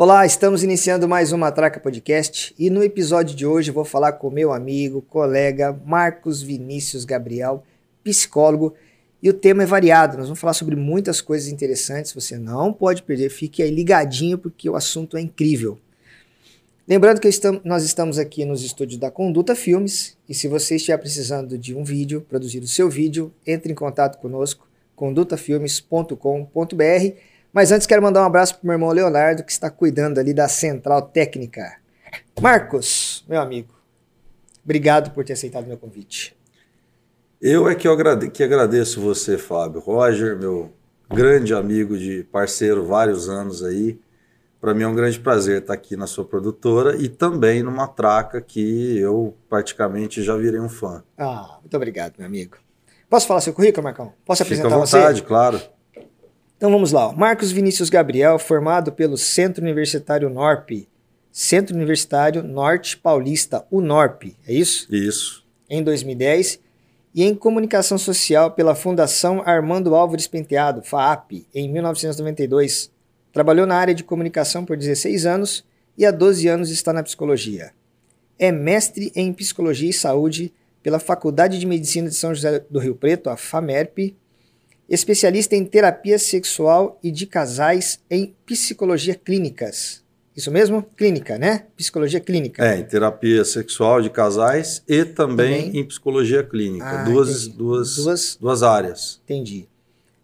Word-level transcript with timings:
Olá, 0.00 0.24
estamos 0.24 0.62
iniciando 0.62 1.08
mais 1.08 1.32
uma 1.32 1.46
Matraca 1.46 1.80
Podcast 1.80 2.54
e 2.56 2.70
no 2.70 2.84
episódio 2.84 3.34
de 3.34 3.44
hoje 3.44 3.72
vou 3.72 3.84
falar 3.84 4.12
com 4.12 4.30
meu 4.30 4.52
amigo, 4.52 5.02
colega 5.02 5.76
Marcos 5.84 6.40
Vinícius 6.40 7.04
Gabriel, 7.04 7.64
psicólogo, 8.04 8.74
e 9.20 9.28
o 9.28 9.32
tema 9.32 9.64
é 9.64 9.66
variado. 9.66 10.16
Nós 10.16 10.26
vamos 10.26 10.38
falar 10.38 10.52
sobre 10.52 10.76
muitas 10.76 11.20
coisas 11.20 11.48
interessantes, 11.48 12.12
você 12.12 12.38
não 12.38 12.72
pode 12.72 13.02
perder, 13.02 13.28
fique 13.28 13.60
aí 13.60 13.72
ligadinho 13.72 14.38
porque 14.38 14.70
o 14.70 14.76
assunto 14.76 15.16
é 15.16 15.20
incrível. 15.20 15.80
Lembrando 16.86 17.20
que 17.20 17.28
nós 17.64 17.82
estamos 17.82 18.20
aqui 18.20 18.44
nos 18.44 18.62
estúdios 18.62 19.00
da 19.00 19.10
Conduta 19.10 19.56
Filmes 19.56 20.16
e 20.28 20.34
se 20.34 20.46
você 20.46 20.76
estiver 20.76 20.98
precisando 20.98 21.58
de 21.58 21.74
um 21.74 21.82
vídeo, 21.82 22.20
produzir 22.20 22.60
o 22.60 22.68
seu 22.68 22.88
vídeo, 22.88 23.34
entre 23.44 23.72
em 23.72 23.74
contato 23.74 24.20
conosco, 24.20 24.64
condutafilmes.com.br 24.94 27.27
mas 27.58 27.72
antes 27.72 27.88
quero 27.88 28.00
mandar 28.00 28.22
um 28.22 28.24
abraço 28.24 28.56
pro 28.56 28.68
meu 28.68 28.74
irmão 28.74 28.88
Leonardo, 28.92 29.42
que 29.42 29.50
está 29.50 29.68
cuidando 29.68 30.20
ali 30.20 30.32
da 30.32 30.46
central 30.46 31.02
técnica. 31.02 31.78
Marcos, 32.40 33.24
meu 33.28 33.40
amigo, 33.40 33.74
obrigado 34.64 35.10
por 35.10 35.24
ter 35.24 35.32
aceitado 35.32 35.66
meu 35.66 35.76
convite. 35.76 36.36
Eu 37.42 37.68
é 37.68 37.74
que, 37.74 37.88
eu 37.88 37.92
agrade 37.92 38.30
que 38.30 38.44
agradeço 38.44 39.00
você, 39.00 39.36
Fábio. 39.36 39.80
Roger, 39.80 40.38
meu 40.38 40.72
grande 41.12 41.52
amigo 41.52 41.98
de 41.98 42.22
parceiro, 42.30 42.86
vários 42.86 43.28
anos 43.28 43.64
aí. 43.64 43.98
Para 44.60 44.72
mim 44.72 44.84
é 44.84 44.86
um 44.86 44.94
grande 44.94 45.18
prazer 45.18 45.62
estar 45.62 45.74
aqui 45.74 45.96
na 45.96 46.06
sua 46.06 46.24
produtora 46.24 46.94
e 46.96 47.08
também 47.08 47.64
numa 47.64 47.88
traca 47.88 48.40
que 48.40 48.96
eu 49.00 49.36
praticamente 49.48 50.22
já 50.22 50.36
virei 50.36 50.60
um 50.60 50.68
fã. 50.68 51.02
Ah, 51.18 51.58
muito 51.60 51.76
obrigado, 51.76 52.18
meu 52.18 52.26
amigo. 52.28 52.56
Posso 53.10 53.26
falar 53.26 53.40
seu 53.40 53.52
currículo, 53.52 53.82
Marcão? 53.82 54.12
Posso 54.24 54.44
Fica 54.44 54.54
apresentar 54.54 54.76
à 54.76 54.78
vontade, 54.78 55.18
você? 55.18 55.26
claro. 55.26 55.77
Então 56.58 56.72
vamos 56.72 56.90
lá. 56.90 57.12
Marcos 57.12 57.52
Vinícius 57.52 57.88
Gabriel, 57.88 58.36
formado 58.36 58.90
pelo 58.90 59.16
Centro 59.16 59.62
Universitário 59.62 60.28
NORP, 60.28 60.88
Centro 61.30 61.76
Universitário 61.76 62.42
Norte 62.42 62.96
Paulista, 62.96 63.64
UNORP, 63.70 64.36
é 64.44 64.54
isso? 64.54 64.92
Isso. 64.92 65.46
Em 65.70 65.84
2010. 65.84 66.58
E 67.14 67.22
em 67.22 67.32
Comunicação 67.32 67.96
Social 67.96 68.50
pela 68.50 68.74
Fundação 68.74 69.40
Armando 69.46 69.94
Álvares 69.94 70.26
Penteado, 70.26 70.82
FAAP, 70.82 71.46
em 71.54 71.72
1992. 71.72 72.90
Trabalhou 73.32 73.64
na 73.64 73.76
área 73.76 73.94
de 73.94 74.02
comunicação 74.02 74.64
por 74.64 74.76
16 74.76 75.26
anos 75.26 75.64
e 75.96 76.04
há 76.04 76.10
12 76.10 76.48
anos 76.48 76.70
está 76.70 76.92
na 76.92 77.04
psicologia. 77.04 77.70
É 78.36 78.50
mestre 78.50 79.12
em 79.14 79.32
Psicologia 79.32 79.90
e 79.90 79.92
Saúde 79.92 80.52
pela 80.82 80.98
Faculdade 80.98 81.56
de 81.56 81.66
Medicina 81.66 82.08
de 82.08 82.16
São 82.16 82.34
José 82.34 82.64
do 82.68 82.80
Rio 82.80 82.96
Preto, 82.96 83.30
a 83.30 83.36
FAMERP, 83.36 84.16
especialista 84.88 85.54
em 85.54 85.64
terapia 85.64 86.18
sexual 86.18 86.98
e 87.02 87.10
de 87.10 87.26
casais 87.26 88.00
em 88.10 88.34
psicologia 88.46 89.14
clínicas. 89.14 90.02
Isso 90.36 90.50
mesmo? 90.52 90.82
Clínica, 90.96 91.36
né? 91.36 91.64
Psicologia 91.76 92.20
clínica. 92.20 92.64
É, 92.64 92.78
em 92.78 92.84
terapia 92.84 93.44
sexual 93.44 94.00
de 94.00 94.08
casais 94.08 94.82
e 94.88 95.04
também, 95.04 95.64
Também. 95.66 95.80
em 95.80 95.84
psicologia 95.84 96.44
clínica. 96.44 96.86
Ah, 96.88 97.02
duas, 97.04 97.42
entendi. 97.42 97.56
duas, 97.58 97.96
Duas- 97.96 98.36
duas 98.40 98.62
áreas. 98.62 99.20
Entendi. 99.24 99.68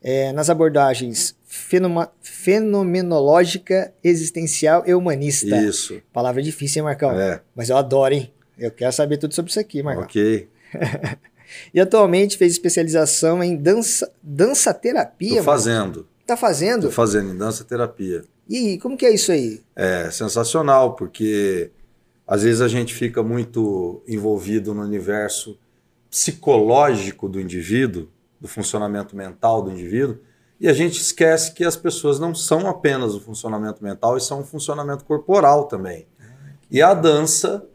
É, 0.01 0.33
nas 0.33 0.49
abordagens 0.49 1.35
fenoma- 1.45 2.13
fenomenológica, 2.23 3.93
existencial 4.05 4.85
e 4.87 4.95
humanista. 4.95 5.57
Isso. 5.57 6.01
Palavra 6.13 6.43
difícil, 6.43 6.81
hein, 6.81 6.85
Marcão? 6.85 7.11
É, 7.19 7.41
Mas 7.57 7.69
eu 7.71 7.77
adoro, 7.77 8.15
hein? 8.15 8.33
Eu 8.57 8.71
quero 8.71 8.93
saber 8.93 9.17
tudo 9.17 9.35
sobre 9.35 9.51
isso 9.51 9.59
aqui, 9.59 9.83
Marcão. 9.83 10.05
ok. 10.05 10.49
E 11.73 11.81
atualmente 11.81 12.37
fez 12.37 12.53
especialização 12.53 13.43
em 13.43 13.57
dança, 13.57 14.11
dança 14.23 14.73
terapia. 14.73 15.29
Tô 15.29 15.35
mano. 15.37 15.45
fazendo. 15.45 16.07
Tá 16.27 16.37
fazendo? 16.37 16.83
Tô 16.83 16.91
fazendo 16.91 17.31
em 17.31 17.37
dança 17.37 17.65
terapia. 17.65 18.25
E 18.49 18.79
como 18.79 18.97
que 18.97 19.07
é 19.07 19.15
isso 19.15 19.33
aí? 19.33 19.63
É 19.75 20.11
sensacional, 20.11 20.95
porque 20.95 21.71
às 22.27 22.43
vezes 22.43 22.61
a 22.61 22.69
gente 22.69 22.95
fica 22.95 23.23
muito 23.23 24.03
envolvido 24.07 24.75
no 24.75 24.83
universo 24.83 25.59
psicológico 26.11 27.29
do 27.29 27.41
indivíduo, 27.41 28.09
do 28.41 28.49
funcionamento 28.49 29.17
mental 29.17 29.63
do 29.63 29.71
indivíduo, 29.71 30.19
e 30.61 30.69
a 30.69 30.73
gente 30.73 31.01
esquece 31.01 31.53
que 31.53 31.65
as 31.65 31.77
pessoas 31.77 32.19
não 32.19 32.35
são 32.35 32.69
apenas 32.69 33.15
o 33.15 33.21
funcionamento 33.21 33.83
mental, 33.83 34.17
e 34.17 34.21
são 34.21 34.41
o 34.41 34.45
funcionamento 34.45 35.05
corporal 35.05 35.65
também. 35.65 36.07
E 36.71 36.81
a 36.81 36.95
dança, 36.95 37.67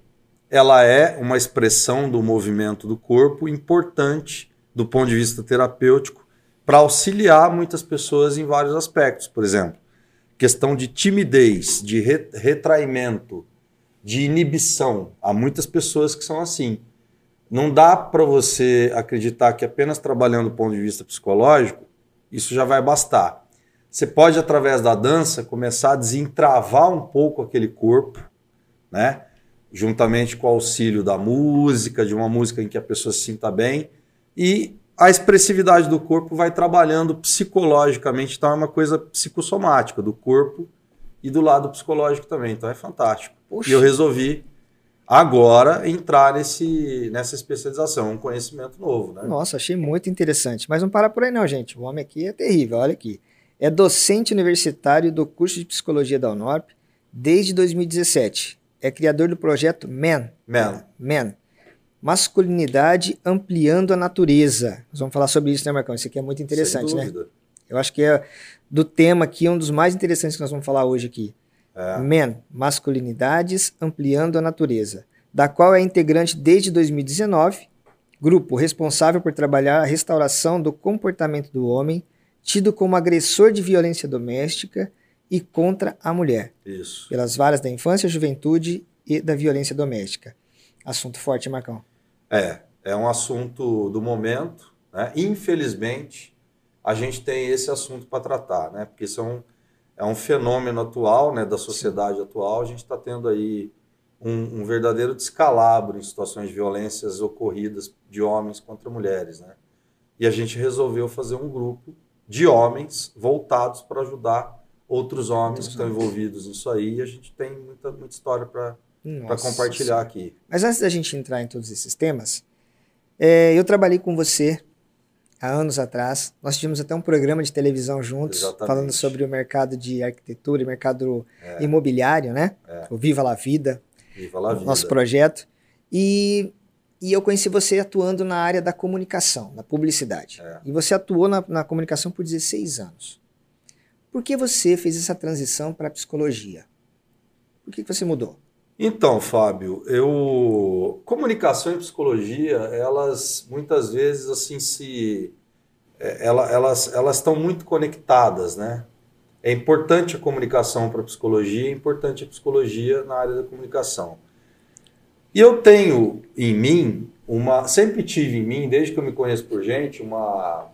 ela 0.49 0.83
é 0.83 1.17
uma 1.17 1.37
expressão 1.37 2.09
do 2.09 2.23
movimento 2.23 2.87
do 2.87 2.97
corpo 2.97 3.47
importante 3.47 4.51
do 4.73 4.85
ponto 4.85 5.09
de 5.09 5.15
vista 5.15 5.43
terapêutico 5.43 6.27
para 6.65 6.77
auxiliar 6.77 7.51
muitas 7.53 7.83
pessoas 7.83 8.37
em 8.37 8.45
vários 8.45 8.75
aspectos. 8.75 9.27
Por 9.27 9.43
exemplo, 9.43 9.79
questão 10.37 10.75
de 10.75 10.87
timidez, 10.87 11.81
de 11.81 11.99
re- 11.99 12.29
retraimento, 12.33 13.45
de 14.03 14.21
inibição. 14.21 15.13
Há 15.21 15.33
muitas 15.33 15.65
pessoas 15.65 16.15
que 16.15 16.23
são 16.23 16.39
assim. 16.39 16.79
Não 17.49 17.71
dá 17.71 17.97
para 17.97 18.23
você 18.23 18.91
acreditar 18.95 19.53
que 19.53 19.65
apenas 19.65 19.97
trabalhando 19.97 20.49
do 20.49 20.55
ponto 20.55 20.73
de 20.73 20.81
vista 20.81 21.03
psicológico, 21.03 21.83
isso 22.31 22.53
já 22.53 22.63
vai 22.63 22.81
bastar. 22.81 23.43
Você 23.89 24.05
pode, 24.05 24.37
através 24.37 24.81
da 24.81 24.93
dança, 24.93 25.43
começar 25.43 25.93
a 25.93 25.95
desentravar 25.95 26.91
um 26.91 27.01
pouco 27.01 27.41
aquele 27.41 27.67
corpo, 27.67 28.23
né? 28.91 29.25
Juntamente 29.71 30.35
com 30.35 30.47
o 30.47 30.49
auxílio 30.49 31.03
da 31.03 31.17
música, 31.17 32.05
de 32.05 32.13
uma 32.13 32.27
música 32.27 32.61
em 32.61 32.67
que 32.67 32.77
a 32.77 32.81
pessoa 32.81 33.13
se 33.13 33.19
sinta 33.21 33.51
bem, 33.51 33.89
e 34.35 34.75
a 34.97 35.09
expressividade 35.09 35.89
do 35.89 35.99
corpo 35.99 36.35
vai 36.35 36.51
trabalhando 36.51 37.15
psicologicamente, 37.15 38.37
então 38.37 38.51
é 38.51 38.53
uma 38.53 38.67
coisa 38.67 38.97
psicossomática 38.97 40.01
do 40.01 40.11
corpo 40.11 40.67
e 41.23 41.29
do 41.29 41.41
lado 41.41 41.69
psicológico 41.69 42.27
também, 42.27 42.53
então 42.53 42.69
é 42.69 42.73
fantástico. 42.73 43.35
E 43.65 43.71
eu 43.71 43.79
resolvi 43.79 44.43
agora 45.07 45.89
entrar 45.89 46.33
nesse, 46.33 47.09
nessa 47.11 47.33
especialização, 47.33 48.11
um 48.11 48.17
conhecimento 48.17 48.79
novo, 48.79 49.13
né? 49.13 49.23
Nossa, 49.23 49.57
achei 49.57 49.75
muito 49.75 50.07
interessante. 50.07 50.69
Mas 50.69 50.83
não 50.83 50.89
para 50.89 51.09
por 51.09 51.23
aí 51.23 51.31
não, 51.31 51.47
gente. 51.47 51.79
O 51.79 51.81
homem 51.81 52.03
aqui 52.03 52.27
é 52.27 52.31
terrível, 52.31 52.77
olha 52.77 52.93
aqui. 52.93 53.19
É 53.59 53.71
docente 53.71 54.33
universitário 54.33 55.11
do 55.11 55.25
curso 55.25 55.57
de 55.57 55.65
psicologia 55.65 56.19
da 56.19 56.31
UNORP 56.31 56.73
desde 57.11 57.53
2017. 57.53 58.58
É 58.81 58.89
criador 58.89 59.27
do 59.27 59.35
projeto 59.35 59.87
MEN. 59.87 60.29
Man, 60.47 60.83
MEN. 60.97 61.35
Masculinidade 62.01 63.19
ampliando 63.25 63.93
a 63.93 63.97
natureza. 63.97 64.85
Nós 64.91 64.99
vamos 64.99 65.13
falar 65.13 65.27
sobre 65.27 65.51
isso, 65.51 65.65
né, 65.65 65.71
Marcão? 65.71 65.93
Isso 65.93 66.07
aqui 66.07 66.17
é 66.17 66.21
muito 66.21 66.41
interessante, 66.41 66.95
né? 66.95 67.11
Eu 67.69 67.77
acho 67.77 67.91
que 67.91 68.01
é 68.01 68.23
do 68.71 68.83
tema 68.83 69.25
aqui 69.25 69.49
um 69.49 69.57
dos 69.57 69.69
mais 69.69 69.93
interessantes 69.93 70.37
que 70.37 70.41
nós 70.41 70.49
vamos 70.49 70.65
falar 70.65 70.85
hoje 70.85 71.07
aqui. 71.07 71.35
É. 71.75 71.99
Men, 71.99 72.37
Masculinidades 72.49 73.73
Ampliando 73.79 74.37
a 74.37 74.41
Natureza, 74.41 75.05
da 75.33 75.47
qual 75.47 75.75
é 75.75 75.81
integrante 75.81 76.35
desde 76.35 76.71
2019, 76.71 77.67
grupo 78.21 78.55
responsável 78.55 79.21
por 79.21 79.33
trabalhar 79.33 79.81
a 79.81 79.85
restauração 79.85 80.61
do 80.61 80.73
comportamento 80.73 81.51
do 81.51 81.67
homem, 81.67 82.03
tido 82.41 82.73
como 82.73 82.95
agressor 82.95 83.51
de 83.51 83.61
violência 83.61 84.07
doméstica 84.07 84.91
e 85.29 85.39
contra 85.39 85.97
a 86.03 86.13
mulher, 86.13 86.53
Isso. 86.65 87.07
pelas 87.09 87.35
varas 87.35 87.61
da 87.61 87.69
infância, 87.69 88.09
juventude 88.09 88.85
e 89.05 89.21
da 89.21 89.35
violência 89.35 89.75
doméstica. 89.75 90.35
Assunto 90.83 91.19
forte, 91.19 91.49
Marcão. 91.49 91.83
É, 92.29 92.61
é 92.83 92.95
um 92.95 93.07
assunto 93.07 93.89
do 93.89 94.01
momento, 94.01 94.73
né? 94.91 95.11
Infelizmente, 95.15 96.35
a 96.83 96.93
gente 96.93 97.21
tem 97.21 97.47
esse 97.49 97.69
assunto 97.69 98.07
para 98.07 98.21
tratar, 98.21 98.71
né? 98.71 98.85
Porque 98.85 99.05
isso 99.05 99.21
é 99.21 99.23
um, 99.23 99.43
é 99.97 100.05
um 100.05 100.15
fenômeno 100.15 100.81
atual, 100.81 101.33
né? 101.33 101.45
Da 101.45 101.57
sociedade 101.57 102.19
atual. 102.19 102.61
A 102.61 102.65
gente 102.65 102.79
está 102.79 102.97
tendo 102.97 103.27
aí 103.27 103.71
um, 104.19 104.61
um 104.61 104.65
verdadeiro 104.65 105.13
descalabro 105.13 105.97
em 105.97 106.01
situações 106.01 106.49
de 106.49 106.55
violências 106.55 107.21
ocorridas 107.21 107.93
de 108.09 108.21
homens 108.21 108.59
contra 108.59 108.89
mulheres, 108.89 109.39
né? 109.39 109.55
E 110.19 110.27
a 110.27 110.31
gente 110.31 110.57
resolveu 110.57 111.07
fazer 111.07 111.35
um 111.35 111.49
grupo 111.49 111.95
de 112.27 112.45
homens 112.45 113.13
voltados 113.15 113.81
para 113.81 114.01
ajudar 114.01 114.58
outros 114.89 115.29
homens 115.29 115.67
que 115.67 115.73
estão 115.73 115.87
envolvidos 115.87 116.47
nisso 116.47 116.67
aí. 116.69 116.95
E 116.95 117.01
a 117.01 117.05
gente 117.05 117.31
tem 117.33 117.57
muita, 117.57 117.91
muita 117.91 118.13
história 118.13 118.45
para 118.45 118.75
compartilhar 119.39 120.01
aqui. 120.01 120.35
Mas 120.49 120.63
antes 120.63 120.79
da 120.79 120.89
gente 120.89 121.15
entrar 121.15 121.41
em 121.41 121.47
todos 121.47 121.69
esses 121.69 121.93
temas, 121.93 122.43
é, 123.19 123.53
eu 123.53 123.63
trabalhei 123.63 123.99
com 123.99 124.15
você 124.15 124.59
há 125.39 125.51
anos 125.51 125.77
atrás. 125.77 126.33
Nós 126.41 126.57
tivemos 126.57 126.81
até 126.81 126.95
um 126.95 127.01
programa 127.01 127.43
de 127.43 127.53
televisão 127.53 128.01
juntos, 128.01 128.39
Exatamente. 128.39 128.67
falando 128.67 128.91
sobre 128.91 129.23
o 129.23 129.27
mercado 129.27 129.77
de 129.77 130.01
arquitetura 130.01 130.63
e 130.63 130.65
mercado 130.65 131.25
imobiliário, 131.59 132.33
né? 132.33 132.55
É. 132.67 132.87
O 132.89 132.97
Viva 132.97 133.21
la 133.21 133.35
Vida, 133.35 133.81
Viva 134.15 134.39
la 134.39 134.53
vida. 134.55 134.65
nosso 134.65 134.87
projeto. 134.87 135.47
E, 135.91 136.51
e 136.99 137.13
eu 137.13 137.21
conheci 137.21 137.47
você 137.47 137.77
atuando 137.79 138.25
na 138.25 138.37
área 138.37 138.61
da 138.61 138.73
comunicação, 138.73 139.53
na 139.55 139.61
publicidade. 139.63 140.41
É. 140.41 140.59
E 140.65 140.71
você 140.71 140.95
atuou 140.95 141.27
na, 141.27 141.43
na 141.47 141.63
comunicação 141.63 142.11
por 142.11 142.25
16 142.25 142.79
anos. 142.79 143.19
Por 144.11 144.23
que 144.23 144.35
você 144.35 144.75
fez 144.75 144.97
essa 144.97 145.15
transição 145.15 145.73
para 145.73 145.87
a 145.87 145.91
psicologia? 145.91 146.65
Por 147.63 147.71
que, 147.71 147.83
que 147.83 147.93
você 147.93 148.05
mudou? 148.05 148.39
Então, 148.77 149.19
Fábio, 149.19 149.83
eu 149.87 151.01
comunicação 151.05 151.73
e 151.73 151.77
psicologia, 151.77 152.55
elas 152.57 153.45
muitas 153.49 153.91
vezes 153.93 154.29
assim 154.29 154.59
se 154.59 155.33
é, 155.99 156.25
ela- 156.27 156.49
elas 156.51 156.93
elas 156.93 157.17
estão 157.17 157.35
muito 157.35 157.65
conectadas, 157.65 158.55
né? 158.57 158.85
É 159.43 159.51
importante 159.51 160.15
a 160.17 160.19
comunicação 160.19 160.89
para 160.89 161.01
a 161.01 161.03
psicologia, 161.03 161.69
é 161.69 161.71
importante 161.71 162.23
a 162.23 162.27
psicologia 162.27 163.03
na 163.03 163.15
área 163.15 163.35
da 163.35 163.43
comunicação. 163.43 164.17
E 165.33 165.39
eu 165.39 165.61
tenho 165.61 166.21
em 166.35 166.53
mim 166.53 167.09
uma, 167.27 167.67
sempre 167.67 168.03
tive 168.03 168.37
em 168.37 168.43
mim, 168.43 168.67
desde 168.69 168.93
que 168.93 168.99
eu 168.99 169.03
me 169.03 169.11
conheço 169.11 169.45
por 169.45 169.61
gente, 169.61 170.01
uma, 170.01 170.67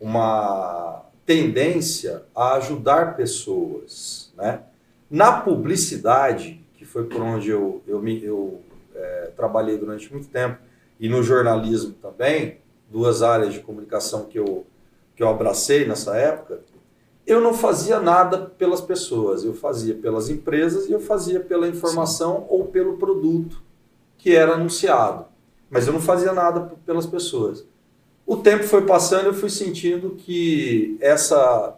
uma 0.00 1.04
tendência 1.24 2.22
a 2.34 2.54
ajudar 2.54 3.16
pessoas, 3.16 4.32
né? 4.36 4.62
Na 5.10 5.40
publicidade, 5.40 6.64
que 6.74 6.84
foi 6.84 7.04
por 7.04 7.20
onde 7.20 7.50
eu, 7.50 7.82
eu, 7.86 8.00
me, 8.00 8.22
eu 8.24 8.60
é, 8.94 9.30
trabalhei 9.36 9.76
durante 9.76 10.10
muito 10.10 10.28
tempo, 10.28 10.58
e 10.98 11.08
no 11.08 11.22
jornalismo 11.22 11.92
também, 12.00 12.58
duas 12.90 13.22
áreas 13.22 13.54
de 13.54 13.60
comunicação 13.60 14.24
que 14.24 14.38
eu, 14.38 14.66
que 15.14 15.22
eu 15.22 15.28
abracei 15.28 15.86
nessa 15.86 16.16
época, 16.16 16.60
eu 17.26 17.40
não 17.40 17.54
fazia 17.54 18.00
nada 18.00 18.38
pelas 18.58 18.80
pessoas, 18.80 19.44
eu 19.44 19.54
fazia 19.54 19.94
pelas 19.94 20.28
empresas 20.28 20.88
e 20.88 20.92
eu 20.92 21.00
fazia 21.00 21.40
pela 21.40 21.68
informação 21.68 22.40
Sim. 22.40 22.46
ou 22.48 22.66
pelo 22.66 22.96
produto 22.96 23.62
que 24.18 24.34
era 24.34 24.54
anunciado. 24.54 25.26
Mas 25.70 25.86
eu 25.86 25.92
não 25.92 26.00
fazia 26.00 26.32
nada 26.32 26.72
pelas 26.84 27.06
pessoas. 27.06 27.64
O 28.26 28.36
tempo 28.36 28.64
foi 28.64 28.86
passando, 28.86 29.26
eu 29.26 29.34
fui 29.34 29.50
sentindo 29.50 30.10
que 30.10 30.96
essa 31.00 31.76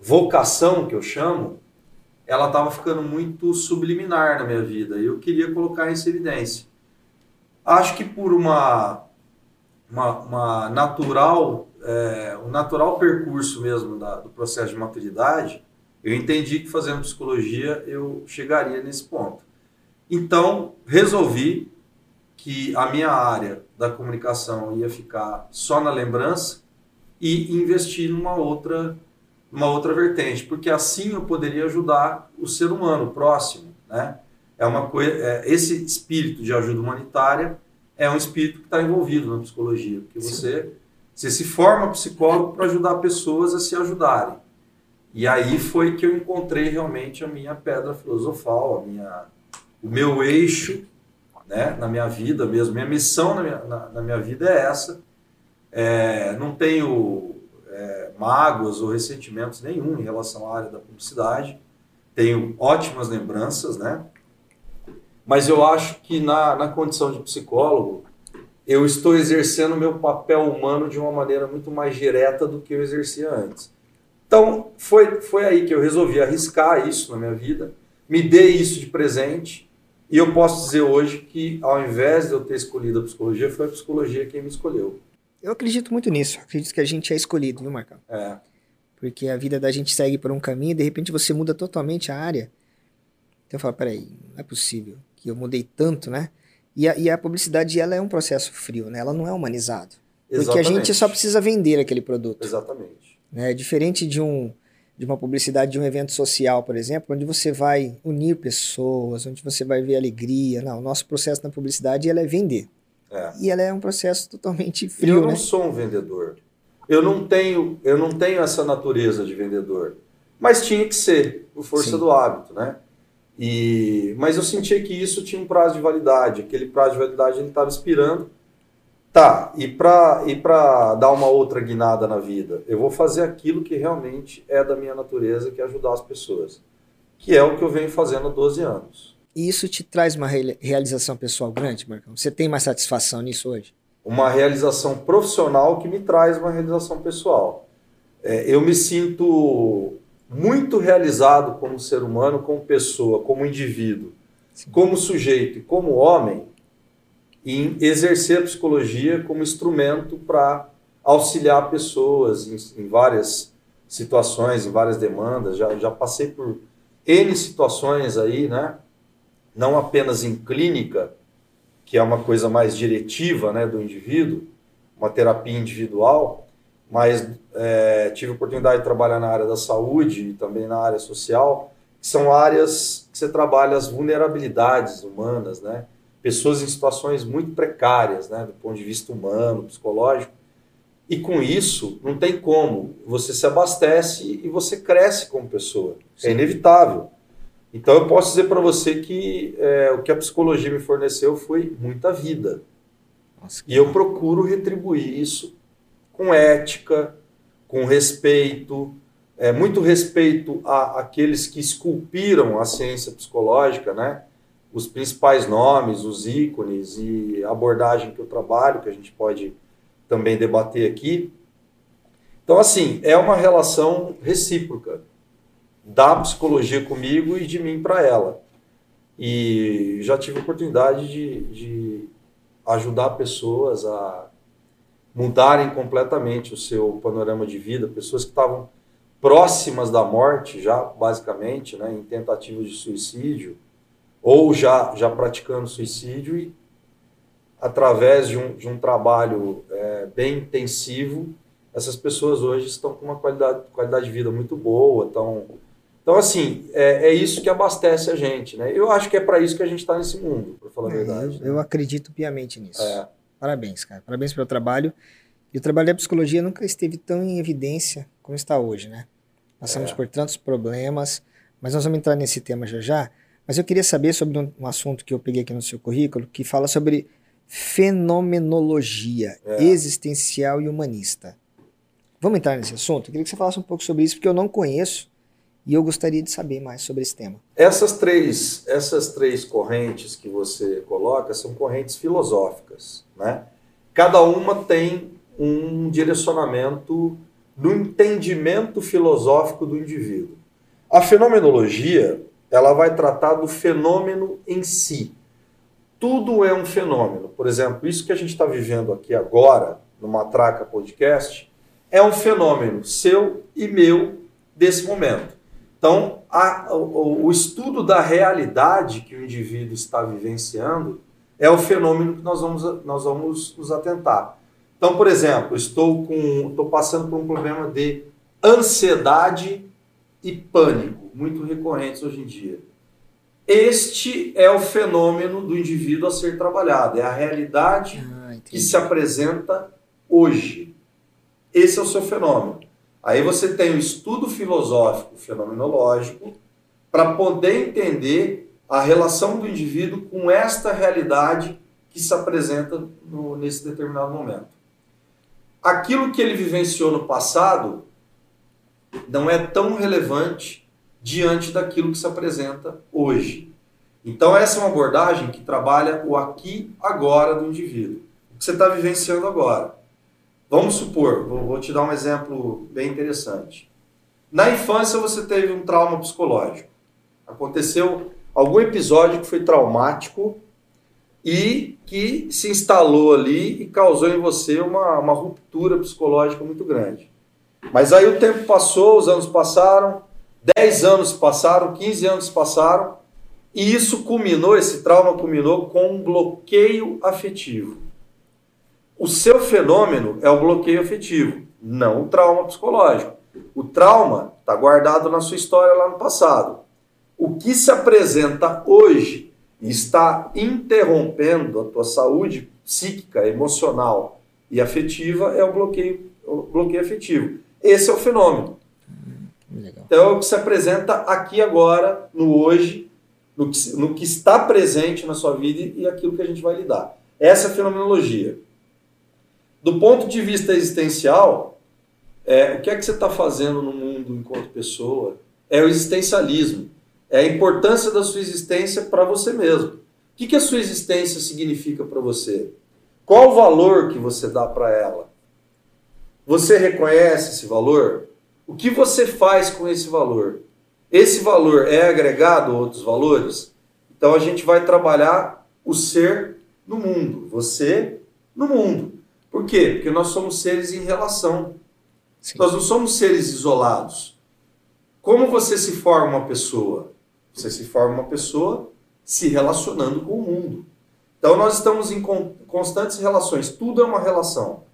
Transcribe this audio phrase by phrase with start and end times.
[0.00, 1.58] vocação que eu chamo,
[2.26, 6.66] ela estava ficando muito subliminar na minha vida e eu queria colocar isso em evidência.
[7.64, 9.04] Acho que por uma,
[9.90, 15.62] uma, uma natural é, um natural percurso mesmo da, do processo de maturidade,
[16.02, 19.44] eu entendi que fazendo psicologia eu chegaria nesse ponto.
[20.10, 21.70] Então, resolvi
[22.36, 26.62] que a minha área da comunicação ia ficar só na lembrança
[27.20, 28.96] e investir numa outra,
[29.50, 34.18] numa outra vertente, porque assim eu poderia ajudar o ser humano próximo, né?
[34.56, 37.58] É uma coisa, é, esse espírito de ajuda humanitária
[37.96, 40.72] é um espírito que está envolvido na psicologia, porque você
[41.14, 44.36] você se forma psicólogo para ajudar pessoas a se ajudarem.
[45.12, 49.24] E aí foi que eu encontrei realmente a minha pedra filosofal, a minha,
[49.80, 50.84] o meu eixo
[51.54, 52.74] né, na minha vida mesmo.
[52.74, 55.00] Minha missão na minha, na, na minha vida é essa.
[55.70, 57.36] É, não tenho
[57.70, 61.58] é, mágoas ou ressentimentos nenhum em relação à área da publicidade.
[62.14, 64.04] Tenho ótimas lembranças, né?
[65.24, 68.04] Mas eu acho que na, na condição de psicólogo,
[68.66, 72.82] eu estou exercendo meu papel humano de uma maneira muito mais direta do que eu
[72.82, 73.72] exercia antes.
[74.26, 77.72] Então, foi, foi aí que eu resolvi arriscar isso na minha vida,
[78.08, 79.63] me dei isso de presente,
[80.14, 83.66] e eu posso dizer hoje que, ao invés de eu ter escolhido a psicologia, foi
[83.66, 85.00] a psicologia quem me escolheu.
[85.42, 87.98] Eu acredito muito nisso, acredito que a gente é escolhido, viu, Marcão?
[88.08, 88.36] É.
[88.94, 92.12] Porque a vida da gente segue por um caminho e de repente você muda totalmente
[92.12, 92.48] a área.
[93.48, 96.30] Então eu falo, peraí, não é possível que eu mudei tanto, né?
[96.76, 99.00] E a, e a publicidade ela é um processo frio, né?
[99.00, 99.96] Ela não é humanizado.
[100.30, 100.46] Exatamente.
[100.46, 102.44] Porque a gente só precisa vender aquele produto.
[102.44, 103.18] Exatamente.
[103.32, 103.52] Né?
[103.52, 104.54] Diferente de um
[104.96, 109.42] de uma publicidade de um evento social, por exemplo, onde você vai unir pessoas, onde
[109.42, 110.62] você vai ver alegria.
[110.62, 112.68] Não, o nosso processo na publicidade ela é vender.
[113.10, 113.32] É.
[113.40, 115.16] E ela é um processo totalmente frio.
[115.16, 115.36] Eu não né?
[115.36, 116.36] sou um vendedor.
[116.88, 119.96] Eu não tenho, eu não tenho essa natureza de vendedor.
[120.38, 121.98] Mas tinha que ser, por força Sim.
[121.98, 122.76] do hábito, né?
[123.38, 126.42] E, mas eu sentia que isso tinha um prazo de validade.
[126.42, 128.30] Aquele prazo de validade ele estava expirando.
[129.14, 130.34] Tá, e para e
[130.98, 134.92] dar uma outra guinada na vida, eu vou fazer aquilo que realmente é da minha
[134.92, 136.60] natureza, que é ajudar as pessoas.
[137.16, 139.16] Que é o que eu venho fazendo há 12 anos.
[139.32, 142.16] E isso te traz uma realização pessoal grande, Marcão?
[142.16, 143.72] Você tem mais satisfação nisso hoje?
[144.04, 147.68] Uma realização profissional que me traz uma realização pessoal.
[148.20, 149.92] É, eu me sinto
[150.28, 154.10] muito realizado como ser humano, como pessoa, como indivíduo,
[154.52, 154.72] Sim.
[154.72, 156.52] como sujeito e como homem,
[157.44, 160.68] em exercer a psicologia como instrumento para
[161.02, 163.52] auxiliar pessoas em, em, várias
[163.86, 165.58] situações, em várias demandas.
[165.58, 166.58] Já, já passei por
[167.06, 168.76] N situações aí, né?
[169.54, 171.12] Não apenas em clínica,
[171.84, 174.42] que é uma coisa mais diretiva né, do indivíduo,
[174.96, 176.48] uma terapia individual,
[176.90, 180.98] mas é, tive a oportunidade de trabalhar na área da saúde e também na área
[180.98, 185.84] social, que são áreas que você trabalha as vulnerabilidades humanas, né?
[186.24, 188.46] Pessoas em situações muito precárias, né?
[188.46, 190.32] Do ponto de vista humano, psicológico.
[191.06, 192.94] E com isso, não tem como.
[193.06, 195.96] Você se abastece e você cresce como pessoa.
[196.16, 196.28] É Sim.
[196.28, 197.10] É inevitável.
[197.74, 201.76] Então, eu posso dizer para você que é, o que a psicologia me forneceu foi
[201.78, 202.62] muita vida.
[203.42, 205.54] Nossa, e eu procuro retribuir isso
[206.10, 207.14] com ética,
[207.68, 208.94] com respeito,
[209.36, 214.22] é, muito respeito a aqueles que esculpiram a ciência psicológica, né?
[214.74, 219.54] Os principais nomes, os ícones e a abordagem que eu trabalho, que a gente pode
[220.08, 221.32] também debater aqui.
[222.42, 225.00] Então, assim, é uma relação recíproca
[225.84, 228.42] da psicologia comigo e de mim para ela.
[229.16, 232.08] E já tive oportunidade de, de
[232.66, 234.28] ajudar pessoas a
[235.14, 238.68] mudarem completamente o seu panorama de vida, pessoas que estavam
[239.20, 243.56] próximas da morte já, basicamente, né, em tentativa de suicídio,
[244.24, 246.54] ou já, já praticando suicídio e
[247.60, 251.34] através de um, de um trabalho é, bem intensivo,
[251.74, 255.10] essas pessoas hoje estão com uma qualidade, qualidade de vida muito boa.
[255.10, 255.44] Tão...
[256.02, 258.56] Então, assim, é, é isso que abastece a gente.
[258.56, 258.72] Né?
[258.74, 260.92] Eu acho que é para isso que a gente está nesse mundo, para falar é,
[260.92, 261.34] a verdade.
[261.36, 261.48] Eu, né?
[261.50, 262.82] eu, acredito piamente nisso.
[262.82, 263.06] É.
[263.38, 264.02] Parabéns, cara.
[264.06, 264.90] Parabéns pelo trabalho.
[265.52, 269.06] E o trabalho da psicologia nunca esteve tão em evidência como está hoje, né?
[269.60, 269.94] Passamos é.
[269.94, 271.22] por tantos problemas,
[271.60, 273.10] mas nós vamos entrar nesse tema já já.
[273.46, 276.26] Mas eu queria saber sobre um, um assunto que eu peguei aqui no seu currículo,
[276.26, 277.06] que fala sobre
[277.46, 279.62] fenomenologia é.
[279.62, 281.36] existencial e humanista.
[282.20, 283.08] Vamos entrar nesse assunto?
[283.08, 285.10] Eu queria que você falasse um pouco sobre isso, porque eu não conheço
[285.66, 287.36] e eu gostaria de saber mais sobre esse tema.
[287.54, 293.04] Essas três, essas três correntes que você coloca são correntes filosóficas.
[293.16, 293.44] Né?
[293.92, 297.18] Cada uma tem um direcionamento
[297.56, 300.36] no entendimento filosófico do indivíduo.
[300.90, 302.20] A fenomenologia
[302.54, 305.12] ela vai tratar do fenômeno em si.
[305.98, 307.28] Tudo é um fenômeno.
[307.28, 311.52] Por exemplo, isso que a gente está vivendo aqui agora, no Matraca Podcast,
[311.90, 314.20] é um fenômeno seu e meu
[314.54, 315.34] desse momento.
[315.76, 321.00] Então, a, o, o, estudo da realidade que o indivíduo está vivenciando
[321.36, 324.38] é o fenômeno que nós vamos, nós vamos nos atentar.
[324.78, 328.04] Então, por exemplo, estou, com, estou passando por um problema de
[328.44, 329.64] ansiedade
[330.24, 332.58] e pânico, muito recorrentes hoje em dia.
[333.46, 338.74] Este é o fenômeno do indivíduo a ser trabalhado, é a realidade ah, que se
[338.74, 339.70] apresenta
[340.08, 340.74] hoje.
[341.52, 342.60] Esse é o seu fenômeno.
[343.02, 346.32] Aí você tem o estudo filosófico fenomenológico
[346.90, 353.62] para poder entender a relação do indivíduo com esta realidade que se apresenta no, nesse
[353.62, 354.48] determinado momento.
[355.62, 357.83] Aquilo que ele vivenciou no passado
[359.08, 360.68] não é tão relevante
[361.02, 363.52] diante daquilo que se apresenta hoje.
[364.04, 368.02] Então, essa é uma abordagem que trabalha o aqui, agora do indivíduo.
[368.34, 369.74] O que você está vivenciando agora.
[370.48, 373.70] Vamos supor, vou, vou te dar um exemplo bem interessante.
[374.30, 376.68] Na infância você teve um trauma psicológico.
[377.26, 380.38] Aconteceu algum episódio que foi traumático
[381.24, 387.10] e que se instalou ali e causou em você uma, uma ruptura psicológica muito grande.
[387.72, 390.02] Mas aí o tempo passou, os anos passaram,
[390.56, 392.98] 10 anos passaram, 15 anos passaram,
[393.54, 397.78] e isso culminou, esse trauma culminou com um bloqueio afetivo.
[398.98, 403.12] O seu fenômeno é o bloqueio afetivo, não o trauma psicológico.
[403.54, 406.60] O trauma está guardado na sua história lá no passado.
[407.16, 415.42] O que se apresenta hoje está interrompendo a tua saúde psíquica, emocional e afetiva é
[415.42, 417.38] o bloqueio, o bloqueio afetivo.
[417.64, 418.58] Esse é o fenômeno.
[419.50, 419.84] Legal.
[419.86, 422.90] Então é o que se apresenta aqui agora, no hoje,
[423.34, 426.56] no que, no que está presente na sua vida e aquilo que a gente vai
[426.56, 426.94] lidar.
[427.18, 428.38] Essa é a fenomenologia.
[429.62, 431.58] Do ponto de vista existencial,
[432.26, 435.16] é, o que é que você está fazendo no mundo enquanto pessoa?
[435.48, 436.68] É o existencialismo.
[437.08, 439.68] É a importância da sua existência para você mesmo.
[439.68, 442.50] O que, que a sua existência significa para você?
[443.06, 445.13] Qual o valor que você dá para ela?
[446.26, 448.08] Você reconhece esse valor?
[448.46, 450.40] O que você faz com esse valor?
[450.90, 453.54] Esse valor é agregado a outros valores?
[453.96, 458.00] Então a gente vai trabalhar o ser no mundo, você
[458.34, 458.92] no mundo.
[459.30, 459.72] Por quê?
[459.74, 461.56] Porque nós somos seres em relação.
[462.20, 462.38] Sim.
[462.38, 464.18] Nós não somos seres isolados.
[465.02, 466.92] Como você se forma uma pessoa?
[467.32, 468.70] Você se forma uma pessoa
[469.04, 470.66] se relacionando com o mundo.
[471.18, 474.64] Então nós estamos em constantes relações, tudo é uma relação.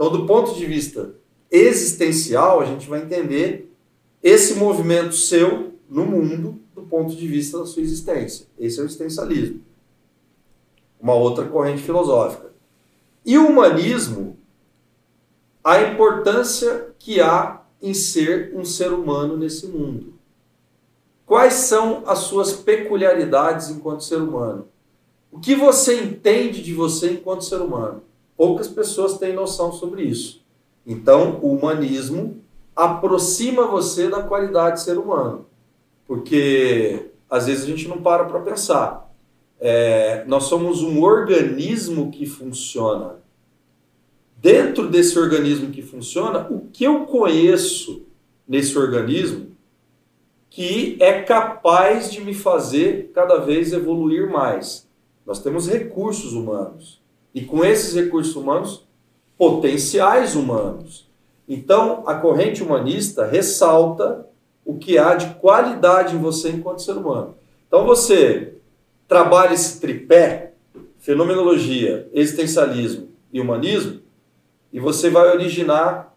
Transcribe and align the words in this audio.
Então, 0.00 0.10
do 0.10 0.24
ponto 0.24 0.54
de 0.54 0.64
vista 0.64 1.14
existencial, 1.50 2.62
a 2.62 2.64
gente 2.64 2.88
vai 2.88 3.02
entender 3.02 3.70
esse 4.22 4.54
movimento 4.54 5.14
seu 5.14 5.74
no 5.90 6.06
mundo 6.06 6.58
do 6.74 6.84
ponto 6.84 7.14
de 7.14 7.26
vista 7.26 7.58
da 7.58 7.66
sua 7.66 7.82
existência. 7.82 8.46
Esse 8.58 8.80
é 8.80 8.82
o 8.82 8.86
existencialismo. 8.86 9.60
Uma 10.98 11.12
outra 11.12 11.44
corrente 11.44 11.82
filosófica. 11.82 12.50
E 13.26 13.36
o 13.36 13.46
humanismo, 13.46 14.38
a 15.62 15.82
importância 15.82 16.94
que 16.98 17.20
há 17.20 17.60
em 17.82 17.92
ser 17.92 18.54
um 18.56 18.64
ser 18.64 18.94
humano 18.94 19.36
nesse 19.36 19.66
mundo. 19.66 20.14
Quais 21.26 21.52
são 21.52 22.04
as 22.06 22.20
suas 22.20 22.54
peculiaridades 22.54 23.68
enquanto 23.68 24.02
ser 24.02 24.22
humano? 24.22 24.66
O 25.30 25.38
que 25.38 25.54
você 25.54 26.02
entende 26.02 26.62
de 26.62 26.72
você 26.72 27.10
enquanto 27.10 27.44
ser 27.44 27.60
humano? 27.60 28.08
Poucas 28.40 28.68
pessoas 28.68 29.18
têm 29.18 29.34
noção 29.34 29.70
sobre 29.70 30.02
isso. 30.02 30.42
Então, 30.86 31.38
o 31.42 31.52
humanismo 31.52 32.42
aproxima 32.74 33.66
você 33.66 34.08
da 34.08 34.22
qualidade 34.22 34.76
de 34.76 34.84
ser 34.84 34.96
humano. 34.96 35.44
Porque 36.06 37.10
às 37.28 37.48
vezes 37.48 37.64
a 37.64 37.66
gente 37.66 37.86
não 37.86 38.00
para 38.00 38.24
para 38.24 38.40
pensar. 38.40 39.14
É, 39.60 40.24
nós 40.26 40.44
somos 40.44 40.80
um 40.80 41.02
organismo 41.02 42.10
que 42.10 42.24
funciona. 42.24 43.16
Dentro 44.38 44.88
desse 44.88 45.18
organismo 45.18 45.70
que 45.70 45.82
funciona, 45.82 46.46
o 46.50 46.60
que 46.72 46.84
eu 46.84 47.04
conheço 47.04 48.06
nesse 48.48 48.78
organismo 48.78 49.48
que 50.48 50.96
é 50.98 51.20
capaz 51.20 52.10
de 52.10 52.24
me 52.24 52.32
fazer 52.32 53.10
cada 53.14 53.36
vez 53.36 53.74
evoluir 53.74 54.30
mais? 54.30 54.88
Nós 55.26 55.42
temos 55.42 55.68
recursos 55.68 56.32
humanos. 56.32 57.00
E 57.34 57.42
com 57.42 57.64
esses 57.64 57.94
recursos 57.94 58.34
humanos, 58.34 58.86
potenciais 59.38 60.36
humanos. 60.36 61.08
Então, 61.48 62.04
a 62.06 62.14
corrente 62.14 62.62
humanista 62.62 63.26
ressalta 63.26 64.26
o 64.64 64.78
que 64.78 64.98
há 64.98 65.14
de 65.14 65.34
qualidade 65.34 66.14
em 66.14 66.18
você 66.18 66.50
enquanto 66.50 66.82
ser 66.82 66.92
humano. 66.92 67.34
Então, 67.66 67.84
você 67.84 68.54
trabalha 69.08 69.54
esse 69.54 69.80
tripé, 69.80 70.52
fenomenologia, 70.98 72.08
existencialismo 72.12 73.08
e 73.32 73.40
humanismo, 73.40 74.00
e 74.72 74.78
você 74.78 75.10
vai 75.10 75.28
originar 75.30 76.10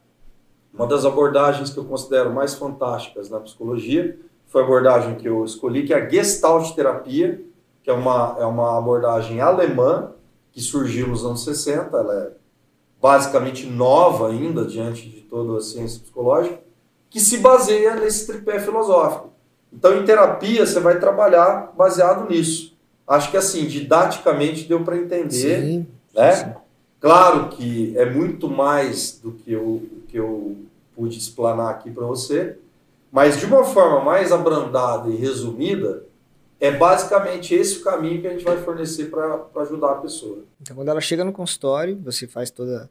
Uma 0.73 0.87
das 0.87 1.05
abordagens 1.05 1.69
que 1.69 1.77
eu 1.77 1.85
considero 1.85 2.33
mais 2.33 2.55
fantásticas 2.55 3.29
na 3.29 3.39
psicologia 3.39 4.17
foi 4.47 4.63
a 4.63 4.65
abordagem 4.65 5.15
que 5.15 5.27
eu 5.27 5.45
escolhi, 5.45 5.83
que 5.83 5.93
é 5.93 5.97
a 5.97 6.09
Gestalt 6.09 6.73
terapia, 6.75 7.43
que 7.83 7.89
é 7.89 7.93
uma, 7.93 8.35
é 8.39 8.45
uma 8.45 8.77
abordagem 8.77 9.39
alemã 9.39 10.11
que 10.53 10.61
surgiu 10.61 11.07
nos 11.07 11.25
anos 11.25 11.43
60, 11.43 11.97
ela 11.97 12.13
é 12.13 12.31
basicamente 13.01 13.65
nova 13.65 14.29
ainda 14.29 14.63
diante 14.63 15.09
de 15.09 15.21
toda 15.21 15.57
a 15.57 15.61
ciência 15.61 15.99
psicológica, 15.99 16.61
que 17.09 17.19
se 17.19 17.39
baseia 17.39 17.95
nesse 17.95 18.25
tripé 18.25 18.59
filosófico. 18.59 19.33
Então, 19.73 19.99
em 19.99 20.05
terapia, 20.05 20.65
você 20.65 20.79
vai 20.79 20.99
trabalhar 20.99 21.73
baseado 21.75 22.29
nisso. 22.29 22.77
Acho 23.07 23.31
que, 23.31 23.37
assim, 23.37 23.65
didaticamente 23.65 24.65
deu 24.65 24.83
para 24.83 24.95
entender. 24.95 25.61
Sim, 25.61 25.87
né? 26.13 26.31
Sim. 26.31 26.53
Claro 27.01 27.49
que 27.49 27.93
é 27.97 28.09
muito 28.09 28.47
mais 28.47 29.19
do 29.21 29.31
que 29.33 29.51
eu, 29.51 29.83
que 30.07 30.17
eu 30.17 30.55
pude 30.95 31.17
explanar 31.17 31.71
aqui 31.71 31.91
para 31.91 32.05
você, 32.05 32.57
mas 33.11 33.37
de 33.37 33.45
uma 33.45 33.65
forma 33.65 33.99
mais 33.99 34.31
abrandada 34.31 35.09
e 35.09 35.15
resumida, 35.15 36.05
é 36.63 36.71
basicamente 36.71 37.53
esse 37.53 37.79
o 37.79 37.83
caminho 37.83 38.21
que 38.21 38.27
a 38.27 38.29
gente 38.29 38.45
vai 38.45 38.55
fornecer 38.55 39.11
para 39.11 39.47
ajudar 39.57 39.91
a 39.91 39.95
pessoa. 39.95 40.45
Então, 40.61 40.77
quando 40.77 40.87
ela 40.87 41.01
chega 41.01 41.25
no 41.25 41.33
consultório, 41.33 41.99
você 42.01 42.25
faz 42.25 42.49
toda 42.49 42.89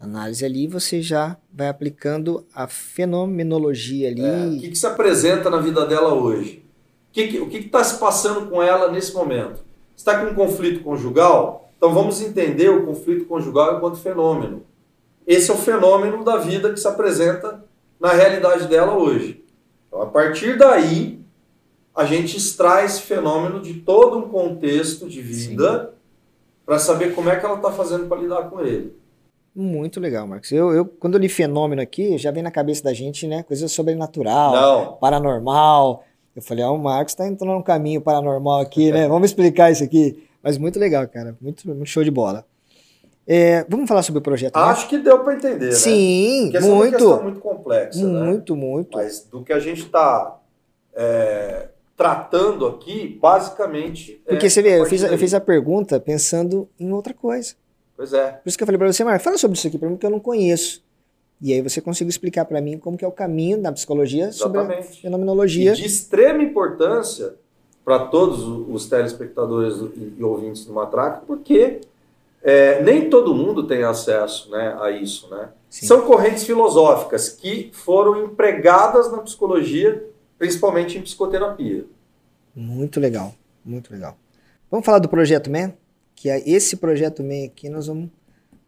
a 0.00 0.04
análise 0.06 0.42
ali, 0.42 0.66
você 0.66 1.02
já 1.02 1.36
vai 1.52 1.68
aplicando 1.68 2.42
a 2.54 2.66
fenomenologia 2.66 4.08
ali. 4.08 4.24
É, 4.24 4.46
o 4.46 4.60
que, 4.62 4.70
que, 4.70 4.78
se 4.78 4.86
apresenta 4.86 5.50
na 5.50 5.58
vida 5.58 5.84
dela 5.84 6.14
hoje? 6.14 6.64
O 7.10 7.12
que 7.12 7.58
está 7.58 7.80
tá 7.80 7.84
se 7.84 7.98
passando 8.00 8.48
com 8.48 8.62
ela 8.62 8.90
nesse 8.90 9.12
momento? 9.12 9.62
Está 9.94 10.18
com 10.18 10.32
um 10.32 10.34
conflito 10.34 10.82
conjugal? 10.82 11.70
Então 11.76 11.92
vamos 11.92 12.22
entender 12.22 12.70
o 12.70 12.86
conflito 12.86 13.26
conjugal 13.26 13.76
enquanto 13.76 13.98
fenômeno. 13.98 14.64
Esse 15.26 15.50
é 15.50 15.54
o 15.54 15.58
fenômeno 15.58 16.24
da 16.24 16.38
vida 16.38 16.72
que 16.72 16.80
se 16.80 16.88
apresenta 16.88 17.62
na 18.00 18.12
realidade 18.14 18.68
dela 18.68 18.96
hoje. 18.96 19.44
Então, 19.86 20.00
a 20.00 20.06
partir 20.06 20.56
daí, 20.56 21.21
a 21.94 22.04
gente 22.04 22.36
extrai 22.36 22.86
esse 22.86 23.02
fenômeno 23.02 23.60
de 23.60 23.74
todo 23.74 24.18
um 24.18 24.28
contexto 24.28 25.08
de 25.08 25.20
vida 25.20 25.92
para 26.64 26.78
saber 26.78 27.14
como 27.14 27.28
é 27.28 27.36
que 27.38 27.44
ela 27.44 27.56
está 27.56 27.70
fazendo 27.70 28.06
para 28.06 28.20
lidar 28.20 28.48
com 28.48 28.60
ele. 28.60 28.96
Muito 29.54 30.00
legal, 30.00 30.26
Marcos. 30.26 30.50
Eu, 30.50 30.72
eu, 30.72 30.86
quando 30.86 31.14
eu 31.14 31.20
li 31.20 31.28
fenômeno 31.28 31.82
aqui, 31.82 32.16
já 32.16 32.30
vem 32.30 32.42
na 32.42 32.50
cabeça 32.50 32.82
da 32.82 32.94
gente, 32.94 33.26
né? 33.26 33.42
Coisa 33.42 33.68
sobrenatural, 33.68 34.52
Não. 34.52 34.92
paranormal. 34.94 36.04
Eu 36.34 36.40
falei, 36.40 36.64
ó, 36.64 36.70
oh, 36.70 36.76
o 36.76 36.78
Marcos 36.78 37.12
está 37.12 37.26
entrando 37.26 37.52
num 37.52 37.62
caminho 37.62 38.00
paranormal 38.00 38.60
aqui, 38.60 38.90
né? 38.90 39.06
Vamos 39.08 39.30
explicar 39.30 39.70
isso 39.70 39.84
aqui. 39.84 40.26
Mas 40.42 40.56
muito 40.56 40.78
legal, 40.78 41.06
cara. 41.06 41.36
Muito, 41.40 41.68
muito 41.68 41.84
show 41.86 42.02
de 42.02 42.10
bola. 42.10 42.46
É, 43.26 43.64
vamos 43.68 43.88
falar 43.88 44.02
sobre 44.02 44.18
o 44.18 44.22
projeto. 44.22 44.56
Né? 44.56 44.62
Acho 44.62 44.82
né? 44.82 44.88
que 44.88 44.98
deu 44.98 45.20
para 45.20 45.34
entender, 45.34 45.72
Sim, 45.72 46.50
né? 46.50 46.60
Sim, 46.60 46.70
muito. 46.70 46.96
É 46.96 46.98
uma 46.98 47.08
questão 47.08 47.22
muito 47.22 47.40
complexa, 47.40 48.04
Muito, 48.04 48.56
né? 48.56 48.60
muito. 48.60 48.98
Mas 48.98 49.28
do 49.30 49.44
que 49.44 49.52
a 49.52 49.60
gente 49.60 49.82
está 49.82 50.40
é, 50.92 51.68
tratando 51.96 52.66
aqui, 52.66 53.18
basicamente. 53.20 54.20
É 54.26 54.30
Porque 54.30 54.46
é 54.46 54.48
você 54.48 54.62
vê, 54.62 54.80
eu 54.80 54.86
fiz, 54.86 55.02
eu 55.02 55.18
fiz 55.18 55.34
a 55.34 55.40
pergunta 55.40 56.00
pensando 56.00 56.68
em 56.78 56.92
outra 56.92 57.14
coisa. 57.14 57.54
Pois 57.96 58.12
é. 58.12 58.32
Por 58.32 58.48
isso 58.48 58.56
que 58.56 58.64
eu 58.64 58.66
falei 58.66 58.78
para 58.78 58.92
você, 58.92 59.04
Marcos, 59.04 59.24
fala 59.24 59.38
sobre 59.38 59.56
isso 59.56 59.66
aqui 59.66 59.78
para 59.78 59.88
mim 59.88 59.96
que 59.96 60.06
eu 60.06 60.10
não 60.10 60.20
conheço. 60.20 60.82
E 61.40 61.52
aí 61.52 61.60
você 61.60 61.80
conseguiu 61.80 62.10
explicar 62.10 62.44
para 62.44 62.60
mim 62.60 62.78
como 62.78 62.96
que 62.96 63.04
é 63.04 63.08
o 63.08 63.12
caminho 63.12 63.60
da 63.60 63.72
psicologia 63.72 64.26
Exatamente. 64.26 64.68
sobre 64.68 64.74
a 64.74 64.82
fenomenologia. 64.82 65.72
E 65.72 65.76
de 65.76 65.86
extrema 65.86 66.42
importância 66.42 67.34
para 67.84 68.06
todos 68.06 68.42
os 68.72 68.88
telespectadores 68.88 69.74
e 70.16 70.22
ouvintes 70.22 70.64
do 70.64 70.72
Matraca, 70.72 71.22
porque 71.26 71.80
é, 72.42 72.80
nem 72.82 73.10
todo 73.10 73.34
mundo 73.34 73.66
tem 73.66 73.82
acesso 73.82 74.50
né, 74.50 74.76
a 74.80 74.90
isso. 74.92 75.28
Né? 75.30 75.48
São 75.68 76.02
correntes 76.02 76.44
filosóficas 76.44 77.28
que 77.28 77.70
foram 77.72 78.24
empregadas 78.24 79.10
na 79.10 79.18
psicologia 79.18 80.11
principalmente 80.42 80.98
em 80.98 81.02
psicoterapia. 81.02 81.84
Muito 82.52 82.98
legal, 82.98 83.32
muito 83.64 83.92
legal. 83.92 84.18
Vamos 84.68 84.84
falar 84.84 84.98
do 84.98 85.08
Projeto 85.08 85.48
MEN? 85.48 85.72
Que 86.16 86.28
é 86.28 86.42
esse 86.50 86.78
Projeto 86.78 87.22
MEN 87.22 87.46
aqui 87.46 87.68
nós 87.68 87.86
vamos 87.86 88.10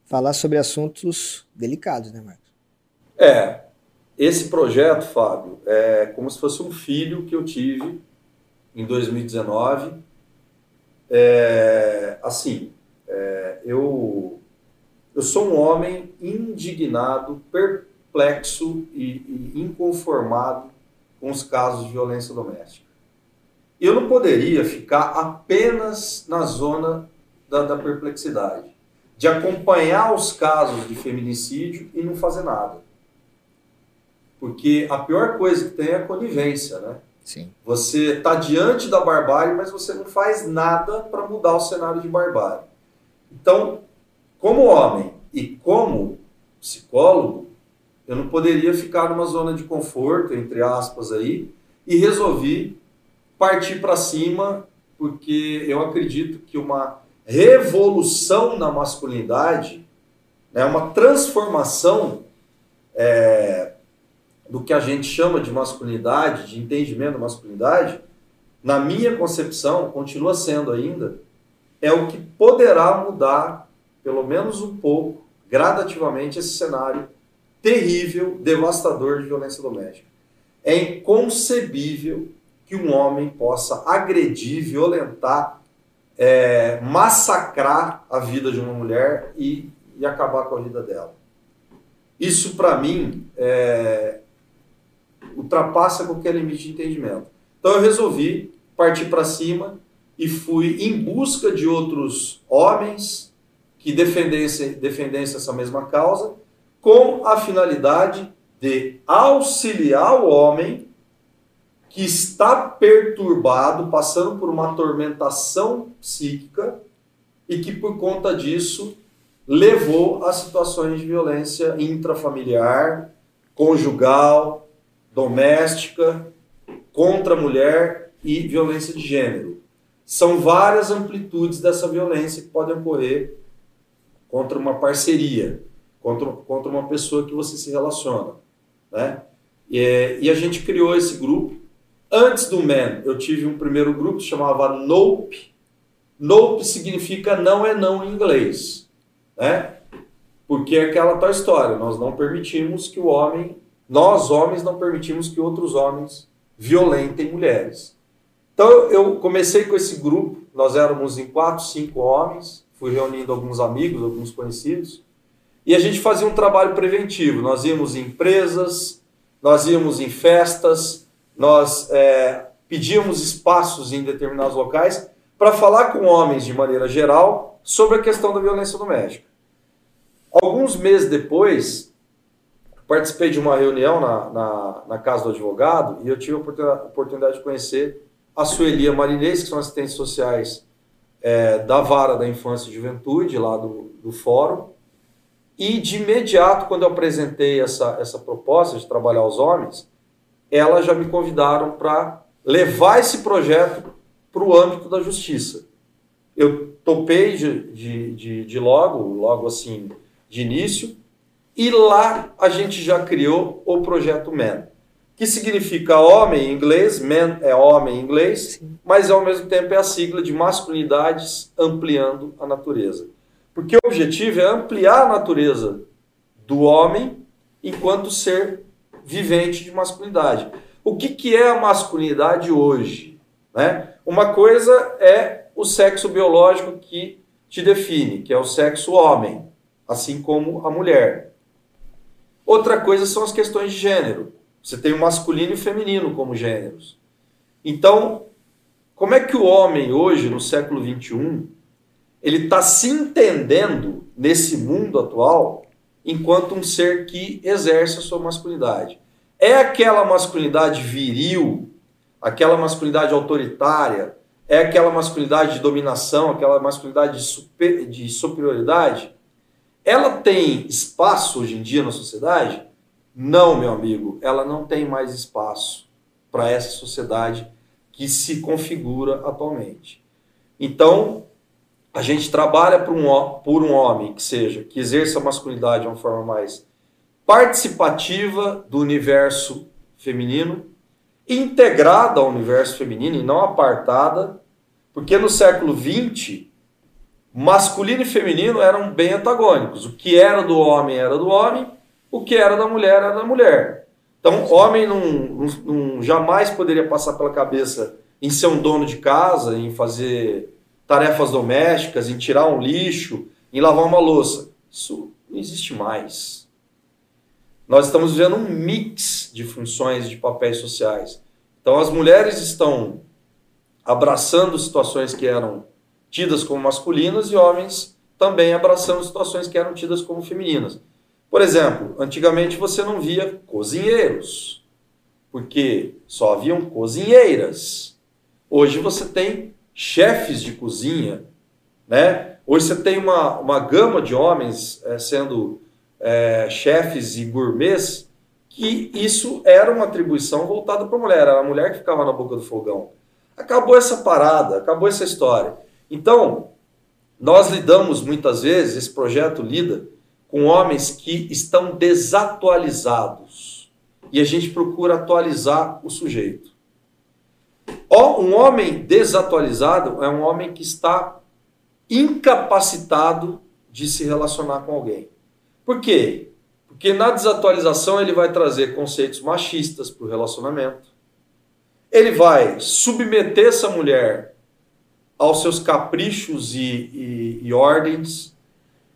falar 0.04 0.34
sobre 0.34 0.56
assuntos 0.56 1.44
delicados, 1.52 2.12
né, 2.12 2.20
Marcos? 2.20 2.54
É, 3.18 3.62
esse 4.16 4.50
projeto, 4.50 5.02
Fábio, 5.02 5.58
é 5.66 6.06
como 6.06 6.30
se 6.30 6.38
fosse 6.38 6.62
um 6.62 6.70
filho 6.70 7.26
que 7.26 7.34
eu 7.34 7.44
tive 7.44 8.00
em 8.72 8.86
2019. 8.86 9.94
É, 11.10 12.18
assim, 12.22 12.72
é, 13.08 13.58
eu, 13.64 14.38
eu 15.12 15.22
sou 15.22 15.48
um 15.48 15.58
homem 15.58 16.14
indignado, 16.22 17.42
perplexo 17.50 18.86
e, 18.94 19.50
e 19.54 19.60
inconformado 19.60 20.73
com 21.24 21.30
os 21.30 21.42
casos 21.42 21.86
de 21.86 21.92
violência 21.92 22.34
doméstica. 22.34 22.84
Eu 23.80 23.94
não 23.94 24.10
poderia 24.10 24.62
ficar 24.62 25.04
apenas 25.12 26.26
na 26.28 26.42
zona 26.42 27.08
da, 27.48 27.62
da 27.62 27.78
perplexidade, 27.78 28.76
de 29.16 29.26
acompanhar 29.26 30.12
os 30.12 30.34
casos 30.34 30.86
de 30.86 30.94
feminicídio 30.94 31.90
e 31.94 32.02
não 32.02 32.14
fazer 32.14 32.42
nada. 32.42 32.76
Porque 34.38 34.86
a 34.90 34.98
pior 34.98 35.38
coisa 35.38 35.70
que 35.70 35.70
tem 35.70 35.88
é 35.92 35.96
a 35.96 36.06
conivência, 36.06 36.78
né? 36.80 36.98
Sim. 37.24 37.50
Você 37.64 38.18
está 38.18 38.34
diante 38.34 38.88
da 38.88 39.00
barbárie, 39.00 39.54
mas 39.54 39.70
você 39.70 39.94
não 39.94 40.04
faz 40.04 40.46
nada 40.46 41.04
para 41.04 41.26
mudar 41.26 41.56
o 41.56 41.60
cenário 41.60 42.02
de 42.02 42.08
barbárie. 42.08 42.66
Então, 43.32 43.80
como 44.38 44.66
homem 44.66 45.14
e 45.32 45.56
como 45.56 46.18
psicólogo, 46.60 47.43
eu 48.06 48.16
não 48.16 48.28
poderia 48.28 48.74
ficar 48.74 49.08
numa 49.08 49.24
zona 49.24 49.54
de 49.54 49.64
conforto, 49.64 50.34
entre 50.34 50.62
aspas, 50.62 51.10
aí, 51.10 51.50
e 51.86 51.96
resolvi 51.96 52.78
partir 53.38 53.80
para 53.80 53.96
cima, 53.96 54.66
porque 54.98 55.64
eu 55.66 55.80
acredito 55.80 56.38
que 56.38 56.58
uma 56.58 56.98
revolução 57.26 58.58
na 58.58 58.70
masculinidade, 58.70 59.84
né, 60.52 60.64
uma 60.64 60.90
transformação 60.90 62.24
é, 62.94 63.72
do 64.48 64.62
que 64.62 64.72
a 64.72 64.80
gente 64.80 65.06
chama 65.06 65.40
de 65.40 65.50
masculinidade, 65.50 66.48
de 66.48 66.60
entendimento 66.60 67.14
da 67.14 67.18
masculinidade, 67.18 68.00
na 68.62 68.78
minha 68.78 69.16
concepção, 69.16 69.90
continua 69.90 70.34
sendo 70.34 70.70
ainda, 70.70 71.18
é 71.80 71.92
o 71.92 72.06
que 72.06 72.18
poderá 72.18 72.98
mudar, 72.98 73.68
pelo 74.02 74.22
menos 74.22 74.62
um 74.62 74.76
pouco, 74.76 75.24
gradativamente, 75.50 76.38
esse 76.38 76.56
cenário 76.56 77.08
terrível, 77.64 78.36
devastador 78.42 79.22
de 79.22 79.28
violência 79.28 79.62
doméstica. 79.62 80.06
É 80.62 80.76
inconcebível 80.76 82.28
que 82.66 82.76
um 82.76 82.92
homem 82.92 83.30
possa 83.30 83.82
agredir, 83.86 84.62
violentar, 84.62 85.62
é, 86.18 86.78
massacrar 86.82 88.04
a 88.10 88.18
vida 88.18 88.52
de 88.52 88.60
uma 88.60 88.74
mulher 88.74 89.32
e, 89.34 89.70
e 89.96 90.04
acabar 90.04 90.44
com 90.44 90.56
a 90.56 90.60
vida 90.60 90.82
dela. 90.82 91.14
Isso, 92.20 92.54
para 92.54 92.78
mim, 92.78 93.26
é, 93.34 94.20
ultrapassa 95.34 96.04
qualquer 96.04 96.34
limite 96.34 96.64
de 96.64 96.72
entendimento. 96.72 97.28
Então, 97.58 97.72
eu 97.72 97.80
resolvi 97.80 98.52
partir 98.76 99.06
para 99.06 99.24
cima 99.24 99.80
e 100.18 100.28
fui 100.28 100.82
em 100.82 101.02
busca 101.02 101.50
de 101.50 101.66
outros 101.66 102.44
homens 102.46 103.34
que 103.78 103.90
defendessem, 103.90 104.74
defendessem 104.74 105.36
essa 105.36 105.52
mesma 105.54 105.86
causa 105.86 106.43
com 106.84 107.26
a 107.26 107.40
finalidade 107.40 108.30
de 108.60 109.00
auxiliar 109.06 110.22
o 110.22 110.28
homem 110.28 110.86
que 111.88 112.04
está 112.04 112.68
perturbado, 112.68 113.90
passando 113.90 114.38
por 114.38 114.50
uma 114.50 114.72
atormentação 114.72 115.92
psíquica 115.98 116.78
e 117.48 117.60
que 117.60 117.72
por 117.72 117.96
conta 117.96 118.36
disso 118.36 118.98
levou 119.48 120.26
a 120.26 120.32
situações 120.34 121.00
de 121.00 121.06
violência 121.06 121.74
intrafamiliar, 121.78 123.14
conjugal, 123.54 124.68
doméstica, 125.10 126.34
contra 126.92 127.32
a 127.32 127.40
mulher 127.40 128.12
e 128.22 128.40
violência 128.40 128.92
de 128.92 129.00
gênero. 129.00 129.62
São 130.04 130.38
várias 130.38 130.90
amplitudes 130.90 131.60
dessa 131.60 131.88
violência 131.88 132.42
que 132.42 132.48
podem 132.48 132.76
ocorrer 132.76 133.38
contra 134.28 134.58
uma 134.58 134.74
parceria 134.74 135.62
contra, 136.04 136.30
contra 136.30 136.70
uma 136.70 136.86
pessoa 136.86 137.24
que 137.26 137.32
você 137.32 137.56
se 137.56 137.70
relaciona. 137.70 138.34
Né? 138.92 139.22
E, 139.70 140.18
e 140.20 140.28
a 140.28 140.34
gente 140.34 140.62
criou 140.62 140.94
esse 140.94 141.16
grupo. 141.16 141.56
Antes 142.12 142.46
do 142.50 142.62
MEN, 142.62 143.00
eu 143.06 143.16
tive 143.16 143.46
um 143.46 143.56
primeiro 143.56 143.94
grupo 143.94 144.18
que 144.18 144.24
chamava 144.24 144.68
NOPE. 144.68 145.54
NOPE 146.20 146.66
significa 146.66 147.36
não 147.36 147.64
é 147.64 147.74
não 147.74 148.04
em 148.04 148.12
inglês. 148.12 148.86
Né? 149.34 149.78
Porque 150.46 150.76
é 150.76 150.90
aquela 150.90 151.16
tal 151.16 151.30
história, 151.30 151.78
nós 151.78 151.98
não 151.98 152.12
permitimos 152.12 152.86
que 152.86 153.00
o 153.00 153.06
homem, 153.06 153.56
nós 153.88 154.30
homens 154.30 154.62
não 154.62 154.78
permitimos 154.78 155.30
que 155.30 155.40
outros 155.40 155.74
homens 155.74 156.28
violentem 156.58 157.32
mulheres. 157.32 157.96
Então 158.52 158.68
eu 158.90 159.16
comecei 159.16 159.64
com 159.64 159.74
esse 159.74 160.00
grupo, 160.00 160.42
nós 160.54 160.76
éramos 160.76 161.16
em 161.16 161.26
quatro, 161.28 161.64
cinco 161.64 162.00
homens, 162.00 162.64
fui 162.74 162.92
reunindo 162.92 163.32
alguns 163.32 163.58
amigos, 163.58 164.02
alguns 164.02 164.30
conhecidos, 164.30 165.02
e 165.66 165.74
a 165.74 165.78
gente 165.78 166.00
fazia 166.00 166.26
um 166.26 166.34
trabalho 166.34 166.74
preventivo. 166.74 167.40
Nós 167.40 167.64
íamos 167.64 167.96
em 167.96 168.02
empresas, 168.02 169.02
nós 169.42 169.66
íamos 169.66 170.00
em 170.00 170.10
festas, 170.10 171.08
nós 171.36 171.90
é, 171.90 172.46
pedíamos 172.68 173.22
espaços 173.22 173.92
em 173.92 174.02
determinados 174.02 174.54
locais 174.54 175.10
para 175.38 175.52
falar 175.52 175.92
com 175.92 176.04
homens 176.04 176.44
de 176.44 176.52
maneira 176.52 176.88
geral 176.88 177.58
sobre 177.62 177.98
a 177.98 178.02
questão 178.02 178.32
da 178.32 178.40
violência 178.40 178.78
doméstica. 178.78 179.26
Alguns 180.30 180.76
meses 180.76 181.08
depois, 181.08 181.94
participei 182.86 183.30
de 183.30 183.38
uma 183.38 183.56
reunião 183.56 184.00
na, 184.00 184.30
na, 184.30 184.82
na, 184.88 184.98
casa 184.98 185.24
do 185.24 185.30
advogado 185.30 186.04
e 186.04 186.08
eu 186.08 186.18
tive 186.18 186.36
a 186.36 186.74
oportunidade 186.84 187.38
de 187.38 187.42
conhecer 187.42 188.02
a 188.36 188.44
Suelia 188.44 188.92
Marinês, 188.92 189.42
que 189.42 189.48
são 189.48 189.58
assistentes 189.58 189.94
sociais 189.94 190.66
é, 191.22 191.58
da 191.58 191.80
Vara 191.80 192.16
da 192.16 192.28
Infância 192.28 192.68
e 192.68 192.74
Juventude, 192.74 193.38
lá 193.38 193.56
do, 193.56 193.92
do 194.02 194.12
Fórum. 194.12 194.73
E 195.58 195.80
de 195.80 195.96
imediato, 195.96 196.66
quando 196.66 196.82
eu 196.82 196.88
apresentei 196.88 197.60
essa, 197.60 197.96
essa 198.00 198.18
proposta 198.18 198.78
de 198.78 198.86
trabalhar 198.86 199.24
os 199.24 199.38
homens, 199.38 199.88
elas 200.50 200.84
já 200.84 200.94
me 200.94 201.06
convidaram 201.06 201.72
para 201.72 202.22
levar 202.44 202.98
esse 202.98 203.18
projeto 203.18 203.94
para 204.32 204.42
o 204.42 204.56
âmbito 204.56 204.88
da 204.88 205.00
justiça. 205.00 205.66
Eu 206.36 206.74
topei 206.84 207.36
de, 207.36 207.72
de, 207.72 208.14
de, 208.14 208.44
de 208.44 208.58
logo, 208.58 208.98
logo 209.14 209.46
assim, 209.46 209.90
de 210.28 210.42
início, 210.42 210.96
e 211.56 211.70
lá 211.70 212.34
a 212.38 212.48
gente 212.48 212.82
já 212.82 213.04
criou 213.04 213.62
o 213.64 213.80
projeto 213.80 214.32
Man, 214.32 214.66
que 215.14 215.26
significa 215.26 216.00
homem 216.00 216.48
em 216.48 216.52
inglês, 216.52 217.00
man 217.00 217.38
é 217.40 217.54
homem 217.54 217.96
em 217.96 218.00
inglês, 218.00 218.58
Sim. 218.58 218.76
mas 218.84 219.10
ao 219.10 219.24
mesmo 219.24 219.46
tempo 219.46 219.72
é 219.72 219.76
a 219.76 219.84
sigla 219.84 220.20
de 220.20 220.32
masculinidades 220.32 221.52
ampliando 221.56 222.34
a 222.40 222.46
natureza. 222.46 223.06
Porque 223.54 223.76
o 223.76 223.86
objetivo 223.86 224.40
é 224.40 224.46
ampliar 224.46 225.04
a 225.04 225.08
natureza 225.08 225.82
do 226.46 226.60
homem 226.62 227.24
enquanto 227.62 228.10
ser 228.10 228.64
vivente 229.04 229.62
de 229.62 229.70
masculinidade. 229.70 230.50
O 230.82 230.96
que, 230.96 231.10
que 231.10 231.34
é 231.34 231.50
a 231.50 231.60
masculinidade 231.60 232.50
hoje? 232.50 233.18
Né? 233.54 233.94
Uma 234.04 234.34
coisa 234.34 234.72
é 234.98 235.46
o 235.54 235.64
sexo 235.64 236.08
biológico 236.08 236.78
que 236.78 237.22
te 237.48 237.62
define, 237.62 238.22
que 238.22 238.32
é 238.32 238.36
o 238.36 238.44
sexo 238.44 238.92
homem, 238.92 239.48
assim 239.86 240.20
como 240.20 240.66
a 240.66 240.70
mulher. 240.70 241.32
Outra 242.44 242.80
coisa 242.80 243.06
são 243.06 243.22
as 243.22 243.32
questões 243.32 243.72
de 243.72 243.78
gênero. 243.78 244.34
Você 244.62 244.76
tem 244.76 244.92
o 244.92 244.98
masculino 244.98 245.52
e 245.52 245.54
o 245.54 245.58
feminino 245.58 246.14
como 246.14 246.34
gêneros. 246.34 246.98
Então, 247.64 248.26
como 248.94 249.14
é 249.14 249.20
que 249.20 249.36
o 249.36 249.44
homem 249.44 249.92
hoje, 249.92 250.28
no 250.28 250.40
século 250.40 250.82
XXI, 250.82 251.48
ele 252.24 252.44
está 252.44 252.62
se 252.62 252.88
entendendo 252.88 254.08
nesse 254.16 254.56
mundo 254.56 254.98
atual 254.98 255.66
enquanto 256.02 256.54
um 256.54 256.62
ser 256.62 257.04
que 257.04 257.38
exerce 257.44 257.98
a 257.98 258.00
sua 258.00 258.18
masculinidade? 258.18 258.98
É 259.38 259.56
aquela 259.56 260.06
masculinidade 260.06 260.80
viril, 260.80 261.70
aquela 262.22 262.56
masculinidade 262.56 263.12
autoritária, 263.12 264.16
é 264.48 264.56
aquela 264.56 264.90
masculinidade 264.90 265.54
de 265.56 265.60
dominação, 265.60 266.30
aquela 266.30 266.58
masculinidade 266.58 267.18
de, 267.18 267.24
super, 267.24 267.86
de 267.86 268.08
superioridade? 268.08 269.14
Ela 269.84 270.16
tem 270.16 270.66
espaço 270.66 271.42
hoje 271.42 271.56
em 271.56 271.62
dia 271.62 271.82
na 271.82 271.92
sociedade? 271.92 272.62
Não, 273.14 273.54
meu 273.54 273.70
amigo, 273.70 274.18
ela 274.22 274.46
não 274.46 274.64
tem 274.64 274.88
mais 274.88 275.12
espaço 275.12 275.90
para 276.32 276.50
essa 276.50 276.70
sociedade 276.70 277.46
que 277.92 278.08
se 278.08 278.40
configura 278.40 279.28
atualmente. 279.28 280.02
Então, 280.58 281.26
a 281.94 282.02
gente 282.02 282.28
trabalha 282.28 282.80
por 282.80 282.92
um, 282.92 283.30
por 283.44 283.62
um 283.62 283.72
homem 283.72 284.12
que 284.12 284.22
seja, 284.22 284.64
que 284.64 284.80
exerça 284.80 285.20
a 285.20 285.22
masculinidade 285.22 285.82
de 285.82 285.88
uma 285.88 285.96
forma 285.96 286.24
mais 286.24 286.66
participativa 287.24 288.66
do 288.68 288.80
universo 288.80 289.68
feminino, 289.96 290.66
integrada 291.26 292.20
ao 292.20 292.28
universo 292.28 292.76
feminino 292.76 293.16
e 293.16 293.22
não 293.22 293.40
apartada, 293.40 294.42
porque 294.92 295.16
no 295.16 295.30
século 295.30 295.74
XX 295.74 296.46
masculino 297.32 298.02
e 298.02 298.06
feminino 298.06 298.60
eram 298.60 298.92
bem 298.92 299.12
antagônicos. 299.12 299.86
O 299.86 299.92
que 299.92 300.18
era 300.18 300.42
do 300.42 300.58
homem 300.58 300.96
era 300.96 301.16
do 301.16 301.28
homem, 301.28 301.66
o 302.10 302.24
que 302.24 302.36
era 302.36 302.56
da 302.56 302.66
mulher 302.66 302.96
era 302.96 303.14
da 303.14 303.24
mulher. 303.24 303.88
Então, 304.20 304.50
homem 304.52 304.86
não, 304.86 305.00
não, 305.64 306.02
jamais 306.02 306.50
poderia 306.50 306.88
passar 306.88 307.14
pela 307.14 307.30
cabeça 307.30 307.96
em 308.20 308.30
ser 308.30 308.46
um 308.46 308.60
dono 308.60 308.86
de 308.86 308.96
casa, 308.96 309.56
em 309.56 309.70
fazer 309.70 310.53
tarefas 310.86 311.30
domésticas, 311.30 312.08
em 312.08 312.18
tirar 312.18 312.48
um 312.48 312.60
lixo, 312.60 313.26
em 313.52 313.60
lavar 313.60 313.84
uma 313.84 313.98
louça. 313.98 314.50
Isso 314.70 315.12
não 315.28 315.38
existe 315.38 315.72
mais. 315.72 316.48
Nós 317.66 317.86
estamos 317.86 318.12
vivendo 318.12 318.36
um 318.36 318.48
mix 318.48 319.30
de 319.32 319.44
funções 319.44 320.08
de 320.08 320.16
papéis 320.16 320.58
sociais. 320.58 321.22
Então, 321.60 321.78
as 321.78 321.88
mulheres 321.88 322.38
estão 322.38 323.00
abraçando 323.84 324.58
situações 324.58 325.14
que 325.14 325.26
eram 325.26 325.64
tidas 326.10 326.44
como 326.44 326.62
masculinas 326.62 327.30
e 327.30 327.36
homens 327.36 327.94
também 328.18 328.52
abraçando 328.52 329.04
situações 329.04 329.48
que 329.48 329.58
eram 329.58 329.74
tidas 329.74 330.02
como 330.02 330.22
femininas. 330.22 330.80
Por 331.30 331.42
exemplo, 331.42 331.96
antigamente 331.98 332.56
você 332.56 332.82
não 332.82 333.00
via 333.00 333.40
cozinheiros, 333.46 334.64
porque 335.32 335.96
só 336.06 336.34
haviam 336.34 336.66
cozinheiras. 336.66 337.98
Hoje 338.48 338.78
você 338.78 339.06
tem 339.06 339.53
chefes 339.74 340.40
de 340.40 340.52
cozinha, 340.52 341.24
né? 341.86 342.36
Hoje 342.46 342.66
você 342.66 342.76
tem 342.76 342.98
uma, 342.98 343.40
uma 343.40 343.58
gama 343.58 344.00
de 344.00 344.14
homens 344.14 344.82
é, 344.84 344.98
sendo 344.98 345.60
é, 345.98 346.48
chefes 346.48 347.16
e 347.16 347.24
gourmets, 347.24 348.08
que 348.48 348.90
isso 348.94 349.42
era 349.44 349.72
uma 349.72 349.84
atribuição 349.84 350.46
voltada 350.46 350.86
para 350.86 350.96
a 350.96 351.00
mulher, 351.00 351.18
era 351.18 351.40
a 351.40 351.42
mulher 351.42 351.72
que 351.72 351.78
ficava 351.78 352.04
na 352.04 352.12
boca 352.12 352.36
do 352.36 352.42
fogão. 352.42 352.90
Acabou 353.36 353.76
essa 353.76 353.96
parada, 353.98 354.58
acabou 354.58 354.86
essa 354.86 355.02
história. 355.02 355.56
Então, 355.90 356.50
nós 357.18 357.50
lidamos 357.50 358.00
muitas 358.00 358.42
vezes, 358.42 358.76
esse 358.76 358.94
projeto 358.94 359.42
lida 359.42 359.88
com 360.28 360.44
homens 360.44 360.90
que 360.90 361.26
estão 361.30 361.74
desatualizados 361.74 363.72
e 364.12 364.20
a 364.20 364.24
gente 364.24 364.50
procura 364.50 364.94
atualizar 364.94 365.80
o 365.82 365.90
sujeito. 365.90 366.53
Um 367.90 368.34
homem 368.34 368.84
desatualizado 368.84 370.02
é 370.02 370.08
um 370.08 370.22
homem 370.22 370.52
que 370.52 370.62
está 370.62 371.20
incapacitado 371.90 373.40
de 373.70 373.86
se 373.86 374.04
relacionar 374.04 374.60
com 374.60 374.72
alguém. 374.72 375.08
Por 375.64 375.80
quê? 375.80 376.30
Porque 376.66 376.92
na 376.92 377.10
desatualização 377.10 378.00
ele 378.00 378.12
vai 378.12 378.32
trazer 378.32 378.74
conceitos 378.74 379.20
machistas 379.20 379.90
para 379.90 380.06
o 380.06 380.08
relacionamento. 380.08 380.88
Ele 381.90 382.12
vai 382.12 382.58
submeter 382.60 383.48
essa 383.48 383.68
mulher 383.68 384.34
aos 385.18 385.42
seus 385.42 385.58
caprichos 385.58 386.54
e, 386.54 386.60
e, 386.60 387.40
e 387.42 387.52
ordens. 387.52 388.36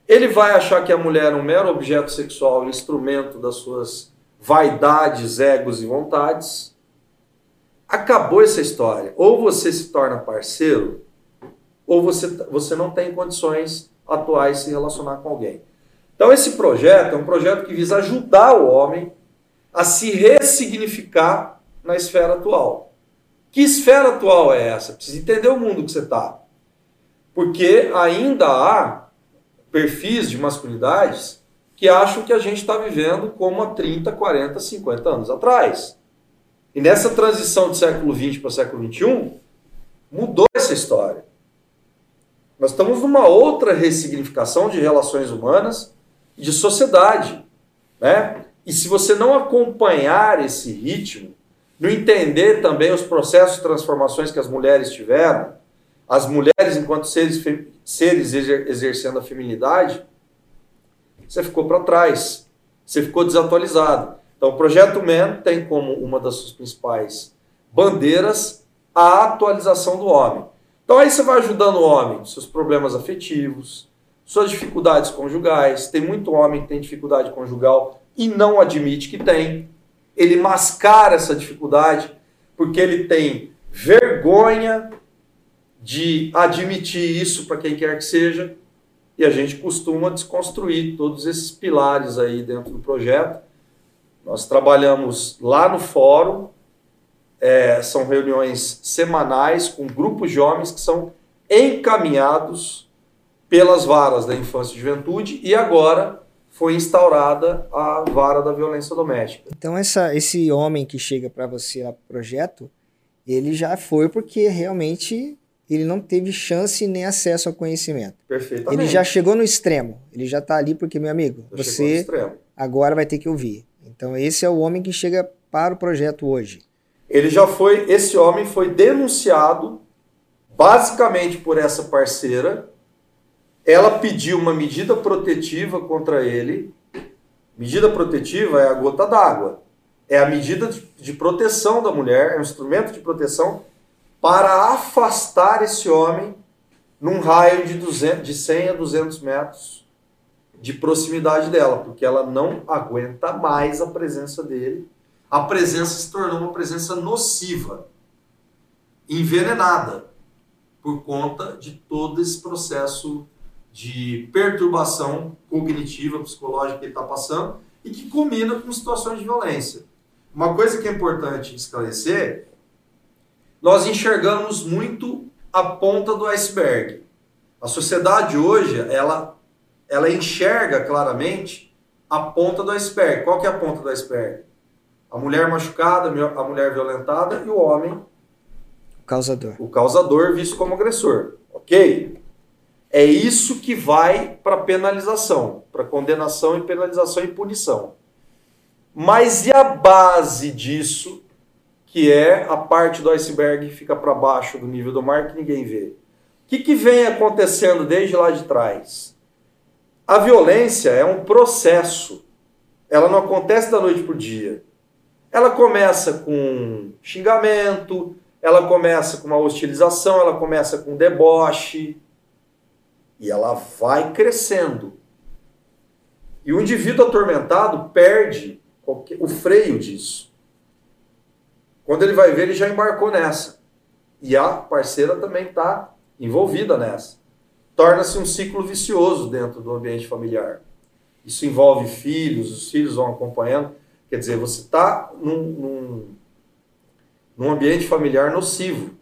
Ele 0.06 0.28
vai 0.28 0.52
achar 0.52 0.84
que 0.84 0.92
a 0.92 0.96
mulher 0.96 1.32
é 1.32 1.36
um 1.36 1.42
mero 1.42 1.68
objeto 1.68 2.10
sexual, 2.10 2.62
um 2.62 2.68
instrumento 2.68 3.38
das 3.38 3.56
suas 3.56 4.12
vaidades, 4.40 5.38
egos 5.38 5.82
e 5.82 5.86
vontades. 5.86 6.76
Acabou 7.88 8.42
essa 8.42 8.60
história. 8.60 9.14
Ou 9.16 9.40
você 9.40 9.72
se 9.72 9.88
torna 9.90 10.18
parceiro, 10.18 11.04
ou 11.86 12.02
você, 12.02 12.26
você 12.50 12.76
não 12.76 12.90
tem 12.90 13.14
condições 13.14 13.90
atuais 14.06 14.58
de 14.58 14.64
se 14.64 14.70
relacionar 14.70 15.16
com 15.18 15.30
alguém. 15.30 15.62
Então, 16.14 16.32
esse 16.32 16.52
projeto 16.52 17.14
é 17.14 17.16
um 17.16 17.24
projeto 17.24 17.64
que 17.64 17.72
visa 17.72 17.96
ajudar 17.96 18.54
o 18.54 18.68
homem 18.68 19.12
a 19.72 19.84
se 19.84 20.10
ressignificar 20.10 21.60
na 21.82 21.96
esfera 21.96 22.34
atual. 22.34 22.92
Que 23.50 23.62
esfera 23.62 24.10
atual 24.10 24.52
é 24.52 24.68
essa? 24.68 24.92
Precisa 24.92 25.18
entender 25.18 25.48
o 25.48 25.58
mundo 25.58 25.84
que 25.84 25.92
você 25.92 26.00
está. 26.00 26.40
Porque 27.32 27.90
ainda 27.94 28.46
há 28.46 29.08
perfis 29.70 30.28
de 30.28 30.36
masculinidades 30.36 31.42
que 31.76 31.88
acham 31.88 32.24
que 32.24 32.32
a 32.32 32.38
gente 32.38 32.58
está 32.58 32.76
vivendo 32.76 33.30
como 33.30 33.62
há 33.62 33.70
30, 33.70 34.10
40, 34.12 34.58
50 34.58 35.08
anos 35.08 35.30
atrás. 35.30 35.97
E 36.78 36.80
nessa 36.80 37.10
transição 37.10 37.72
de 37.72 37.76
século 37.76 38.14
XX 38.14 38.38
para 38.38 38.50
século 38.52 38.86
XXI, 38.86 39.32
mudou 40.12 40.46
essa 40.54 40.72
história. 40.72 41.24
Nós 42.56 42.70
estamos 42.70 43.00
numa 43.00 43.26
outra 43.26 43.74
ressignificação 43.74 44.70
de 44.70 44.78
relações 44.78 45.32
humanas 45.32 45.92
e 46.36 46.42
de 46.42 46.52
sociedade. 46.52 47.44
Né? 48.00 48.44
E 48.64 48.72
se 48.72 48.86
você 48.86 49.16
não 49.16 49.36
acompanhar 49.36 50.38
esse 50.44 50.70
ritmo, 50.70 51.34
no 51.80 51.90
entender 51.90 52.62
também 52.62 52.92
os 52.92 53.02
processos 53.02 53.56
de 53.56 53.62
transformações 53.62 54.30
que 54.30 54.38
as 54.38 54.46
mulheres 54.46 54.92
tiveram, 54.92 55.54
as 56.08 56.28
mulheres 56.28 56.76
enquanto 56.76 57.08
seres, 57.08 57.42
seres 57.84 58.32
exercendo 58.32 59.18
a 59.18 59.22
feminidade, 59.22 60.00
você 61.28 61.42
ficou 61.42 61.66
para 61.66 61.80
trás, 61.80 62.48
você 62.86 63.02
ficou 63.02 63.24
desatualizado. 63.24 64.17
Então, 64.38 64.50
o 64.50 64.56
Projeto 64.56 65.02
Men 65.02 65.42
tem 65.42 65.66
como 65.66 65.92
uma 65.92 66.18
das 66.18 66.36
suas 66.36 66.52
principais 66.52 67.34
bandeiras 67.72 68.64
a 68.94 69.24
atualização 69.24 69.98
do 69.98 70.06
homem. 70.06 70.44
Então, 70.84 70.96
aí 70.96 71.10
você 71.10 71.22
vai 71.22 71.40
ajudando 71.40 71.76
o 71.76 71.82
homem, 71.82 72.24
seus 72.24 72.46
problemas 72.46 72.94
afetivos, 72.94 73.88
suas 74.24 74.50
dificuldades 74.50 75.10
conjugais. 75.10 75.88
Tem 75.88 76.00
muito 76.00 76.32
homem 76.32 76.62
que 76.62 76.68
tem 76.68 76.80
dificuldade 76.80 77.32
conjugal 77.32 78.00
e 78.16 78.28
não 78.28 78.60
admite 78.60 79.08
que 79.08 79.18
tem. 79.18 79.68
Ele 80.16 80.36
mascara 80.36 81.14
essa 81.14 81.34
dificuldade 81.34 82.10
porque 82.56 82.80
ele 82.80 83.04
tem 83.04 83.52
vergonha 83.70 84.90
de 85.82 86.30
admitir 86.34 87.20
isso 87.22 87.46
para 87.46 87.56
quem 87.56 87.76
quer 87.76 87.96
que 87.96 88.04
seja. 88.04 88.56
E 89.16 89.24
a 89.24 89.30
gente 89.30 89.56
costuma 89.56 90.10
desconstruir 90.10 90.96
todos 90.96 91.26
esses 91.26 91.50
pilares 91.50 92.18
aí 92.18 92.42
dentro 92.42 92.72
do 92.72 92.78
projeto. 92.78 93.47
Nós 94.28 94.46
trabalhamos 94.46 95.38
lá 95.40 95.70
no 95.70 95.78
fórum, 95.78 96.50
é, 97.40 97.80
são 97.80 98.06
reuniões 98.06 98.78
semanais 98.82 99.70
com 99.70 99.86
grupos 99.86 100.30
de 100.30 100.38
homens 100.38 100.70
que 100.70 100.82
são 100.82 101.12
encaminhados 101.48 102.90
pelas 103.48 103.86
varas 103.86 104.26
da 104.26 104.34
infância 104.34 104.74
e 104.74 104.80
juventude 104.80 105.40
e 105.42 105.54
agora 105.54 106.22
foi 106.50 106.74
instaurada 106.74 107.66
a 107.72 108.04
vara 108.10 108.42
da 108.42 108.52
violência 108.52 108.94
doméstica. 108.94 109.48
Então 109.56 109.78
essa, 109.78 110.14
esse 110.14 110.52
homem 110.52 110.84
que 110.84 110.98
chega 110.98 111.30
para 111.30 111.46
você 111.46 111.82
no 111.82 111.94
projeto, 112.06 112.70
ele 113.26 113.54
já 113.54 113.78
foi 113.78 114.10
porque 114.10 114.46
realmente 114.48 115.38
ele 115.70 115.84
não 115.84 116.00
teve 116.00 116.32
chance 116.32 116.86
nem 116.86 117.06
acesso 117.06 117.48
ao 117.48 117.54
conhecimento. 117.54 118.16
Perfeitamente. 118.28 118.78
Ele 118.78 118.88
já 118.90 119.02
chegou 119.02 119.34
no 119.34 119.42
extremo. 119.42 120.02
Ele 120.12 120.26
já 120.26 120.38
está 120.38 120.56
ali 120.56 120.74
porque, 120.74 120.98
meu 120.98 121.10
amigo, 121.10 121.46
já 121.50 121.64
você 121.64 122.06
agora 122.54 122.94
vai 122.94 123.06
ter 123.06 123.16
que 123.18 123.28
ouvir. 123.28 123.67
Então 123.98 124.16
esse 124.16 124.44
é 124.44 124.48
o 124.48 124.58
homem 124.58 124.80
que 124.80 124.92
chega 124.92 125.28
para 125.50 125.74
o 125.74 125.76
projeto 125.76 126.24
hoje. 126.24 126.60
Ele 127.10 127.28
já 127.28 127.48
foi, 127.48 127.90
esse 127.90 128.16
homem 128.16 128.46
foi 128.46 128.70
denunciado 128.70 129.80
basicamente 130.56 131.38
por 131.38 131.58
essa 131.58 131.82
parceira. 131.82 132.70
Ela 133.66 133.98
pediu 133.98 134.38
uma 134.38 134.54
medida 134.54 134.94
protetiva 134.94 135.80
contra 135.80 136.24
ele. 136.24 136.72
Medida 137.56 137.90
protetiva 137.90 138.62
é 138.62 138.68
a 138.68 138.74
gota 138.74 139.04
d'água. 139.04 139.62
É 140.08 140.16
a 140.16 140.26
medida 140.26 140.70
de 140.96 141.12
proteção 141.12 141.82
da 141.82 141.90
mulher, 141.90 142.34
é 142.34 142.38
um 142.38 142.42
instrumento 142.42 142.92
de 142.92 143.00
proteção 143.00 143.64
para 144.20 144.74
afastar 144.74 145.60
esse 145.64 145.88
homem 145.88 146.36
num 147.00 147.18
raio 147.18 147.66
de, 147.66 147.74
200, 147.74 148.24
de 148.24 148.32
100 148.32 148.68
a 148.68 148.72
200 148.74 149.20
metros 149.20 149.87
de 150.60 150.72
proximidade 150.72 151.50
dela, 151.50 151.78
porque 151.78 152.04
ela 152.04 152.26
não 152.26 152.62
aguenta 152.66 153.32
mais 153.32 153.80
a 153.80 153.86
presença 153.86 154.42
dele. 154.42 154.88
A 155.30 155.40
presença 155.40 155.94
se 155.94 156.10
tornou 156.10 156.40
uma 156.40 156.52
presença 156.52 156.96
nociva, 156.96 157.86
envenenada, 159.08 160.06
por 160.82 161.02
conta 161.02 161.56
de 161.56 161.72
todo 161.88 162.20
esse 162.20 162.40
processo 162.40 163.26
de 163.72 164.28
perturbação 164.32 165.36
cognitiva, 165.48 166.18
psicológica 166.20 166.78
que 166.78 166.86
ele 166.86 166.92
está 166.92 167.02
passando 167.02 167.58
e 167.84 167.90
que 167.90 168.08
combina 168.08 168.58
com 168.58 168.72
situações 168.72 169.18
de 169.18 169.24
violência. 169.24 169.84
Uma 170.34 170.54
coisa 170.54 170.80
que 170.80 170.88
é 170.88 170.92
importante 170.92 171.54
esclarecer, 171.54 172.48
nós 173.60 173.86
enxergamos 173.86 174.64
muito 174.64 175.26
a 175.52 175.62
ponta 175.64 176.16
do 176.16 176.26
iceberg. 176.26 177.02
A 177.60 177.66
sociedade 177.66 178.36
hoje, 178.36 178.78
ela 178.90 179.37
ela 179.88 180.10
enxerga 180.10 180.84
claramente 180.84 181.76
a 182.08 182.20
ponta 182.20 182.62
do 182.62 182.70
iceberg. 182.70 183.24
Qual 183.24 183.40
que 183.40 183.46
é 183.46 183.50
a 183.50 183.58
ponta 183.58 183.80
do 183.80 183.88
iceberg? 183.88 184.42
A 185.10 185.18
mulher 185.18 185.48
machucada, 185.48 186.08
a 186.08 186.44
mulher 186.44 186.74
violentada 186.74 187.42
e 187.44 187.48
o 187.48 187.58
homem. 187.58 187.92
O 189.00 189.04
causador. 189.06 189.54
O 189.58 189.68
causador 189.68 190.34
visto 190.34 190.56
como 190.56 190.74
agressor. 190.74 191.34
Ok? 191.52 192.20
É 192.90 193.04
isso 193.04 193.60
que 193.60 193.74
vai 193.74 194.38
para 194.42 194.58
penalização, 194.58 195.64
para 195.70 195.84
condenação 195.84 196.56
e 196.56 196.62
penalização 196.62 197.24
e 197.24 197.28
punição. 197.28 197.94
Mas 198.94 199.46
e 199.46 199.52
a 199.52 199.62
base 199.62 200.50
disso, 200.50 201.22
que 201.86 202.10
é 202.10 202.44
a 202.48 202.56
parte 202.56 203.02
do 203.02 203.10
iceberg 203.10 203.68
que 203.68 203.74
fica 203.74 203.94
para 203.94 204.14
baixo 204.14 204.58
do 204.58 204.66
nível 204.66 204.92
do 204.92 205.02
mar 205.02 205.28
que 205.28 205.38
ninguém 205.38 205.64
vê? 205.64 205.92
O 206.44 206.48
que, 206.48 206.58
que 206.60 206.74
vem 206.74 207.06
acontecendo 207.06 207.84
desde 207.84 208.16
lá 208.16 208.30
de 208.30 208.44
trás? 208.44 209.17
A 210.08 210.16
violência 210.16 210.88
é 210.88 211.04
um 211.04 211.22
processo. 211.22 212.24
Ela 212.88 213.10
não 213.10 213.18
acontece 213.18 213.70
da 213.70 213.78
noite 213.78 214.02
para 214.02 214.14
o 214.14 214.18
dia. 214.18 214.64
Ela 215.30 215.50
começa 215.50 216.20
com 216.20 216.92
xingamento, 217.02 218.16
ela 218.40 218.66
começa 218.66 219.18
com 219.18 219.26
uma 219.26 219.36
hostilização, 219.36 220.18
ela 220.18 220.38
começa 220.38 220.78
com 220.78 220.96
deboche 220.96 222.00
e 223.20 223.30
ela 223.30 223.52
vai 223.52 224.14
crescendo. 224.14 224.94
E 226.42 226.54
o 226.54 226.60
indivíduo 226.62 227.06
atormentado 227.06 227.90
perde 227.90 228.62
o 228.86 229.28
freio 229.28 229.78
disso. 229.78 230.32
Quando 231.84 232.02
ele 232.02 232.14
vai 232.14 232.32
ver, 232.32 232.44
ele 232.44 232.54
já 232.54 232.66
embarcou 232.66 233.10
nessa. 233.10 233.60
E 234.22 234.34
a 234.34 234.48
parceira 234.54 235.16
também 235.16 235.48
está 235.48 235.94
envolvida 236.18 236.78
nessa 236.78 237.18
torna-se 237.78 238.18
um 238.18 238.26
ciclo 238.26 238.60
vicioso 238.64 239.30
dentro 239.30 239.60
do 239.60 239.70
ambiente 239.70 240.04
familiar. 240.04 240.60
Isso 241.24 241.46
envolve 241.46 241.86
filhos, 241.86 242.50
os 242.50 242.72
filhos 242.72 242.96
vão 242.96 243.12
acompanhando. 243.12 243.70
Quer 244.10 244.18
dizer, 244.18 244.36
você 244.36 244.62
está 244.62 245.12
num, 245.22 245.42
num, 245.44 246.08
num 247.36 247.52
ambiente 247.52 247.86
familiar 247.86 248.32
nocivo, 248.32 248.96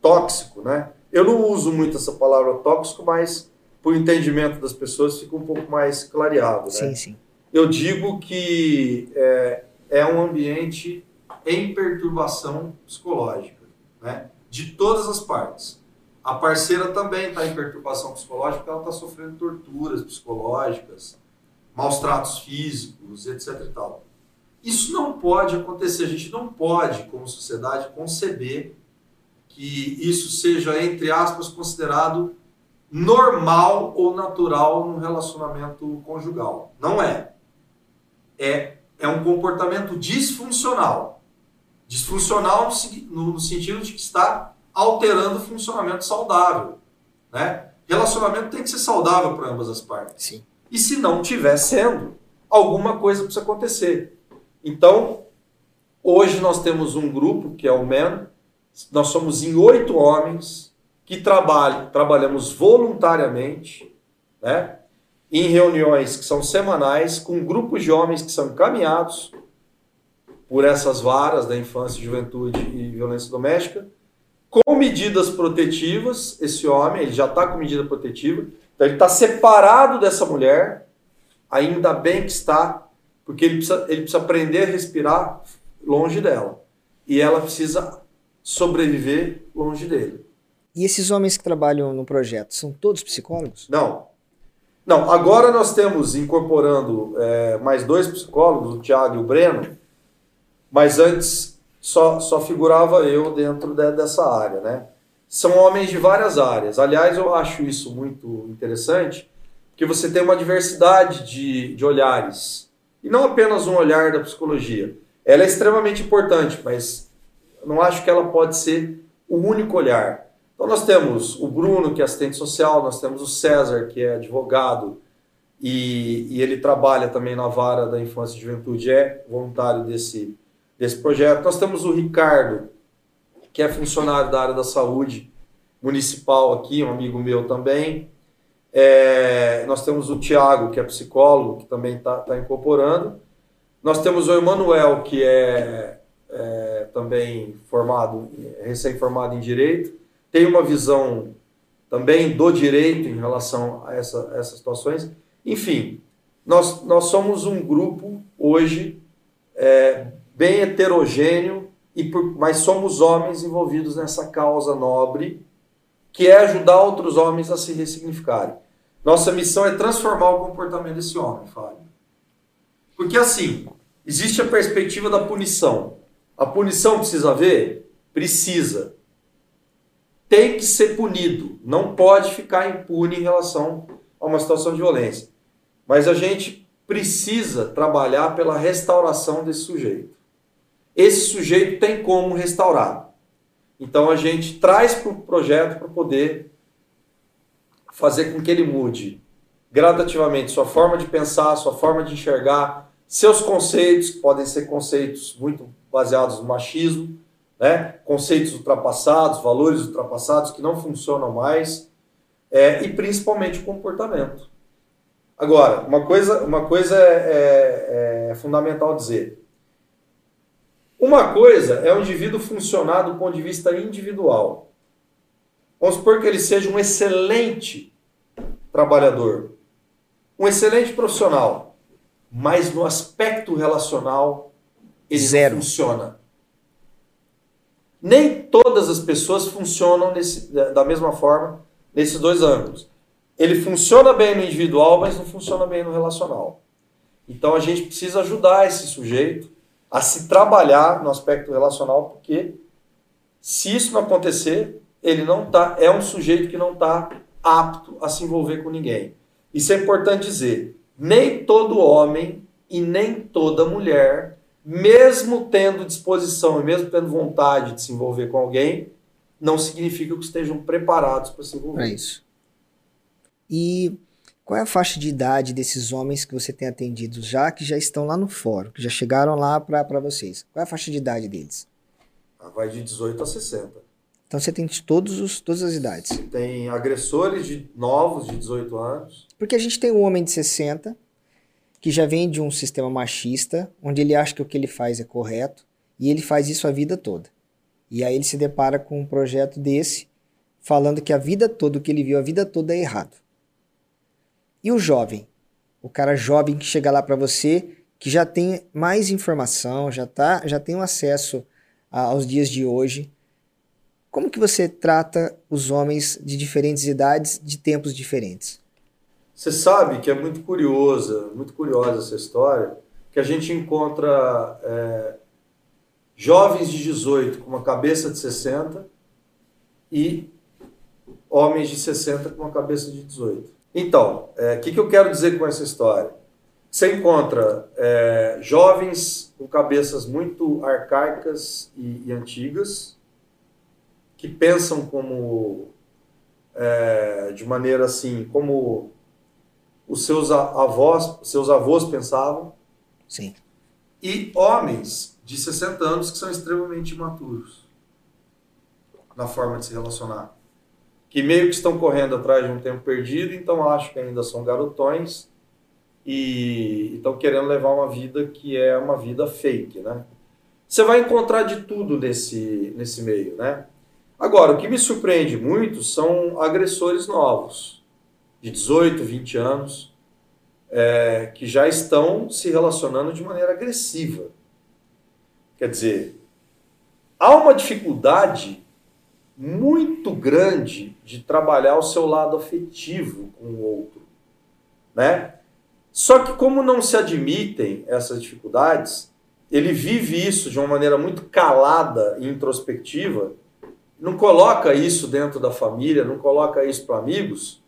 tóxico, 0.00 0.62
né? 0.62 0.90
Eu 1.12 1.22
não 1.22 1.50
uso 1.50 1.70
muito 1.70 1.98
essa 1.98 2.12
palavra 2.12 2.54
tóxico, 2.54 3.04
mas 3.04 3.52
por 3.82 3.94
entendimento 3.94 4.58
das 4.58 4.72
pessoas 4.72 5.20
fica 5.20 5.36
um 5.36 5.44
pouco 5.44 5.70
mais 5.70 6.02
clareado. 6.02 6.64
Né? 6.64 6.70
Sim, 6.70 6.94
sim. 6.94 7.16
Eu 7.52 7.68
digo 7.68 8.18
que 8.20 9.12
é, 9.14 9.64
é 9.90 10.06
um 10.06 10.22
ambiente 10.22 11.04
em 11.44 11.74
perturbação 11.74 12.72
psicológica, 12.86 13.66
né? 14.00 14.30
de 14.48 14.72
todas 14.72 15.06
as 15.10 15.20
partes. 15.20 15.77
A 16.28 16.34
parceira 16.34 16.88
também 16.88 17.30
está 17.30 17.46
em 17.46 17.54
perturbação 17.54 18.12
psicológica 18.12 18.70
ela 18.70 18.80
está 18.80 18.92
sofrendo 18.92 19.38
torturas 19.38 20.02
psicológicas, 20.02 21.18
maus 21.74 22.00
tratos 22.00 22.40
físicos, 22.40 23.26
etc. 23.26 23.62
E 23.64 23.72
tal. 23.72 24.04
Isso 24.62 24.92
não 24.92 25.14
pode 25.14 25.56
acontecer. 25.56 26.04
A 26.04 26.08
gente 26.08 26.30
não 26.30 26.48
pode, 26.48 27.04
como 27.04 27.26
sociedade, 27.26 27.94
conceber 27.94 28.76
que 29.48 30.06
isso 30.06 30.30
seja, 30.30 30.78
entre 30.84 31.10
aspas, 31.10 31.48
considerado 31.48 32.36
normal 32.92 33.94
ou 33.96 34.14
natural 34.14 34.86
num 34.86 34.98
relacionamento 34.98 36.02
conjugal. 36.04 36.74
Não 36.78 37.02
é. 37.02 37.32
É, 38.38 38.76
é 38.98 39.08
um 39.08 39.24
comportamento 39.24 39.98
disfuncional. 39.98 41.22
Disfuncional 41.86 42.68
no, 43.10 43.32
no 43.32 43.40
sentido 43.40 43.80
de 43.80 43.94
que 43.94 44.00
está 44.00 44.54
alterando 44.78 45.38
o 45.38 45.40
funcionamento 45.40 46.04
saudável. 46.04 46.78
Né? 47.32 47.68
Relacionamento 47.88 48.50
tem 48.50 48.62
que 48.62 48.70
ser 48.70 48.78
saudável 48.78 49.36
para 49.36 49.48
ambas 49.48 49.68
as 49.68 49.80
partes. 49.80 50.24
Sim. 50.24 50.44
E 50.70 50.78
se 50.78 50.98
não 50.98 51.20
tiver 51.20 51.56
sendo, 51.56 52.16
alguma 52.48 52.96
coisa 52.96 53.24
precisa 53.24 53.42
acontecer. 53.42 54.16
Então, 54.64 55.24
hoje 56.00 56.38
nós 56.38 56.62
temos 56.62 56.94
um 56.94 57.10
grupo 57.10 57.56
que 57.56 57.66
é 57.66 57.72
o 57.72 57.84
MEN, 57.84 58.28
nós 58.92 59.08
somos 59.08 59.42
em 59.42 59.56
oito 59.56 59.96
homens 59.96 60.72
que 61.04 61.20
trabalham, 61.20 61.90
trabalhamos 61.90 62.52
voluntariamente, 62.52 63.92
né? 64.40 64.78
em 65.32 65.48
reuniões 65.48 66.16
que 66.16 66.24
são 66.24 66.40
semanais, 66.40 67.18
com 67.18 67.44
grupos 67.44 67.82
de 67.82 67.90
homens 67.90 68.22
que 68.22 68.30
são 68.30 68.52
encaminhados 68.52 69.32
por 70.48 70.64
essas 70.64 71.00
varas 71.00 71.46
da 71.46 71.56
infância, 71.56 72.00
juventude 72.00 72.60
e 72.60 72.90
violência 72.92 73.28
doméstica, 73.28 73.88
com 74.50 74.74
medidas 74.74 75.30
protetivas, 75.30 76.40
esse 76.40 76.66
homem, 76.66 77.02
ele 77.02 77.12
já 77.12 77.26
está 77.26 77.46
com 77.46 77.58
medida 77.58 77.84
protetiva, 77.84 78.46
então 78.74 78.86
ele 78.86 78.94
está 78.94 79.08
separado 79.08 80.00
dessa 80.00 80.24
mulher, 80.24 80.88
ainda 81.50 81.92
bem 81.92 82.22
que 82.22 82.32
está, 82.32 82.86
porque 83.24 83.44
ele 83.44 83.56
precisa, 83.56 83.84
ele 83.88 84.02
precisa 84.02 84.18
aprender 84.18 84.62
a 84.62 84.66
respirar 84.66 85.42
longe 85.84 86.20
dela. 86.20 86.62
E 87.06 87.20
ela 87.20 87.40
precisa 87.40 88.00
sobreviver 88.42 89.44
longe 89.54 89.86
dele. 89.86 90.24
E 90.74 90.84
esses 90.84 91.10
homens 91.10 91.36
que 91.36 91.44
trabalham 91.44 91.92
no 91.92 92.04
projeto, 92.04 92.54
são 92.54 92.72
todos 92.72 93.02
psicólogos? 93.02 93.68
Não. 93.68 94.06
Não, 94.86 95.10
agora 95.10 95.52
nós 95.52 95.74
temos 95.74 96.14
incorporando 96.14 97.14
é, 97.18 97.58
mais 97.58 97.84
dois 97.84 98.06
psicólogos, 98.06 98.76
o 98.76 98.80
Tiago 98.80 99.16
e 99.16 99.18
o 99.18 99.22
Breno, 99.22 99.76
mas 100.70 100.98
antes 100.98 101.57
só, 101.80 102.20
só 102.20 102.40
figurava 102.40 103.00
eu 103.00 103.34
dentro 103.34 103.74
de, 103.74 103.92
dessa 103.92 104.24
área, 104.28 104.60
né? 104.60 104.86
São 105.28 105.56
homens 105.58 105.90
de 105.90 105.98
várias 105.98 106.38
áreas. 106.38 106.78
Aliás, 106.78 107.16
eu 107.16 107.34
acho 107.34 107.62
isso 107.62 107.94
muito 107.94 108.46
interessante, 108.48 109.30
porque 109.70 109.84
você 109.84 110.10
tem 110.10 110.22
uma 110.22 110.36
diversidade 110.36 111.30
de, 111.30 111.74
de 111.74 111.84
olhares. 111.84 112.70
E 113.04 113.10
não 113.10 113.24
apenas 113.24 113.66
um 113.66 113.76
olhar 113.76 114.10
da 114.12 114.20
psicologia. 114.20 114.96
Ela 115.24 115.42
é 115.42 115.46
extremamente 115.46 116.02
importante, 116.02 116.60
mas 116.64 117.10
não 117.64 117.80
acho 117.82 118.02
que 118.02 118.10
ela 118.10 118.28
pode 118.28 118.56
ser 118.56 119.04
o 119.28 119.36
único 119.36 119.76
olhar. 119.76 120.26
Então 120.54 120.66
nós 120.66 120.84
temos 120.84 121.38
o 121.40 121.46
Bruno, 121.46 121.94
que 121.94 122.00
é 122.00 122.04
assistente 122.04 122.36
social, 122.36 122.82
nós 122.82 123.00
temos 123.00 123.22
o 123.22 123.26
César, 123.26 123.86
que 123.86 124.02
é 124.02 124.16
advogado 124.16 125.00
e, 125.60 126.26
e 126.30 126.42
ele 126.42 126.56
trabalha 126.58 127.08
também 127.08 127.36
na 127.36 127.48
vara 127.48 127.86
da 127.86 128.00
infância 128.00 128.36
e 128.36 128.40
juventude, 128.40 128.90
é 128.90 129.24
voluntário 129.28 129.84
desse, 129.84 130.36
desse 130.78 130.96
projeto. 130.98 131.42
Nós 131.42 131.58
temos 131.58 131.84
o 131.84 131.92
Ricardo, 131.92 132.68
que 133.52 133.62
é 133.62 133.68
funcionário 133.68 134.30
da 134.30 134.40
área 134.40 134.54
da 134.54 134.64
saúde 134.64 135.30
municipal 135.82 136.52
aqui, 136.52 136.84
um 136.84 136.90
amigo 136.90 137.18
meu 137.18 137.46
também. 137.46 138.08
É, 138.72 139.64
nós 139.66 139.84
temos 139.84 140.10
o 140.10 140.18
Tiago, 140.18 140.70
que 140.70 140.78
é 140.78 140.82
psicólogo, 140.82 141.58
que 141.58 141.66
também 141.66 141.96
está 141.96 142.18
tá 142.18 142.38
incorporando. 142.38 143.20
Nós 143.82 144.00
temos 144.02 144.28
o 144.28 144.32
Emanuel, 144.32 145.02
que 145.02 145.22
é, 145.22 145.98
é 146.30 146.88
também 146.92 147.54
formado, 147.68 148.28
recém-formado 148.62 149.34
em 149.34 149.40
Direito, 149.40 149.92
tem 150.30 150.46
uma 150.46 150.62
visão 150.62 151.34
também 151.88 152.36
do 152.36 152.52
direito 152.52 153.08
em 153.08 153.16
relação 153.16 153.82
a 153.86 153.94
essa, 153.94 154.30
essas 154.34 154.58
situações. 154.58 155.10
Enfim, 155.44 156.00
nós, 156.44 156.84
nós 156.84 157.04
somos 157.04 157.46
um 157.46 157.62
grupo 157.62 158.22
hoje 158.38 159.00
é, 159.56 160.08
bem 160.38 160.60
heterogêneo, 160.60 161.68
e 161.96 162.04
por, 162.04 162.38
mas 162.38 162.58
somos 162.58 163.00
homens 163.00 163.42
envolvidos 163.42 163.96
nessa 163.96 164.28
causa 164.28 164.72
nobre, 164.72 165.44
que 166.12 166.28
é 166.28 166.38
ajudar 166.38 166.80
outros 166.80 167.16
homens 167.16 167.50
a 167.50 167.56
se 167.56 167.72
ressignificarem. 167.72 168.54
Nossa 169.04 169.32
missão 169.32 169.66
é 169.66 169.74
transformar 169.74 170.30
o 170.30 170.46
comportamento 170.46 170.94
desse 170.94 171.18
homem, 171.18 171.48
Fábio. 171.48 171.78
Porque 172.96 173.18
assim, 173.18 173.66
existe 174.06 174.40
a 174.40 174.46
perspectiva 174.46 175.10
da 175.10 175.24
punição. 175.24 175.96
A 176.36 176.46
punição 176.46 176.98
precisa 176.98 177.32
haver? 177.32 177.90
Precisa. 178.14 178.94
Tem 180.28 180.56
que 180.56 180.64
ser 180.64 180.94
punido. 180.94 181.58
Não 181.64 181.96
pode 181.96 182.32
ficar 182.32 182.68
impune 182.68 183.16
em 183.16 183.22
relação 183.22 183.88
a 184.20 184.26
uma 184.26 184.38
situação 184.38 184.70
de 184.70 184.78
violência. 184.78 185.28
Mas 185.84 186.06
a 186.06 186.14
gente 186.14 186.68
precisa 186.86 187.66
trabalhar 187.66 188.36
pela 188.36 188.56
restauração 188.56 189.42
desse 189.42 189.60
sujeito. 189.60 190.17
Esse 190.98 191.30
sujeito 191.30 191.78
tem 191.78 192.02
como 192.02 192.34
restaurar. 192.34 193.14
Então 193.78 194.10
a 194.10 194.16
gente 194.16 194.58
traz 194.58 194.96
para 194.96 195.12
o 195.12 195.22
projeto 195.22 195.78
para 195.78 195.86
poder 195.86 196.50
fazer 197.92 198.32
com 198.32 198.42
que 198.42 198.50
ele 198.50 198.64
mude 198.64 199.22
gradativamente 199.70 200.50
sua 200.50 200.66
forma 200.66 200.98
de 200.98 201.06
pensar, 201.06 201.54
sua 201.54 201.72
forma 201.72 202.02
de 202.02 202.14
enxergar, 202.14 202.90
seus 203.06 203.40
conceitos, 203.40 204.10
que 204.10 204.18
podem 204.18 204.44
ser 204.44 204.66
conceitos 204.66 205.36
muito 205.38 205.72
baseados 205.92 206.40
no 206.40 206.44
machismo, 206.44 207.16
né? 207.60 208.00
conceitos 208.04 208.54
ultrapassados, 208.54 209.40
valores 209.40 209.82
ultrapassados 209.82 210.50
que 210.50 210.60
não 210.60 210.82
funcionam 210.82 211.30
mais, 211.30 211.88
é, 212.50 212.82
e 212.82 212.92
principalmente 212.92 213.60
o 213.60 213.64
comportamento. 213.64 214.50
Agora, 215.38 215.82
uma 215.82 216.04
coisa, 216.04 216.42
uma 216.42 216.66
coisa 216.66 216.96
é, 216.96 218.28
é, 218.28 218.28
é 218.32 218.34
fundamental 218.34 218.96
dizer. 218.96 219.44
Uma 220.98 221.32
coisa 221.32 221.74
é 221.74 221.94
o 221.94 222.00
indivíduo 222.00 222.40
funcionar 222.40 223.02
do 223.02 223.14
ponto 223.14 223.36
de 223.36 223.42
vista 223.42 223.76
individual. 223.76 224.72
Vamos 225.80 225.96
supor 225.96 226.20
que 226.20 226.26
ele 226.26 226.40
seja 226.40 226.68
um 226.68 226.78
excelente 226.78 227.92
trabalhador, 228.72 229.52
um 230.36 230.48
excelente 230.48 230.92
profissional, 230.92 231.76
mas 232.30 232.74
no 232.74 232.84
aspecto 232.84 233.54
relacional 233.54 234.52
ele 235.08 235.20
Zero. 235.20 235.54
não 235.54 235.62
funciona. 235.62 236.18
Nem 238.02 238.42
todas 238.42 238.88
as 238.88 238.98
pessoas 238.98 239.46
funcionam 239.46 240.12
nesse, 240.12 240.52
da 240.52 240.84
mesma 240.84 241.12
forma 241.12 241.64
nesses 241.94 242.18
dois 242.18 242.42
ângulos. 242.42 242.90
Ele 243.38 243.62
funciona 243.62 244.12
bem 244.12 244.36
no 244.36 244.42
individual, 244.42 244.98
mas 244.98 245.16
não 245.16 245.24
funciona 245.24 245.64
bem 245.64 245.84
no 245.84 245.92
relacional. 245.92 246.60
Então 247.28 247.54
a 247.54 247.60
gente 247.60 247.82
precisa 247.82 248.20
ajudar 248.20 248.66
esse 248.66 248.88
sujeito 248.88 249.57
a 249.90 250.00
se 250.00 250.28
trabalhar 250.28 251.02
no 251.02 251.10
aspecto 251.10 251.52
relacional, 251.52 252.10
porque 252.10 252.54
se 253.40 253.74
isso 253.74 253.92
não 253.92 254.02
acontecer, 254.02 254.82
ele 255.02 255.24
não 255.24 255.50
tá, 255.50 255.76
é 255.78 255.90
um 255.90 256.02
sujeito 256.02 256.48
que 256.48 256.56
não 256.56 256.72
está 256.72 257.10
apto 257.42 257.96
a 258.00 258.08
se 258.08 258.24
envolver 258.24 258.62
com 258.62 258.70
ninguém. 258.70 259.14
Isso 259.52 259.72
é 259.72 259.76
importante 259.76 260.26
dizer. 260.26 260.76
Nem 260.98 261.44
todo 261.44 261.78
homem 261.78 262.46
e 262.68 262.80
nem 262.80 263.20
toda 263.20 263.64
mulher, 263.64 264.38
mesmo 264.64 265.46
tendo 265.46 265.84
disposição 265.84 266.60
e 266.60 266.64
mesmo 266.64 266.90
tendo 266.90 267.08
vontade 267.08 267.72
de 267.72 267.82
se 267.82 267.92
envolver 267.92 268.26
com 268.26 268.38
alguém, 268.38 268.92
não 269.40 269.56
significa 269.56 270.14
que 270.14 270.24
estejam 270.24 270.62
preparados 270.62 271.30
para 271.30 271.44
se 271.44 271.56
envolver. 271.56 271.84
É 271.84 271.88
isso. 271.88 272.24
E 273.48 273.98
qual 274.48 274.56
é 274.56 274.62
a 274.62 274.66
faixa 274.66 274.98
de 274.98 275.10
idade 275.10 275.52
desses 275.52 275.92
homens 275.92 276.24
que 276.24 276.32
você 276.32 276.54
tem 276.54 276.66
atendido 276.66 277.20
já, 277.20 277.52
que 277.52 277.62
já 277.62 277.76
estão 277.76 278.06
lá 278.06 278.16
no 278.16 278.26
fórum, 278.26 278.70
que 278.70 278.80
já 278.80 278.88
chegaram 278.88 279.34
lá 279.34 279.60
para 279.60 280.00
vocês? 280.00 280.46
Qual 280.50 280.62
é 280.62 280.64
a 280.64 280.66
faixa 280.66 280.90
de 280.90 280.96
idade 280.96 281.28
deles? 281.28 281.68
Ah, 282.40 282.48
vai 282.48 282.70
de 282.70 282.82
18 282.82 283.22
a 283.22 283.26
60. 283.26 283.72
Então 284.26 284.40
você 284.40 284.50
tem 284.50 284.66
todos 284.66 285.20
os, 285.20 285.38
todas 285.38 285.62
as 285.62 285.74
idades. 285.74 286.18
Tem 286.32 286.66
agressores 286.70 287.46
de 287.46 287.70
novos 287.76 288.26
de 288.26 288.38
18 288.38 288.74
anos. 288.78 289.28
Porque 289.38 289.54
a 289.54 289.58
gente 289.58 289.78
tem 289.78 289.92
um 289.92 290.00
homem 290.00 290.24
de 290.24 290.30
60 290.30 290.96
que 291.78 291.90
já 291.90 292.06
vem 292.06 292.30
de 292.30 292.40
um 292.40 292.50
sistema 292.50 292.88
machista, 292.88 293.70
onde 293.82 294.00
ele 294.00 294.14
acha 294.14 294.34
que 294.34 294.40
o 294.40 294.46
que 294.46 294.56
ele 294.56 294.66
faz 294.66 294.98
é 294.98 295.04
correto, 295.04 295.66
e 296.00 296.08
ele 296.08 296.22
faz 296.22 296.48
isso 296.48 296.66
a 296.66 296.70
vida 296.70 296.96
toda. 296.96 297.28
E 297.90 298.02
aí 298.02 298.14
ele 298.14 298.24
se 298.24 298.38
depara 298.38 298.78
com 298.78 298.98
um 298.98 299.04
projeto 299.04 299.60
desse, 299.60 300.08
falando 300.58 301.02
que 301.02 301.12
a 301.12 301.18
vida 301.18 301.50
toda, 301.50 301.78
o 301.78 301.82
que 301.82 301.90
ele 301.90 302.02
viu 302.02 302.16
a 302.16 302.22
vida 302.22 302.46
toda 302.46 302.74
é 302.74 302.80
errado. 302.80 303.27
E 304.62 304.72
o 304.72 304.78
jovem? 304.78 305.28
O 305.80 305.88
cara 305.88 306.16
jovem 306.16 306.56
que 306.56 306.64
chega 306.64 306.90
lá 306.90 307.02
para 307.02 307.16
você, 307.16 307.76
que 307.98 308.10
já 308.10 308.26
tem 308.26 308.66
mais 308.72 309.10
informação, 309.10 309.90
já, 309.90 310.06
tá, 310.06 310.42
já 310.46 310.58
tem 310.58 310.76
um 310.76 310.82
acesso 310.82 311.44
a, 311.90 312.02
aos 312.02 312.26
dias 312.26 312.48
de 312.48 312.64
hoje. 312.64 313.12
Como 314.10 314.30
que 314.30 314.38
você 314.38 314.68
trata 314.68 315.36
os 315.48 315.70
homens 315.70 316.18
de 316.22 316.36
diferentes 316.36 316.84
idades, 316.84 317.40
de 317.42 317.58
tempos 317.58 317.94
diferentes? 317.94 318.60
Você 319.34 319.52
sabe 319.52 320.00
que 320.00 320.10
é 320.10 320.14
muito 320.14 320.40
curiosa, 320.40 321.30
muito 321.34 321.52
curiosa 321.52 321.98
essa 322.00 322.16
história, 322.16 322.76
que 323.12 323.20
a 323.20 323.22
gente 323.22 323.52
encontra 323.52 324.60
é, 324.64 325.14
jovens 326.16 326.70
de 326.70 326.82
18 326.82 327.38
com 327.38 327.48
uma 327.48 327.62
cabeça 327.62 328.10
de 328.10 328.18
60 328.18 328.88
e 329.92 330.28
homens 331.30 331.68
de 331.68 331.76
60 331.76 332.30
com 332.30 332.42
uma 332.42 332.50
cabeça 332.50 332.90
de 332.90 333.02
18. 333.02 333.57
Então, 333.74 334.30
o 334.36 334.40
é, 334.40 334.56
que, 334.56 334.72
que 334.72 334.80
eu 334.80 334.88
quero 334.88 335.10
dizer 335.10 335.38
com 335.38 335.46
essa 335.46 335.62
história? 335.62 336.10
Você 336.70 336.94
encontra 336.94 337.68
é, 337.76 338.38
jovens 338.40 339.34
com 339.38 339.46
cabeças 339.46 340.06
muito 340.06 340.64
arcaicas 340.64 341.72
e, 341.76 342.04
e 342.06 342.12
antigas, 342.12 342.96
que 344.16 344.28
pensam 344.28 344.86
como 344.86 345.68
é, 346.54 347.32
de 347.32 347.46
maneira 347.46 347.84
assim, 347.84 348.28
como 348.32 348.92
os 349.86 350.04
seus 350.04 350.30
avós, 350.30 351.18
seus 351.22 351.48
avós 351.48 351.84
pensavam. 351.84 352.52
Sim. 353.08 353.34
E 354.02 354.30
homens 354.34 355.18
de 355.24 355.36
60 355.36 355.84
anos 355.84 356.10
que 356.10 356.18
são 356.18 356.30
extremamente 356.30 356.94
imaturos 356.94 357.66
na 359.16 359.26
forma 359.26 359.58
de 359.58 359.66
se 359.66 359.72
relacionar 359.72 360.37
que 361.10 361.22
meio 361.22 361.44
que 361.44 361.54
estão 361.54 361.78
correndo 361.78 362.16
atrás 362.16 362.44
de 362.44 362.50
um 362.52 362.60
tempo 362.60 362.82
perdido, 362.82 363.34
então 363.34 363.68
acho 363.68 363.92
que 363.92 363.98
ainda 363.98 364.22
são 364.22 364.44
garotões 364.44 365.28
e 366.04 366.94
estão 366.96 367.16
querendo 367.16 367.48
levar 367.48 367.70
uma 367.70 367.88
vida 367.88 368.26
que 368.26 368.56
é 368.56 368.76
uma 368.76 368.96
vida 368.96 369.26
fake, 369.26 369.80
né? 369.80 370.04
Você 370.66 370.84
vai 370.84 371.00
encontrar 371.00 371.44
de 371.44 371.62
tudo 371.62 371.98
nesse, 371.98 372.74
nesse 372.76 373.02
meio, 373.02 373.36
né? 373.36 373.66
Agora, 374.18 374.52
o 374.52 374.58
que 374.58 374.68
me 374.68 374.78
surpreende 374.78 375.36
muito 375.36 375.82
são 375.82 376.40
agressores 376.40 377.06
novos, 377.06 377.82
de 378.42 378.50
18, 378.50 379.02
20 379.02 379.36
anos, 379.38 379.94
é, 380.70 381.32
que 381.34 381.46
já 381.46 381.66
estão 381.66 382.28
se 382.28 382.50
relacionando 382.50 383.12
de 383.12 383.22
maneira 383.22 383.52
agressiva. 383.52 384.26
Quer 385.56 385.70
dizer, 385.70 386.20
há 387.18 387.34
uma 387.34 387.54
dificuldade 387.54 388.62
muito 389.38 390.10
grande 390.12 390.96
de 391.04 391.20
trabalhar 391.20 391.78
o 391.78 391.82
seu 391.82 392.04
lado 392.06 392.36
afetivo 392.36 393.30
com 393.38 393.44
o 393.46 393.62
outro, 393.62 394.02
né? 394.92 395.34
Só 395.92 396.18
que 396.24 396.32
como 396.32 396.60
não 396.60 396.82
se 396.82 396.96
admitem 396.96 397.84
essas 397.86 398.20
dificuldades, 398.20 399.12
ele 399.50 399.72
vive 399.72 400.16
isso 400.16 400.50
de 400.50 400.58
uma 400.58 400.66
maneira 400.66 400.98
muito 400.98 401.24
calada 401.26 402.18
e 402.18 402.28
introspectiva, 402.28 403.32
não 403.98 404.16
coloca 404.16 404.74
isso 404.74 405.06
dentro 405.06 405.38
da 405.38 405.52
família, 405.52 406.04
não 406.04 406.18
coloca 406.18 406.64
isso 406.64 406.84
para 406.84 406.98
amigos, 406.98 407.62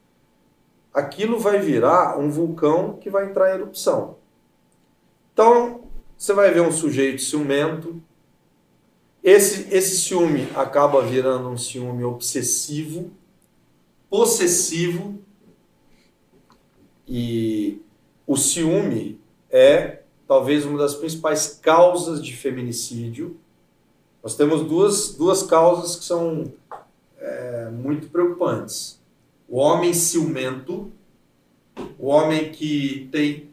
aquilo 0.92 1.38
vai 1.38 1.60
virar 1.60 2.18
um 2.18 2.30
vulcão 2.30 2.94
que 3.00 3.08
vai 3.08 3.26
entrar 3.26 3.50
em 3.50 3.60
erupção. 3.60 4.16
Então, 5.32 5.82
você 6.18 6.32
vai 6.32 6.50
ver 6.50 6.62
um 6.62 6.72
sujeito 6.72 7.22
ciumento, 7.22 8.02
esse, 9.22 9.74
esse 9.74 9.98
ciúme 9.98 10.48
acaba 10.54 11.02
virando 11.02 11.48
um 11.48 11.56
ciúme 11.56 12.04
obsessivo, 12.04 13.10
possessivo, 14.08 15.18
e 17.06 17.82
o 18.26 18.36
ciúme 18.36 19.20
é 19.50 20.00
talvez 20.26 20.64
uma 20.64 20.78
das 20.78 20.94
principais 20.94 21.58
causas 21.60 22.24
de 22.24 22.34
feminicídio. 22.34 23.36
Nós 24.22 24.36
temos 24.36 24.62
duas, 24.62 25.14
duas 25.14 25.42
causas 25.42 25.96
que 25.96 26.04
são 26.04 26.52
é, 27.18 27.68
muito 27.70 28.08
preocupantes. 28.08 28.98
O 29.48 29.58
homem 29.58 29.92
ciumento, 29.92 30.90
o 31.98 32.06
homem 32.06 32.52
que 32.52 33.08
tem 33.12 33.50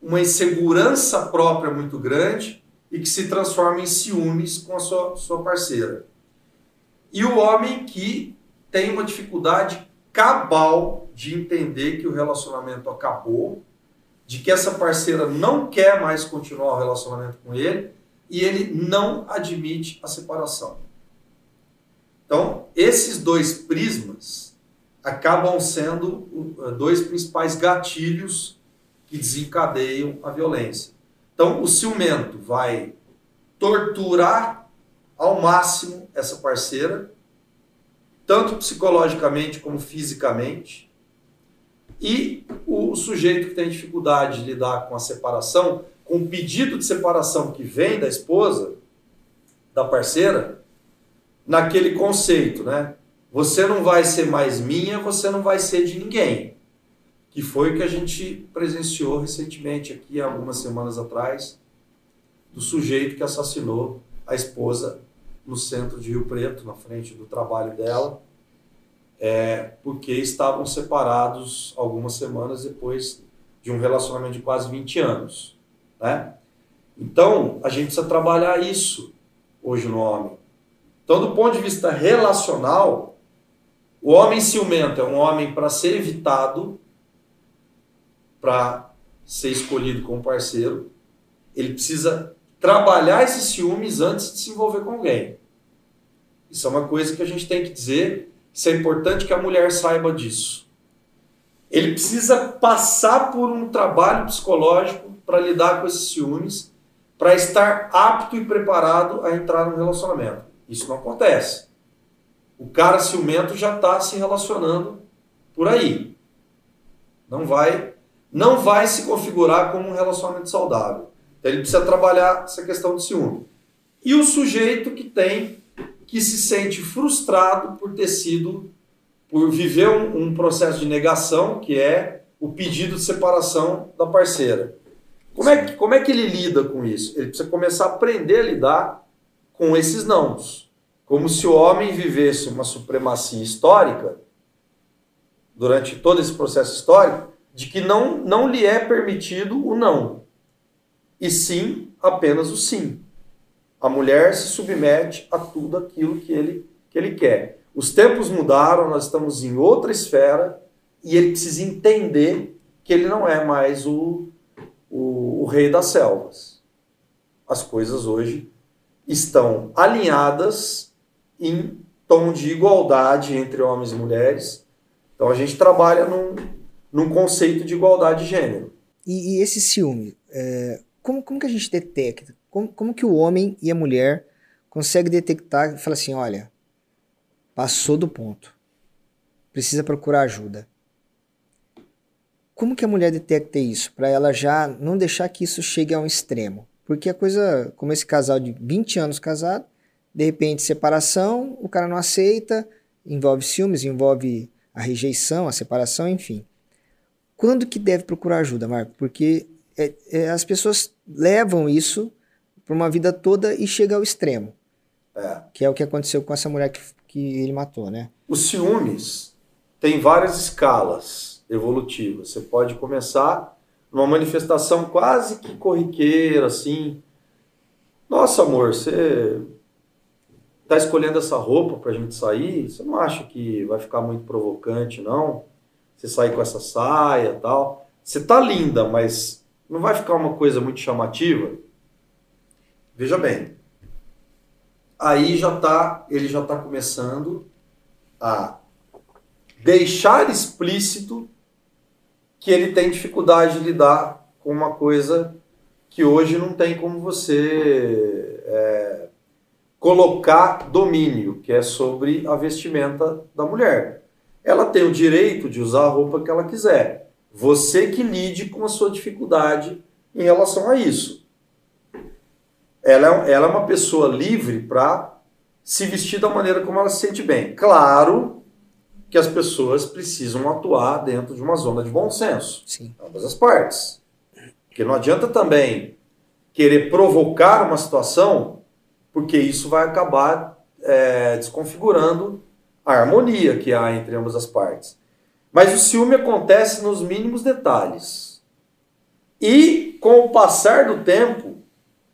uma 0.00 0.20
insegurança 0.20 1.26
própria 1.26 1.70
muito 1.72 1.98
grande 1.98 2.63
e 2.94 3.00
que 3.00 3.08
se 3.08 3.26
transforma 3.26 3.80
em 3.80 3.86
ciúmes 3.86 4.56
com 4.58 4.76
a 4.76 4.78
sua, 4.78 5.16
sua 5.16 5.42
parceira. 5.42 6.06
E 7.12 7.24
o 7.24 7.36
homem 7.38 7.84
que 7.84 8.36
tem 8.70 8.92
uma 8.92 9.02
dificuldade 9.02 9.84
cabal 10.12 11.10
de 11.12 11.34
entender 11.34 11.98
que 11.98 12.06
o 12.06 12.14
relacionamento 12.14 12.88
acabou, 12.88 13.64
de 14.28 14.38
que 14.38 14.48
essa 14.48 14.74
parceira 14.74 15.26
não 15.26 15.66
quer 15.66 16.00
mais 16.00 16.22
continuar 16.24 16.74
o 16.74 16.78
relacionamento 16.78 17.36
com 17.44 17.52
ele 17.52 17.90
e 18.30 18.44
ele 18.44 18.72
não 18.72 19.26
admite 19.28 19.98
a 20.00 20.06
separação. 20.06 20.78
Então, 22.24 22.68
esses 22.76 23.18
dois 23.18 23.54
prismas 23.54 24.56
acabam 25.02 25.58
sendo 25.58 26.28
uh, 26.58 26.70
dois 26.78 27.02
principais 27.02 27.56
gatilhos 27.56 28.56
que 29.08 29.18
desencadeiam 29.18 30.16
a 30.22 30.30
violência. 30.30 30.93
Então, 31.34 31.62
o 31.62 31.66
ciumento 31.66 32.38
vai 32.38 32.94
torturar 33.58 34.70
ao 35.16 35.40
máximo 35.40 36.08
essa 36.14 36.36
parceira, 36.36 37.12
tanto 38.26 38.56
psicologicamente 38.56 39.60
como 39.60 39.78
fisicamente. 39.78 40.90
E 42.00 42.46
o 42.66 42.94
sujeito 42.94 43.48
que 43.48 43.54
tem 43.54 43.68
dificuldade 43.68 44.40
de 44.40 44.50
lidar 44.52 44.88
com 44.88 44.94
a 44.94 44.98
separação, 44.98 45.84
com 46.04 46.18
o 46.18 46.26
pedido 46.26 46.78
de 46.78 46.84
separação 46.84 47.52
que 47.52 47.62
vem 47.62 47.98
da 47.98 48.08
esposa, 48.08 48.74
da 49.72 49.84
parceira, 49.84 50.62
naquele 51.46 51.92
conceito, 51.92 52.62
né? 52.62 52.94
Você 53.32 53.66
não 53.66 53.82
vai 53.82 54.04
ser 54.04 54.26
mais 54.26 54.60
minha, 54.60 54.98
você 55.00 55.28
não 55.28 55.42
vai 55.42 55.58
ser 55.58 55.84
de 55.84 55.98
ninguém. 55.98 56.53
Que 57.34 57.42
foi 57.42 57.72
o 57.72 57.76
que 57.76 57.82
a 57.82 57.88
gente 57.88 58.48
presenciou 58.54 59.20
recentemente 59.20 59.92
aqui, 59.92 60.20
algumas 60.20 60.58
semanas 60.58 60.96
atrás, 60.96 61.60
do 62.52 62.60
sujeito 62.60 63.16
que 63.16 63.22
assassinou 63.22 64.00
a 64.26 64.34
esposa 64.34 65.02
no 65.44 65.56
centro 65.56 66.00
de 66.00 66.10
Rio 66.10 66.24
Preto, 66.24 66.64
na 66.64 66.74
frente 66.74 67.12
do 67.12 67.26
trabalho 67.26 67.76
dela, 67.76 68.22
é, 69.20 69.74
porque 69.82 70.12
estavam 70.12 70.64
separados 70.64 71.74
algumas 71.76 72.14
semanas 72.14 72.62
depois 72.62 73.22
de 73.62 73.70
um 73.70 73.78
relacionamento 73.78 74.34
de 74.34 74.42
quase 74.42 74.70
20 74.70 74.98
anos. 75.00 75.58
Né? 76.00 76.34
Então, 76.96 77.60
a 77.64 77.68
gente 77.68 77.86
precisa 77.86 78.06
trabalhar 78.06 78.62
isso 78.62 79.12
hoje 79.62 79.88
no 79.88 79.98
homem. 79.98 80.38
Então, 81.04 81.20
do 81.20 81.34
ponto 81.34 81.56
de 81.56 81.62
vista 81.62 81.90
relacional, 81.90 83.16
o 84.00 84.12
homem 84.12 84.40
ciumento 84.40 85.00
é 85.00 85.04
um 85.04 85.16
homem 85.16 85.52
para 85.52 85.68
ser 85.68 85.96
evitado, 85.96 86.78
para 88.44 88.90
ser 89.24 89.52
escolhido 89.52 90.02
como 90.02 90.22
parceiro. 90.22 90.92
Ele 91.56 91.72
precisa 91.72 92.36
trabalhar 92.60 93.22
esses 93.22 93.44
ciúmes 93.44 94.02
antes 94.02 94.34
de 94.34 94.40
se 94.40 94.50
envolver 94.50 94.80
com 94.80 94.90
alguém. 94.90 95.38
Isso 96.50 96.66
é 96.66 96.70
uma 96.70 96.86
coisa 96.86 97.16
que 97.16 97.22
a 97.22 97.26
gente 97.26 97.48
tem 97.48 97.62
que 97.62 97.70
dizer. 97.70 98.30
Isso 98.52 98.68
é 98.68 98.72
importante 98.72 99.24
que 99.24 99.32
a 99.32 99.40
mulher 99.40 99.72
saiba 99.72 100.12
disso. 100.12 100.68
Ele 101.70 101.92
precisa 101.92 102.48
passar 102.48 103.32
por 103.32 103.48
um 103.48 103.70
trabalho 103.70 104.26
psicológico 104.26 105.14
para 105.24 105.40
lidar 105.40 105.80
com 105.80 105.86
esses 105.86 106.10
ciúmes, 106.10 106.70
para 107.16 107.34
estar 107.34 107.88
apto 107.94 108.36
e 108.36 108.44
preparado 108.44 109.24
a 109.24 109.34
entrar 109.34 109.70
no 109.70 109.76
relacionamento. 109.76 110.44
Isso 110.68 110.86
não 110.86 110.96
acontece. 110.96 111.66
O 112.58 112.68
cara 112.68 112.98
ciumento 112.98 113.56
já 113.56 113.76
está 113.76 113.98
se 114.00 114.16
relacionando 114.16 115.00
por 115.54 115.66
aí. 115.66 116.14
Não 117.26 117.46
vai, 117.46 117.93
não 118.34 118.58
vai 118.58 118.88
se 118.88 119.02
configurar 119.04 119.70
como 119.70 119.88
um 119.88 119.94
relacionamento 119.94 120.50
saudável. 120.50 121.10
Então 121.38 121.52
ele 121.52 121.60
precisa 121.60 121.86
trabalhar 121.86 122.42
essa 122.42 122.64
questão 122.64 122.96
de 122.96 123.04
ciúme. 123.04 123.46
E 124.04 124.12
o 124.12 124.24
sujeito 124.24 124.90
que 124.90 125.04
tem, 125.04 125.62
que 126.04 126.20
se 126.20 126.36
sente 126.38 126.82
frustrado 126.82 127.78
por 127.78 127.94
ter 127.94 128.08
sido, 128.08 128.72
por 129.30 129.50
viver 129.52 129.88
um, 129.88 130.24
um 130.24 130.34
processo 130.34 130.80
de 130.80 130.86
negação, 130.86 131.60
que 131.60 131.78
é 131.78 132.24
o 132.40 132.50
pedido 132.50 132.96
de 132.96 133.02
separação 133.02 133.90
da 133.96 134.04
parceira. 134.04 134.76
Como 135.32 135.48
é, 135.48 135.64
que, 135.64 135.76
como 135.76 135.94
é 135.94 136.00
que 136.00 136.10
ele 136.10 136.26
lida 136.26 136.64
com 136.64 136.84
isso? 136.84 137.16
Ele 137.16 137.28
precisa 137.28 137.48
começar 137.48 137.84
a 137.84 137.88
aprender 137.94 138.40
a 138.40 138.42
lidar 138.42 139.08
com 139.52 139.76
esses 139.76 140.04
nãos. 140.04 140.72
Como 141.06 141.28
se 141.28 141.46
o 141.46 141.54
homem 141.54 141.92
vivesse 141.94 142.48
uma 142.48 142.64
supremacia 142.64 143.42
histórica, 143.42 144.16
durante 145.54 145.96
todo 145.96 146.20
esse 146.20 146.32
processo 146.32 146.74
histórico, 146.74 147.33
de 147.54 147.66
que 147.66 147.80
não, 147.80 148.18
não 148.18 148.48
lhe 148.48 148.66
é 148.66 148.80
permitido 148.80 149.64
o 149.64 149.76
não, 149.76 150.24
e 151.20 151.30
sim 151.30 151.92
apenas 152.02 152.50
o 152.50 152.56
sim. 152.56 153.00
A 153.80 153.88
mulher 153.88 154.34
se 154.34 154.48
submete 154.48 155.28
a 155.30 155.38
tudo 155.38 155.76
aquilo 155.76 156.20
que 156.20 156.32
ele, 156.32 156.68
que 156.90 156.98
ele 156.98 157.14
quer. 157.14 157.60
Os 157.74 157.92
tempos 157.92 158.28
mudaram, 158.28 158.90
nós 158.90 159.04
estamos 159.04 159.44
em 159.44 159.56
outra 159.56 159.92
esfera 159.92 160.60
e 161.02 161.16
ele 161.16 161.30
precisa 161.30 161.62
entender 161.62 162.58
que 162.82 162.92
ele 162.92 163.06
não 163.06 163.28
é 163.28 163.44
mais 163.44 163.86
o, 163.86 164.28
o, 164.90 165.42
o 165.42 165.44
rei 165.44 165.70
das 165.70 165.86
selvas. 165.86 166.62
As 167.48 167.62
coisas 167.62 168.06
hoje 168.06 168.50
estão 169.06 169.70
alinhadas 169.76 170.94
em 171.38 171.78
tom 172.08 172.32
de 172.32 172.50
igualdade 172.50 173.36
entre 173.36 173.62
homens 173.62 173.92
e 173.92 173.94
mulheres. 173.94 174.66
Então 175.14 175.28
a 175.28 175.34
gente 175.34 175.56
trabalha 175.56 176.06
num, 176.06 176.36
num 176.94 177.10
conceito 177.10 177.64
de 177.64 177.74
igualdade 177.74 178.22
de 178.22 178.30
gênero. 178.30 178.72
E, 179.04 179.34
e 179.34 179.42
esse 179.42 179.60
ciúme, 179.60 180.16
é, 180.30 180.80
como, 181.02 181.20
como 181.20 181.40
que 181.40 181.46
a 181.46 181.48
gente 181.48 181.68
detecta? 181.68 182.36
Como, 182.48 182.68
como 182.68 182.94
que 182.94 183.04
o 183.04 183.14
homem 183.14 183.56
e 183.60 183.68
a 183.68 183.74
mulher 183.74 184.28
conseguem 184.70 185.10
detectar 185.10 185.74
e 185.74 185.78
falar 185.78 185.94
assim, 185.94 186.14
olha, 186.14 186.52
passou 187.52 187.96
do 187.96 188.06
ponto, 188.06 188.54
precisa 189.52 189.82
procurar 189.82 190.20
ajuda. 190.20 190.68
Como 192.54 192.76
que 192.76 192.84
a 192.84 192.88
mulher 192.88 193.10
detecta 193.10 193.58
isso? 193.58 193.92
Para 193.92 194.08
ela 194.08 194.32
já 194.32 194.68
não 194.68 194.96
deixar 194.96 195.28
que 195.28 195.42
isso 195.42 195.60
chegue 195.60 195.92
a 195.92 195.98
um 195.98 196.06
extremo. 196.06 196.64
Porque 196.84 197.08
a 197.10 197.14
coisa, 197.14 197.72
como 197.76 197.92
esse 197.92 198.06
casal 198.06 198.38
de 198.38 198.52
20 198.52 199.00
anos 199.00 199.18
casado, 199.18 199.64
de 200.14 200.24
repente 200.24 200.62
separação, 200.62 201.58
o 201.60 201.68
cara 201.68 201.88
não 201.88 201.96
aceita, 201.96 202.68
envolve 203.04 203.44
ciúmes, 203.44 203.82
envolve 203.82 204.48
a 204.72 204.80
rejeição, 204.80 205.48
a 205.48 205.52
separação, 205.52 206.08
enfim. 206.08 206.46
Quando 207.44 207.66
que 207.66 207.78
deve 207.78 208.04
procurar 208.04 208.38
ajuda, 208.38 208.66
Marco? 208.66 208.92
Porque 208.96 209.46
é, 209.76 209.92
é, 210.10 210.30
as 210.30 210.46
pessoas 210.46 210.94
levam 211.06 211.68
isso 211.68 212.10
para 212.64 212.74
uma 212.74 212.88
vida 212.88 213.12
toda 213.12 213.54
e 213.54 213.66
chega 213.66 213.96
ao 213.96 214.02
extremo. 214.02 214.54
É. 215.14 215.42
Que 215.52 215.62
é 215.62 215.68
o 215.68 215.74
que 215.74 215.82
aconteceu 215.82 216.22
com 216.22 216.32
essa 216.32 216.48
mulher 216.48 216.70
que, 216.70 216.80
que 217.06 217.42
ele 217.42 217.52
matou, 217.52 217.90
né? 217.90 218.08
Os 218.26 218.46
ciúmes 218.46 219.36
tem 219.78 220.00
várias 220.00 220.40
escalas 220.40 221.44
evolutivas. 221.50 222.30
Você 222.30 222.40
pode 222.40 222.76
começar 222.76 223.54
numa 223.92 224.06
manifestação 224.06 224.86
quase 224.86 225.38
que 225.40 225.54
corriqueira, 225.54 226.46
assim. 226.46 227.02
Nossa, 228.08 228.40
amor, 228.40 228.72
você 228.72 229.38
tá 230.66 230.78
escolhendo 230.78 231.18
essa 231.18 231.36
roupa 231.36 231.76
para 231.76 231.90
a 231.90 231.94
gente 231.94 232.14
sair? 232.14 232.70
Você 232.70 232.82
não 232.82 232.96
acha 232.96 233.22
que 233.24 233.66
vai 233.66 233.78
ficar 233.78 234.00
muito 234.00 234.24
provocante, 234.24 235.02
não? 235.02 235.52
Você 236.04 236.08
sair 236.08 236.34
com 236.34 236.42
essa 236.42 236.60
saia 236.60 237.40
tal. 237.40 237.88
Você 238.02 238.22
tá 238.22 238.38
linda, 238.38 238.86
mas 238.86 239.42
não 239.68 239.80
vai 239.80 239.94
ficar 239.94 240.12
uma 240.14 240.34
coisa 240.34 240.60
muito 240.60 240.78
chamativa? 240.78 241.52
Veja 242.94 243.16
bem, 243.16 243.56
aí 244.98 245.38
já 245.38 245.58
tá, 245.58 246.06
ele 246.10 246.28
já 246.28 246.42
está 246.42 246.58
começando 246.58 247.46
a 248.20 248.58
deixar 249.64 250.28
explícito 250.28 251.26
que 252.38 252.50
ele 252.50 252.74
tem 252.74 252.90
dificuldade 252.90 253.58
de 253.58 253.64
lidar 253.64 254.30
com 254.40 254.52
uma 254.52 254.74
coisa 254.74 255.34
que 255.88 256.04
hoje 256.04 256.36
não 256.36 256.52
tem 256.52 256.76
como 256.76 257.00
você 257.00 258.42
é, 258.44 259.08
colocar 259.80 260.68
domínio, 260.68 261.40
que 261.40 261.50
é 261.50 261.62
sobre 261.62 262.26
a 262.26 262.36
vestimenta 262.36 263.24
da 263.34 263.46
mulher. 263.46 264.03
Ela 264.44 264.66
tem 264.66 264.84
o 264.84 264.92
direito 264.92 265.48
de 265.48 265.60
usar 265.60 265.84
a 265.84 265.88
roupa 265.88 266.20
que 266.20 266.30
ela 266.30 266.44
quiser. 266.44 267.10
Você 267.32 267.88
que 267.88 268.02
lide 268.02 268.50
com 268.50 268.64
a 268.64 268.68
sua 268.68 268.90
dificuldade 268.90 269.82
em 270.14 270.22
relação 270.22 270.70
a 270.70 270.76
isso. 270.76 271.26
ela, 272.82 273.26
é 273.26 273.32
ela 273.32 273.48
é 273.48 273.50
uma 273.50 273.66
pessoa 273.66 274.06
livre 274.08 274.60
para 274.60 275.18
se 275.64 275.86
vestir 275.86 276.20
da 276.20 276.28
maneira 276.28 276.60
como 276.60 276.78
ela 276.78 276.90
se 276.90 277.06
sente 277.06 277.22
bem. 277.22 277.56
Claro 277.56 278.42
que 279.10 279.16
as 279.16 279.26
pessoas 279.26 279.86
precisam 279.86 280.48
atuar 280.50 280.98
dentro 280.98 281.34
de 281.34 281.42
uma 281.42 281.56
zona 281.56 281.82
de 281.82 281.90
bom 281.90 282.10
senso. 282.10 282.62
Sim. 282.66 282.94
Ambas 283.04 283.24
as 283.24 283.34
partes. 283.34 284.02
Porque 284.68 284.84
não 284.84 284.94
adianta 284.94 285.26
também 285.26 285.96
querer 286.52 286.90
provocar 286.90 287.66
uma 287.66 287.76
situação, 287.76 288.60
porque 289.12 289.38
isso 289.38 289.68
vai 289.68 289.84
acabar 289.84 290.62
é, 290.82 291.36
desconfigurando 291.36 292.43
a 292.84 292.92
harmonia 292.92 293.58
que 293.58 293.72
há 293.72 293.92
entre 293.92 294.14
ambas 294.14 294.34
as 294.34 294.46
partes. 294.46 294.98
Mas 295.52 295.72
o 295.72 295.78
ciúme 295.78 296.14
acontece 296.16 296.82
nos 296.82 297.00
mínimos 297.00 297.42
detalhes. 297.42 298.42
E 299.40 299.98
com 300.00 300.20
o 300.20 300.30
passar 300.30 300.86
do 300.86 301.04
tempo, 301.04 301.58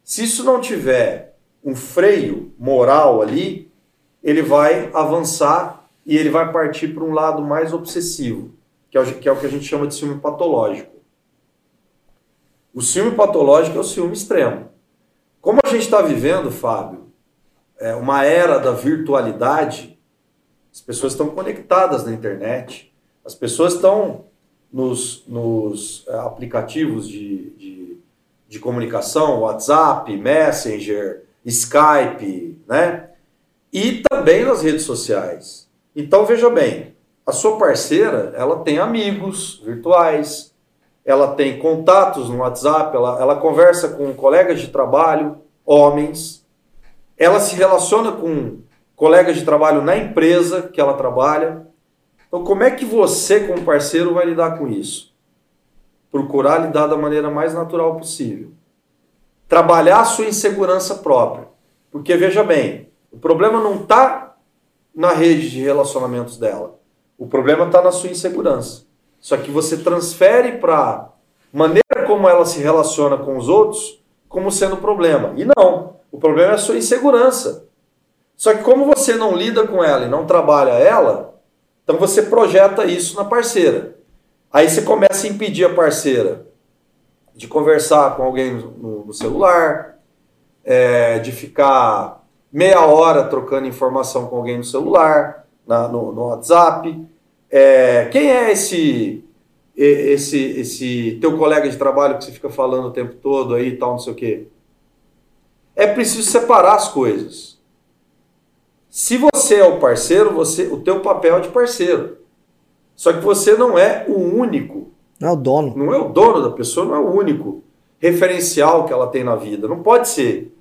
se 0.04 0.24
isso 0.24 0.44
não 0.44 0.60
tiver 0.60 1.36
um 1.64 1.74
freio 1.74 2.52
moral 2.58 3.22
ali, 3.22 3.70
ele 4.22 4.42
vai 4.42 4.90
avançar 4.92 5.88
e 6.04 6.16
ele 6.16 6.30
vai 6.30 6.52
partir 6.52 6.88
para 6.88 7.04
um 7.04 7.12
lado 7.12 7.42
mais 7.42 7.72
obsessivo, 7.72 8.52
que 8.90 8.98
é, 8.98 9.00
o, 9.00 9.14
que 9.14 9.28
é 9.28 9.32
o 9.32 9.38
que 9.38 9.46
a 9.46 9.50
gente 9.50 9.64
chama 9.64 9.86
de 9.86 9.94
ciúme 9.94 10.20
patológico. 10.20 10.96
O 12.74 12.82
ciúme 12.82 13.12
patológico 13.16 13.76
é 13.76 13.80
o 13.80 13.84
ciúme 13.84 14.12
extremo. 14.12 14.68
Como 15.40 15.60
a 15.64 15.68
gente 15.68 15.82
está 15.82 16.02
vivendo, 16.02 16.50
Fábio, 16.50 17.12
é 17.78 17.94
uma 17.94 18.24
era 18.24 18.58
da 18.58 18.72
virtualidade, 18.72 19.98
as 20.72 20.80
pessoas 20.80 21.12
estão 21.12 21.28
conectadas 21.28 22.04
na 22.04 22.12
internet, 22.12 22.92
as 23.24 23.34
pessoas 23.34 23.74
estão 23.74 24.24
nos, 24.72 25.24
nos 25.26 26.04
é, 26.08 26.14
aplicativos 26.18 27.08
de, 27.08 27.50
de, 27.50 27.98
de 28.48 28.58
comunicação, 28.58 29.40
WhatsApp, 29.40 30.16
Messenger, 30.16 31.24
Skype, 31.44 32.58
né? 32.66 33.10
E 33.72 34.02
também 34.08 34.44
nas 34.44 34.62
redes 34.62 34.82
sociais. 34.82 35.68
Então 35.94 36.24
veja 36.24 36.48
bem, 36.50 36.94
a 37.26 37.32
sua 37.32 37.56
parceira, 37.58 38.32
ela 38.36 38.60
tem 38.60 38.78
amigos 38.78 39.60
virtuais, 39.64 40.52
ela 41.04 41.34
tem 41.34 41.58
contatos 41.58 42.28
no 42.28 42.38
WhatsApp, 42.38 42.94
ela, 42.94 43.20
ela 43.20 43.36
conversa 43.36 43.88
com 43.88 44.12
colegas 44.14 44.60
de 44.60 44.68
trabalho, 44.68 45.38
homens, 45.64 46.44
ela 47.16 47.40
se 47.40 47.54
relaciona 47.54 48.12
com 48.12 48.60
colegas 49.00 49.36
de 49.36 49.46
trabalho 49.46 49.80
na 49.80 49.96
empresa 49.96 50.60
que 50.60 50.78
ela 50.78 50.92
trabalha. 50.92 51.66
Então, 52.28 52.44
como 52.44 52.62
é 52.62 52.70
que 52.70 52.84
você, 52.84 53.40
como 53.40 53.64
parceiro, 53.64 54.12
vai 54.12 54.26
lidar 54.26 54.58
com 54.58 54.68
isso? 54.68 55.14
Procurar 56.12 56.58
lidar 56.58 56.86
da 56.86 56.98
maneira 56.98 57.30
mais 57.30 57.54
natural 57.54 57.96
possível. 57.96 58.50
Trabalhar 59.48 60.00
a 60.00 60.04
sua 60.04 60.26
insegurança 60.26 60.96
própria. 60.96 61.48
Porque, 61.90 62.14
veja 62.14 62.44
bem, 62.44 62.90
o 63.10 63.16
problema 63.16 63.58
não 63.58 63.76
está 63.76 64.36
na 64.94 65.14
rede 65.14 65.48
de 65.48 65.62
relacionamentos 65.62 66.36
dela. 66.36 66.78
O 67.16 67.26
problema 67.26 67.64
está 67.64 67.80
na 67.80 67.92
sua 67.92 68.10
insegurança. 68.10 68.84
Só 69.18 69.38
que 69.38 69.50
você 69.50 69.78
transfere 69.78 70.58
para 70.58 71.08
maneira 71.50 72.04
como 72.06 72.28
ela 72.28 72.44
se 72.44 72.60
relaciona 72.60 73.16
com 73.16 73.38
os 73.38 73.48
outros 73.48 74.04
como 74.28 74.52
sendo 74.52 74.76
problema. 74.76 75.32
E 75.38 75.46
não. 75.46 75.96
O 76.12 76.18
problema 76.18 76.52
é 76.52 76.54
a 76.56 76.58
sua 76.58 76.76
insegurança. 76.76 77.69
Só 78.40 78.54
que 78.54 78.62
como 78.62 78.86
você 78.86 79.16
não 79.16 79.36
lida 79.36 79.66
com 79.66 79.84
ela 79.84 80.06
e 80.06 80.08
não 80.08 80.24
trabalha 80.24 80.70
ela, 80.70 81.38
então 81.84 81.98
você 81.98 82.22
projeta 82.22 82.86
isso 82.86 83.14
na 83.14 83.22
parceira. 83.22 83.98
Aí 84.50 84.66
você 84.66 84.80
começa 84.80 85.26
a 85.26 85.28
impedir 85.28 85.66
a 85.66 85.74
parceira 85.74 86.46
de 87.34 87.46
conversar 87.46 88.16
com 88.16 88.22
alguém 88.22 88.54
no, 88.54 89.04
no 89.04 89.12
celular, 89.12 89.98
é, 90.64 91.18
de 91.18 91.32
ficar 91.32 92.24
meia 92.50 92.80
hora 92.86 93.24
trocando 93.24 93.68
informação 93.68 94.26
com 94.28 94.36
alguém 94.36 94.56
no 94.56 94.64
celular, 94.64 95.46
na, 95.66 95.86
no, 95.86 96.10
no, 96.10 96.28
WhatsApp. 96.28 96.98
É, 97.50 98.06
quem 98.06 98.30
é 98.30 98.52
esse, 98.52 99.22
esse, 99.76 100.38
esse 100.38 101.18
teu 101.20 101.36
colega 101.36 101.68
de 101.68 101.76
trabalho 101.76 102.16
que 102.16 102.24
você 102.24 102.32
fica 102.32 102.48
falando 102.48 102.86
o 102.86 102.92
tempo 102.92 103.16
todo 103.16 103.54
aí 103.54 103.68
e 103.68 103.76
tal, 103.76 103.90
não 103.90 103.98
sei 103.98 104.14
o 104.14 104.16
quê? 104.16 104.46
É 105.76 105.86
preciso 105.86 106.22
separar 106.22 106.76
as 106.76 106.88
coisas. 106.88 107.49
Se 108.90 109.16
você 109.16 109.54
é 109.54 109.64
o 109.64 109.78
parceiro, 109.78 110.34
você, 110.34 110.66
o 110.66 110.80
teu 110.80 111.00
papel 111.00 111.36
é 111.36 111.40
de 111.40 111.48
parceiro. 111.48 112.18
Só 112.96 113.12
que 113.12 113.20
você 113.20 113.54
não 113.54 113.78
é 113.78 114.04
o 114.08 114.18
único. 114.18 114.90
Não 115.18 115.28
é 115.28 115.32
o 115.32 115.36
dono. 115.36 115.74
Não 115.76 115.94
é 115.94 115.98
o 115.98 116.08
dono 116.08 116.42
da 116.42 116.50
pessoa, 116.50 116.84
não 116.84 116.96
é 116.96 116.98
o 116.98 117.14
único 117.14 117.62
referencial 118.00 118.86
que 118.86 118.92
ela 118.92 119.06
tem 119.06 119.22
na 119.22 119.36
vida. 119.36 119.68
Não 119.68 119.80
pode 119.82 120.08
ser 120.08 120.52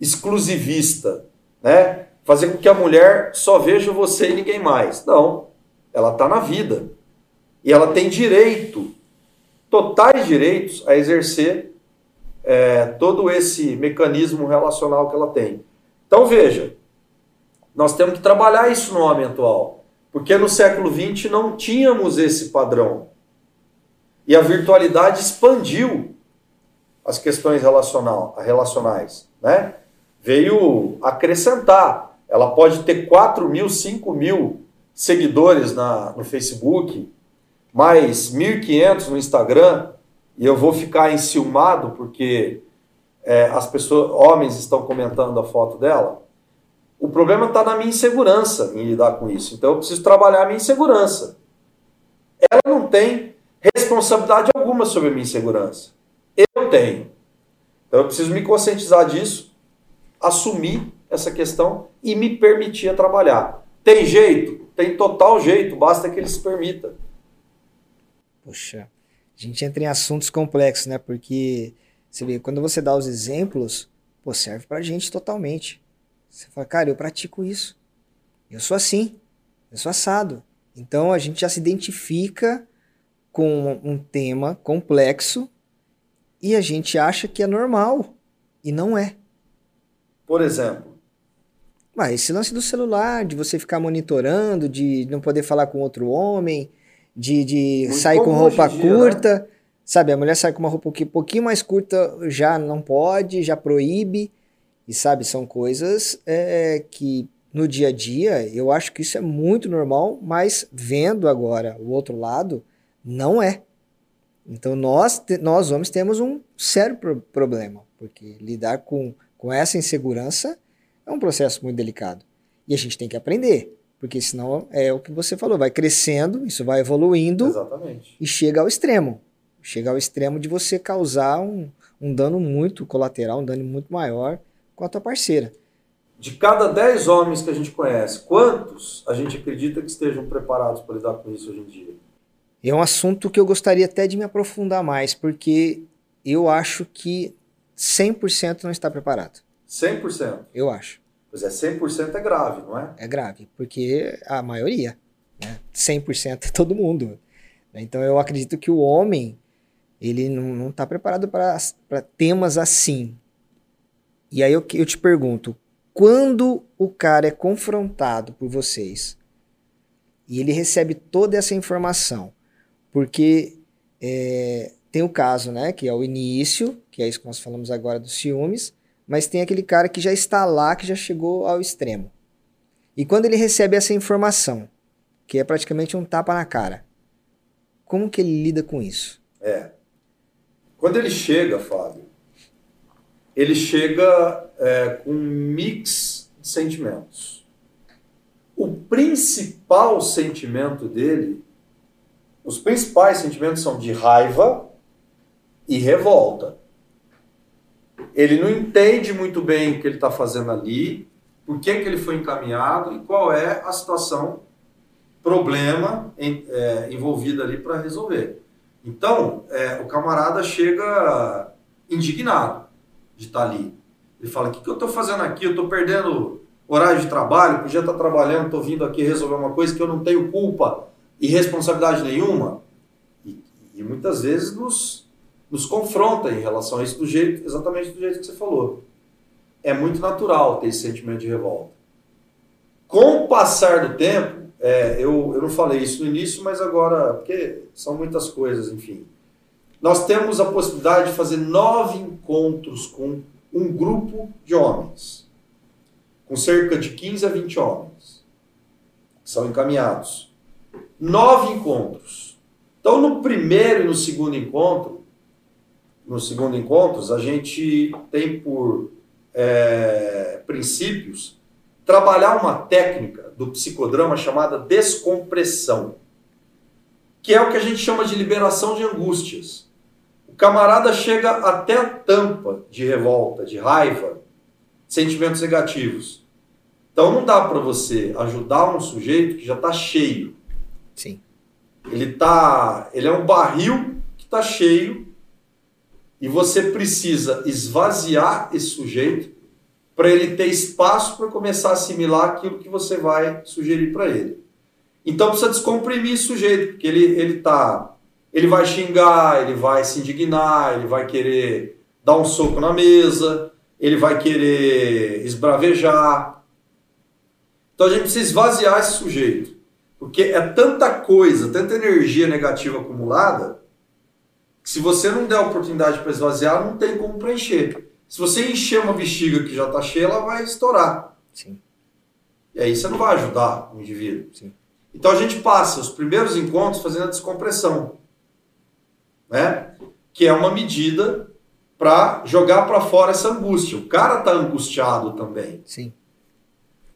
exclusivista, 0.00 1.24
né? 1.62 2.06
Fazer 2.24 2.48
com 2.48 2.58
que 2.58 2.68
a 2.68 2.74
mulher 2.74 3.30
só 3.34 3.58
veja 3.58 3.92
você 3.92 4.30
e 4.30 4.34
ninguém 4.34 4.58
mais. 4.58 5.06
Não. 5.06 5.46
Ela 5.94 6.12
está 6.12 6.28
na 6.28 6.40
vida. 6.40 6.90
E 7.62 7.72
ela 7.72 7.92
tem 7.92 8.08
direito, 8.08 8.90
totais 9.70 10.26
direitos, 10.26 10.82
a 10.88 10.96
exercer 10.96 11.72
é, 12.42 12.86
todo 12.86 13.30
esse 13.30 13.76
mecanismo 13.76 14.46
relacional 14.46 15.08
que 15.08 15.14
ela 15.14 15.28
tem. 15.28 15.64
Então 16.06 16.26
veja, 16.26 16.76
nós 17.76 17.94
temos 17.94 18.14
que 18.14 18.20
trabalhar 18.20 18.72
isso 18.72 18.94
no 18.94 19.00
homem 19.00 19.26
atual. 19.26 19.84
Porque 20.10 20.36
no 20.38 20.48
século 20.48 20.90
XX 20.90 21.30
não 21.30 21.56
tínhamos 21.56 22.16
esse 22.16 22.46
padrão. 22.46 23.08
E 24.26 24.34
a 24.34 24.40
virtualidade 24.40 25.20
expandiu 25.20 26.16
as 27.04 27.18
questões 27.18 27.60
relacional, 27.60 28.34
relacionais. 28.38 29.28
Né? 29.42 29.74
Veio 30.22 30.96
acrescentar. 31.02 32.18
Ela 32.28 32.50
pode 32.52 32.82
ter 32.82 33.06
4 33.06 33.48
mil, 33.48 33.68
5 33.68 34.12
mil 34.14 34.62
seguidores 34.94 35.74
na, 35.74 36.14
no 36.16 36.24
Facebook, 36.24 37.12
mais 37.72 38.34
1.500 38.34 39.08
no 39.08 39.18
Instagram, 39.18 39.90
e 40.38 40.46
eu 40.46 40.56
vou 40.56 40.72
ficar 40.72 41.12
enciumado 41.12 41.90
porque 41.90 42.62
é, 43.22 43.44
as 43.48 43.66
pessoas, 43.66 44.10
homens 44.10 44.58
estão 44.58 44.82
comentando 44.82 45.38
a 45.38 45.44
foto 45.44 45.76
dela. 45.76 46.25
O 46.98 47.08
problema 47.08 47.46
está 47.46 47.62
na 47.62 47.76
minha 47.76 47.88
insegurança 47.88 48.72
em 48.74 48.84
lidar 48.84 49.12
com 49.12 49.30
isso. 49.30 49.54
Então 49.54 49.70
eu 49.70 49.78
preciso 49.78 50.02
trabalhar 50.02 50.42
a 50.42 50.46
minha 50.46 50.56
insegurança. 50.56 51.38
Ela 52.50 52.60
não 52.66 52.88
tem 52.88 53.34
responsabilidade 53.74 54.50
alguma 54.54 54.86
sobre 54.86 55.08
a 55.08 55.12
minha 55.12 55.22
insegurança. 55.22 55.92
Eu 56.36 56.70
tenho. 56.70 57.10
Então 57.86 58.00
eu 58.00 58.06
preciso 58.06 58.32
me 58.32 58.42
conscientizar 58.42 59.08
disso, 59.08 59.54
assumir 60.20 60.92
essa 61.08 61.30
questão 61.30 61.88
e 62.02 62.14
me 62.14 62.36
permitir 62.36 62.94
trabalhar. 62.96 63.66
Tem 63.84 64.04
jeito? 64.04 64.66
Tem 64.74 64.96
total 64.96 65.40
jeito, 65.40 65.76
basta 65.76 66.10
que 66.10 66.18
ele 66.18 66.28
se 66.28 66.40
permita. 66.40 66.94
Poxa, 68.44 68.88
a 69.36 69.42
gente 69.42 69.64
entra 69.64 69.82
em 69.82 69.86
assuntos 69.86 70.30
complexos, 70.30 70.86
né? 70.86 70.98
Porque 70.98 71.74
você 72.10 72.24
vê, 72.24 72.38
quando 72.38 72.60
você 72.60 72.80
dá 72.80 72.94
os 72.94 73.06
exemplos, 73.06 73.88
pô, 74.22 74.32
serve 74.32 74.66
pra 74.66 74.80
gente 74.82 75.10
totalmente. 75.10 75.82
Você 76.36 76.48
fala, 76.50 76.66
cara, 76.66 76.90
eu 76.90 76.94
pratico 76.94 77.42
isso. 77.42 77.74
Eu 78.50 78.60
sou 78.60 78.74
assim. 78.74 79.16
Eu 79.72 79.78
sou 79.78 79.88
assado. 79.88 80.42
Então 80.76 81.10
a 81.10 81.18
gente 81.18 81.40
já 81.40 81.48
se 81.48 81.58
identifica 81.58 82.68
com 83.32 83.80
um 83.82 83.96
tema 83.96 84.54
complexo 84.62 85.48
e 86.42 86.54
a 86.54 86.60
gente 86.60 86.98
acha 86.98 87.26
que 87.26 87.42
é 87.42 87.46
normal. 87.46 88.12
E 88.62 88.70
não 88.70 88.98
é. 88.98 89.16
Por 90.26 90.42
exemplo. 90.42 90.98
Mas 91.94 92.20
esse 92.20 92.34
lance 92.34 92.52
do 92.52 92.60
celular, 92.60 93.24
de 93.24 93.34
você 93.34 93.58
ficar 93.58 93.80
monitorando, 93.80 94.68
de 94.68 95.06
não 95.10 95.22
poder 95.22 95.42
falar 95.42 95.68
com 95.68 95.80
outro 95.80 96.10
homem, 96.10 96.70
de, 97.16 97.46
de 97.46 97.92
sair 97.94 98.22
com 98.22 98.32
roupa 98.32 98.68
dia, 98.68 98.78
curta. 98.78 99.38
Né? 99.38 99.46
Sabe, 99.86 100.12
a 100.12 100.16
mulher 100.18 100.34
sai 100.34 100.52
com 100.52 100.58
uma 100.58 100.68
roupa 100.68 100.90
um 100.90 101.06
pouquinho 101.06 101.44
mais 101.44 101.62
curta, 101.62 102.14
já 102.28 102.58
não 102.58 102.82
pode, 102.82 103.42
já 103.42 103.56
proíbe. 103.56 104.30
E 104.86 104.94
sabe, 104.94 105.24
são 105.24 105.44
coisas 105.44 106.20
é, 106.24 106.84
que 106.90 107.28
no 107.52 107.66
dia 107.66 107.88
a 107.88 107.92
dia 107.92 108.46
eu 108.54 108.70
acho 108.70 108.92
que 108.92 109.02
isso 109.02 109.18
é 109.18 109.20
muito 109.20 109.68
normal, 109.68 110.18
mas 110.22 110.68
vendo 110.70 111.28
agora 111.28 111.76
o 111.80 111.90
outro 111.90 112.16
lado, 112.16 112.62
não 113.04 113.42
é. 113.42 113.62
Então 114.46 114.76
nós, 114.76 115.22
nós 115.40 115.70
homens 115.70 115.90
temos 115.90 116.20
um 116.20 116.40
sério 116.56 116.96
pro 116.96 117.16
problema, 117.20 117.82
porque 117.98 118.36
lidar 118.40 118.78
com, 118.78 119.14
com 119.36 119.52
essa 119.52 119.76
insegurança 119.76 120.58
é 121.04 121.10
um 121.10 121.18
processo 121.18 121.64
muito 121.64 121.76
delicado. 121.76 122.24
E 122.68 122.74
a 122.74 122.78
gente 122.78 122.98
tem 122.98 123.08
que 123.08 123.16
aprender, 123.16 123.76
porque 123.98 124.20
senão 124.20 124.68
é 124.70 124.92
o 124.92 125.00
que 125.00 125.10
você 125.10 125.36
falou, 125.36 125.58
vai 125.58 125.70
crescendo, 125.70 126.46
isso 126.46 126.64
vai 126.64 126.80
evoluindo 126.80 127.46
Exatamente. 127.46 128.16
e 128.20 128.26
chega 128.26 128.60
ao 128.60 128.68
extremo. 128.68 129.20
Chega 129.62 129.90
ao 129.90 129.98
extremo 129.98 130.38
de 130.38 130.48
você 130.48 130.78
causar 130.78 131.40
um, 131.40 131.68
um 132.00 132.14
dano 132.14 132.38
muito 132.38 132.86
colateral, 132.86 133.40
um 133.40 133.44
dano 133.44 133.64
muito 133.64 133.92
maior 133.92 134.38
com 134.76 134.84
a 134.84 134.88
tua 134.88 135.00
parceira. 135.00 135.52
De 136.18 136.36
cada 136.36 136.68
10 136.68 137.08
homens 137.08 137.42
que 137.42 137.50
a 137.50 137.52
gente 137.52 137.70
conhece, 137.72 138.20
quantos 138.20 139.02
a 139.08 139.14
gente 139.14 139.36
acredita 139.38 139.80
que 139.80 139.90
estejam 139.90 140.26
preparados 140.26 140.80
para 140.82 140.94
lidar 140.94 141.14
com 141.14 141.30
isso 141.32 141.50
hoje 141.50 141.60
em 141.60 141.64
dia? 141.64 141.94
É 142.62 142.74
um 142.74 142.80
assunto 142.80 143.30
que 143.30 143.38
eu 143.38 143.46
gostaria 143.46 143.86
até 143.86 144.06
de 144.06 144.16
me 144.16 144.24
aprofundar 144.24 144.82
mais, 144.82 145.14
porque 145.14 145.82
eu 146.24 146.48
acho 146.48 146.84
que 146.84 147.34
100% 147.76 148.64
não 148.64 148.70
está 148.70 148.90
preparado. 148.90 149.40
100%. 149.68 150.40
Eu 150.54 150.70
acho. 150.70 151.00
Pois 151.30 151.42
é, 151.42 151.48
100% 151.48 152.14
é 152.14 152.20
grave, 152.20 152.62
não 152.62 152.78
é? 152.78 152.94
É 152.96 153.06
grave, 153.06 153.48
porque 153.56 154.18
a 154.26 154.42
maioria, 154.42 154.96
né? 155.40 155.60
100% 155.74 156.46
é 156.46 156.50
todo 156.50 156.74
mundo. 156.74 157.18
Então 157.74 158.02
eu 158.02 158.18
acredito 158.18 158.56
que 158.56 158.70
o 158.70 158.78
homem, 158.78 159.38
ele 160.00 160.30
não 160.30 160.70
está 160.70 160.86
preparado 160.86 161.28
para 161.28 162.00
temas 162.16 162.56
assim. 162.56 163.18
E 164.36 164.42
aí 164.42 164.52
eu, 164.52 164.62
eu 164.74 164.84
te 164.84 164.98
pergunto, 164.98 165.56
quando 165.94 166.62
o 166.76 166.90
cara 166.90 167.26
é 167.26 167.30
confrontado 167.30 168.34
por 168.34 168.50
vocês 168.50 169.16
e 170.28 170.40
ele 170.40 170.52
recebe 170.52 170.94
toda 170.94 171.38
essa 171.38 171.54
informação, 171.54 172.34
porque 172.92 173.56
é, 173.98 174.72
tem 174.92 175.00
o 175.02 175.08
caso, 175.08 175.50
né, 175.50 175.72
que 175.72 175.88
é 175.88 175.94
o 175.94 176.04
início, 176.04 176.82
que 176.90 177.02
é 177.02 177.08
isso 177.08 177.18
que 177.18 177.26
nós 177.26 177.38
falamos 177.38 177.70
agora 177.70 177.98
dos 177.98 178.12
ciúmes, 178.12 178.74
mas 179.08 179.26
tem 179.26 179.40
aquele 179.40 179.62
cara 179.62 179.88
que 179.88 180.02
já 180.02 180.12
está 180.12 180.44
lá, 180.44 180.76
que 180.76 180.86
já 180.86 180.94
chegou 180.94 181.46
ao 181.46 181.58
extremo. 181.58 182.12
E 182.94 183.06
quando 183.06 183.24
ele 183.24 183.36
recebe 183.36 183.74
essa 183.74 183.94
informação, 183.94 184.68
que 185.26 185.38
é 185.38 185.44
praticamente 185.44 185.96
um 185.96 186.04
tapa 186.04 186.34
na 186.34 186.44
cara, 186.44 186.84
como 187.86 188.10
que 188.10 188.20
ele 188.20 188.42
lida 188.42 188.62
com 188.62 188.82
isso? 188.82 189.18
É. 189.40 189.70
Quando 190.76 190.98
ele 190.98 191.08
chega, 191.08 191.58
Fábio, 191.58 192.05
ele 193.36 193.54
chega 193.54 194.50
é, 194.58 194.88
com 195.04 195.10
um 195.10 195.22
mix 195.22 196.32
de 196.40 196.48
sentimentos. 196.48 197.46
O 198.56 198.68
principal 198.68 200.00
sentimento 200.00 200.88
dele, 200.88 201.44
os 202.42 202.58
principais 202.58 203.18
sentimentos 203.18 203.62
são 203.62 203.78
de 203.78 203.92
raiva 203.92 204.66
e 205.68 205.76
revolta. 205.76 206.56
Ele 208.14 208.40
não 208.40 208.48
entende 208.48 209.12
muito 209.12 209.42
bem 209.42 209.76
o 209.76 209.80
que 209.82 209.86
ele 209.86 209.96
está 209.96 210.10
fazendo 210.10 210.50
ali, 210.50 211.06
por 211.44 211.60
que, 211.60 211.74
que 211.80 211.86
ele 211.86 211.98
foi 211.98 212.16
encaminhado 212.16 212.94
e 212.94 213.00
qual 213.00 213.30
é 213.30 213.60
a 213.62 213.72
situação, 213.72 214.40
problema 215.22 216.14
em, 216.16 216.46
é, 216.48 216.88
envolvido 216.90 217.42
ali 217.42 217.58
para 217.58 217.80
resolver. 217.80 218.40
Então, 218.82 219.44
é, 219.50 219.80
o 219.82 219.86
camarada 219.86 220.42
chega 220.42 221.52
indignado 221.90 222.65
de 223.16 223.26
estar 223.26 223.40
tá 223.40 223.50
ali. 223.50 223.74
Ele 224.20 224.30
fala: 224.30 224.48
o 224.48 224.52
que, 224.52 224.60
que 224.60 224.68
eu 224.68 224.74
estou 224.74 224.88
fazendo 224.88 225.22
aqui? 225.22 225.44
Eu 225.44 225.50
estou 225.50 225.68
perdendo 225.68 226.40
horário 226.68 227.00
de 227.00 227.08
trabalho, 227.08 227.62
podia 227.62 227.80
estar 227.80 227.92
tá 227.92 227.98
trabalhando, 227.98 228.46
estou 228.46 228.62
vindo 228.62 228.84
aqui 228.84 229.02
resolver 229.02 229.36
uma 229.36 229.52
coisa 229.52 229.74
que 229.74 229.82
eu 229.82 229.86
não 229.86 230.02
tenho 230.02 230.30
culpa 230.30 230.88
e 231.20 231.26
responsabilidade 231.26 232.02
nenhuma. 232.02 232.62
E, 233.24 233.42
e 233.74 233.82
muitas 233.82 234.22
vezes 234.22 234.54
nos, 234.54 235.08
nos 235.50 235.64
confronta 235.66 236.30
em 236.30 236.40
relação 236.40 236.78
a 236.78 236.82
isso 236.82 236.98
do 236.98 237.06
jeito, 237.06 237.44
exatamente 237.44 237.90
do 237.90 238.00
jeito 238.00 238.18
que 238.18 238.26
você 238.26 238.32
falou. 238.32 238.84
É 239.62 239.72
muito 239.72 240.00
natural 240.00 240.58
ter 240.58 240.68
esse 240.68 240.80
sentimento 240.80 241.20
de 241.20 241.28
revolta. 241.28 241.70
Com 242.86 243.24
o 243.24 243.28
passar 243.28 243.88
do 243.88 243.96
tempo, 243.96 244.46
é, 244.60 244.96
eu, 245.02 245.32
eu 245.34 245.42
não 245.42 245.50
falei 245.50 245.80
isso 245.80 246.02
no 246.02 246.08
início, 246.08 246.42
mas 246.42 246.60
agora, 246.60 247.14
porque 247.14 247.64
são 247.74 247.94
muitas 247.96 248.28
coisas, 248.28 248.72
enfim. 248.72 249.06
Nós 249.86 250.04
temos 250.04 250.40
a 250.40 250.46
possibilidade 250.46 251.10
de 251.10 251.16
fazer 251.16 251.36
nove 251.36 251.96
encontros 251.96 252.88
com 252.88 253.22
um 253.54 253.72
grupo 253.72 254.32
de 254.44 254.52
homens, 254.52 255.30
com 256.26 256.34
cerca 256.34 256.76
de 256.76 256.90
15 256.90 257.24
a 257.24 257.28
20 257.28 257.60
homens, 257.60 258.24
que 259.22 259.30
são 259.30 259.46
encaminhados. 259.46 260.34
Nove 260.98 261.52
encontros. 261.52 262.36
Então, 262.80 263.00
no 263.00 263.22
primeiro 263.22 263.84
e 263.84 263.86
no 263.86 263.94
segundo 263.94 264.34
encontro, 264.34 265.04
no 266.04 266.18
segundo 266.18 266.56
encontros, 266.56 267.12
a 267.12 267.20
gente 267.20 267.94
tem 268.10 268.40
por 268.40 268.90
é, 269.32 270.42
princípios 270.48 271.38
trabalhar 271.84 272.42
uma 272.42 272.54
técnica 272.54 273.32
do 273.38 273.52
psicodrama 273.52 274.16
chamada 274.16 274.58
descompressão, 274.58 275.94
que 277.22 277.32
é 277.32 277.40
o 277.40 277.52
que 277.52 277.56
a 277.56 277.60
gente 277.60 277.78
chama 277.78 278.04
de 278.04 278.16
liberação 278.16 278.74
de 278.74 278.82
angústias. 278.82 279.65
Camarada 280.36 280.92
chega 280.92 281.30
até 281.30 281.76
a 281.76 281.88
tampa 281.88 282.64
de 282.70 282.84
revolta, 282.84 283.44
de 283.44 283.58
raiva, 283.58 284.20
sentimentos 284.86 285.40
negativos. 285.40 286.26
Então 286.92 287.12
não 287.12 287.24
dá 287.24 287.42
para 287.46 287.58
você 287.58 288.14
ajudar 288.18 288.74
um 288.74 288.80
sujeito 288.80 289.36
que 289.36 289.44
já 289.44 289.54
está 289.54 289.72
cheio. 289.72 290.36
Sim. 290.94 291.20
Ele 291.90 292.12
tá, 292.12 292.90
ele 292.92 293.06
é 293.06 293.12
um 293.12 293.24
barril 293.24 293.96
que 294.16 294.24
está 294.24 294.42
cheio 294.42 295.06
e 296.20 296.28
você 296.28 296.70
precisa 296.70 297.42
esvaziar 297.46 298.50
esse 298.52 298.66
sujeito 298.66 299.36
para 299.94 300.10
ele 300.10 300.36
ter 300.36 300.46
espaço 300.46 301.16
para 301.16 301.28
começar 301.28 301.70
a 301.70 301.72
assimilar 301.72 302.30
aquilo 302.30 302.58
que 302.58 302.68
você 302.68 302.98
vai 302.98 303.40
sugerir 303.44 303.92
para 303.92 304.08
ele. 304.08 304.44
Então 305.04 305.28
precisa 305.28 305.50
descomprimir 305.50 306.12
esse 306.12 306.24
sujeito, 306.24 306.72
porque 306.72 306.86
ele 306.86 307.04
ele 307.04 307.40
tá 307.40 307.95
ele 308.36 308.48
vai 308.48 308.66
xingar, 308.66 309.42
ele 309.42 309.54
vai 309.54 309.82
se 309.82 309.98
indignar, 309.98 310.74
ele 310.74 310.86
vai 310.86 311.06
querer 311.06 311.82
dar 312.04 312.18
um 312.18 312.24
soco 312.26 312.60
na 312.60 312.70
mesa, 312.70 313.50
ele 313.80 313.96
vai 313.96 314.18
querer 314.18 315.24
esbravejar. 315.24 316.44
Então 317.74 317.86
a 317.86 317.90
gente 317.90 318.02
precisa 318.02 318.26
esvaziar 318.26 318.78
esse 318.78 318.98
sujeito, 318.98 319.56
porque 319.98 320.24
é 320.24 320.48
tanta 320.48 321.00
coisa, 321.00 321.50
tanta 321.50 321.76
energia 321.76 322.28
negativa 322.28 322.78
acumulada, 322.78 323.62
se 324.62 324.80
você 324.80 325.10
não 325.10 325.26
der 325.26 325.38
oportunidade 325.38 326.00
para 326.00 326.10
esvaziar, 326.10 326.62
não 326.62 326.76
tem 326.76 326.98
como 326.98 327.18
preencher. 327.18 327.88
Se 328.06 328.18
você 328.18 328.52
encher 328.52 328.80
uma 328.80 328.92
bexiga 328.92 329.44
que 329.44 329.54
já 329.54 329.66
está 329.66 329.80
cheia, 329.80 330.04
ela 330.04 330.20
vai 330.20 330.44
estourar. 330.44 331.16
Sim. 331.32 331.58
E 332.54 332.60
aí 332.60 332.76
você 332.76 332.86
não 332.88 332.98
vai 332.98 333.14
ajudar 333.14 333.74
o 333.74 333.80
indivíduo. 333.80 334.28
Sim. 334.34 334.52
Então 334.92 335.10
a 335.10 335.16
gente 335.16 335.40
passa 335.40 335.80
os 335.80 335.88
primeiros 335.88 336.36
encontros 336.36 336.82
fazendo 336.82 337.04
a 337.04 337.10
descompressão, 337.10 337.96
né? 339.30 339.74
Que 340.12 340.26
é 340.26 340.32
uma 340.32 340.50
medida 340.50 341.28
para 341.78 342.22
jogar 342.24 342.66
para 342.66 342.80
fora 342.80 343.10
essa 343.10 343.28
angústia. 343.30 343.78
O 343.78 343.86
cara 343.86 344.20
tá 344.20 344.32
angustiado 344.32 345.12
também. 345.12 345.62
Sim. 345.64 345.92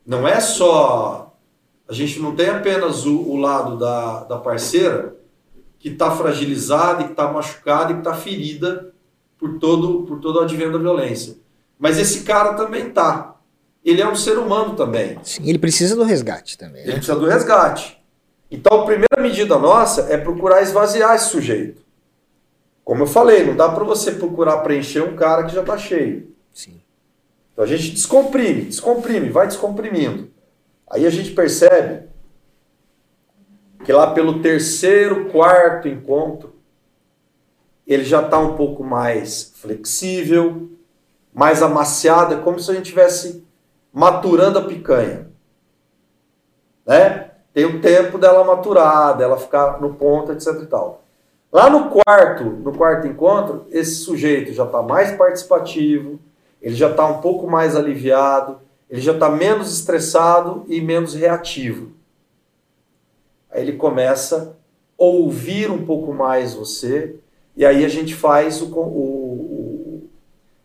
Não 0.07 0.27
é 0.27 0.41
só 0.41 1.31
a 1.91 1.93
gente 1.93 2.21
não 2.21 2.37
tem 2.37 2.49
apenas 2.49 3.05
o, 3.05 3.19
o 3.19 3.37
lado 3.37 3.77
da, 3.77 4.23
da 4.23 4.39
parceira 4.39 5.17
que 5.77 5.89
está 5.89 6.13
fragilizada, 6.13 7.03
que 7.03 7.11
está 7.11 7.33
machucada 7.33 7.91
e 7.91 7.95
que 7.95 8.01
está 8.01 8.15
ferida 8.15 8.93
por 9.37 9.59
todo, 9.59 10.05
por 10.05 10.21
todo 10.21 10.37
o 10.37 10.41
advento 10.43 10.75
da 10.75 10.79
violência. 10.79 11.37
Mas 11.77 11.99
esse 11.99 12.23
cara 12.23 12.55
também 12.55 12.89
está. 12.89 13.35
Ele 13.85 14.01
é 14.01 14.09
um 14.09 14.15
ser 14.15 14.39
humano 14.39 14.77
também. 14.77 15.19
Sim, 15.25 15.49
ele 15.49 15.59
precisa 15.59 15.97
do 15.97 16.05
resgate 16.05 16.57
também. 16.57 16.83
Né? 16.83 16.91
Ele 16.91 16.97
precisa 16.99 17.19
do 17.19 17.27
resgate. 17.27 17.99
Então, 18.49 18.83
a 18.83 18.85
primeira 18.85 19.21
medida 19.21 19.59
nossa 19.59 20.03
é 20.03 20.17
procurar 20.17 20.63
esvaziar 20.63 21.17
esse 21.17 21.31
sujeito. 21.31 21.83
Como 22.91 23.05
eu 23.05 23.07
falei, 23.07 23.45
não 23.45 23.55
dá 23.55 23.69
para 23.69 23.85
você 23.85 24.11
procurar 24.11 24.63
preencher 24.63 25.01
um 25.01 25.15
cara 25.15 25.45
que 25.45 25.55
já 25.55 25.61
está 25.61 25.79
cheio. 25.79 26.35
Sim. 26.53 26.83
Então 27.53 27.63
a 27.63 27.67
gente 27.69 27.93
descomprime, 27.93 28.63
descomprime, 28.63 29.29
vai 29.29 29.47
descomprimindo. 29.47 30.29
Aí 30.91 31.07
a 31.07 31.11
gente 31.11 31.31
percebe 31.31 32.09
que 33.85 33.93
lá 33.93 34.13
pelo 34.13 34.43
terceiro, 34.43 35.31
quarto 35.31 35.87
encontro, 35.87 36.57
ele 37.87 38.03
já 38.03 38.23
está 38.23 38.41
um 38.41 38.57
pouco 38.57 38.83
mais 38.83 39.53
flexível, 39.55 40.69
mais 41.33 41.63
amaciado, 41.63 42.35
é 42.35 42.39
como 42.39 42.59
se 42.59 42.73
a 42.73 42.75
gente 42.75 42.87
estivesse 42.87 43.47
maturando 43.93 44.59
a 44.59 44.65
picanha. 44.65 45.31
Né? 46.85 47.31
Tem 47.55 47.67
o 47.67 47.81
tempo 47.81 48.19
dela 48.19 48.43
maturar, 48.43 49.17
dela 49.17 49.39
ficar 49.39 49.81
no 49.81 49.95
ponto, 49.95 50.33
etc 50.33 50.61
e 50.61 50.67
tal. 50.67 51.00
Lá 51.53 51.69
no 51.69 51.91
quarto, 51.91 52.45
no 52.45 52.73
quarto 52.73 53.09
encontro, 53.09 53.67
esse 53.71 53.97
sujeito 53.97 54.53
já 54.53 54.65
está 54.65 54.83
mais 54.83 55.11
participativo, 55.17 56.21
ele 56.63 56.77
já 56.77 56.91
está 56.91 57.07
um 57.07 57.21
pouco 57.21 57.49
mais 57.49 57.75
aliviado, 57.75 58.61
ele 58.89 59.01
já 59.01 59.13
está 59.13 59.29
menos 59.29 59.73
estressado 59.73 60.65
e 60.69 60.81
menos 60.81 61.15
reativo. 61.15 61.91
Aí 63.51 63.63
ele 63.63 63.73
começa 63.73 64.57
a 64.99 65.05
ouvir 65.05 65.71
um 65.71 65.85
pouco 65.85 66.13
mais 66.15 66.55
você, 66.55 67.17
e 67.57 67.67
aí 67.67 67.85
a 67.85 67.89
gente 67.89 68.15
faz 68.15 68.63
o, 68.63 68.67
o, 68.79 70.09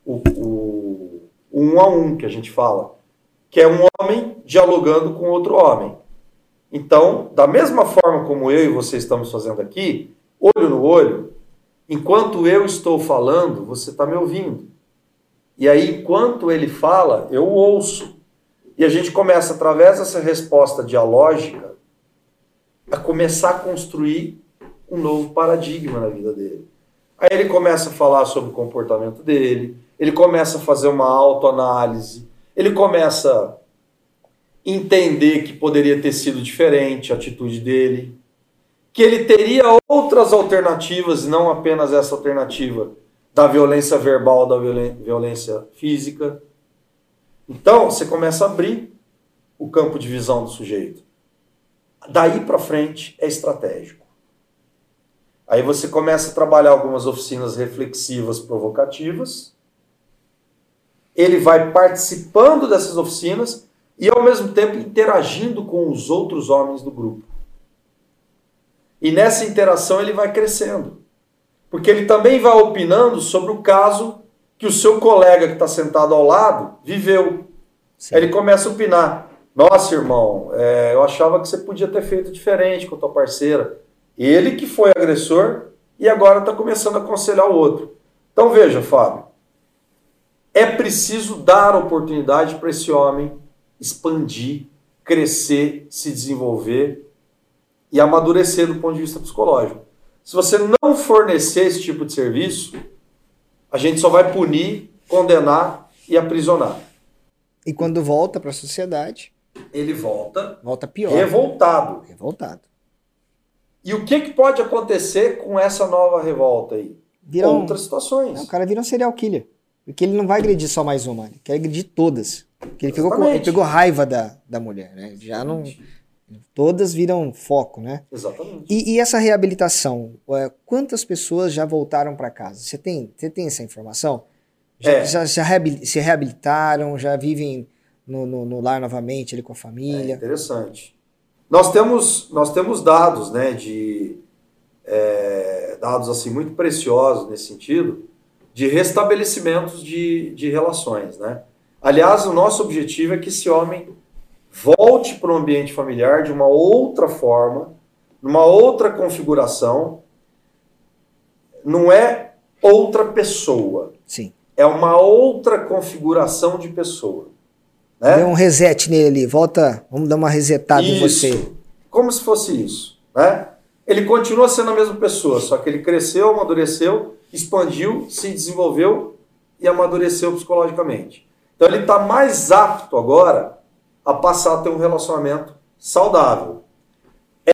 o, 0.06 0.22
o, 0.38 1.22
um 1.52 1.80
a 1.80 1.88
um 1.88 2.16
que 2.16 2.28
a 2.28 2.30
gente 2.30 2.52
fala, 2.52 2.96
que 3.50 3.60
é 3.60 3.68
um 3.68 3.88
homem 4.00 4.38
dialogando 4.46 5.16
com 5.16 5.30
outro 5.30 5.56
homem. 5.56 5.98
Então, 6.72 7.32
da 7.34 7.48
mesma 7.48 7.86
forma 7.86 8.26
como 8.26 8.52
eu 8.52 8.66
e 8.66 8.70
você 8.70 8.98
estamos 8.98 9.32
fazendo 9.32 9.62
aqui, 9.62 10.15
olho 10.56 10.70
no 10.70 10.82
olho, 10.82 11.34
enquanto 11.90 12.48
eu 12.48 12.66
estou 12.66 13.00
falando, 13.00 13.66
você 13.66 13.92
está 13.92 14.06
me 14.06 14.16
ouvindo. 14.16 14.68
E 15.58 15.70
aí, 15.70 16.02
enquanto 16.02 16.52
ele 16.52 16.68
fala, 16.68 17.28
eu 17.32 17.48
ouço. 17.48 18.16
E 18.78 18.84
a 18.84 18.90
gente 18.90 19.12
começa, 19.12 19.54
através 19.54 20.00
dessa 20.00 20.20
resposta 20.20 20.84
dialógica, 20.84 21.76
a 22.92 22.98
começar 22.98 23.50
a 23.52 23.60
construir 23.60 24.42
um 24.90 24.98
novo 24.98 25.34
paradigma 25.34 26.00
na 26.00 26.10
vida 26.10 26.34
dele. 26.34 26.68
Aí 27.18 27.30
ele 27.32 27.50
começa 27.50 27.90
a 27.90 27.94
falar 27.94 28.26
sobre 28.26 28.50
o 28.50 28.54
comportamento 28.54 29.24
dele, 29.24 29.78
ele 29.98 30.12
começa 30.12 30.58
a 30.58 30.62
fazer 30.62 30.90
uma 30.90 31.08
autoanálise, 31.08 32.28
ele 32.56 32.72
começa 32.72 33.32
a 33.32 33.56
entender 34.66 35.44
que 35.44 35.54
poderia 35.54 36.02
ter 36.02 36.12
sido 36.12 36.42
diferente 36.42 37.14
a 37.14 37.16
atitude 37.16 37.62
dele, 37.62 38.18
que 38.96 39.04
ele 39.04 39.26
teria 39.26 39.66
outras 39.90 40.32
alternativas, 40.32 41.26
não 41.26 41.52
apenas 41.52 41.92
essa 41.92 42.16
alternativa 42.16 42.92
da 43.34 43.46
violência 43.46 43.98
verbal, 43.98 44.48
da 44.48 44.58
violência 44.58 45.68
física. 45.74 46.42
Então, 47.48 47.92
você 47.92 48.06
começa 48.06 48.46
a 48.46 48.50
abrir 48.50 48.98
o 49.60 49.70
campo 49.70 50.00
de 50.00 50.08
visão 50.08 50.46
do 50.46 50.50
sujeito. 50.50 51.04
Daí 52.08 52.46
para 52.46 52.58
frente 52.58 53.18
é 53.20 53.28
estratégico. 53.28 54.06
Aí 55.46 55.62
você 55.62 55.90
começa 55.90 56.32
a 56.32 56.34
trabalhar 56.34 56.72
algumas 56.72 57.06
oficinas 57.06 57.58
reflexivas 57.58 58.40
provocativas. 58.40 59.54
Ele 61.14 61.38
vai 61.38 61.74
participando 61.74 62.66
dessas 62.66 62.96
oficinas 62.96 63.68
e 64.00 64.08
ao 64.08 64.24
mesmo 64.24 64.54
tempo 64.54 64.78
interagindo 64.78 65.66
com 65.66 65.92
os 65.92 66.10
outros 66.10 66.50
homens 66.50 66.82
do 66.82 66.92
grupo. 66.92 67.35
E 69.06 69.12
nessa 69.12 69.46
interação 69.46 70.02
ele 70.02 70.14
vai 70.14 70.34
crescendo. 70.34 71.04
Porque 71.70 71.92
ele 71.92 72.08
também 72.08 72.40
vai 72.40 72.54
opinando 72.54 73.22
sobre 73.22 73.52
o 73.52 73.62
caso 73.62 74.24
que 74.58 74.66
o 74.66 74.72
seu 74.72 75.00
colega 75.00 75.46
que 75.46 75.54
está 75.54 75.68
sentado 75.68 76.12
ao 76.12 76.26
lado 76.26 76.80
viveu. 76.84 77.46
Sim. 78.00 78.16
Ele 78.16 78.30
começa 78.30 78.68
a 78.68 78.72
opinar. 78.72 79.30
Nossa, 79.56 79.94
irmão, 79.94 80.50
é, 80.56 80.96
eu 80.96 81.04
achava 81.04 81.40
que 81.40 81.48
você 81.48 81.60
podia 81.60 81.88
ter 81.88 82.02
feito 82.02 82.32
diferente 82.32 82.88
com 82.88 82.96
a 82.96 82.98
tua 82.98 83.12
parceira. 83.12 83.80
Ele 84.18 84.56
que 84.56 84.66
foi 84.66 84.90
agressor 84.90 85.68
e 86.00 86.10
agora 86.10 86.40
está 86.40 86.54
começando 86.54 86.96
a 86.96 87.00
aconselhar 87.02 87.48
o 87.48 87.54
outro. 87.54 87.96
Então 88.34 88.50
veja, 88.50 88.82
Fábio, 88.82 89.26
é 90.52 90.66
preciso 90.66 91.36
dar 91.36 91.76
oportunidade 91.76 92.56
para 92.56 92.72
esse 92.72 92.92
homem 92.92 93.38
expandir, 93.80 94.66
crescer, 95.04 95.86
se 95.92 96.10
desenvolver 96.10 97.06
e 97.96 98.00
amadurecer 98.02 98.68
do 98.68 98.76
ponto 98.76 98.96
de 98.96 99.02
vista 99.04 99.22
psicológico. 99.22 99.86
Se 100.22 100.36
você 100.36 100.58
não 100.58 100.98
fornecer 100.98 101.66
esse 101.68 101.82
tipo 101.82 102.06
de 102.06 102.12
serviço, 102.12 102.76
a 103.72 103.78
gente 103.78 104.02
só 104.02 104.10
vai 104.10 104.34
punir, 104.34 104.94
condenar 105.08 105.90
e 106.06 106.18
aprisionar. 106.18 106.78
E 107.66 107.74
quando 107.74 108.04
volta 108.04 108.38
para 108.38 108.50
a 108.50 108.54
sociedade, 108.54 109.32
ele 109.72 109.94
volta, 109.94 110.60
volta 110.62 110.86
pior, 110.86 111.14
revoltado. 111.14 112.02
Revoltado. 112.06 112.60
E 113.82 113.94
o 113.94 114.04
que, 114.04 114.20
que 114.20 114.34
pode 114.34 114.62
acontecer 114.62 115.38
com 115.38 115.58
essa 115.58 115.88
nova 115.88 116.22
revolta 116.22 116.76
aí? 116.76 117.00
Vira 117.24 117.48
Outras 117.48 117.80
situações. 117.80 118.34
Não, 118.34 118.44
o 118.44 118.48
cara 118.48 118.66
vira 118.66 118.82
um 118.82 118.84
serial 118.84 119.14
killer. 119.14 119.48
Porque 119.86 120.04
ele 120.04 120.18
não 120.18 120.28
vai 120.28 120.42
agredir 120.42 120.68
só 120.68 120.84
mais 120.84 121.08
uma, 121.08 121.28
ele 121.28 121.40
quer 121.42 121.54
agredir 121.54 121.86
todas. 121.96 122.46
Porque 122.60 122.88
ele 122.88 122.94
pegou, 122.94 123.26
ele 123.30 123.46
pegou 123.46 123.64
raiva 123.64 124.06
da, 124.06 124.36
da 124.50 124.60
mulher, 124.60 124.94
né? 124.94 125.16
Já 125.18 125.46
não 125.46 125.64
Todas 126.56 126.94
viram 126.94 127.32
foco, 127.32 127.80
né? 127.80 128.04
Exatamente. 128.12 128.66
E, 128.68 128.94
e 128.94 129.00
essa 129.00 129.20
reabilitação, 129.20 130.16
é, 130.32 130.52
quantas 130.66 131.06
pessoas 131.06 131.54
já 131.54 131.66
voltaram 131.66 132.16
para 132.16 132.32
casa? 132.32 132.60
Você 132.60 132.78
tem, 132.78 133.14
você 133.16 133.30
tem 133.30 133.46
essa 133.46 133.62
informação? 133.62 134.24
Já, 134.80 134.92
é. 134.92 135.06
já, 135.06 135.26
já 135.26 135.46
se 135.84 136.00
reabilitaram, 136.00 136.98
já 136.98 137.16
vivem 137.16 137.68
no, 138.08 138.26
no, 138.26 138.44
no, 138.46 138.60
lar 138.60 138.82
novamente 138.82 139.36
ali 139.36 139.44
com 139.44 139.54
a 139.54 139.56
família? 139.56 140.14
É 140.14 140.18
interessante. 140.18 140.96
Nós 141.48 141.72
temos, 141.72 142.30
nós 142.32 142.52
temos 142.52 142.84
dados, 142.84 143.32
né, 143.32 143.52
de 143.54 144.18
é, 144.84 145.78
dados 145.80 146.10
assim 146.10 146.32
muito 146.32 146.56
preciosos 146.56 147.30
nesse 147.30 147.46
sentido, 147.48 148.10
de 148.52 148.68
restabelecimentos 148.68 149.84
de, 149.84 150.34
de 150.34 150.50
relações, 150.50 151.20
né? 151.20 151.44
Aliás, 151.82 152.26
o 152.26 152.34
nosso 152.34 152.64
objetivo 152.64 153.14
é 153.14 153.18
que 153.18 153.30
esse 153.30 153.48
homem 153.48 153.90
volte 154.64 155.16
para 155.16 155.34
o 155.34 155.36
ambiente 155.36 155.74
familiar 155.74 156.24
de 156.24 156.32
uma 156.32 156.48
outra 156.48 157.10
forma, 157.10 157.74
numa 158.22 158.46
outra 158.46 158.90
configuração. 158.90 160.00
Não 161.64 161.92
é 161.92 162.34
outra 162.62 163.06
pessoa. 163.06 163.94
Sim. 164.08 164.32
É 164.56 164.66
uma 164.66 164.98
outra 164.98 165.66
configuração 165.66 166.58
de 166.58 166.70
pessoa. 166.70 167.28
Né? 168.00 168.18
Dê 168.18 168.24
um 168.24 168.34
reset 168.34 168.90
nele 168.90 169.08
ali, 169.08 169.26
volta, 169.26 169.86
vamos 169.92 170.08
dar 170.08 170.16
uma 170.16 170.30
resetada 170.30 170.82
isso. 170.82 170.96
em 170.96 171.00
você. 171.00 171.48
Como 171.90 172.10
se 172.12 172.22
fosse 172.22 172.64
isso. 172.64 172.98
Né? 173.14 173.50
Ele 173.86 174.06
continua 174.06 174.48
sendo 174.48 174.72
a 174.72 174.76
mesma 174.76 174.96
pessoa, 174.96 175.42
só 175.42 175.58
que 175.58 175.70
ele 175.70 175.80
cresceu, 175.80 176.30
amadureceu, 176.30 177.16
expandiu, 177.32 178.08
se 178.10 178.30
desenvolveu 178.30 179.18
e 179.60 179.68
amadureceu 179.68 180.34
psicologicamente. 180.34 181.28
Então 181.56 181.68
ele 181.68 181.80
está 181.80 182.00
mais 182.00 182.52
apto 182.52 182.98
agora 182.98 183.55
a 184.06 184.14
passar 184.14 184.56
a 184.56 184.62
ter 184.62 184.70
um 184.70 184.78
relacionamento 184.78 185.56
saudável. 185.78 186.64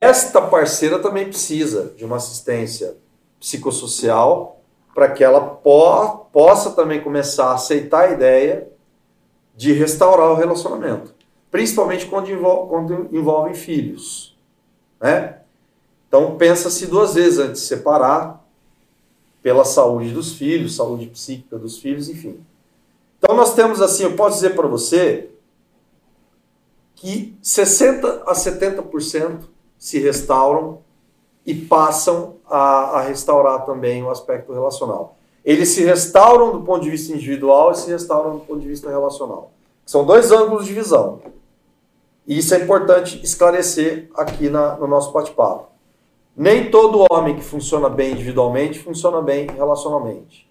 Esta 0.02 0.42
parceira 0.42 1.00
também 1.00 1.26
precisa 1.26 1.94
de 1.98 2.06
uma 2.06 2.18
assistência 2.18 2.96
psicossocial 3.40 4.62
para 4.94 5.10
que 5.10 5.24
ela 5.24 5.42
po 5.42 6.28
possa 6.32 6.72
também 6.72 7.02
começar 7.02 7.48
a 7.48 7.56
aceitar 7.56 8.06
a 8.06 8.12
ideia 8.12 8.70
de 9.56 9.74
restaurar 9.74 10.32
o 10.32 10.36
relacionamento, 10.36 11.14
principalmente 11.50 12.06
quando, 12.06 12.32
envol 12.32 12.68
quando 12.68 13.10
envolvem 13.12 13.54
filhos. 13.54 14.38
Né? 15.00 15.40
Então 16.08 16.38
pensa-se 16.38 16.88
duas 16.88 17.16
vezes 17.16 17.40
antes 17.40 17.62
de 17.62 17.68
separar, 17.68 18.42
pela 19.42 19.66
saúde 19.66 20.12
dos 20.12 20.34
filhos, 20.34 20.76
saúde 20.76 21.08
psíquica 21.08 21.58
dos 21.58 21.80
filhos, 21.80 22.08
enfim. 22.08 22.40
Então 23.18 23.36
nós 23.36 23.56
temos 23.56 23.82
assim, 23.82 24.04
eu 24.04 24.16
posso 24.16 24.36
dizer 24.36 24.56
para 24.56 24.68
você 24.68 25.31
que 27.02 27.36
60 27.42 28.26
a 28.28 28.34
70% 28.34 29.40
se 29.76 29.98
restauram 29.98 30.82
e 31.44 31.56
passam 31.56 32.36
a, 32.48 33.00
a, 33.00 33.02
restaurar 33.02 33.66
também 33.66 34.04
o 34.04 34.12
aspecto 34.12 34.54
relacional. 34.54 35.18
Eles 35.44 35.70
se 35.70 35.84
restauram 35.84 36.52
do 36.52 36.62
ponto 36.62 36.84
de 36.84 36.92
vista 36.92 37.12
individual 37.12 37.72
e 37.72 37.76
se 37.76 37.90
restauram 37.90 38.34
do 38.34 38.42
ponto 38.42 38.60
de 38.60 38.68
vista 38.68 38.88
relacional. 38.88 39.52
São 39.84 40.06
dois 40.06 40.32
ângulos 40.32 40.68
de 40.68 40.74
visão. 40.76 41.20
E 42.28 42.38
isso 42.38 42.54
é 42.54 42.60
importante 42.60 43.20
esclarecer 43.24 44.12
aqui 44.14 44.48
na, 44.48 44.76
no 44.76 44.86
nosso 44.86 45.12
bate-papo. 45.12 45.72
Nem 46.38 46.70
todo 46.70 47.08
homem 47.12 47.36
que 47.36 47.44
funciona 47.44 47.90
bem 47.90 48.12
individualmente 48.12 48.78
funciona 48.78 49.24
bem 49.24 49.48
relacionalmente. 49.48 50.48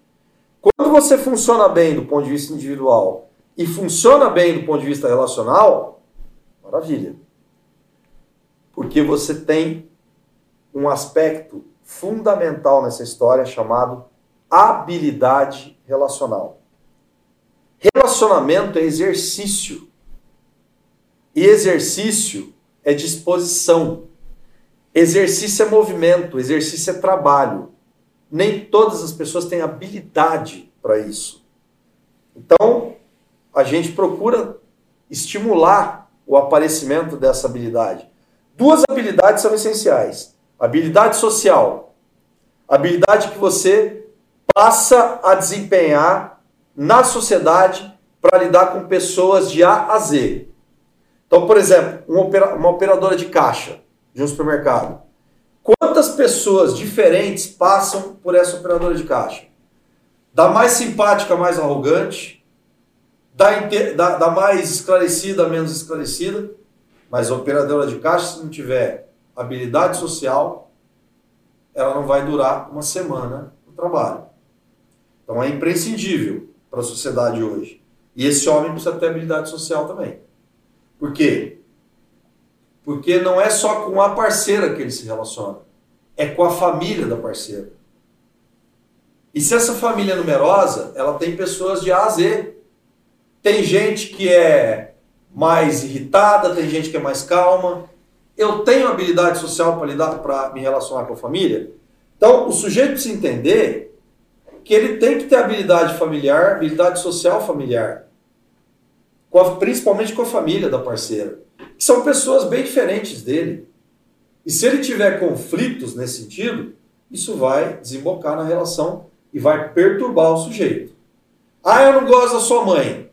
Quando 0.60 0.90
você 0.90 1.16
funciona 1.16 1.68
bem 1.68 1.94
do 1.94 2.02
ponto 2.06 2.24
de 2.24 2.30
vista 2.30 2.52
individual 2.52 3.28
e 3.56 3.64
funciona 3.68 4.28
bem 4.28 4.58
do 4.58 4.66
ponto 4.66 4.80
de 4.80 4.86
vista 4.86 5.06
relacional, 5.06 5.99
Maravilha. 6.70 7.16
Porque 8.72 9.02
você 9.02 9.34
tem 9.34 9.90
um 10.72 10.88
aspecto 10.88 11.64
fundamental 11.82 12.84
nessa 12.84 13.02
história 13.02 13.44
chamado 13.44 14.04
habilidade 14.48 15.76
relacional. 15.84 16.60
Relacionamento 17.94 18.78
é 18.78 18.82
exercício. 18.82 19.88
E 21.34 21.44
exercício 21.44 22.54
é 22.84 22.94
disposição. 22.94 24.04
Exercício 24.94 25.64
é 25.64 25.68
movimento, 25.68 26.38
exercício 26.38 26.92
é 26.92 26.98
trabalho. 26.98 27.72
Nem 28.30 28.64
todas 28.64 29.02
as 29.02 29.12
pessoas 29.12 29.46
têm 29.46 29.60
habilidade 29.60 30.72
para 30.80 30.98
isso. 31.00 31.44
Então, 32.36 32.94
a 33.52 33.64
gente 33.64 33.92
procura 33.92 34.60
estimular 35.10 35.99
o 36.30 36.36
aparecimento 36.36 37.16
dessa 37.16 37.48
habilidade. 37.48 38.08
Duas 38.56 38.84
habilidades 38.88 39.42
são 39.42 39.52
essenciais: 39.52 40.36
habilidade 40.60 41.16
social, 41.16 41.92
habilidade 42.68 43.30
que 43.30 43.38
você 43.38 44.06
passa 44.54 45.18
a 45.24 45.34
desempenhar 45.34 46.40
na 46.76 47.02
sociedade 47.02 47.92
para 48.22 48.38
lidar 48.38 48.66
com 48.66 48.86
pessoas 48.86 49.50
de 49.50 49.64
A 49.64 49.88
a 49.88 49.98
Z. 49.98 50.46
Então, 51.26 51.48
por 51.48 51.56
exemplo, 51.56 52.04
uma 52.06 52.68
operadora 52.68 53.16
de 53.16 53.26
caixa 53.26 53.80
de 54.14 54.22
um 54.22 54.28
supermercado. 54.28 55.02
Quantas 55.64 56.10
pessoas 56.10 56.76
diferentes 56.76 57.46
passam 57.46 58.14
por 58.22 58.36
essa 58.36 58.56
operadora 58.56 58.94
de 58.94 59.02
caixa? 59.02 59.46
Da 60.32 60.48
mais 60.48 60.72
simpática, 60.72 61.34
mais 61.34 61.58
arrogante, 61.58 62.39
da, 63.34 63.60
da, 63.96 64.18
da 64.18 64.30
mais 64.30 64.70
esclarecida, 64.70 65.48
menos 65.48 65.70
esclarecida, 65.72 66.50
mas 67.10 67.30
a 67.30 67.34
operadora 67.34 67.86
de 67.86 67.98
caixa, 67.98 68.34
se 68.34 68.42
não 68.42 68.48
tiver 68.48 69.10
habilidade 69.34 69.98
social, 69.98 70.70
ela 71.74 71.94
não 71.94 72.06
vai 72.06 72.24
durar 72.24 72.70
uma 72.70 72.82
semana 72.82 73.54
no 73.66 73.72
trabalho. 73.72 74.24
Então 75.24 75.42
é 75.42 75.48
imprescindível 75.48 76.48
para 76.70 76.80
a 76.80 76.84
sociedade 76.84 77.42
hoje. 77.42 77.82
E 78.14 78.26
esse 78.26 78.48
homem 78.48 78.72
precisa 78.72 78.96
ter 78.96 79.06
habilidade 79.06 79.48
social 79.48 79.86
também. 79.86 80.20
Por 80.98 81.12
quê? 81.12 81.58
Porque 82.84 83.20
não 83.20 83.40
é 83.40 83.48
só 83.50 83.82
com 83.82 84.00
a 84.00 84.14
parceira 84.14 84.74
que 84.74 84.82
ele 84.82 84.90
se 84.90 85.06
relaciona, 85.06 85.58
é 86.16 86.26
com 86.26 86.44
a 86.44 86.50
família 86.50 87.06
da 87.06 87.16
parceira. 87.16 87.72
E 89.32 89.40
se 89.40 89.54
essa 89.54 89.74
família 89.74 90.12
é 90.12 90.16
numerosa, 90.16 90.92
ela 90.96 91.14
tem 91.14 91.36
pessoas 91.36 91.80
de 91.82 91.92
A 91.92 92.04
a 92.04 92.10
Z. 92.10 92.56
Tem 93.42 93.62
gente 93.62 94.08
que 94.08 94.28
é 94.28 94.94
mais 95.34 95.84
irritada, 95.84 96.54
tem 96.54 96.68
gente 96.68 96.90
que 96.90 96.96
é 96.96 97.00
mais 97.00 97.22
calma. 97.22 97.88
Eu 98.36 98.60
tenho 98.60 98.88
habilidade 98.88 99.38
social 99.38 99.76
para 99.76 99.86
lidar, 99.86 100.18
para 100.18 100.52
me 100.52 100.60
relacionar 100.60 101.04
com 101.04 101.14
a 101.14 101.16
família. 101.16 101.70
Então, 102.16 102.48
o 102.48 102.52
sujeito 102.52 102.92
precisa 102.92 103.14
entender 103.14 103.98
que 104.64 104.74
ele 104.74 104.98
tem 104.98 105.18
que 105.18 105.24
ter 105.24 105.36
habilidade 105.36 105.98
familiar, 105.98 106.56
habilidade 106.56 107.00
social 107.00 107.44
familiar, 107.46 108.06
com 109.30 109.38
a, 109.38 109.56
principalmente 109.56 110.12
com 110.12 110.22
a 110.22 110.26
família 110.26 110.68
da 110.68 110.78
parceira, 110.78 111.38
que 111.78 111.84
são 111.84 112.02
pessoas 112.02 112.44
bem 112.44 112.62
diferentes 112.62 113.22
dele. 113.22 113.66
E 114.44 114.50
se 114.50 114.66
ele 114.66 114.78
tiver 114.78 115.18
conflitos 115.18 115.94
nesse 115.94 116.22
sentido, 116.22 116.74
isso 117.10 117.36
vai 117.36 117.78
desembocar 117.78 118.36
na 118.36 118.44
relação 118.44 119.06
e 119.32 119.38
vai 119.38 119.72
perturbar 119.72 120.32
o 120.32 120.36
sujeito. 120.36 120.92
Ah, 121.64 121.82
eu 121.82 122.00
não 122.00 122.06
gosto 122.06 122.34
da 122.34 122.40
sua 122.40 122.64
mãe. 122.64 123.09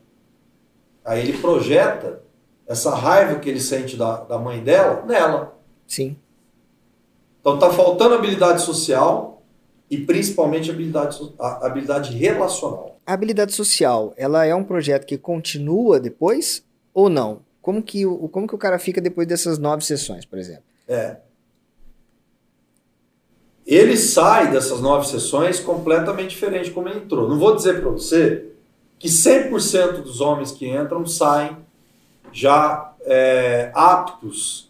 Aí 1.08 1.22
ele 1.22 1.38
projeta 1.38 2.22
essa 2.68 2.93
raiva 2.93 3.39
que 3.39 3.49
ele 3.49 3.62
sente 3.62 3.95
da, 3.95 4.26
da 4.26 4.38
mãe 4.38 4.62
dela 4.62 5.05
nela. 5.05 5.58
Sim. 5.88 6.18
Então 7.39 7.55
está 7.55 7.72
faltando 7.72 8.16
habilidade 8.16 8.62
social 8.62 9.41
e 9.89 9.97
principalmente 9.97 10.70
habilidade, 10.70 11.18
habilidade 11.39 12.14
relacional. 12.14 12.97
A 13.05 13.14
habilidade 13.14 13.53
social, 13.53 14.14
ela 14.18 14.43
é 14.43 14.53
um 14.53 14.66
projeto 14.66 15.05
que 15.05 15.18
continua 15.18 15.97
depois 15.97 16.62
ou 16.93 17.08
não? 17.08 17.39
Como 17.62 17.82
que, 17.82 18.05
o, 18.05 18.28
como 18.28 18.45
que 18.45 18.55
o 18.55 18.58
cara 18.58 18.78
fica 18.78 18.99
depois 18.99 19.26
dessas 19.26 19.58
nove 19.58 19.86
sessões, 19.86 20.26
por 20.26 20.38
exemplo? 20.38 20.64
É. 20.89 21.18
Ele 23.66 23.95
sai 23.95 24.51
dessas 24.51 24.82
nove 24.82 25.08
sessões 25.08 25.62
completamente 25.62 26.32
diferente 26.32 26.70
como 26.72 26.89
ele 26.89 26.99
entrou. 26.99 27.30
Não 27.30 27.39
vou 27.39 27.55
dizer 27.55 27.80
para 27.80 27.89
você 27.91 28.57
que 28.99 29.07
100% 29.07 30.01
dos 30.01 30.21
homens 30.21 30.51
que 30.51 30.67
entram 30.67 31.05
saem 31.05 31.57
já 32.31 32.93
é, 33.01 33.71
aptos 33.73 34.69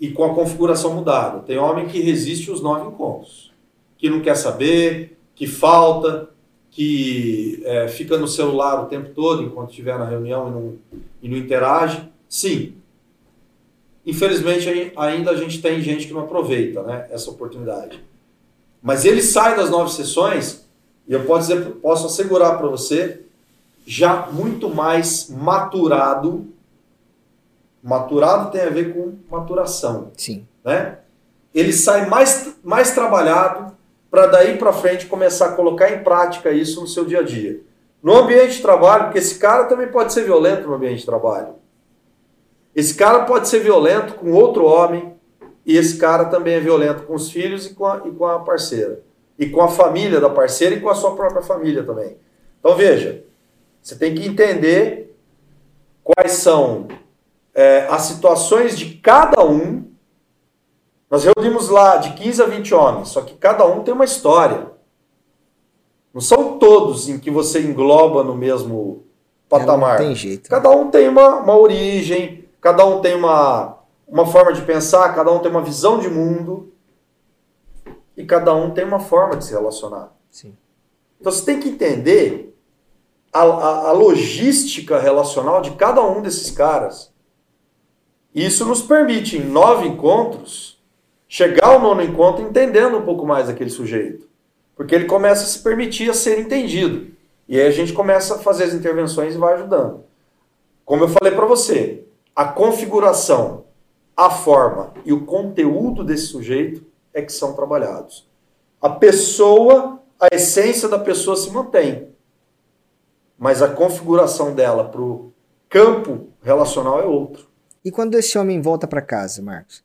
e 0.00 0.10
com 0.10 0.24
a 0.24 0.34
configuração 0.34 0.94
mudada. 0.94 1.40
Tem 1.40 1.58
homem 1.58 1.86
que 1.86 2.00
resiste 2.00 2.50
os 2.50 2.60
nove 2.60 2.88
encontros, 2.88 3.52
que 3.96 4.10
não 4.10 4.20
quer 4.20 4.36
saber, 4.36 5.18
que 5.34 5.46
falta, 5.46 6.28
que 6.70 7.62
é, 7.64 7.88
fica 7.88 8.16
no 8.16 8.28
celular 8.28 8.82
o 8.82 8.86
tempo 8.86 9.10
todo 9.14 9.42
enquanto 9.42 9.70
estiver 9.70 9.98
na 9.98 10.04
reunião 10.04 10.48
e 10.48 10.50
não, 10.50 10.78
e 11.22 11.28
não 11.28 11.36
interage. 11.36 12.08
Sim. 12.28 12.74
Infelizmente, 14.06 14.92
ainda 14.96 15.32
a 15.32 15.36
gente 15.36 15.60
tem 15.60 15.80
gente 15.80 16.06
que 16.06 16.12
não 16.12 16.22
aproveita 16.22 16.82
né, 16.82 17.06
essa 17.10 17.30
oportunidade. 17.30 18.02
Mas 18.82 19.04
ele 19.04 19.22
sai 19.22 19.56
das 19.56 19.70
nove 19.70 19.92
sessões, 19.92 20.66
e 21.06 21.12
eu 21.12 21.24
posso, 21.24 21.48
dizer, 21.48 21.70
posso 21.82 22.06
assegurar 22.06 22.58
para 22.58 22.68
você, 22.68 23.22
já 23.88 24.28
muito 24.30 24.68
mais 24.68 25.30
maturado. 25.30 26.46
Maturado 27.82 28.50
tem 28.50 28.60
a 28.60 28.68
ver 28.68 28.92
com 28.92 29.14
maturação. 29.30 30.12
Sim. 30.14 30.46
Né? 30.62 30.98
Ele 31.54 31.72
sai 31.72 32.06
mais, 32.06 32.54
mais 32.62 32.90
trabalhado 32.90 33.72
para 34.10 34.26
daí 34.26 34.58
para 34.58 34.74
frente 34.74 35.06
começar 35.06 35.46
a 35.46 35.52
colocar 35.52 35.90
em 35.90 36.04
prática 36.04 36.50
isso 36.50 36.82
no 36.82 36.86
seu 36.86 37.06
dia 37.06 37.20
a 37.20 37.22
dia. 37.22 37.62
No 38.02 38.14
ambiente 38.14 38.56
de 38.56 38.62
trabalho, 38.62 39.04
porque 39.04 39.20
esse 39.20 39.38
cara 39.38 39.64
também 39.64 39.88
pode 39.88 40.12
ser 40.12 40.22
violento 40.24 40.68
no 40.68 40.74
ambiente 40.74 40.98
de 40.98 41.06
trabalho. 41.06 41.54
Esse 42.76 42.94
cara 42.94 43.24
pode 43.24 43.48
ser 43.48 43.60
violento 43.60 44.16
com 44.16 44.32
outro 44.32 44.66
homem, 44.66 45.14
e 45.64 45.78
esse 45.78 45.96
cara 45.96 46.26
também 46.26 46.54
é 46.54 46.60
violento 46.60 47.04
com 47.04 47.14
os 47.14 47.30
filhos 47.30 47.64
e 47.64 47.74
com 47.74 47.86
a, 47.86 48.02
e 48.04 48.10
com 48.10 48.26
a 48.26 48.38
parceira. 48.40 49.00
E 49.38 49.48
com 49.48 49.62
a 49.62 49.68
família 49.68 50.20
da 50.20 50.28
parceira 50.28 50.74
e 50.74 50.80
com 50.80 50.90
a 50.90 50.94
sua 50.94 51.16
própria 51.16 51.42
família 51.42 51.82
também. 51.82 52.18
Então 52.60 52.76
veja, 52.76 53.24
você 53.82 53.96
tem 53.96 54.14
que 54.14 54.26
entender 54.26 55.16
quais 56.04 56.32
são 56.32 56.88
é, 57.54 57.86
as 57.90 58.02
situações 58.02 58.78
de 58.78 58.94
cada 58.96 59.44
um. 59.44 59.84
Nós 61.10 61.24
reunimos 61.24 61.68
lá 61.68 61.96
de 61.96 62.12
15 62.12 62.42
a 62.42 62.46
20 62.46 62.74
homens, 62.74 63.08
só 63.08 63.22
que 63.22 63.34
cada 63.34 63.64
um 63.66 63.82
tem 63.82 63.94
uma 63.94 64.04
história. 64.04 64.70
Não 66.12 66.20
são 66.20 66.58
todos 66.58 67.08
em 67.08 67.18
que 67.18 67.30
você 67.30 67.60
engloba 67.60 68.22
no 68.22 68.34
mesmo 68.34 69.04
patamar. 69.48 69.96
É, 69.96 69.98
não 69.98 70.06
tem 70.06 70.14
jeito. 70.14 70.42
Né? 70.44 70.48
Cada 70.48 70.70
um 70.70 70.90
tem 70.90 71.08
uma, 71.08 71.36
uma 71.36 71.56
origem, 71.56 72.48
cada 72.60 72.84
um 72.84 73.00
tem 73.00 73.14
uma, 73.14 73.78
uma 74.06 74.26
forma 74.26 74.52
de 74.52 74.62
pensar, 74.62 75.14
cada 75.14 75.30
um 75.30 75.38
tem 75.38 75.50
uma 75.50 75.62
visão 75.62 75.98
de 75.98 76.08
mundo 76.08 76.72
e 78.16 78.24
cada 78.24 78.54
um 78.54 78.70
tem 78.70 78.84
uma 78.84 79.00
forma 79.00 79.36
de 79.36 79.44
se 79.44 79.52
relacionar. 79.52 80.12
Sim. 80.30 80.56
Então 81.20 81.32
você 81.32 81.44
tem 81.44 81.60
que 81.60 81.68
entender 81.68 82.47
a, 83.32 83.40
a, 83.42 83.88
a 83.88 83.92
logística 83.92 84.98
relacional 84.98 85.60
de 85.60 85.72
cada 85.72 86.02
um 86.02 86.22
desses 86.22 86.50
caras. 86.50 87.12
Isso 88.34 88.64
nos 88.64 88.82
permite, 88.82 89.36
em 89.36 89.44
nove 89.44 89.86
encontros, 89.88 90.82
chegar 91.28 91.68
ao 91.68 91.80
nono 91.80 92.02
encontro 92.02 92.44
entendendo 92.44 92.98
um 92.98 93.02
pouco 93.02 93.26
mais 93.26 93.48
aquele 93.48 93.70
sujeito. 93.70 94.28
Porque 94.76 94.94
ele 94.94 95.06
começa 95.06 95.42
a 95.42 95.46
se 95.46 95.58
permitir 95.58 96.08
a 96.10 96.14
ser 96.14 96.38
entendido. 96.38 97.10
E 97.48 97.58
aí 97.58 97.66
a 97.66 97.70
gente 97.70 97.92
começa 97.92 98.36
a 98.36 98.38
fazer 98.38 98.64
as 98.64 98.74
intervenções 98.74 99.34
e 99.34 99.38
vai 99.38 99.54
ajudando. 99.54 100.04
Como 100.84 101.04
eu 101.04 101.08
falei 101.08 101.34
para 101.34 101.46
você, 101.46 102.04
a 102.34 102.44
configuração 102.44 103.64
a 104.18 104.30
forma 104.30 104.92
e 105.04 105.12
o 105.12 105.24
conteúdo 105.24 106.02
desse 106.02 106.26
sujeito 106.26 106.84
é 107.14 107.22
que 107.22 107.32
são 107.32 107.54
trabalhados. 107.54 108.28
A 108.82 108.90
pessoa, 108.90 110.00
a 110.18 110.34
essência 110.34 110.88
da 110.88 110.98
pessoa 110.98 111.36
se 111.36 111.50
mantém, 111.52 112.08
mas 113.38 113.62
a 113.62 113.68
configuração 113.68 114.54
dela 114.54 114.84
para 114.88 115.00
o 115.00 115.32
campo 115.68 116.28
relacional 116.42 117.00
é 117.00 117.04
outro. 117.04 117.48
E 117.84 117.90
quando 117.90 118.16
esse 118.16 118.36
homem 118.36 118.60
volta 118.60 118.86
para 118.86 119.00
casa, 119.00 119.40
Marcos, 119.40 119.84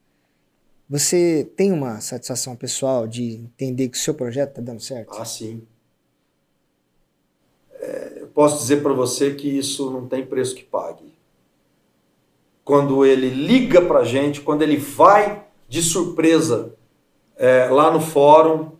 você 0.89 1.49
tem 1.55 1.71
uma 1.71 2.01
satisfação 2.01 2.55
pessoal 2.55 3.07
de 3.07 3.35
entender 3.35 3.89
que 3.89 3.97
o 3.97 4.01
seu 4.01 4.13
projeto 4.13 4.49
está 4.49 4.61
dando 4.61 4.81
certo? 4.81 5.13
Ah, 5.17 5.25
sim. 5.25 5.61
É, 7.79 8.17
eu 8.21 8.27
posso 8.27 8.59
dizer 8.59 8.81
para 8.81 8.93
você 8.93 9.33
que 9.35 9.47
isso 9.47 9.91
não 9.91 10.07
tem 10.07 10.25
preço 10.25 10.55
que 10.55 10.63
pague 10.63 11.13
quando 12.63 13.05
ele 13.05 13.29
liga 13.29 13.81
para 13.81 13.99
a 13.99 14.03
gente, 14.03 14.41
quando 14.41 14.61
ele 14.61 14.77
vai 14.77 15.43
de 15.67 15.81
surpresa 15.81 16.73
é, 17.35 17.65
lá 17.65 17.91
no 17.91 17.99
fórum, 17.99 18.71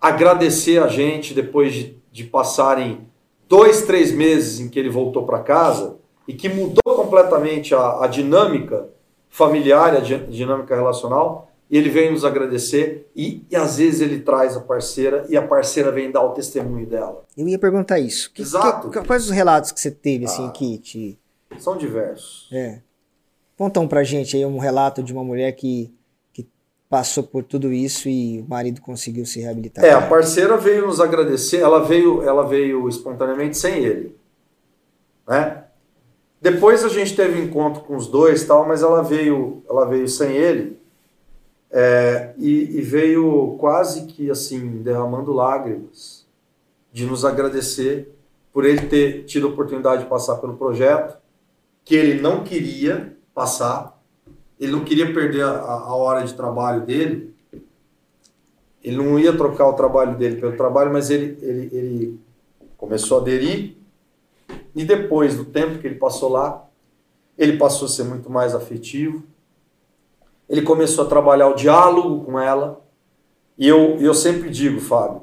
agradecer 0.00 0.82
a 0.82 0.86
gente 0.86 1.34
depois 1.34 1.74
de, 1.74 1.96
de 2.12 2.24
passarem 2.24 3.09
dois, 3.50 3.82
três 3.82 4.12
meses 4.12 4.60
em 4.60 4.68
que 4.68 4.78
ele 4.78 4.88
voltou 4.88 5.26
para 5.26 5.40
casa 5.40 5.96
e 6.26 6.32
que 6.32 6.48
mudou 6.48 6.94
completamente 6.94 7.74
a, 7.74 8.04
a 8.04 8.06
dinâmica 8.06 8.88
familiar, 9.28 9.96
a 9.96 10.00
dinâmica 10.00 10.76
relacional, 10.76 11.50
e 11.68 11.76
ele 11.76 11.90
vem 11.90 12.12
nos 12.12 12.24
agradecer 12.24 13.10
e, 13.14 13.44
e, 13.50 13.56
às 13.56 13.78
vezes 13.78 14.00
ele 14.00 14.20
traz 14.20 14.56
a 14.56 14.60
parceira 14.60 15.26
e 15.28 15.36
a 15.36 15.42
parceira 15.42 15.90
vem 15.90 16.10
dar 16.10 16.22
o 16.22 16.30
testemunho 16.30 16.86
dela. 16.86 17.24
Eu 17.36 17.48
ia 17.48 17.58
perguntar 17.58 17.98
isso. 17.98 18.32
Que, 18.32 18.42
Exato. 18.42 18.90
Que, 18.90 19.00
quais 19.04 19.24
os 19.24 19.30
relatos 19.30 19.72
que 19.72 19.80
você 19.80 19.90
teve 19.90 20.24
assim 20.24 20.46
ah, 20.46 20.50
que 20.50 20.78
te... 20.78 21.18
São 21.58 21.76
diversos. 21.76 22.48
É. 22.52 22.80
Conta 23.56 23.80
um 23.80 23.86
pra 23.86 24.02
gente 24.02 24.36
aí 24.36 24.44
um 24.44 24.58
relato 24.58 25.02
de 25.02 25.12
uma 25.12 25.22
mulher 25.22 25.52
que, 25.52 25.86
que 25.86 25.94
passou 26.90 27.22
por 27.22 27.44
tudo 27.44 27.72
isso 27.72 28.08
e 28.08 28.40
o 28.40 28.48
marido 28.48 28.80
conseguiu 28.80 29.24
se 29.24 29.40
reabilitar. 29.40 29.84
É, 29.84 29.92
a 29.92 30.02
parceira 30.02 30.56
veio 30.56 30.86
nos 30.86 31.00
agradecer, 31.00 31.58
ela 31.58 31.84
veio, 31.84 32.22
ela 32.22 32.46
veio 32.46 32.88
espontaneamente 32.88 33.56
sem 33.56 33.84
ele. 33.84 34.16
Né? 35.26 35.64
Depois 36.42 36.84
a 36.84 36.88
gente 36.88 37.14
teve 37.14 37.40
encontro 37.40 37.82
com 37.82 37.94
os 37.94 38.08
dois, 38.08 38.44
tal, 38.44 38.66
mas 38.66 38.82
ela 38.82 39.02
veio, 39.02 39.62
ela 39.68 39.86
veio 39.86 40.08
sem 40.08 40.32
ele 40.32 40.80
é, 41.70 42.34
e, 42.36 42.78
e, 42.78 42.80
veio 42.80 43.56
quase 43.60 44.06
que 44.06 44.28
assim 44.28 44.82
derramando 44.82 45.32
lágrimas 45.32 46.26
de 46.92 47.06
nos 47.06 47.24
agradecer 47.24 48.12
por 48.52 48.64
ele 48.64 48.88
ter 48.88 49.24
tido 49.24 49.46
a 49.46 49.50
oportunidade 49.50 50.02
de 50.02 50.08
passar 50.08 50.36
pelo 50.38 50.56
projeto 50.56 51.16
que 51.84 51.94
ele 51.94 52.20
não 52.20 52.42
queria, 52.42 53.16
passar. 53.32 53.99
Ele 54.60 54.72
não 54.72 54.84
queria 54.84 55.12
perder 55.12 55.42
a, 55.42 55.50
a 55.50 55.94
hora 55.94 56.22
de 56.22 56.34
trabalho 56.34 56.84
dele. 56.84 57.34
Ele 58.84 58.96
não 58.96 59.18
ia 59.18 59.34
trocar 59.34 59.66
o 59.66 59.72
trabalho 59.72 60.18
dele 60.18 60.38
pelo 60.38 60.56
trabalho, 60.56 60.92
mas 60.92 61.08
ele, 61.08 61.38
ele, 61.40 61.68
ele 61.72 62.20
começou 62.76 63.18
a 63.18 63.20
aderir. 63.22 63.76
E 64.74 64.84
depois 64.84 65.34
do 65.34 65.46
tempo 65.46 65.78
que 65.78 65.86
ele 65.86 65.96
passou 65.96 66.28
lá, 66.28 66.68
ele 67.38 67.56
passou 67.56 67.86
a 67.86 67.90
ser 67.90 68.04
muito 68.04 68.28
mais 68.30 68.54
afetivo. 68.54 69.24
Ele 70.46 70.62
começou 70.62 71.06
a 71.06 71.08
trabalhar 71.08 71.48
o 71.48 71.54
diálogo 71.54 72.24
com 72.24 72.38
ela. 72.38 72.84
E 73.56 73.66
eu, 73.66 73.98
eu 73.98 74.12
sempre 74.12 74.50
digo, 74.50 74.80
Fábio, 74.80 75.22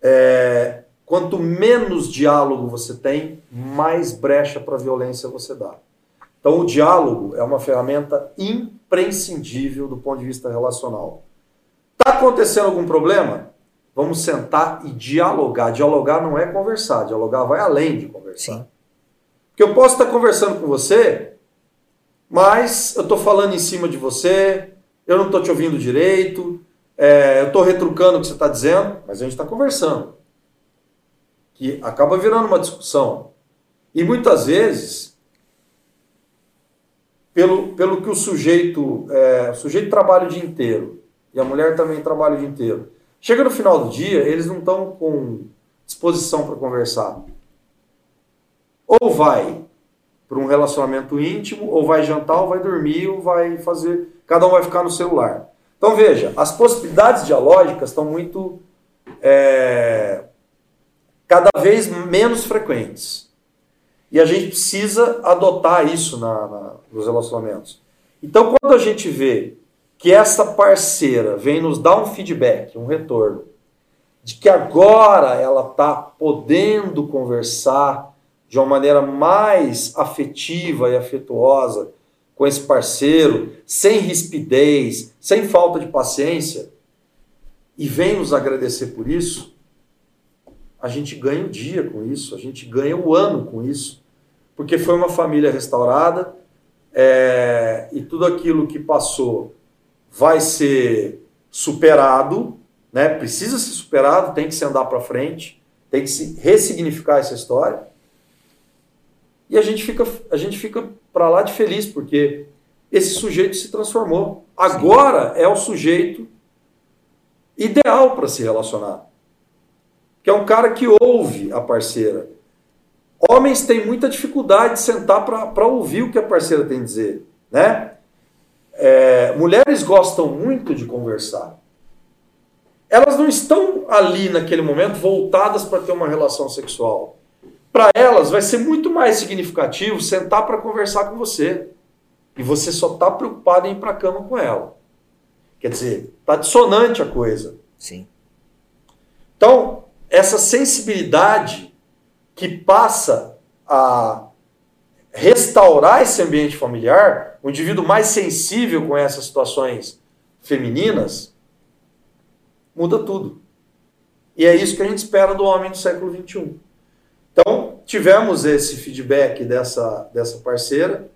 é, 0.00 0.84
quanto 1.04 1.38
menos 1.38 2.08
diálogo 2.08 2.68
você 2.68 2.94
tem, 2.94 3.42
mais 3.50 4.12
brecha 4.12 4.60
para 4.60 4.76
violência 4.76 5.28
você 5.28 5.54
dá. 5.54 5.74
Então, 6.42 6.60
o 6.60 6.66
diálogo 6.66 7.34
é 7.36 7.42
uma 7.42 7.58
ferramenta 7.58 8.32
imprescindível 8.36 9.88
do 9.88 9.96
ponto 9.96 10.18
de 10.18 10.26
vista 10.26 10.50
relacional. 10.50 11.22
Está 11.98 12.18
acontecendo 12.18 12.66
algum 12.66 12.84
problema? 12.84 13.52
vamos 13.94 14.20
sentar 14.20 14.84
e 14.84 14.90
dialogar. 14.90 15.70
Dialogar 15.70 16.22
não 16.22 16.38
é 16.38 16.46
conversar, 16.46 17.04
dialogar 17.04 17.44
vai 17.44 17.60
além 17.60 17.98
de 17.98 18.06
conversar. 18.06 18.58
Sim. 18.58 18.66
Porque 19.50 19.62
eu 19.62 19.74
posso 19.74 19.94
estar 19.94 20.06
conversando 20.06 20.60
com 20.60 20.66
você, 20.66 21.34
mas 22.28 22.96
eu 22.96 23.02
estou 23.02 23.18
falando 23.18 23.54
em 23.54 23.58
cima 23.58 23.88
de 23.88 23.98
você, 23.98 24.72
eu 25.06 25.18
não 25.18 25.26
estou 25.26 25.42
te 25.42 25.50
ouvindo 25.50 25.78
direito, 25.78 26.60
é, 26.96 27.42
eu 27.42 27.48
estou 27.48 27.62
retrucando 27.62 28.18
o 28.18 28.20
que 28.20 28.26
você 28.26 28.32
está 28.32 28.48
dizendo, 28.48 28.98
mas 29.06 29.20
a 29.20 29.24
gente 29.24 29.32
está 29.32 29.44
conversando. 29.44 30.14
Que 31.54 31.78
acaba 31.82 32.16
virando 32.16 32.46
uma 32.46 32.58
discussão. 32.58 33.32
E 33.94 34.02
muitas 34.02 34.46
vezes, 34.46 35.11
pelo, 37.34 37.68
pelo 37.74 38.02
que 38.02 38.10
o 38.10 38.14
sujeito, 38.14 39.06
é, 39.10 39.50
o 39.50 39.54
sujeito 39.54 39.90
trabalha 39.90 40.26
o 40.26 40.28
dia 40.28 40.44
inteiro, 40.44 41.00
e 41.32 41.40
a 41.40 41.44
mulher 41.44 41.74
também 41.76 42.00
trabalha 42.00 42.34
o 42.34 42.38
dia 42.38 42.48
inteiro. 42.48 42.88
Chega 43.20 43.44
no 43.44 43.50
final 43.50 43.84
do 43.84 43.90
dia, 43.90 44.20
eles 44.20 44.46
não 44.46 44.58
estão 44.58 44.96
com 44.98 45.42
disposição 45.86 46.46
para 46.46 46.56
conversar. 46.56 47.22
Ou 48.86 49.10
vai 49.10 49.64
para 50.28 50.38
um 50.38 50.46
relacionamento 50.46 51.20
íntimo, 51.20 51.70
ou 51.70 51.86
vai 51.86 52.02
jantar, 52.02 52.40
ou 52.40 52.48
vai 52.48 52.60
dormir, 52.60 53.06
ou 53.08 53.20
vai 53.20 53.58
fazer. 53.58 54.08
Cada 54.26 54.46
um 54.46 54.50
vai 54.50 54.62
ficar 54.62 54.82
no 54.82 54.90
celular. 54.90 55.48
Então 55.78 55.94
veja, 55.94 56.32
as 56.36 56.52
possibilidades 56.52 57.26
dialógicas 57.26 57.90
estão 57.90 58.04
muito. 58.04 58.60
É, 59.20 60.24
cada 61.28 61.50
vez 61.60 61.86
menos 61.88 62.44
frequentes. 62.44 63.31
E 64.12 64.20
a 64.20 64.26
gente 64.26 64.48
precisa 64.48 65.20
adotar 65.24 65.90
isso 65.90 66.18
na, 66.18 66.46
na, 66.46 66.74
nos 66.92 67.06
relacionamentos. 67.06 67.80
Então, 68.22 68.54
quando 68.60 68.74
a 68.74 68.78
gente 68.78 69.08
vê 69.08 69.54
que 69.96 70.12
essa 70.12 70.44
parceira 70.52 71.38
vem 71.38 71.62
nos 71.62 71.78
dar 71.78 71.98
um 71.98 72.06
feedback, 72.06 72.76
um 72.76 72.84
retorno, 72.84 73.44
de 74.22 74.34
que 74.34 74.50
agora 74.50 75.34
ela 75.40 75.70
está 75.70 75.94
podendo 75.94 77.08
conversar 77.08 78.14
de 78.48 78.58
uma 78.58 78.66
maneira 78.66 79.00
mais 79.00 79.96
afetiva 79.96 80.90
e 80.90 80.96
afetuosa 80.96 81.90
com 82.34 82.46
esse 82.46 82.60
parceiro, 82.60 83.52
sem 83.64 83.98
rispidez, 83.98 85.14
sem 85.18 85.48
falta 85.48 85.80
de 85.80 85.86
paciência, 85.86 86.70
e 87.78 87.88
vem 87.88 88.18
nos 88.18 88.34
agradecer 88.34 88.88
por 88.88 89.08
isso, 89.08 89.56
a 90.80 90.88
gente 90.88 91.14
ganha 91.14 91.46
o 91.46 91.48
dia 91.48 91.88
com 91.88 92.04
isso, 92.04 92.34
a 92.34 92.38
gente 92.38 92.66
ganha 92.66 92.96
o 92.96 93.14
ano 93.14 93.46
com 93.46 93.62
isso, 93.62 94.01
porque 94.56 94.78
foi 94.78 94.94
uma 94.94 95.08
família 95.08 95.50
restaurada 95.50 96.34
é, 96.92 97.88
e 97.92 98.02
tudo 98.02 98.26
aquilo 98.26 98.66
que 98.66 98.78
passou 98.78 99.54
vai 100.10 100.40
ser 100.40 101.26
superado, 101.50 102.58
né? 102.92 103.08
Precisa 103.08 103.58
ser 103.58 103.70
superado, 103.70 104.34
tem 104.34 104.48
que 104.48 104.54
se 104.54 104.64
andar 104.64 104.84
para 104.84 105.00
frente, 105.00 105.62
tem 105.90 106.02
que 106.02 106.10
se 106.10 106.38
ressignificar 106.40 107.18
essa 107.18 107.34
história. 107.34 107.86
E 109.48 109.56
a 109.56 109.62
gente 109.62 109.84
fica, 109.84 110.06
a 110.30 110.36
gente 110.36 110.58
fica 110.58 110.88
para 111.12 111.28
lá 111.28 111.42
de 111.42 111.52
feliz 111.52 111.86
porque 111.86 112.46
esse 112.90 113.14
sujeito 113.14 113.56
se 113.56 113.70
transformou. 113.70 114.46
Agora 114.56 115.34
Sim. 115.34 115.40
é 115.40 115.48
o 115.48 115.56
sujeito 115.56 116.28
ideal 117.56 118.14
para 118.16 118.28
se 118.28 118.42
relacionar. 118.42 119.06
Que 120.22 120.30
é 120.30 120.32
um 120.32 120.44
cara 120.44 120.72
que 120.72 120.86
ouve 120.86 121.52
a 121.52 121.60
parceira. 121.60 122.28
Homens 123.30 123.64
têm 123.64 123.86
muita 123.86 124.08
dificuldade 124.08 124.74
de 124.74 124.80
sentar 124.80 125.24
para 125.24 125.66
ouvir 125.66 126.02
o 126.02 126.10
que 126.10 126.18
a 126.18 126.22
parceira 126.22 126.64
tem 126.64 126.80
a 126.80 126.84
dizer, 126.84 127.26
né? 127.50 127.92
É, 128.72 129.36
mulheres 129.36 129.82
gostam 129.84 130.26
muito 130.26 130.74
de 130.74 130.86
conversar. 130.86 131.56
Elas 132.90 133.16
não 133.16 133.28
estão 133.28 133.86
ali 133.88 134.28
naquele 134.28 134.60
momento 134.60 134.94
voltadas 134.94 135.64
para 135.64 135.82
ter 135.82 135.92
uma 135.92 136.08
relação 136.08 136.48
sexual. 136.48 137.16
Para 137.72 137.90
elas 137.94 138.30
vai 138.30 138.42
ser 138.42 138.58
muito 138.58 138.90
mais 138.90 139.16
significativo 139.16 140.00
sentar 140.00 140.44
para 140.44 140.58
conversar 140.58 141.04
com 141.04 141.16
você. 141.16 141.68
E 142.36 142.42
você 142.42 142.72
só 142.72 142.94
está 142.94 143.10
preocupado 143.10 143.66
em 143.66 143.72
ir 143.72 143.76
para 143.76 143.90
a 143.90 143.96
cama 143.96 144.24
com 144.24 144.36
ela. 144.36 144.76
Quer 145.60 145.68
dizer, 145.68 146.12
está 146.20 146.36
dissonante 146.36 147.00
a 147.00 147.06
coisa. 147.06 147.54
Sim. 147.78 148.06
Então, 149.36 149.84
essa 150.10 150.38
sensibilidade 150.38 151.71
que 152.34 152.48
passa 152.48 153.38
a 153.66 154.28
restaurar 155.12 156.02
esse 156.02 156.22
ambiente 156.22 156.56
familiar, 156.56 157.38
o 157.42 157.50
indivíduo 157.50 157.86
mais 157.86 158.06
sensível 158.06 158.86
com 158.86 158.96
essas 158.96 159.24
situações 159.24 160.00
femininas, 160.40 161.34
muda 162.74 162.98
tudo. 162.98 163.40
E 164.36 164.46
é 164.46 164.54
isso 164.56 164.76
que 164.76 164.82
a 164.82 164.88
gente 164.88 164.98
espera 164.98 165.34
do 165.34 165.44
homem 165.44 165.70
do 165.70 165.76
século 165.76 166.10
XXI. 166.10 166.54
Então, 167.32 167.80
tivemos 167.84 168.44
esse 168.44 168.76
feedback 168.76 169.44
dessa, 169.44 170.10
dessa 170.12 170.38
parceira. 170.38 171.10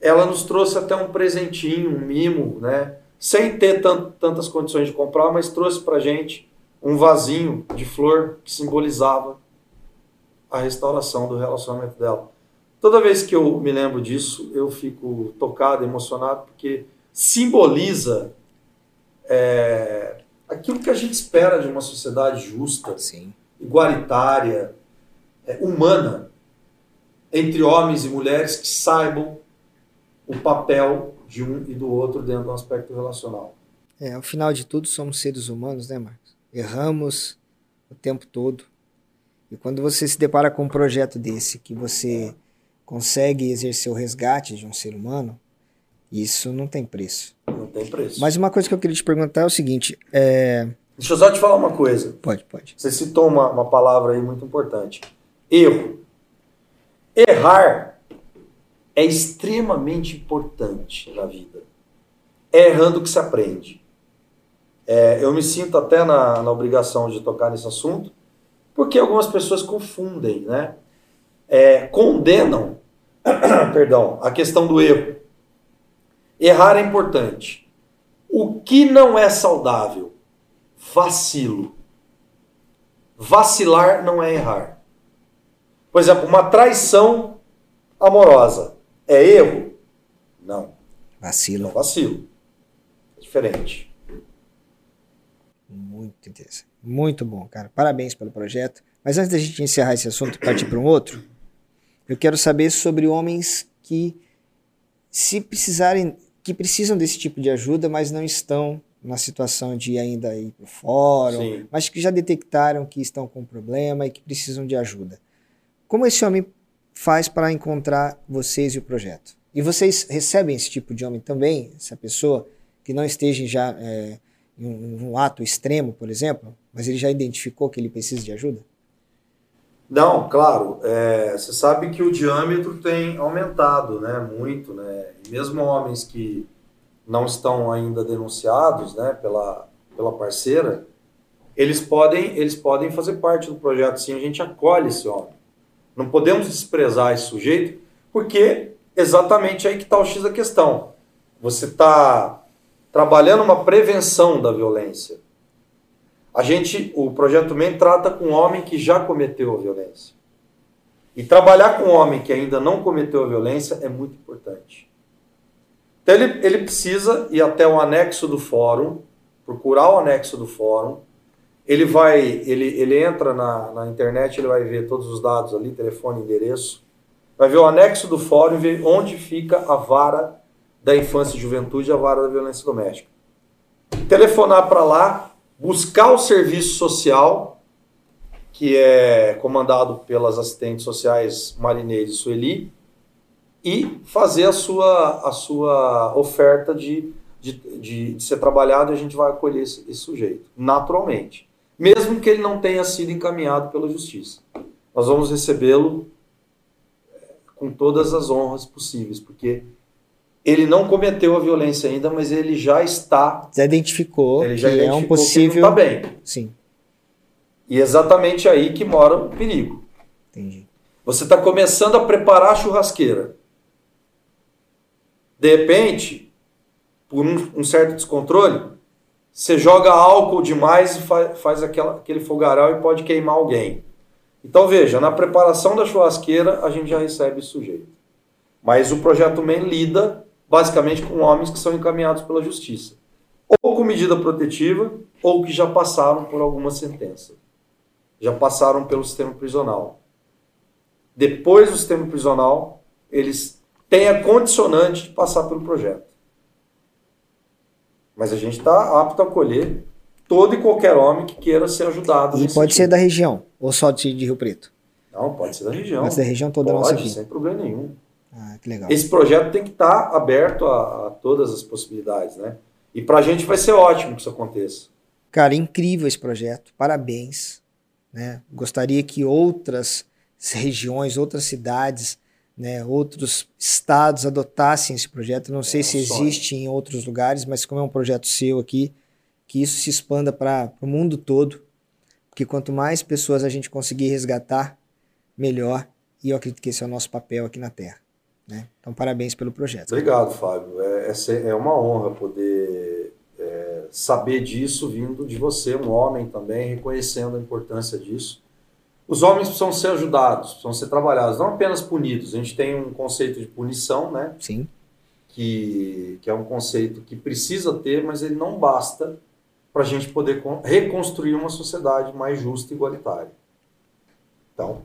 Ela 0.00 0.26
nos 0.26 0.42
trouxe 0.42 0.78
até 0.78 0.94
um 0.96 1.12
presentinho, 1.12 1.90
um 1.90 2.00
mimo, 2.00 2.58
né? 2.60 2.96
sem 3.18 3.58
ter 3.58 3.80
tant, 3.80 4.12
tantas 4.20 4.48
condições 4.48 4.88
de 4.88 4.92
comprar, 4.92 5.32
mas 5.32 5.48
trouxe 5.48 5.80
para 5.80 5.98
gente 5.98 6.50
um 6.82 6.96
vasinho 6.96 7.64
de 7.74 7.84
flor 7.84 8.38
que 8.44 8.52
simbolizava 8.52 9.38
a 10.54 10.60
restauração 10.60 11.26
do 11.26 11.36
relacionamento 11.36 11.98
dela. 11.98 12.30
Toda 12.80 13.00
vez 13.00 13.24
que 13.24 13.34
eu 13.34 13.58
me 13.58 13.72
lembro 13.72 14.00
disso, 14.00 14.52
eu 14.54 14.70
fico 14.70 15.34
tocado, 15.36 15.82
emocionado, 15.82 16.44
porque 16.46 16.86
simboliza 17.12 18.32
é, 19.24 20.22
aquilo 20.48 20.78
que 20.78 20.88
a 20.88 20.94
gente 20.94 21.12
espera 21.12 21.60
de 21.60 21.66
uma 21.66 21.80
sociedade 21.80 22.46
justa, 22.46 22.96
Sim. 22.98 23.34
igualitária, 23.60 24.76
é, 25.44 25.58
humana, 25.60 26.30
entre 27.32 27.60
homens 27.60 28.04
e 28.04 28.08
mulheres 28.08 28.56
que 28.56 28.68
saibam 28.68 29.38
o 30.24 30.38
papel 30.38 31.16
de 31.26 31.42
um 31.42 31.64
e 31.66 31.74
do 31.74 31.90
outro 31.90 32.22
dentro 32.22 32.44
do 32.44 32.52
aspecto 32.52 32.94
relacional. 32.94 33.56
É, 34.00 34.12
ao 34.12 34.22
final 34.22 34.52
de 34.52 34.64
tudo, 34.64 34.86
somos 34.86 35.20
seres 35.20 35.48
humanos, 35.48 35.88
né, 35.88 35.98
Marcos? 35.98 36.36
Erramos 36.52 37.36
o 37.90 37.94
tempo 37.96 38.24
todo. 38.24 38.64
E 39.50 39.56
quando 39.56 39.82
você 39.82 40.06
se 40.08 40.18
depara 40.18 40.50
com 40.50 40.64
um 40.64 40.68
projeto 40.68 41.18
desse, 41.18 41.58
que 41.58 41.74
você 41.74 42.34
consegue 42.84 43.50
exercer 43.50 43.90
o 43.90 43.94
resgate 43.94 44.56
de 44.56 44.66
um 44.66 44.72
ser 44.72 44.94
humano, 44.94 45.38
isso 46.10 46.52
não 46.52 46.66
tem 46.66 46.84
preço. 46.84 47.34
Não 47.46 47.66
tem 47.66 47.86
preço. 47.86 48.20
Mas 48.20 48.36
uma 48.36 48.50
coisa 48.50 48.68
que 48.68 48.74
eu 48.74 48.78
queria 48.78 48.96
te 48.96 49.04
perguntar 49.04 49.42
é 49.42 49.46
o 49.46 49.50
seguinte: 49.50 49.98
é... 50.12 50.68
Deixa 50.96 51.12
eu 51.12 51.18
só 51.18 51.30
te 51.30 51.40
falar 51.40 51.56
uma 51.56 51.72
coisa. 51.72 52.16
Pode, 52.22 52.44
pode. 52.44 52.74
Você 52.76 52.90
citou 52.90 53.26
uma, 53.26 53.50
uma 53.50 53.64
palavra 53.64 54.12
aí 54.12 54.22
muito 54.22 54.44
importante: 54.44 55.00
erro. 55.50 56.00
Errar 57.16 57.98
é 58.94 59.04
extremamente 59.04 60.16
importante 60.16 61.12
na 61.14 61.26
vida. 61.26 61.62
É 62.52 62.68
errando 62.68 63.00
que 63.00 63.08
se 63.08 63.18
aprende. 63.18 63.82
É, 64.86 65.24
eu 65.24 65.32
me 65.32 65.42
sinto 65.42 65.76
até 65.76 66.04
na, 66.04 66.42
na 66.42 66.50
obrigação 66.50 67.08
de 67.08 67.20
tocar 67.20 67.50
nesse 67.50 67.66
assunto, 67.66 68.12
porque 68.74 68.98
algumas 68.98 69.26
pessoas 69.26 69.62
confundem, 69.62 70.40
né? 70.40 70.74
é, 71.48 71.86
condenam 71.86 72.80
perdão, 73.72 74.18
a 74.22 74.30
questão 74.30 74.66
do 74.66 74.80
erro. 74.80 75.16
Errar 76.38 76.76
é 76.76 76.80
importante. 76.80 77.72
O 78.28 78.60
que 78.60 78.84
não 78.84 79.18
é 79.18 79.30
saudável? 79.30 80.12
Vacilo. 80.92 81.74
Vacilar 83.16 84.04
não 84.04 84.22
é 84.22 84.34
errar. 84.34 84.82
Por 85.90 86.00
exemplo, 86.00 86.26
uma 86.26 86.50
traição 86.50 87.40
amorosa 87.98 88.76
é 89.06 89.22
erro? 89.24 89.74
Não. 90.40 90.74
Vacilo. 91.20 91.68
É 91.68 91.72
vacilo. 91.72 92.28
É 93.16 93.20
diferente. 93.20 93.94
Muito 95.68 96.28
interessante. 96.28 96.73
Muito 96.84 97.24
bom, 97.24 97.46
cara. 97.48 97.70
Parabéns 97.74 98.14
pelo 98.14 98.30
projeto. 98.30 98.82
Mas 99.02 99.18
antes 99.18 99.30
da 99.30 99.38
gente 99.38 99.62
encerrar 99.62 99.94
esse 99.94 100.08
assunto 100.08 100.36
e 100.36 100.38
partir 100.38 100.66
para 100.66 100.78
um 100.78 100.84
outro, 100.84 101.22
eu 102.08 102.16
quero 102.16 102.36
saber 102.36 102.70
sobre 102.70 103.06
homens 103.06 103.68
que 103.82 104.16
se 105.10 105.40
precisarem, 105.40 106.16
que 106.42 106.52
precisam 106.52 106.96
desse 106.96 107.18
tipo 107.18 107.40
de 107.40 107.50
ajuda, 107.50 107.88
mas 107.88 108.10
não 108.10 108.22
estão 108.22 108.80
na 109.02 109.18
situação 109.18 109.76
de 109.76 109.98
ainda 109.98 110.34
ir 110.34 110.50
para 110.52 110.64
o 110.64 110.66
fórum, 110.66 111.38
Sim. 111.38 111.68
mas 111.70 111.88
que 111.90 112.00
já 112.00 112.10
detectaram 112.10 112.86
que 112.86 113.02
estão 113.02 113.28
com 113.28 113.44
problema 113.44 114.06
e 114.06 114.10
que 114.10 114.22
precisam 114.22 114.66
de 114.66 114.74
ajuda. 114.74 115.20
Como 115.86 116.06
esse 116.06 116.24
homem 116.24 116.46
faz 116.94 117.28
para 117.28 117.52
encontrar 117.52 118.18
vocês 118.26 118.74
e 118.74 118.78
o 118.78 118.82
projeto? 118.82 119.36
E 119.54 119.60
vocês 119.60 120.06
recebem 120.08 120.56
esse 120.56 120.70
tipo 120.70 120.94
de 120.94 121.04
homem 121.04 121.20
também, 121.20 121.70
essa 121.76 121.96
pessoa 121.96 122.48
que 122.82 122.94
não 122.94 123.04
esteja 123.04 123.46
já 123.46 123.76
é, 123.78 124.18
em 124.58 124.66
um, 124.66 125.10
um 125.10 125.18
ato 125.18 125.42
extremo, 125.42 125.92
por 125.92 126.08
exemplo, 126.10 126.56
mas 126.72 126.88
ele 126.88 126.96
já 126.96 127.10
identificou 127.10 127.68
que 127.68 127.80
ele 127.80 127.88
precisa 127.88 128.22
de 128.22 128.32
ajuda? 128.32 128.60
Não, 129.88 130.28
claro. 130.28 130.80
É, 130.82 131.32
você 131.32 131.52
sabe 131.52 131.90
que 131.90 132.02
o 132.02 132.10
diâmetro 132.10 132.78
tem 132.78 133.16
aumentado, 133.18 134.00
né, 134.00 134.18
muito, 134.18 134.72
né? 134.72 135.10
Mesmo 135.28 135.62
homens 135.62 136.04
que 136.04 136.48
não 137.06 137.26
estão 137.26 137.70
ainda 137.70 138.02
denunciados, 138.02 138.94
né, 138.94 139.16
pela, 139.20 139.68
pela 139.94 140.12
parceira, 140.12 140.86
eles 141.56 141.80
podem, 141.80 142.36
eles 142.36 142.56
podem 142.56 142.90
fazer 142.90 143.14
parte 143.16 143.48
do 143.48 143.56
projeto 143.56 143.98
sim, 143.98 144.14
a 144.14 144.18
gente 144.18 144.42
acolhe 144.42 144.88
esse 144.88 145.06
homem. 145.06 145.34
Não 145.94 146.08
podemos 146.08 146.48
desprezar 146.48 147.12
esse 147.12 147.26
sujeito, 147.26 147.80
porque 148.12 148.72
exatamente 148.96 149.68
aí 149.68 149.76
que 149.76 149.84
está 149.84 149.98
o 149.98 150.04
X 150.04 150.22
da 150.22 150.30
questão. 150.30 150.94
Você 151.40 151.66
está 151.66 152.43
trabalhando 152.94 153.42
uma 153.42 153.64
prevenção 153.64 154.40
da 154.40 154.52
violência. 154.52 155.18
A 156.32 156.44
gente, 156.44 156.92
o 156.94 157.10
projeto 157.10 157.52
MEN 157.52 157.76
trata 157.76 158.08
com 158.08 158.26
um 158.26 158.32
homem 158.32 158.62
que 158.62 158.78
já 158.78 159.00
cometeu 159.00 159.52
a 159.52 159.56
violência. 159.56 160.14
E 161.16 161.24
trabalhar 161.24 161.76
com 161.76 161.90
um 161.90 161.92
homem 161.92 162.22
que 162.22 162.32
ainda 162.32 162.60
não 162.60 162.84
cometeu 162.84 163.24
a 163.24 163.26
violência 163.26 163.80
é 163.82 163.88
muito 163.88 164.14
importante. 164.14 164.88
Então 166.04 166.14
ele, 166.14 166.46
ele 166.46 166.58
precisa 166.58 167.26
ir 167.32 167.42
até 167.42 167.66
o 167.66 167.80
anexo 167.80 168.28
do 168.28 168.38
fórum, 168.38 169.00
procurar 169.44 169.90
o 169.90 169.98
anexo 169.98 170.36
do 170.36 170.46
fórum. 170.46 170.98
Ele 171.66 171.84
vai, 171.84 172.20
ele, 172.20 172.80
ele 172.80 173.02
entra 173.02 173.34
na, 173.34 173.72
na 173.72 173.88
internet, 173.88 174.38
ele 174.38 174.46
vai 174.46 174.62
ver 174.62 174.86
todos 174.86 175.08
os 175.08 175.20
dados 175.20 175.52
ali, 175.52 175.72
telefone, 175.72 176.22
endereço. 176.22 176.84
Vai 177.36 177.48
ver 177.48 177.56
o 177.56 177.66
anexo 177.66 178.06
do 178.06 178.20
fórum 178.20 178.54
e 178.54 178.58
ver 178.58 178.86
onde 178.86 179.16
fica 179.16 179.64
a 179.66 179.74
vara 179.74 180.43
da 180.84 180.94
infância 180.94 181.36
e 181.36 181.40
juventude 181.40 181.90
a 181.90 181.96
vara 181.96 182.22
da 182.22 182.28
violência 182.28 182.64
doméstica. 182.64 183.08
Telefonar 184.06 184.68
para 184.68 184.84
lá, 184.84 185.34
buscar 185.58 186.12
o 186.12 186.18
serviço 186.18 186.74
social, 186.74 187.62
que 188.52 188.76
é 188.76 189.34
comandado 189.34 190.00
pelas 190.06 190.38
assistentes 190.38 190.84
sociais 190.84 191.56
Marinês 191.58 192.10
e 192.10 192.12
Sueli, 192.12 192.72
e 193.64 193.98
fazer 194.04 194.44
a 194.44 194.52
sua, 194.52 195.26
a 195.26 195.32
sua 195.32 196.14
oferta 196.14 196.74
de, 196.74 197.14
de, 197.40 197.52
de, 197.54 198.14
de 198.14 198.22
ser 198.22 198.36
trabalhado 198.36 198.92
e 198.92 198.94
a 198.94 198.98
gente 198.98 199.16
vai 199.16 199.30
acolher 199.30 199.62
esse, 199.62 199.90
esse, 199.90 200.00
sujeito, 200.00 200.50
naturalmente. 200.54 201.48
Mesmo 201.78 202.20
que 202.20 202.28
ele 202.28 202.42
não 202.42 202.60
tenha 202.60 202.84
sido 202.84 203.10
encaminhado 203.10 203.72
pela 203.72 203.88
justiça. 203.88 204.40
Nós 204.94 205.06
vamos 205.06 205.30
recebê-lo 205.30 206.06
é, 207.10 207.32
com 207.56 207.72
todas 207.72 208.12
as 208.12 208.28
honras 208.28 208.66
possíveis, 208.66 209.18
porque 209.18 209.64
ele 210.44 210.66
não 210.66 210.86
cometeu 210.86 211.34
a 211.36 211.40
violência 211.40 211.88
ainda, 211.88 212.10
mas 212.10 212.30
ele 212.30 212.54
já 212.54 212.82
está. 212.82 213.48
Já 213.56 213.64
identificou 213.64 214.44
ele 214.44 214.56
já 214.56 214.68
que 214.68 214.74
identificou 214.74 215.00
é 215.00 215.04
um 215.04 215.08
possível. 215.08 215.50
Que 215.54 215.60
não 215.60 215.70
está 215.70 215.82
bem. 215.82 216.02
Sim. 216.22 216.52
E 217.68 217.80
é 217.80 217.82
exatamente 217.82 218.48
aí 218.48 218.74
que 218.74 218.84
mora 218.84 219.16
o 219.16 219.30
perigo. 219.30 219.84
Entendi. 220.30 220.66
Você 221.04 221.24
está 221.24 221.38
começando 221.38 221.96
a 221.96 222.04
preparar 222.04 222.52
a 222.52 222.54
churrasqueira. 222.54 223.36
De 225.38 225.56
repente, 225.56 226.32
por 227.08 227.24
um, 227.24 227.50
um 227.56 227.64
certo 227.64 227.94
descontrole, 227.94 228.74
você 229.32 229.58
joga 229.58 229.90
álcool 229.90 230.42
demais 230.42 230.96
e 230.96 231.02
faz, 231.02 231.40
faz 231.40 231.62
aquela, 231.62 231.96
aquele 231.96 232.20
fogaral 232.20 232.72
e 232.72 232.80
pode 232.80 233.02
queimar 233.02 233.34
alguém. 233.34 233.82
Então 234.44 234.68
veja, 234.68 235.00
na 235.00 235.10
preparação 235.10 235.74
da 235.74 235.86
churrasqueira 235.86 236.64
a 236.64 236.70
gente 236.70 236.88
já 236.88 236.98
recebe 236.98 237.40
esse 237.40 237.48
sujeito. 237.48 237.88
Mas 238.62 238.92
o 238.92 238.98
projeto 238.98 239.42
MEN 239.42 239.64
lida 239.64 240.23
basicamente 240.48 241.02
com 241.02 241.20
homens 241.20 241.50
que 241.50 241.58
são 241.58 241.72
encaminhados 241.74 242.22
pela 242.22 242.42
justiça. 242.42 242.94
Ou 243.62 243.76
com 243.76 243.84
medida 243.84 244.16
protetiva, 244.16 244.92
ou 245.22 245.42
que 245.44 245.52
já 245.52 245.66
passaram 245.66 246.24
por 246.24 246.40
alguma 246.40 246.70
sentença. 246.70 247.34
Já 248.20 248.32
passaram 248.32 248.84
pelo 248.84 249.04
sistema 249.04 249.32
prisional. 249.32 250.00
Depois 251.16 251.70
do 251.70 251.76
sistema 251.76 252.06
prisional, 252.06 252.82
eles 253.10 253.62
tem 253.88 254.08
a 254.08 254.22
condicionante 254.22 255.04
de 255.04 255.10
passar 255.10 255.44
pelo 255.44 255.60
projeto. 255.60 256.04
Mas 258.16 258.32
a 258.32 258.36
gente 258.36 258.58
está 258.58 259.00
apto 259.00 259.22
a 259.22 259.24
acolher 259.24 259.84
todo 260.28 260.54
e 260.54 260.60
qualquer 260.60 260.96
homem 260.96 261.26
que 261.26 261.36
queira 261.36 261.68
ser 261.68 261.86
ajudado. 261.86 262.36
E 262.36 262.40
pode 262.40 262.52
sentido. 262.52 262.72
ser 262.72 262.88
da 262.88 262.96
região, 262.96 263.42
ou 263.58 263.72
só 263.72 263.90
de, 263.90 264.12
de, 264.12 264.24
Rio 264.24 264.36
Preto? 264.36 264.72
Não, 265.12 265.34
pode 265.34 265.56
ser 265.56 265.64
da 265.64 265.70
região. 265.70 266.02
Pode 266.02 266.14
ser 266.14 266.22
da 266.22 266.26
região 266.26 266.50
toda 266.50 266.72
pode, 266.72 266.92
nossa 266.94 267.08
sem 267.08 267.24
problema 267.24 267.62
nenhum. 267.62 267.90
Ah, 268.36 268.58
que 268.60 268.68
legal. 268.68 268.90
Esse 268.90 269.08
projeto 269.08 269.52
tem 269.52 269.62
que 269.62 269.70
estar 269.70 270.10
tá 270.10 270.16
aberto 270.16 270.66
a, 270.66 271.06
a, 271.06 271.10
todas 271.10 271.52
as 271.52 271.62
possibilidades, 271.62 272.36
né? 272.36 272.56
E 272.94 273.02
para 273.02 273.18
a 273.18 273.22
gente 273.22 273.44
vai 273.44 273.56
ser 273.56 273.72
ótimo 273.72 274.14
que 274.14 274.20
isso 274.20 274.30
aconteça. 274.30 274.88
Cara, 275.30 275.54
incrível 275.54 276.06
esse 276.06 276.18
projeto. 276.18 276.72
Parabéns. 276.76 277.62
Né? 278.12 278.42
Gostaria 278.52 279.02
que 279.02 279.24
outras 279.24 280.04
regiões, 280.52 281.16
outras 281.16 281.44
cidades 281.44 282.18
né, 282.56 282.84
outros 282.84 283.48
estados 283.58 284.24
adotassem 284.24 284.94
esse 284.94 285.08
projeto. 285.08 285.52
Não 285.52 285.62
sei 285.62 285.80
é 285.80 285.82
se 285.82 285.98
existe 285.98 286.54
em 286.54 286.68
outros 286.68 287.04
lugares, 287.04 287.44
mas 287.44 287.66
como 287.66 287.80
é 287.80 287.84
um 287.84 287.88
projeto 287.88 288.26
seu 288.26 288.58
aqui, 288.58 288.92
que 289.46 289.60
isso 289.60 289.80
se 289.80 289.90
expanda 289.90 290.32
para 290.32 290.72
o 290.80 290.86
mundo 290.86 291.18
todo, 291.18 291.62
porque 292.30 292.46
quanto 292.46 292.72
mais 292.72 293.02
pessoas 293.02 293.44
a 293.44 293.48
gente 293.48 293.68
conseguir 293.68 294.08
resgatar, 294.08 294.78
melhor. 295.36 295.86
E 296.22 296.30
eu 296.30 296.36
acredito 296.36 296.62
que 296.62 296.70
esse 296.70 296.82
é 296.82 296.86
o 296.86 296.88
nosso 296.88 297.10
papel 297.10 297.44
aqui 297.46 297.58
na 297.58 297.70
Terra. 297.70 297.98
Né? 298.46 298.68
Então, 298.80 298.92
parabéns 298.92 299.34
pelo 299.34 299.50
projeto. 299.50 299.92
Obrigado, 299.92 300.32
Fábio. 300.32 300.80
É, 300.80 301.10
é, 301.10 301.48
é 301.48 301.54
uma 301.54 301.78
honra 301.78 302.10
poder 302.10 303.14
é, 303.38 303.84
saber 303.90 304.40
disso 304.42 304.88
vindo 304.88 305.26
de 305.26 305.36
você, 305.36 305.74
um 305.74 305.90
homem 305.90 306.26
também, 306.26 306.74
reconhecendo 306.74 307.36
a 307.36 307.40
importância 307.40 307.98
disso 307.98 308.44
os 309.06 309.22
homens 309.22 309.48
precisam 309.48 309.72
ser 309.72 309.88
ajudados, 309.88 310.50
precisam 310.50 310.72
ser 310.72 310.88
trabalhados, 310.88 311.38
não 311.38 311.48
apenas 311.48 311.82
punidos. 311.82 312.34
A 312.34 312.38
gente 312.38 312.56
tem 312.56 312.74
um 312.74 312.92
conceito 312.92 313.38
de 313.38 313.46
punição, 313.46 314.10
né? 314.10 314.34
Sim. 314.40 314.66
Que, 315.28 316.18
que 316.22 316.30
é 316.30 316.34
um 316.34 316.44
conceito 316.44 317.00
que 317.02 317.16
precisa 317.16 317.74
ter, 317.74 318.02
mas 318.02 318.22
ele 318.22 318.34
não 318.34 318.58
basta 318.58 319.18
para 319.72 319.82
a 319.82 319.84
gente 319.84 320.08
poder 320.08 320.42
reconstruir 320.64 321.34
uma 321.34 321.48
sociedade 321.48 322.16
mais 322.16 322.40
justa 322.40 322.72
e 322.72 322.76
igualitária. 322.76 323.32
Então, 324.54 324.82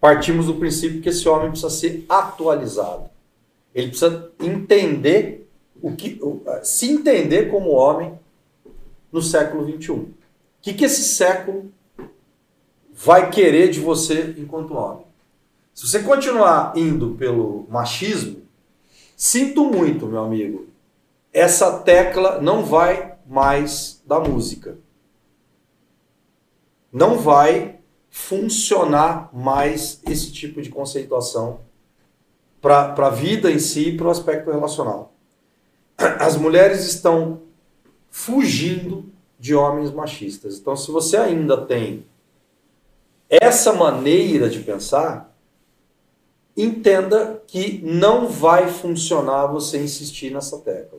partimos 0.00 0.46
do 0.46 0.54
princípio 0.54 1.00
que 1.00 1.10
esse 1.10 1.28
homem 1.28 1.50
precisa 1.50 1.70
ser 1.70 2.04
atualizado. 2.08 3.10
Ele 3.74 3.88
precisa 3.88 4.30
entender 4.40 5.48
o 5.80 5.94
que, 5.94 6.20
se 6.62 6.90
entender 6.90 7.50
como 7.50 7.70
homem 7.70 8.18
no 9.12 9.22
século 9.22 9.64
21. 9.64 9.96
O 9.96 10.14
que, 10.62 10.74
que 10.74 10.84
esse 10.84 11.02
século 11.02 11.70
vai 13.02 13.30
querer 13.30 13.70
de 13.70 13.80
você 13.80 14.34
enquanto 14.36 14.74
homem. 14.74 15.06
Se 15.72 15.86
você 15.86 16.02
continuar 16.02 16.76
indo 16.76 17.14
pelo 17.14 17.66
machismo, 17.70 18.42
sinto 19.16 19.64
muito, 19.64 20.06
meu 20.06 20.22
amigo, 20.22 20.66
essa 21.32 21.78
tecla 21.78 22.40
não 22.42 22.64
vai 22.64 23.14
mais 23.26 24.02
da 24.04 24.20
música. 24.20 24.76
Não 26.92 27.16
vai 27.16 27.79
funcionar 28.10 29.30
mais 29.32 30.00
esse 30.08 30.32
tipo 30.32 30.60
de 30.60 30.68
conceituação 30.68 31.60
para 32.60 32.94
a 32.94 33.10
vida 33.10 33.50
em 33.50 33.58
si 33.58 33.90
e 33.90 33.96
para 33.96 34.08
o 34.08 34.10
aspecto 34.10 34.50
relacional. 34.50 35.14
As 35.96 36.36
mulheres 36.36 36.84
estão 36.84 37.42
fugindo 38.10 39.10
de 39.38 39.54
homens 39.54 39.90
machistas. 39.90 40.58
Então, 40.58 40.76
se 40.76 40.90
você 40.90 41.16
ainda 41.16 41.64
tem 41.64 42.04
essa 43.28 43.72
maneira 43.72 44.50
de 44.50 44.60
pensar, 44.60 45.32
entenda 46.56 47.42
que 47.46 47.80
não 47.84 48.28
vai 48.28 48.68
funcionar 48.68 49.46
você 49.46 49.78
insistir 49.78 50.32
nessa 50.32 50.58
tecla. 50.58 50.98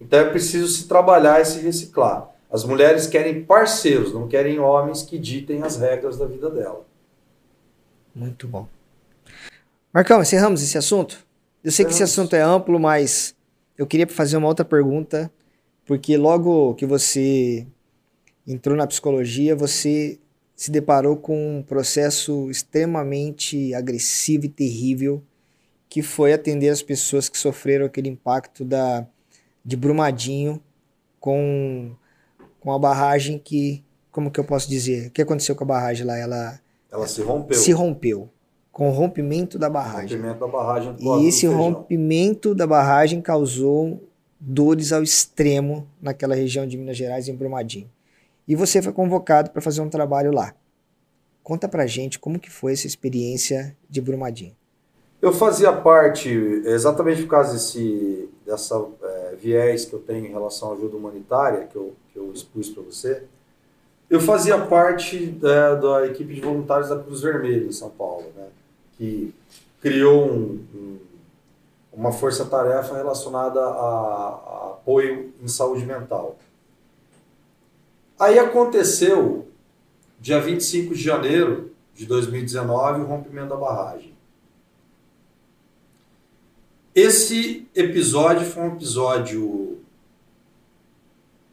Então 0.00 0.18
é 0.18 0.24
preciso 0.28 0.68
se 0.68 0.88
trabalhar 0.88 1.40
e 1.40 1.44
se 1.44 1.60
reciclar. 1.60 2.33
As 2.54 2.62
mulheres 2.62 3.08
querem 3.08 3.42
parceiros, 3.42 4.14
não 4.14 4.28
querem 4.28 4.60
homens 4.60 5.02
que 5.02 5.18
ditem 5.18 5.64
as 5.64 5.76
regras 5.76 6.16
da 6.16 6.24
vida 6.24 6.48
dela. 6.48 6.86
Muito 8.14 8.46
bom. 8.46 8.68
Marcão, 9.92 10.22
encerramos 10.22 10.62
esse 10.62 10.78
assunto? 10.78 11.26
Eu 11.64 11.72
sei 11.72 11.84
que 11.84 11.90
esse 11.90 12.04
assunto 12.04 12.36
é 12.36 12.40
amplo, 12.40 12.78
mas 12.78 13.34
eu 13.76 13.88
queria 13.88 14.06
fazer 14.06 14.36
uma 14.36 14.46
outra 14.46 14.64
pergunta, 14.64 15.28
porque 15.84 16.16
logo 16.16 16.76
que 16.76 16.86
você 16.86 17.66
entrou 18.46 18.76
na 18.76 18.86
psicologia, 18.86 19.56
você 19.56 20.20
se 20.54 20.70
deparou 20.70 21.16
com 21.16 21.58
um 21.58 21.60
processo 21.60 22.48
extremamente 22.52 23.74
agressivo 23.74 24.44
e 24.44 24.48
terrível, 24.48 25.20
que 25.88 26.02
foi 26.02 26.32
atender 26.32 26.68
as 26.68 26.82
pessoas 26.82 27.28
que 27.28 27.36
sofreram 27.36 27.86
aquele 27.86 28.08
impacto 28.08 28.64
da, 28.64 29.04
de 29.64 29.76
Brumadinho 29.76 30.62
com, 31.18 31.96
com 32.64 32.72
a 32.72 32.78
barragem 32.78 33.38
que, 33.38 33.84
como 34.10 34.30
que 34.30 34.40
eu 34.40 34.44
posso 34.44 34.68
dizer? 34.68 35.06
O 35.06 35.10
que 35.12 35.22
aconteceu 35.22 35.54
com 35.54 35.62
a 35.62 35.66
barragem 35.66 36.04
lá? 36.04 36.18
Ela, 36.18 36.60
ela 36.90 37.06
se 37.06 37.22
rompeu. 37.22 37.56
Se 37.56 37.70
rompeu. 37.70 38.28
Com 38.72 38.88
o 38.88 38.92
rompimento 38.92 39.56
da 39.56 39.70
barragem. 39.70 40.16
Rompimento 40.16 40.40
da 40.40 40.48
barragem 40.48 40.96
e 40.98 41.28
esse 41.28 41.46
rompimento 41.46 42.56
da 42.56 42.66
barragem 42.66 43.20
causou 43.20 44.02
dores 44.40 44.92
ao 44.92 45.02
extremo 45.02 45.86
naquela 46.02 46.34
região 46.34 46.66
de 46.66 46.76
Minas 46.76 46.96
Gerais, 46.96 47.28
em 47.28 47.36
Brumadinho 47.36 47.88
e 48.46 48.54
você 48.54 48.80
foi 48.82 48.92
convocado 48.92 49.50
para 49.50 49.62
fazer 49.62 49.80
um 49.80 49.88
trabalho 49.88 50.32
lá. 50.32 50.54
Conta 51.42 51.68
pra 51.68 51.86
gente 51.86 52.18
como 52.18 52.38
que 52.38 52.50
foi 52.50 52.72
essa 52.72 52.86
experiência 52.86 53.76
de 53.88 54.00
Brumadinho. 54.00 54.54
Eu 55.24 55.32
fazia 55.32 55.72
parte, 55.72 56.28
exatamente 56.66 57.22
por 57.22 57.30
causa 57.30 57.54
desse 57.54 58.28
dessa 58.44 58.86
é, 59.02 59.36
viés 59.40 59.86
que 59.86 59.94
eu 59.94 59.98
tenho 59.98 60.26
em 60.26 60.30
relação 60.30 60.70
à 60.70 60.74
ajuda 60.74 60.98
humanitária, 60.98 61.66
que 61.66 61.76
eu, 61.76 61.94
que 62.12 62.18
eu 62.18 62.30
expus 62.30 62.68
para 62.68 62.82
você, 62.82 63.24
Eu 64.10 64.20
fazia 64.20 64.58
parte 64.66 65.24
da, 65.24 65.76
da, 65.76 66.06
equipe 66.06 66.34
de 66.34 66.42
voluntários 66.42 66.90
da 66.90 66.98
Cruz 66.98 67.22
Vermelha 67.22 67.64
em 67.64 67.72
São 67.72 67.88
Paulo, 67.88 68.26
né? 68.36 68.48
que 68.98 69.34
criou 69.80 70.26
um, 70.26 70.62
um, 70.74 70.98
uma 71.90 72.12
força-tarefa 72.12 72.94
relacionada 72.94 73.60
a, 73.60 73.64
a 73.64 74.70
apoio 74.72 75.32
em 75.42 75.48
saúde 75.48 75.86
mental. 75.86 76.36
Aí 78.20 78.38
aconteceu, 78.38 79.48
dia 80.20 80.38
25 80.38 80.94
de 80.94 81.02
janeiro 81.02 81.70
de 81.94 82.04
2019, 82.04 83.00
o 83.00 83.06
rompimento 83.06 83.48
da 83.48 83.56
barragem. 83.56 84.13
Esse 86.94 87.68
episódio 87.74 88.46
foi 88.46 88.62
um 88.62 88.74
episódio, 88.76 89.80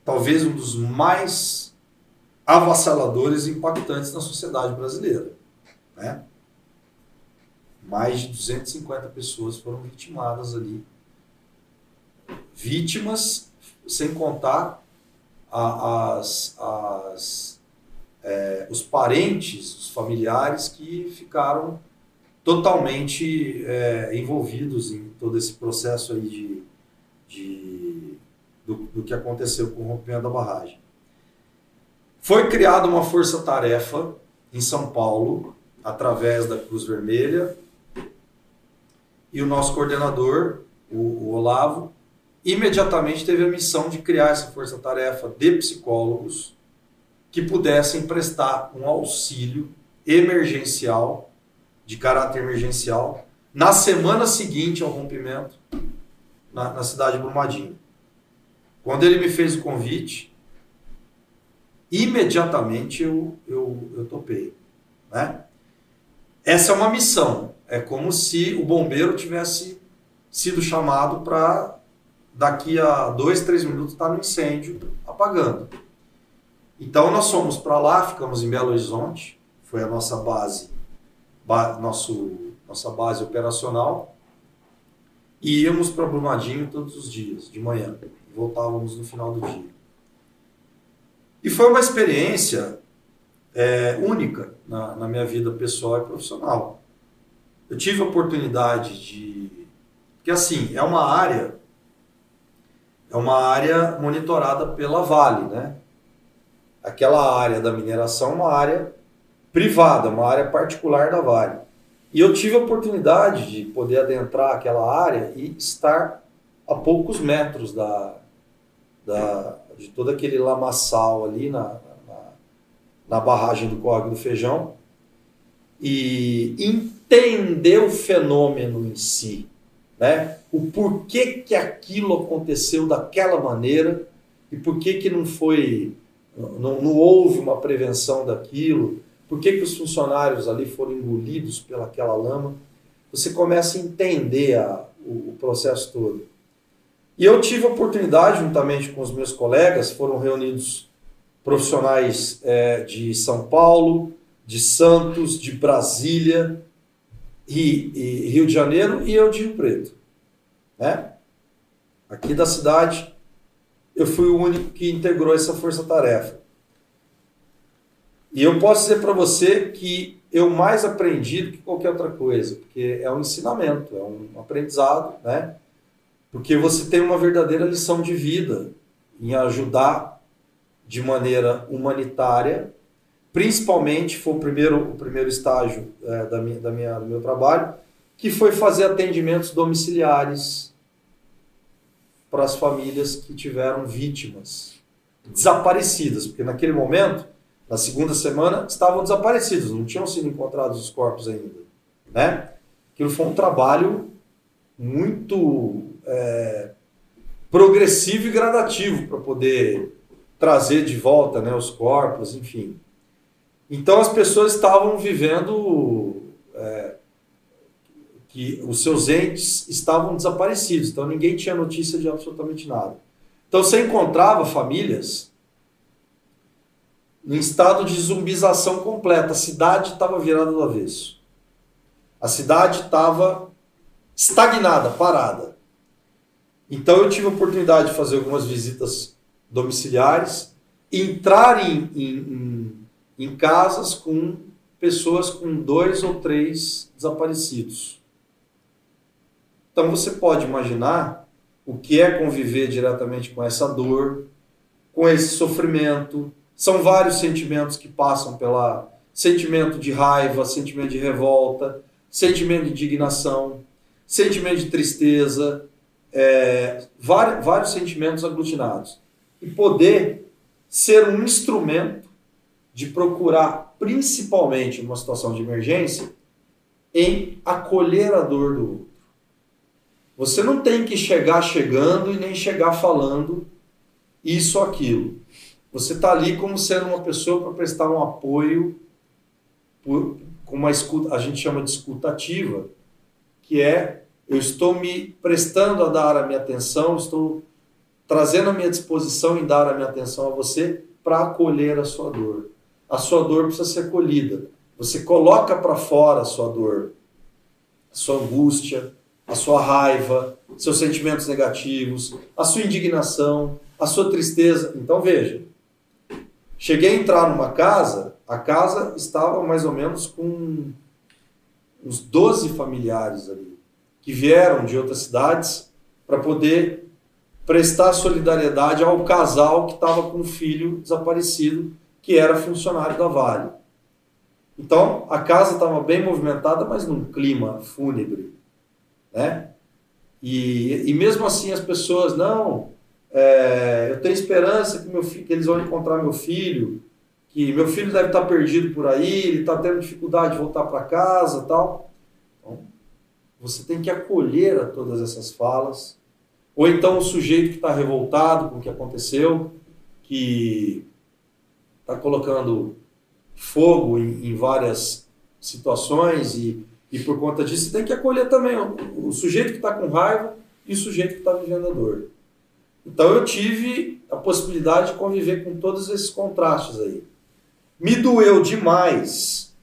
talvez 0.06 0.46
um 0.46 0.52
dos 0.52 0.76
mais 0.76 1.74
avassaladores 2.46 3.48
e 3.48 3.52
impactantes 3.52 4.14
na 4.14 4.22
sociedade 4.22 4.76
brasileira. 4.76 5.34
Né? 5.98 6.24
Mais 7.82 8.20
de 8.20 8.28
250 8.28 9.08
pessoas 9.08 9.58
foram 9.58 9.82
vitimadas 9.82 10.54
ali. 10.54 10.86
Vítimas, 12.54 13.52
sem 13.88 14.14
contar 14.14 14.84
as, 15.52 16.56
as, 16.60 17.60
é, 18.22 18.68
os 18.70 18.84
parentes, 18.84 19.76
os 19.76 19.90
familiares 19.90 20.68
que 20.68 21.10
ficaram 21.10 21.80
totalmente 22.44 23.64
é, 23.66 24.12
envolvidos 24.16 24.92
em 24.92 25.10
todo 25.20 25.38
esse 25.38 25.54
processo 25.54 26.14
aí 26.14 26.22
de, 26.22 26.64
de 27.28 28.14
do, 28.66 28.76
do, 28.94 29.04
que 29.04 29.14
aconteceu 29.14 29.72
com 29.72 29.84
o 29.84 29.88
rompimento 29.88 30.24
da 30.24 30.30
barragem. 30.30 30.80
Foi 32.20 32.50
criada 32.50 32.88
uma 32.88 33.04
força-tarefa 33.04 34.14
em 34.54 34.62
São 34.62 34.92
Paulo, 34.92 35.56
através 35.84 36.48
da 36.48 36.58
Cruz 36.58 36.84
Vermelha, 36.84 37.58
e 39.34 39.42
o 39.42 39.46
nosso 39.46 39.74
coordenador, 39.74 40.60
o, 40.92 40.98
o 40.98 41.34
Olavo, 41.34 41.94
imediatamente 42.44 43.26
teve 43.26 43.44
a 43.44 43.48
missão 43.48 43.90
de 43.90 44.00
criar 44.00 44.30
essa 44.30 44.48
força-tarefa 44.52 45.30
de 45.30 45.52
psicólogos 45.54 46.56
que 47.32 47.42
pudessem 47.42 48.06
prestar 48.06 48.72
um 48.76 48.86
auxílio 48.86 49.70
emergencial, 50.06 51.31
de 51.92 51.98
caráter 51.98 52.42
emergencial, 52.42 53.28
na 53.54 53.74
semana 53.74 54.26
seguinte 54.26 54.82
ao 54.82 54.90
rompimento, 54.90 55.60
na, 56.54 56.72
na 56.72 56.84
cidade 56.84 57.18
de 57.18 57.22
Brumadinho. 57.22 57.78
Quando 58.82 59.04
ele 59.04 59.20
me 59.20 59.28
fez 59.28 59.58
o 59.58 59.62
convite, 59.62 60.34
imediatamente 61.92 63.04
eu, 63.04 63.38
eu, 63.46 63.92
eu 63.98 64.06
topei. 64.06 64.54
Né? 65.12 65.44
Essa 66.46 66.72
é 66.72 66.76
uma 66.76 66.90
missão. 66.90 67.56
É 67.68 67.82
como 67.82 68.10
se 68.14 68.54
o 68.54 68.64
bombeiro 68.64 69.18
tivesse 69.18 69.78
sido 70.30 70.62
chamado 70.62 71.26
para 71.26 71.78
daqui 72.34 72.80
a 72.80 73.10
dois, 73.10 73.42
três 73.42 73.66
minutos 73.66 73.92
está 73.92 74.08
no 74.08 74.18
incêndio 74.18 74.80
apagando. 75.06 75.68
Então 76.80 77.12
nós 77.12 77.30
fomos 77.30 77.58
para 77.58 77.78
lá, 77.78 78.08
ficamos 78.08 78.44
em 78.44 78.50
Belo 78.50 78.70
Horizonte, 78.70 79.38
foi 79.66 79.84
a 79.84 79.88
nossa 79.88 80.16
base, 80.16 80.71
ba 81.46 81.78
nosso, 81.80 82.54
nossa 82.68 82.90
base 82.92 83.24
operacional, 83.24 84.16
e 85.42 85.64
íamos 85.64 85.90
para 85.90 86.06
Brumadinho 86.06 86.70
todos 86.72 86.96
os 86.96 87.12
dias, 87.12 87.52
de 87.52 87.60
manhã, 87.60 87.98
voltávamos 88.36 88.98
no 88.98 89.04
final 89.04 89.34
do 89.34 89.42
dia. 89.42 89.72
E 91.44 91.50
foi 91.50 91.70
uma 91.70 91.80
experiência 91.80 92.80
é, 93.54 93.98
única 94.02 94.54
na, 94.68 94.96
na 94.96 95.08
minha 95.08 95.26
vida 95.26 95.52
pessoal 95.52 96.02
e 96.02 96.06
profissional. 96.06 96.82
Eu 97.70 97.78
tive 97.78 98.02
a 98.02 98.06
oportunidade 98.06 99.04
de. 99.04 99.68
Porque, 100.18 100.30
assim, 100.30 100.76
é 100.76 100.84
uma 100.84 101.04
área 101.04 101.60
é 103.12 103.18
uma 103.18 103.38
área 103.38 104.00
monitorada 104.00 104.68
pela 104.68 105.04
Vale, 105.04 105.50
né? 105.50 105.76
Aquela 106.82 107.38
área 107.38 107.60
da 107.60 107.72
mineração 107.72 108.32
é 108.32 108.36
uma 108.36 108.54
área 108.54 108.96
privada, 109.52 110.10
uma 110.10 110.28
área 110.28 110.50
particular 110.50 111.12
da 111.12 111.22
Vale. 111.22 111.60
E 112.14 112.20
eu 112.20 112.34
tive 112.34 112.56
a 112.56 112.60
oportunidade 112.60 113.52
de 113.52 113.66
poder 113.66 114.00
adentrar 114.00 114.56
aquela 114.56 115.02
área 115.04 115.32
e 115.36 115.56
estar 115.58 116.24
a 116.68 116.76
poucos 116.76 117.20
metros 117.20 117.74
da, 117.74 118.16
da 119.06 119.58
de 119.78 119.88
todo 119.88 120.12
aquele 120.12 120.38
lamaçal 120.38 121.26
ali 121.26 121.50
na, 121.50 121.80
na, 122.08 122.20
na 123.10 123.20
barragem 123.20 123.70
do 123.70 123.78
Córrego 123.78 124.12
do 124.12 124.16
Feijão 124.16 124.74
e 125.82 126.56
entender 126.60 127.80
o 127.80 127.90
fenômeno 127.90 128.86
em 128.86 128.96
si 128.96 129.50
né? 130.02 130.40
o 130.52 130.66
porquê 130.72 131.44
que 131.46 131.54
aquilo 131.54 132.24
aconteceu 132.24 132.88
daquela 132.88 133.40
maneira 133.40 134.02
e 134.52 134.58
por 134.58 134.80
que, 134.80 134.96
que 134.96 135.12
não 135.12 135.28
foi, 135.28 135.94
não, 136.36 136.82
não 136.82 136.98
houve 136.98 137.38
uma 137.38 137.58
prevenção 137.58 138.26
daquilo, 138.26 139.00
por 139.32 139.40
que, 139.40 139.54
que 139.54 139.64
os 139.64 139.78
funcionários 139.78 140.50
ali 140.50 140.66
foram 140.66 140.92
engolidos 140.92 141.58
pelaquela 141.58 142.14
lama. 142.14 142.54
Você 143.14 143.30
começa 143.30 143.78
a 143.78 143.82
entender 143.82 144.56
a, 144.56 144.84
o, 145.06 145.30
o 145.30 145.38
processo 145.40 145.94
todo. 145.94 146.28
E 147.18 147.24
eu 147.24 147.40
tive 147.40 147.66
a 147.66 147.70
oportunidade, 147.70 148.42
juntamente 148.42 148.90
com 148.90 149.00
os 149.00 149.10
meus 149.10 149.32
colegas, 149.32 149.90
foram 149.90 150.20
reunidos 150.20 150.90
profissionais 151.46 152.42
é, 152.44 152.82
de 152.82 153.16
São 153.16 153.48
Paulo, 153.48 154.12
de 154.46 154.60
Santos, 154.60 155.40
de 155.40 155.54
Brasília, 155.54 156.62
e, 157.48 157.92
e 157.96 158.30
Rio 158.32 158.46
de 158.46 158.52
Janeiro 158.52 159.08
e 159.08 159.16
eu 159.16 159.30
de 159.30 159.44
Rio 159.44 159.56
Preto. 159.56 159.94
Né? 160.78 161.14
Aqui 162.10 162.34
da 162.34 162.46
cidade, 162.46 163.16
eu 163.96 164.06
fui 164.06 164.28
o 164.28 164.38
único 164.38 164.72
que 164.72 164.92
integrou 164.92 165.34
essa 165.34 165.54
força-tarefa. 165.54 166.41
E 168.34 168.44
eu 168.44 168.60
posso 168.60 168.88
dizer 168.88 169.02
para 169.02 169.14
você 169.14 169.70
que 169.70 170.20
eu 170.32 170.50
mais 170.50 170.86
aprendi 170.86 171.44
do 171.44 171.52
que 171.52 171.58
qualquer 171.58 171.90
outra 171.90 172.10
coisa, 172.10 172.56
porque 172.56 173.02
é 173.02 173.12
um 173.12 173.20
ensinamento, 173.20 173.96
é 173.96 174.02
um 174.02 174.40
aprendizado, 174.40 175.16
né? 175.24 175.56
Porque 176.32 176.56
você 176.56 176.90
tem 176.90 177.02
uma 177.02 177.18
verdadeira 177.18 177.66
lição 177.66 178.02
de 178.02 178.14
vida 178.14 178.72
em 179.20 179.36
ajudar 179.36 180.22
de 180.88 181.02
maneira 181.02 181.68
humanitária 181.70 182.74
principalmente 183.34 184.18
foi 184.18 184.34
o 184.34 184.40
primeiro, 184.40 184.92
o 184.92 184.96
primeiro 184.96 185.30
estágio 185.30 185.94
é, 186.04 186.26
da 186.26 186.42
minha, 186.42 186.60
da 186.60 186.72
minha, 186.72 187.00
do 187.00 187.06
meu 187.06 187.22
trabalho, 187.22 187.74
que 188.18 188.30
foi 188.30 188.52
fazer 188.52 188.86
atendimentos 188.86 189.52
domiciliares 189.52 190.74
para 192.30 192.44
as 192.44 192.56
famílias 192.56 193.16
que 193.16 193.34
tiveram 193.34 193.86
vítimas 193.86 194.76
desaparecidas, 195.26 196.28
porque 196.28 196.44
naquele 196.44 196.74
momento, 196.74 197.26
na 197.72 197.78
segunda 197.78 198.14
semana, 198.14 198.66
estavam 198.68 199.02
desaparecidos, 199.02 199.72
não 199.72 199.86
tinham 199.86 200.06
sido 200.06 200.28
encontrados 200.28 200.78
os 200.78 200.90
corpos 200.90 201.30
ainda, 201.30 201.62
né? 202.14 202.50
Aquilo 202.94 203.10
foi 203.10 203.28
um 203.28 203.34
trabalho 203.34 204.10
muito 204.78 205.84
é, 206.06 206.72
progressivo 207.50 208.28
e 208.28 208.32
gradativo 208.32 209.08
para 209.08 209.20
poder 209.20 209.98
trazer 210.38 210.84
de 210.84 210.98
volta 210.98 211.40
né, 211.40 211.56
os 211.56 211.70
corpos, 211.70 212.36
enfim. 212.36 212.78
Então 213.70 214.02
as 214.02 214.10
pessoas 214.10 214.54
estavam 214.54 214.98
vivendo 214.98 216.18
é, 216.54 216.96
que 218.28 218.62
os 218.68 218.84
seus 218.84 219.08
entes 219.08 219.66
estavam 219.70 220.18
desaparecidos, 220.18 220.90
então 220.90 221.08
ninguém 221.08 221.38
tinha 221.38 221.56
notícia 221.56 221.98
de 221.98 222.10
absolutamente 222.10 222.68
nada. 222.68 222.98
Então 223.48 223.64
você 223.64 223.86
encontrava 223.86 224.46
famílias 224.46 225.31
em 227.26 227.38
estado 227.38 227.86
de 227.86 228.00
zumbização 228.00 228.80
completa, 228.80 229.32
a 229.32 229.36
cidade 229.36 229.94
estava 229.94 230.20
virada 230.20 230.52
do 230.52 230.62
avesso. 230.62 231.20
A 232.20 232.28
cidade 232.28 232.82
estava 232.82 233.50
estagnada, 234.16 234.90
parada. 234.92 235.58
Então 236.70 236.98
eu 236.98 237.10
tive 237.10 237.28
a 237.28 237.30
oportunidade 237.30 237.90
de 237.90 237.96
fazer 237.96 238.18
algumas 238.18 238.46
visitas 238.46 239.16
domiciliares, 239.50 240.56
entrar 240.92 241.70
em, 241.70 241.90
em, 241.96 242.18
em 242.18 242.82
em 243.24 243.36
casas 243.36 243.94
com 243.94 244.36
pessoas 244.80 245.30
com 245.30 245.54
dois 245.62 246.04
ou 246.04 246.16
três 246.16 246.92
desaparecidos. 246.96 248.02
Então 249.72 249.92
você 249.92 250.12
pode 250.12 250.46
imaginar 250.46 251.30
o 251.64 251.78
que 251.78 252.02
é 252.02 252.18
conviver 252.18 252.68
diretamente 252.68 253.30
com 253.30 253.44
essa 253.44 253.68
dor, 253.68 254.26
com 254.92 255.08
esse 255.08 255.36
sofrimento. 255.36 256.34
São 256.62 256.84
vários 256.84 257.16
sentimentos 257.16 257.76
que 257.76 257.88
passam 257.88 258.38
pela 258.38 258.88
sentimento 259.12 259.80
de 259.80 259.92
raiva, 259.92 260.46
sentimento 260.46 260.90
de 260.90 261.00
revolta, 261.00 261.82
sentimento 262.08 262.66
de 262.66 262.70
indignação, 262.70 263.62
sentimento 264.06 264.58
de 264.58 264.70
tristeza, 264.70 265.66
é, 266.14 266.86
vários, 267.00 267.44
vários 267.44 267.72
sentimentos 267.72 268.24
aglutinados. 268.24 269.02
E 269.42 269.50
poder 269.50 270.32
ser 270.70 271.10
um 271.10 271.24
instrumento 271.24 272.08
de 272.76 272.90
procurar, 272.90 273.76
principalmente 273.80 274.84
numa 274.84 274.96
situação 274.96 275.34
de 275.34 275.42
emergência, 275.42 276.14
em 276.94 277.42
acolher 277.44 278.14
a 278.14 278.22
dor 278.22 278.56
do 278.56 278.70
outro. 278.70 278.90
Você 280.16 280.44
não 280.44 280.62
tem 280.62 280.86
que 280.86 280.96
chegar 280.96 281.42
chegando 281.42 282.14
e 282.14 282.20
nem 282.20 282.36
chegar 282.36 282.74
falando 282.74 283.48
isso 284.24 284.60
ou 284.60 284.66
aquilo. 284.66 285.21
Você 285.72 285.94
está 285.94 286.12
ali 286.12 286.36
como 286.38 286.58
sendo 286.58 286.88
uma 286.88 287.00
pessoa 287.00 287.42
para 287.42 287.54
prestar 287.54 287.90
um 287.90 288.02
apoio 288.02 288.80
por, 289.82 290.18
com 290.46 290.56
uma 290.56 290.70
escuta, 290.70 291.16
a 291.16 291.18
gente 291.18 291.40
chama 291.40 291.64
de 291.64 291.70
escuta 291.70 292.10
ativa, 292.10 292.68
que 293.42 293.62
é 293.62 294.04
eu 294.28 294.38
estou 294.38 294.74
me 294.74 295.16
prestando 295.22 295.84
a 295.84 295.90
dar 295.90 296.16
a 296.16 296.26
minha 296.26 296.40
atenção, 296.40 296.96
estou 296.96 297.44
trazendo 298.08 298.50
a 298.50 298.54
minha 298.54 298.70
disposição 298.70 299.38
em 299.38 299.46
dar 299.46 299.68
a 299.68 299.74
minha 299.74 299.88
atenção 299.88 300.28
a 300.28 300.36
você 300.36 300.84
para 301.04 301.20
acolher 301.20 301.80
a 301.80 301.84
sua 301.84 302.12
dor. 302.12 302.50
A 302.90 302.98
sua 302.98 303.24
dor 303.24 303.46
precisa 303.46 303.66
ser 303.66 303.88
acolhida. 303.88 304.48
Você 304.78 305.04
coloca 305.04 305.56
para 305.56 305.76
fora 305.76 306.22
a 306.22 306.26
sua 306.26 306.50
dor, 306.50 306.92
a 307.92 307.96
sua 307.96 308.22
angústia, 308.22 308.94
a 309.28 309.36
sua 309.36 309.62
raiva, 309.62 310.38
seus 310.58 310.78
sentimentos 310.78 311.28
negativos, 311.28 312.16
a 312.36 312.44
sua 312.44 312.64
indignação, 312.64 313.60
a 313.80 313.88
sua 313.88 314.10
tristeza. 314.10 314.74
Então 314.76 315.02
veja, 315.02 315.42
cheguei 316.62 316.92
a 316.92 316.94
entrar 316.94 317.28
numa 317.28 317.54
casa, 317.54 318.18
a 318.28 318.38
casa 318.38 318.94
estava 318.96 319.42
mais 319.42 319.66
ou 319.66 319.72
menos 319.72 320.06
com 320.06 320.72
uns 321.84 322.00
12 322.00 322.50
familiares 322.50 323.28
ali, 323.32 323.58
que 324.00 324.14
vieram 324.14 324.64
de 324.64 324.78
outras 324.78 325.00
cidades 325.00 325.74
para 326.06 326.20
poder 326.20 326.88
prestar 327.48 327.94
solidariedade 327.94 328.84
ao 328.84 329.04
casal 329.04 329.66
que 329.66 329.74
estava 329.74 330.04
com 330.12 330.20
um 330.20 330.24
filho 330.24 330.78
desaparecido, 330.78 331.76
que 332.00 332.20
era 332.20 332.38
funcionário 332.38 332.96
da 332.96 333.08
Vale. 333.08 333.50
Então, 334.58 335.08
a 335.10 335.18
casa 335.18 335.54
estava 335.54 335.82
bem 335.82 336.06
movimentada, 336.06 336.64
mas 336.64 336.86
num 336.86 337.06
clima 337.06 337.60
fúnebre, 337.62 338.36
né? 339.12 339.50
E, 340.22 340.88
e 340.88 340.94
mesmo 340.94 341.26
assim 341.26 341.52
as 341.52 341.60
pessoas, 341.60 342.16
não, 342.16 342.70
é, 343.14 343.90
eu 343.92 344.02
tenho 344.02 344.14
esperança 344.14 344.80
que, 344.80 344.90
meu 344.90 345.04
filho, 345.04 345.26
que 345.26 345.34
eles 345.34 345.46
vão 345.46 345.60
encontrar 345.60 346.02
meu 346.02 346.14
filho, 346.14 346.82
que 347.30 347.52
meu 347.54 347.68
filho 347.68 347.92
deve 347.92 348.08
estar 348.08 348.26
perdido 348.26 348.74
por 348.74 348.88
aí, 348.88 349.28
ele 349.28 349.40
está 349.42 349.58
tendo 349.58 349.80
dificuldade 349.80 350.34
de 350.34 350.40
voltar 350.40 350.66
para 350.66 350.84
casa 350.84 351.44
tal. 351.44 351.92
Então, 352.40 352.60
você 353.40 353.64
tem 353.64 353.82
que 353.82 353.90
acolher 353.90 354.60
a 354.60 354.66
todas 354.66 355.02
essas 355.02 355.32
falas. 355.32 356.00
Ou 356.56 356.68
então 356.68 356.98
o 356.98 357.02
sujeito 357.02 357.50
que 357.50 357.56
está 357.56 357.74
revoltado 357.74 358.50
com 358.50 358.58
o 358.58 358.62
que 358.62 358.70
aconteceu, 358.70 359.52
que 360.04 360.86
está 361.80 361.96
colocando 361.96 362.76
fogo 363.34 363.98
em, 363.98 364.28
em, 364.28 364.36
várias 364.36 365.08
situações 365.40 366.36
e, 366.36 366.66
e 366.92 367.00
por 367.00 367.20
conta 367.20 367.44
disso 367.44 367.72
tem 367.72 367.84
que 367.84 367.94
acolher 367.94 368.30
também 368.30 368.56
o, 368.58 369.08
o 369.08 369.12
sujeito 369.12 369.52
que 369.52 369.56
está 369.56 369.74
com 369.74 369.88
raiva 369.88 370.36
e 370.68 370.74
o 370.74 370.78
sujeito 370.78 371.14
que 371.14 371.20
está 371.20 371.34
vivendo 371.34 371.68
a 371.68 371.72
dor. 371.72 372.11
Então 372.86 373.14
eu 373.14 373.24
tive 373.24 374.02
a 374.10 374.16
possibilidade 374.16 374.92
de 374.92 374.98
conviver 374.98 375.44
com 375.44 375.56
todos 375.58 375.90
esses 375.90 376.10
contrastes 376.10 376.80
aí. 376.80 377.04
Me 377.80 377.96
doeu 377.96 378.42
demais 378.42 379.56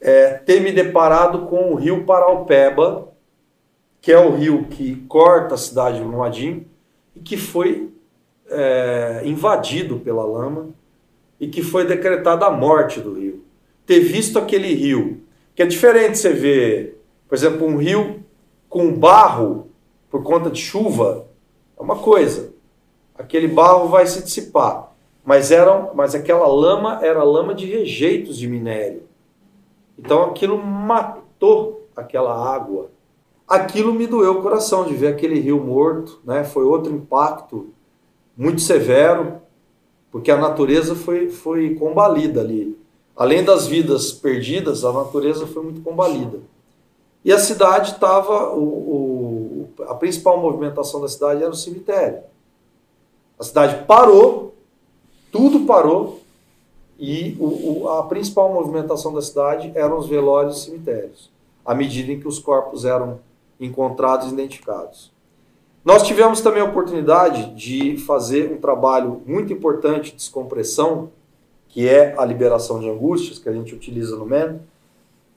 é, 0.00 0.34
ter 0.34 0.60
me 0.60 0.72
deparado 0.72 1.46
com 1.46 1.72
o 1.72 1.74
rio 1.76 2.04
Paraupeba, 2.04 3.08
que 4.00 4.10
é 4.10 4.18
o 4.18 4.34
rio 4.34 4.64
que 4.64 4.96
corta 5.08 5.54
a 5.54 5.58
cidade 5.58 5.98
de 5.98 6.04
Brumadinho 6.04 6.66
e 7.14 7.20
que 7.20 7.36
foi 7.36 7.92
é, 8.48 9.22
invadido 9.24 10.00
pela 10.00 10.24
lama 10.24 10.70
e 11.38 11.46
que 11.46 11.62
foi 11.62 11.86
decretada 11.86 12.46
a 12.46 12.50
morte 12.50 13.00
do 13.00 13.14
rio. 13.14 13.44
Ter 13.86 14.00
visto 14.00 14.38
aquele 14.38 14.74
rio, 14.74 15.22
que 15.54 15.62
é 15.62 15.66
diferente 15.66 16.18
você 16.18 16.32
ver, 16.32 17.00
por 17.28 17.34
exemplo, 17.34 17.66
um 17.66 17.76
rio 17.76 18.24
com 18.68 18.92
barro 18.92 19.68
por 20.10 20.22
conta 20.22 20.50
de 20.50 20.60
chuva, 20.60 21.26
é 21.82 21.84
uma 21.84 21.96
coisa. 21.96 22.54
Aquele 23.14 23.48
barro 23.48 23.88
vai 23.88 24.06
se 24.06 24.22
dissipar. 24.22 24.92
Mas, 25.24 25.50
era, 25.50 25.92
mas 25.94 26.14
aquela 26.14 26.46
lama 26.46 27.00
era 27.02 27.22
lama 27.22 27.54
de 27.54 27.66
rejeitos 27.66 28.36
de 28.36 28.48
minério. 28.48 29.02
Então 29.98 30.24
aquilo 30.24 30.58
matou 30.58 31.86
aquela 31.94 32.32
água. 32.54 32.90
Aquilo 33.46 33.92
me 33.92 34.06
doeu 34.06 34.38
o 34.38 34.42
coração 34.42 34.86
de 34.86 34.94
ver 34.94 35.08
aquele 35.08 35.38
rio 35.38 35.62
morto, 35.62 36.20
né? 36.24 36.42
Foi 36.42 36.64
outro 36.64 36.92
impacto 36.92 37.68
muito 38.36 38.60
severo, 38.60 39.40
porque 40.10 40.30
a 40.30 40.38
natureza 40.38 40.94
foi, 40.94 41.28
foi 41.28 41.74
combalida 41.74 42.40
ali. 42.40 42.78
Além 43.14 43.44
das 43.44 43.66
vidas 43.66 44.10
perdidas, 44.10 44.84
a 44.84 44.92
natureza 44.92 45.46
foi 45.46 45.62
muito 45.62 45.82
combalida. 45.82 46.40
E 47.24 47.32
a 47.32 47.38
cidade 47.38 47.92
estava, 47.92 48.50
o, 48.54 48.62
o, 48.62 49.11
a 49.88 49.94
principal 49.94 50.38
movimentação 50.40 51.00
da 51.00 51.08
cidade 51.08 51.42
era 51.42 51.50
o 51.50 51.56
cemitério. 51.56 52.20
A 53.38 53.44
cidade 53.44 53.84
parou, 53.86 54.54
tudo 55.30 55.60
parou, 55.66 56.20
e 56.98 57.36
o, 57.40 57.82
o, 57.82 57.88
a 57.88 58.04
principal 58.04 58.52
movimentação 58.52 59.12
da 59.12 59.20
cidade 59.20 59.72
eram 59.74 59.98
os 59.98 60.06
velórios 60.06 60.58
e 60.58 60.60
cemitérios, 60.66 61.30
à 61.64 61.74
medida 61.74 62.12
em 62.12 62.20
que 62.20 62.28
os 62.28 62.38
corpos 62.38 62.84
eram 62.84 63.18
encontrados 63.58 64.28
e 64.28 64.32
identificados. 64.32 65.10
Nós 65.84 66.04
tivemos 66.04 66.40
também 66.40 66.62
a 66.62 66.66
oportunidade 66.66 67.52
de 67.54 67.96
fazer 67.96 68.52
um 68.52 68.58
trabalho 68.58 69.20
muito 69.26 69.52
importante 69.52 70.12
de 70.12 70.16
descompressão, 70.16 71.10
que 71.68 71.88
é 71.88 72.14
a 72.16 72.24
liberação 72.24 72.78
de 72.78 72.88
angústias, 72.88 73.38
que 73.38 73.48
a 73.48 73.52
gente 73.52 73.74
utiliza 73.74 74.16
no 74.16 74.24
MEN, 74.24 74.60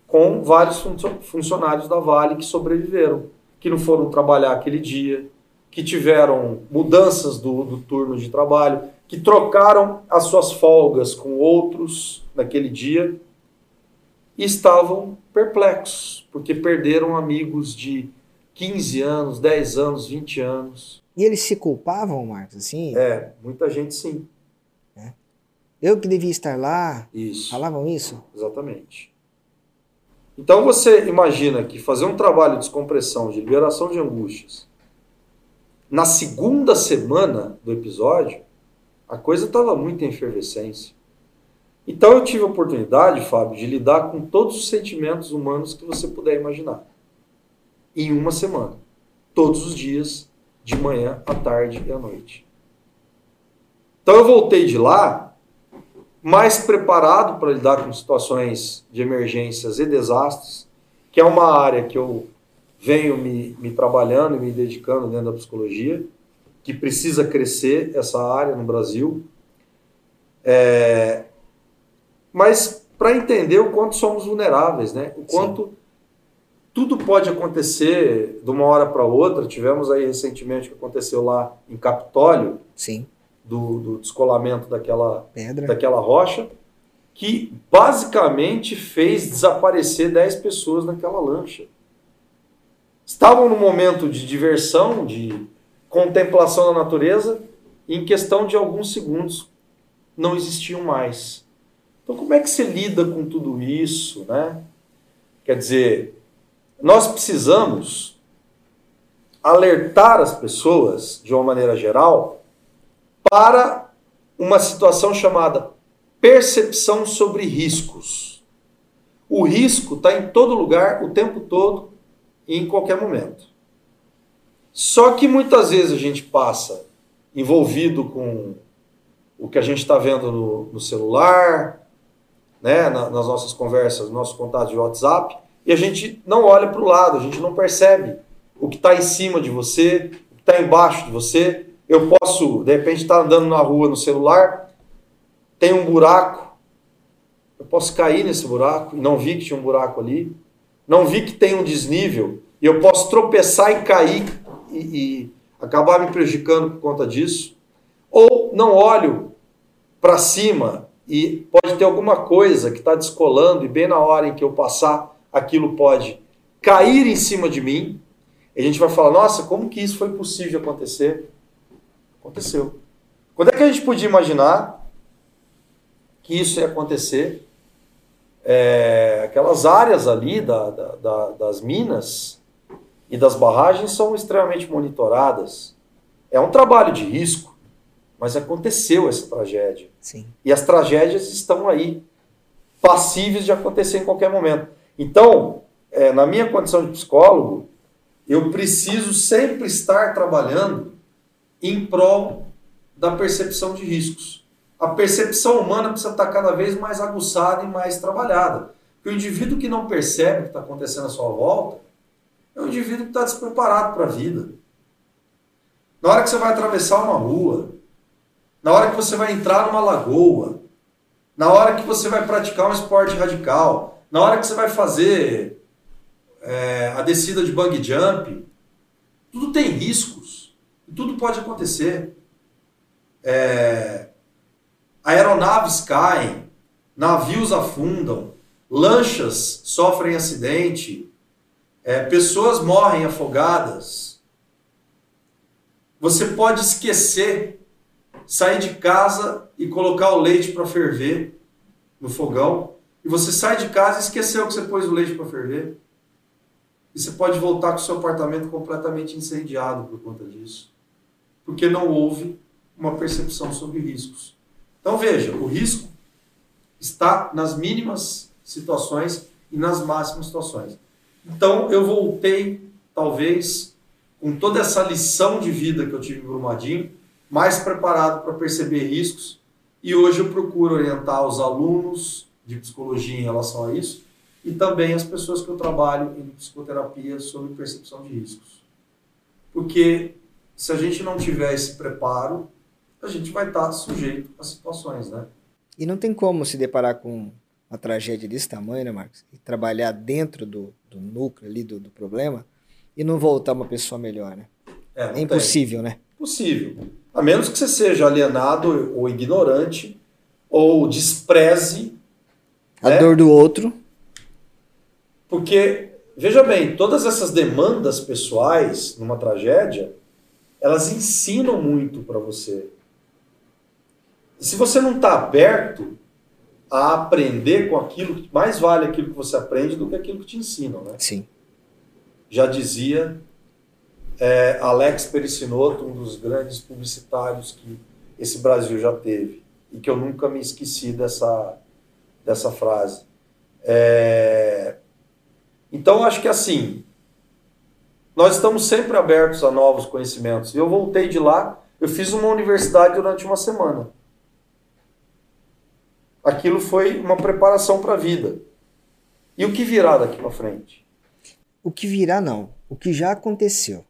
com 0.07 0.43
vários 0.43 0.85
funcionários 1.21 1.87
da 1.87 1.99
Vale 1.99 2.35
que 2.35 2.45
sobreviveram, 2.45 3.23
que 3.65 3.69
não 3.71 3.79
foram 3.79 4.11
trabalhar 4.11 4.51
aquele 4.51 4.77
dia, 4.77 5.27
que 5.71 5.83
tiveram 5.83 6.59
mudanças 6.69 7.39
do, 7.39 7.63
do 7.63 7.77
turno 7.79 8.15
de 8.15 8.29
trabalho, 8.29 8.83
que 9.07 9.19
trocaram 9.19 10.03
as 10.07 10.25
suas 10.25 10.51
folgas 10.51 11.15
com 11.15 11.39
outros 11.39 12.23
naquele 12.35 12.69
dia 12.69 13.19
e 14.37 14.43
estavam 14.43 15.17
perplexos, 15.33 16.29
porque 16.31 16.53
perderam 16.53 17.17
amigos 17.17 17.75
de 17.75 18.07
15 18.53 19.01
anos, 19.01 19.39
10 19.39 19.77
anos, 19.79 20.07
20 20.09 20.41
anos. 20.41 21.01
E 21.17 21.23
eles 21.23 21.39
se 21.39 21.55
culpavam, 21.55 22.23
Marcos, 22.23 22.57
assim? 22.57 22.95
É, 22.95 23.31
muita 23.41 23.67
gente 23.67 23.95
sim. 23.95 24.27
É. 24.95 25.11
Eu 25.81 25.99
que 25.99 26.07
devia 26.07 26.29
estar 26.29 26.55
lá. 26.55 27.09
Isso. 27.11 27.49
Falavam 27.49 27.87
isso? 27.87 28.23
Exatamente. 28.35 29.11
Então 30.37 30.63
você 30.63 31.07
imagina 31.07 31.63
que 31.63 31.79
fazer 31.79 32.05
um 32.05 32.17
trabalho 32.17 32.53
de 32.53 32.59
descompressão, 32.59 33.29
de 33.29 33.39
liberação 33.39 33.89
de 33.89 33.97
angústias, 33.97 34.67
na 35.89 36.03
segunda 36.03 36.75
semana 36.75 37.57
do 37.63 37.71
episódio, 37.71 38.41
a 39.07 39.17
coisa 39.17 39.45
estava 39.45 39.75
muito 39.75 40.03
em 40.03 40.09
efervescência. 40.09 40.93
Então 41.87 42.13
eu 42.13 42.23
tive 42.23 42.43
a 42.43 42.47
oportunidade, 42.47 43.21
Fábio, 43.21 43.57
de 43.57 43.65
lidar 43.67 44.11
com 44.11 44.21
todos 44.21 44.57
os 44.57 44.67
sentimentos 44.67 45.31
humanos 45.31 45.73
que 45.73 45.85
você 45.85 46.07
puder 46.07 46.39
imaginar. 46.39 46.83
Em 47.95 48.11
uma 48.11 48.31
semana. 48.31 48.73
Todos 49.33 49.65
os 49.65 49.75
dias, 49.75 50.29
de 50.63 50.75
manhã, 50.75 51.21
à 51.25 51.35
tarde 51.35 51.83
e 51.85 51.91
à 51.91 51.99
noite. 51.99 52.45
Então 54.01 54.15
eu 54.15 54.25
voltei 54.25 54.65
de 54.65 54.77
lá 54.77 55.24
mais 56.25 56.57
preparado 56.57 57.39
para 57.39 57.51
lidar 57.51 57.85
com 57.85 57.93
situações 57.93 58.83
de 58.91 59.03
emergências 59.03 59.77
e 59.77 59.85
desastres, 59.85 60.67
que 61.11 61.21
é 61.21 61.23
uma 61.23 61.55
área 61.55 61.83
que 61.83 61.95
eu 61.95 62.25
venho 62.79 63.15
me, 63.15 63.55
me 63.59 63.69
trabalhando 63.69 64.35
e 64.35 64.39
me 64.39 64.49
dedicando 64.49 65.07
dentro 65.07 65.25
da 65.25 65.33
psicologia, 65.33 66.03
que 66.63 66.73
precisa 66.73 67.25
crescer 67.25 67.91
essa 67.93 68.19
área 68.23 68.55
no 68.55 68.63
Brasil. 68.63 69.23
É, 70.43 71.25
mas 72.33 72.83
para 72.97 73.15
entender 73.15 73.59
o 73.59 73.71
quanto 73.71 73.95
somos 73.95 74.25
vulneráveis, 74.25 74.93
né? 74.93 75.13
o 75.15 75.25
quanto 75.25 75.65
Sim. 75.65 75.73
tudo 76.73 76.97
pode 76.97 77.29
acontecer 77.29 78.41
de 78.43 78.49
uma 78.49 78.65
hora 78.65 78.87
para 78.87 79.03
outra. 79.03 79.45
Tivemos 79.45 79.91
aí 79.91 80.07
recentemente 80.07 80.69
o 80.69 80.71
que 80.71 80.77
aconteceu 80.77 81.23
lá 81.23 81.55
em 81.69 81.77
Capitólio. 81.77 82.59
Sim 82.75 83.05
do, 83.45 83.79
do 83.79 83.97
descolamento 83.99 84.67
daquela, 84.67 85.29
Pedra. 85.33 85.67
daquela 85.67 85.99
rocha, 85.99 86.47
que 87.13 87.53
basicamente 87.71 88.75
fez 88.75 89.29
desaparecer 89.29 90.11
10 90.11 90.37
pessoas 90.37 90.83
naquela 90.83 91.19
lancha. 91.19 91.65
Estavam 93.05 93.47
no 93.47 93.55
momento 93.55 94.09
de 94.09 94.25
diversão, 94.25 95.05
de 95.05 95.47
contemplação 95.87 96.73
da 96.73 96.83
natureza, 96.83 97.41
e 97.87 97.95
em 97.95 98.03
questão 98.03 98.47
de 98.47 98.55
alguns 98.55 98.91
segundos 98.91 99.49
não 100.17 100.35
existiam 100.35 100.83
mais. 100.83 101.45
Então, 102.03 102.15
como 102.15 102.33
é 102.33 102.39
que 102.39 102.49
se 102.49 102.63
lida 102.63 103.05
com 103.05 103.25
tudo 103.25 103.61
isso? 103.61 104.25
Né? 104.27 104.61
Quer 105.43 105.55
dizer, 105.55 106.19
nós 106.81 107.07
precisamos 107.07 108.19
alertar 109.41 110.19
as 110.19 110.37
pessoas, 110.37 111.21
de 111.23 111.33
uma 111.33 111.43
maneira 111.43 111.75
geral, 111.77 112.43
para 113.29 113.91
uma 114.37 114.59
situação 114.59 115.13
chamada 115.13 115.71
percepção 116.19 117.05
sobre 117.05 117.45
riscos. 117.45 118.43
O 119.29 119.43
risco 119.43 119.95
está 119.95 120.17
em 120.17 120.29
todo 120.29 120.53
lugar, 120.53 121.03
o 121.03 121.11
tempo 121.11 121.39
todo 121.41 121.89
e 122.47 122.57
em 122.57 122.67
qualquer 122.67 122.99
momento. 122.99 123.45
Só 124.71 125.13
que 125.13 125.27
muitas 125.27 125.71
vezes 125.71 125.93
a 125.93 125.97
gente 125.97 126.23
passa 126.23 126.85
envolvido 127.35 128.05
com 128.05 128.55
o 129.37 129.47
que 129.47 129.57
a 129.57 129.61
gente 129.61 129.79
está 129.79 129.97
vendo 129.97 130.31
no, 130.31 130.63
no, 130.73 130.79
celular, 130.79 131.81
né, 132.61 132.89
na, 132.89 133.09
nas 133.09 133.27
nossas 133.27 133.53
conversas, 133.53 134.09
nossos 134.09 134.35
contatos 134.37 134.69
de 134.69 134.77
WhatsApp, 134.77 135.37
e 135.65 135.73
a 135.73 135.75
gente 135.75 136.21
não 136.25 136.45
olha 136.45 136.67
para 136.67 136.81
o 136.81 136.85
lado, 136.85 137.17
a 137.17 137.21
gente 137.21 137.39
não 137.39 137.53
percebe 137.53 138.17
o 138.59 138.69
que 138.69 138.77
está 138.77 138.95
em 138.95 139.01
cima 139.01 139.41
de 139.41 139.49
você, 139.49 140.11
o 140.31 140.35
que 140.35 140.41
está 140.41 140.61
embaixo 140.61 141.05
de 141.05 141.11
você. 141.11 141.67
Eu 141.87 142.09
posso, 142.09 142.63
de 142.63 142.75
repente, 142.75 143.03
estar 143.03 143.19
tá 143.19 143.21
andando 143.21 143.47
na 143.47 143.59
rua 143.59 143.87
no 143.87 143.95
celular, 143.95 144.73
tem 145.59 145.73
um 145.73 145.85
buraco, 145.85 146.55
eu 147.59 147.65
posso 147.65 147.95
cair 147.95 148.23
nesse 148.23 148.47
buraco 148.47 148.95
e 148.95 148.99
não 148.99 149.17
vi 149.17 149.37
que 149.37 149.45
tinha 149.45 149.59
um 149.59 149.63
buraco 149.63 150.01
ali, 150.01 150.35
não 150.87 151.05
vi 151.05 151.23
que 151.23 151.33
tem 151.33 151.55
um 151.55 151.63
desnível, 151.63 152.41
e 152.61 152.65
eu 152.65 152.79
posso 152.79 153.09
tropeçar 153.09 153.71
e 153.71 153.83
cair 153.83 154.23
e, 154.71 154.77
e 154.77 155.33
acabar 155.61 155.99
me 155.99 156.11
prejudicando 156.11 156.71
por 156.71 156.81
conta 156.81 157.05
disso. 157.05 157.55
Ou 158.09 158.51
não 158.53 158.73
olho 158.73 159.31
para 159.99 160.17
cima 160.17 160.87
e 161.07 161.47
pode 161.51 161.77
ter 161.77 161.83
alguma 161.83 162.17
coisa 162.17 162.71
que 162.71 162.79
está 162.79 162.95
descolando 162.95 163.65
e 163.65 163.67
bem 163.67 163.87
na 163.87 163.99
hora 163.99 164.27
em 164.27 164.35
que 164.35 164.43
eu 164.43 164.53
passar, 164.53 165.15
aquilo 165.31 165.75
pode 165.75 166.19
cair 166.61 167.05
em 167.05 167.15
cima 167.15 167.49
de 167.49 167.61
mim. 167.61 168.01
E 168.55 168.61
a 168.61 168.63
gente 168.63 168.79
vai 168.79 168.89
falar, 168.89 169.11
nossa, 169.11 169.43
como 169.43 169.69
que 169.69 169.81
isso 169.81 169.97
foi 169.97 170.09
possível 170.13 170.59
acontecer? 170.59 171.29
Aconteceu. 172.25 172.79
Quando 173.35 173.49
é 173.49 173.51
que 173.51 173.61
a 173.61 173.71
gente 173.71 173.85
podia 173.85 174.09
imaginar 174.09 174.83
que 176.23 176.33
isso 176.33 176.59
ia 176.59 176.65
acontecer? 176.65 177.47
É, 178.43 179.21
aquelas 179.25 179.63
áreas 179.63 180.07
ali 180.07 180.41
da, 180.41 180.71
da, 180.71 180.95
da, 180.95 181.29
das 181.31 181.61
minas 181.61 182.41
e 183.11 183.15
das 183.15 183.35
barragens 183.35 183.91
são 183.91 184.15
extremamente 184.15 184.67
monitoradas. 184.67 185.75
É 186.31 186.39
um 186.39 186.49
trabalho 186.49 186.91
de 186.91 187.03
risco, 187.03 187.55
mas 188.17 188.35
aconteceu 188.35 189.07
essa 189.07 189.27
tragédia. 189.27 189.87
Sim. 190.01 190.25
E 190.43 190.51
as 190.51 190.65
tragédias 190.65 191.31
estão 191.31 191.69
aí, 191.69 192.03
passíveis 192.81 193.45
de 193.45 193.51
acontecer 193.51 193.99
em 193.99 194.05
qualquer 194.05 194.31
momento. 194.31 194.67
Então, 194.97 195.61
é, 195.91 196.11
na 196.11 196.25
minha 196.25 196.49
condição 196.51 196.85
de 196.85 196.91
psicólogo, 196.91 197.69
eu 198.27 198.49
preciso 198.49 199.13
sempre 199.13 199.67
estar 199.67 200.15
trabalhando 200.15 200.94
em 201.61 201.85
prol 201.85 202.47
da 202.95 203.15
percepção 203.15 203.73
de 203.73 203.83
riscos. 203.83 204.45
A 204.79 204.89
percepção 204.89 205.59
humana 205.59 205.89
precisa 205.89 206.11
estar 206.11 206.27
cada 206.27 206.51
vez 206.51 206.79
mais 206.79 206.99
aguçada 206.99 207.63
e 207.63 207.67
mais 207.67 207.99
trabalhada. 207.99 208.73
Porque 208.95 209.09
o 209.09 209.13
indivíduo 209.13 209.57
que 209.57 209.69
não 209.69 209.87
percebe 209.87 210.39
o 210.39 210.43
que 210.43 210.49
está 210.49 210.59
acontecendo 210.59 211.07
à 211.07 211.09
sua 211.09 211.29
volta 211.29 211.79
é 212.55 212.61
um 212.61 212.67
indivíduo 212.67 213.05
que 213.05 213.11
está 213.11 213.23
despreparado 213.23 213.95
para 213.95 214.05
a 214.05 214.09
vida. 214.09 214.49
Na 216.01 216.09
hora 216.09 216.23
que 216.23 216.29
você 216.29 216.37
vai 216.37 216.53
atravessar 216.53 217.03
uma 217.03 217.17
rua, 217.17 217.69
na 218.61 218.71
hora 218.71 218.89
que 218.89 218.95
você 218.95 219.15
vai 219.15 219.31
entrar 219.33 219.67
numa 219.67 219.79
lagoa, 219.79 220.59
na 221.37 221.51
hora 221.51 221.75
que 221.75 221.85
você 221.85 222.09
vai 222.09 222.25
praticar 222.25 222.69
um 222.69 222.73
esporte 222.73 223.15
radical, 223.15 224.03
na 224.09 224.21
hora 224.21 224.37
que 224.37 224.47
você 224.47 224.53
vai 224.53 224.69
fazer 224.69 225.61
é, 226.41 226.93
a 226.95 227.01
descida 227.01 227.43
de 227.43 227.51
bungee 227.51 227.83
jump, 227.83 228.45
tudo 229.31 229.51
tem 229.51 229.69
riscos. 229.69 230.24
Tudo 230.93 231.17
pode 231.17 231.39
acontecer. 231.39 232.15
É, 233.23 234.09
aeronaves 235.03 235.81
caem, 235.81 236.49
navios 236.95 237.51
afundam, 237.51 238.33
lanchas 238.69 239.61
sofrem 239.63 240.15
acidente, 240.15 241.11
é, 241.83 242.03
pessoas 242.03 242.63
morrem 242.63 243.05
afogadas. 243.05 244.21
Você 245.99 246.25
pode 246.27 246.61
esquecer, 246.61 247.59
sair 248.27 248.59
de 248.59 248.75
casa 248.75 249.49
e 249.57 249.67
colocar 249.67 250.11
o 250.11 250.21
leite 250.21 250.51
para 250.51 250.65
ferver 250.65 251.39
no 251.99 252.09
fogão, 252.09 252.75
e 253.03 253.07
você 253.07 253.31
sai 253.31 253.57
de 253.57 253.69
casa 253.69 253.99
e 253.99 254.01
esqueceu 254.01 254.47
que 254.47 254.53
você 254.53 254.63
pôs 254.63 254.85
o 254.85 254.93
leite 254.93 255.15
para 255.15 255.25
ferver. 255.25 255.77
E 256.93 256.99
você 256.99 257.11
pode 257.11 257.37
voltar 257.37 257.71
com 257.71 257.77
o 257.77 257.81
seu 257.81 257.97
apartamento 257.97 258.49
completamente 258.49 259.15
incendiado 259.15 259.83
por 259.85 259.99
conta 259.99 260.23
disso. 260.25 260.73
Porque 261.45 261.69
não 261.69 261.89
houve 261.89 262.39
uma 262.77 262.95
percepção 262.95 263.53
sobre 263.53 263.79
riscos. 263.79 264.35
Então 264.81 264.97
veja, 264.97 265.31
o 265.31 265.45
risco 265.45 265.87
está 266.79 267.31
nas 267.33 267.57
mínimas 267.57 268.31
situações 268.43 269.27
e 269.51 269.57
nas 269.57 269.85
máximas 269.85 270.27
situações. 270.27 270.77
Então 271.25 271.71
eu 271.71 271.85
voltei, 271.85 272.69
talvez, 272.93 273.75
com 274.19 274.35
toda 274.35 274.59
essa 274.59 274.83
lição 274.83 275.39
de 275.39 275.51
vida 275.51 275.85
que 275.85 275.93
eu 275.93 276.01
tive 276.01 276.19
em 276.19 276.25
Brumadinho, 276.25 276.91
mais 277.29 277.59
preparado 277.59 278.23
para 278.23 278.33
perceber 278.33 278.87
riscos. 278.87 279.39
E 279.81 279.95
hoje 279.95 280.19
eu 280.19 280.29
procuro 280.29 280.75
orientar 280.75 281.25
os 281.25 281.39
alunos 281.39 282.27
de 282.45 282.55
psicologia 282.57 283.19
em 283.19 283.23
relação 283.23 283.65
a 283.65 283.73
isso 283.73 284.03
e 284.43 284.51
também 284.51 284.93
as 284.93 285.03
pessoas 285.03 285.41
que 285.41 285.49
eu 285.49 285.57
trabalho 285.57 286.15
em 286.17 286.27
psicoterapia 286.29 287.19
sobre 287.19 287.55
percepção 287.55 288.03
de 288.03 288.09
riscos. 288.09 288.63
Porque 289.51 290.13
se 290.55 290.71
a 290.71 290.75
gente 290.75 291.03
não 291.03 291.17
tiver 291.17 291.53
esse 291.53 291.75
preparo, 291.75 292.49
a 293.01 293.07
gente 293.07 293.29
vai 293.31 293.47
estar 293.47 293.71
sujeito 293.71 294.31
a 294.39 294.43
situações, 294.43 295.09
né? 295.09 295.25
E 295.77 295.85
não 295.85 295.97
tem 295.97 296.13
como 296.13 296.45
se 296.45 296.57
deparar 296.57 296.95
com 296.95 297.31
uma 297.69 297.77
tragédia 297.77 298.27
desse 298.27 298.47
tamanho, 298.47 298.85
né, 298.85 298.91
Marcos? 298.91 299.25
E 299.31 299.37
trabalhar 299.37 299.91
dentro 299.91 300.45
do, 300.45 300.73
do 300.89 300.99
núcleo 300.99 301.49
ali 301.49 301.63
do, 301.63 301.79
do, 301.79 301.89
problema 301.89 302.45
e 302.95 303.03
não 303.03 303.19
voltar 303.19 303.53
uma 303.53 303.65
pessoa 303.65 303.99
melhor, 303.99 304.35
né? 304.35 304.47
É, 304.95 305.19
é 305.19 305.19
impossível, 305.19 305.81
tem. 305.81 305.91
né? 305.91 305.99
Possível. 306.17 306.87
A 307.13 307.21
menos 307.21 307.49
que 307.49 307.57
você 307.57 307.67
seja 307.67 308.07
alienado 308.07 308.93
ou 308.97 309.09
ignorante 309.09 309.99
ou 310.49 310.87
despreze 310.87 311.93
a 312.81 312.89
né? 312.89 312.97
dor 312.97 313.15
do 313.15 313.29
outro. 313.29 313.73
Porque, 315.27 315.89
veja 316.15 316.43
bem, 316.43 316.75
todas 316.75 317.05
essas 317.05 317.31
demandas 317.31 317.99
pessoais 317.99 318.97
numa 318.97 319.17
tragédia, 319.17 319.91
elas 320.65 320.91
ensinam 320.91 321.61
muito 321.61 322.01
para 322.01 322.17
você. 322.17 322.71
E 324.39 324.43
se 324.43 324.55
você 324.55 324.81
não 324.81 324.95
está 324.95 325.13
aberto 325.13 325.95
a 326.71 326.95
aprender 326.95 327.69
com 327.69 327.77
aquilo, 327.77 328.27
mais 328.33 328.57
vale 328.57 328.87
aquilo 328.87 329.09
que 329.09 329.15
você 329.15 329.35
aprende 329.37 329.75
do 329.75 329.87
que 329.87 329.95
aquilo 329.95 330.21
que 330.21 330.25
te 330.25 330.37
ensinam, 330.37 330.81
né? 330.81 330.95
Sim. 330.97 331.27
Já 332.31 332.47
dizia 332.47 333.21
é, 334.19 334.57
Alex 334.59 335.05
Pericinoto, 335.05 335.85
um 335.85 335.91
dos 335.91 336.15
grandes 336.15 336.61
publicitários 336.61 337.51
que 337.51 337.79
esse 338.17 338.39
Brasil 338.39 338.79
já 338.79 338.91
teve, 338.91 339.43
e 339.71 339.79
que 339.79 339.87
eu 339.87 339.95
nunca 339.95 340.27
me 340.27 340.39
esqueci 340.39 340.91
dessa, 340.91 341.59
dessa 342.25 342.51
frase. 342.51 343.03
É... 343.61 344.77
Então, 345.71 346.03
acho 346.03 346.23
que 346.23 346.27
assim, 346.27 346.83
nós 348.15 348.35
estamos 348.35 348.67
sempre 348.67 348.95
abertos 348.97 349.43
a 349.43 349.51
novos 349.51 349.85
conhecimentos. 349.85 350.55
Eu 350.55 350.69
voltei 350.69 351.07
de 351.07 351.19
lá, 351.19 351.61
eu 351.79 351.87
fiz 351.87 352.13
uma 352.13 352.27
universidade 352.29 352.95
durante 352.95 353.25
uma 353.25 353.35
semana 353.35 353.89
aquilo 356.25 356.59
foi 356.59 356.99
uma 356.99 357.15
preparação 357.15 357.79
para 357.79 357.93
a 357.93 357.97
vida. 357.97 358.39
E 359.37 359.45
o 359.45 359.53
que 359.53 359.63
virá 359.63 359.97
daqui 359.97 360.17
para 360.17 360.31
frente? 360.31 360.83
O 361.63 361.69
que 361.69 361.85
virá 361.85 362.19
não, 362.19 362.49
o 362.67 362.75
que 362.75 362.91
já 362.91 363.11
aconteceu. 363.11 363.85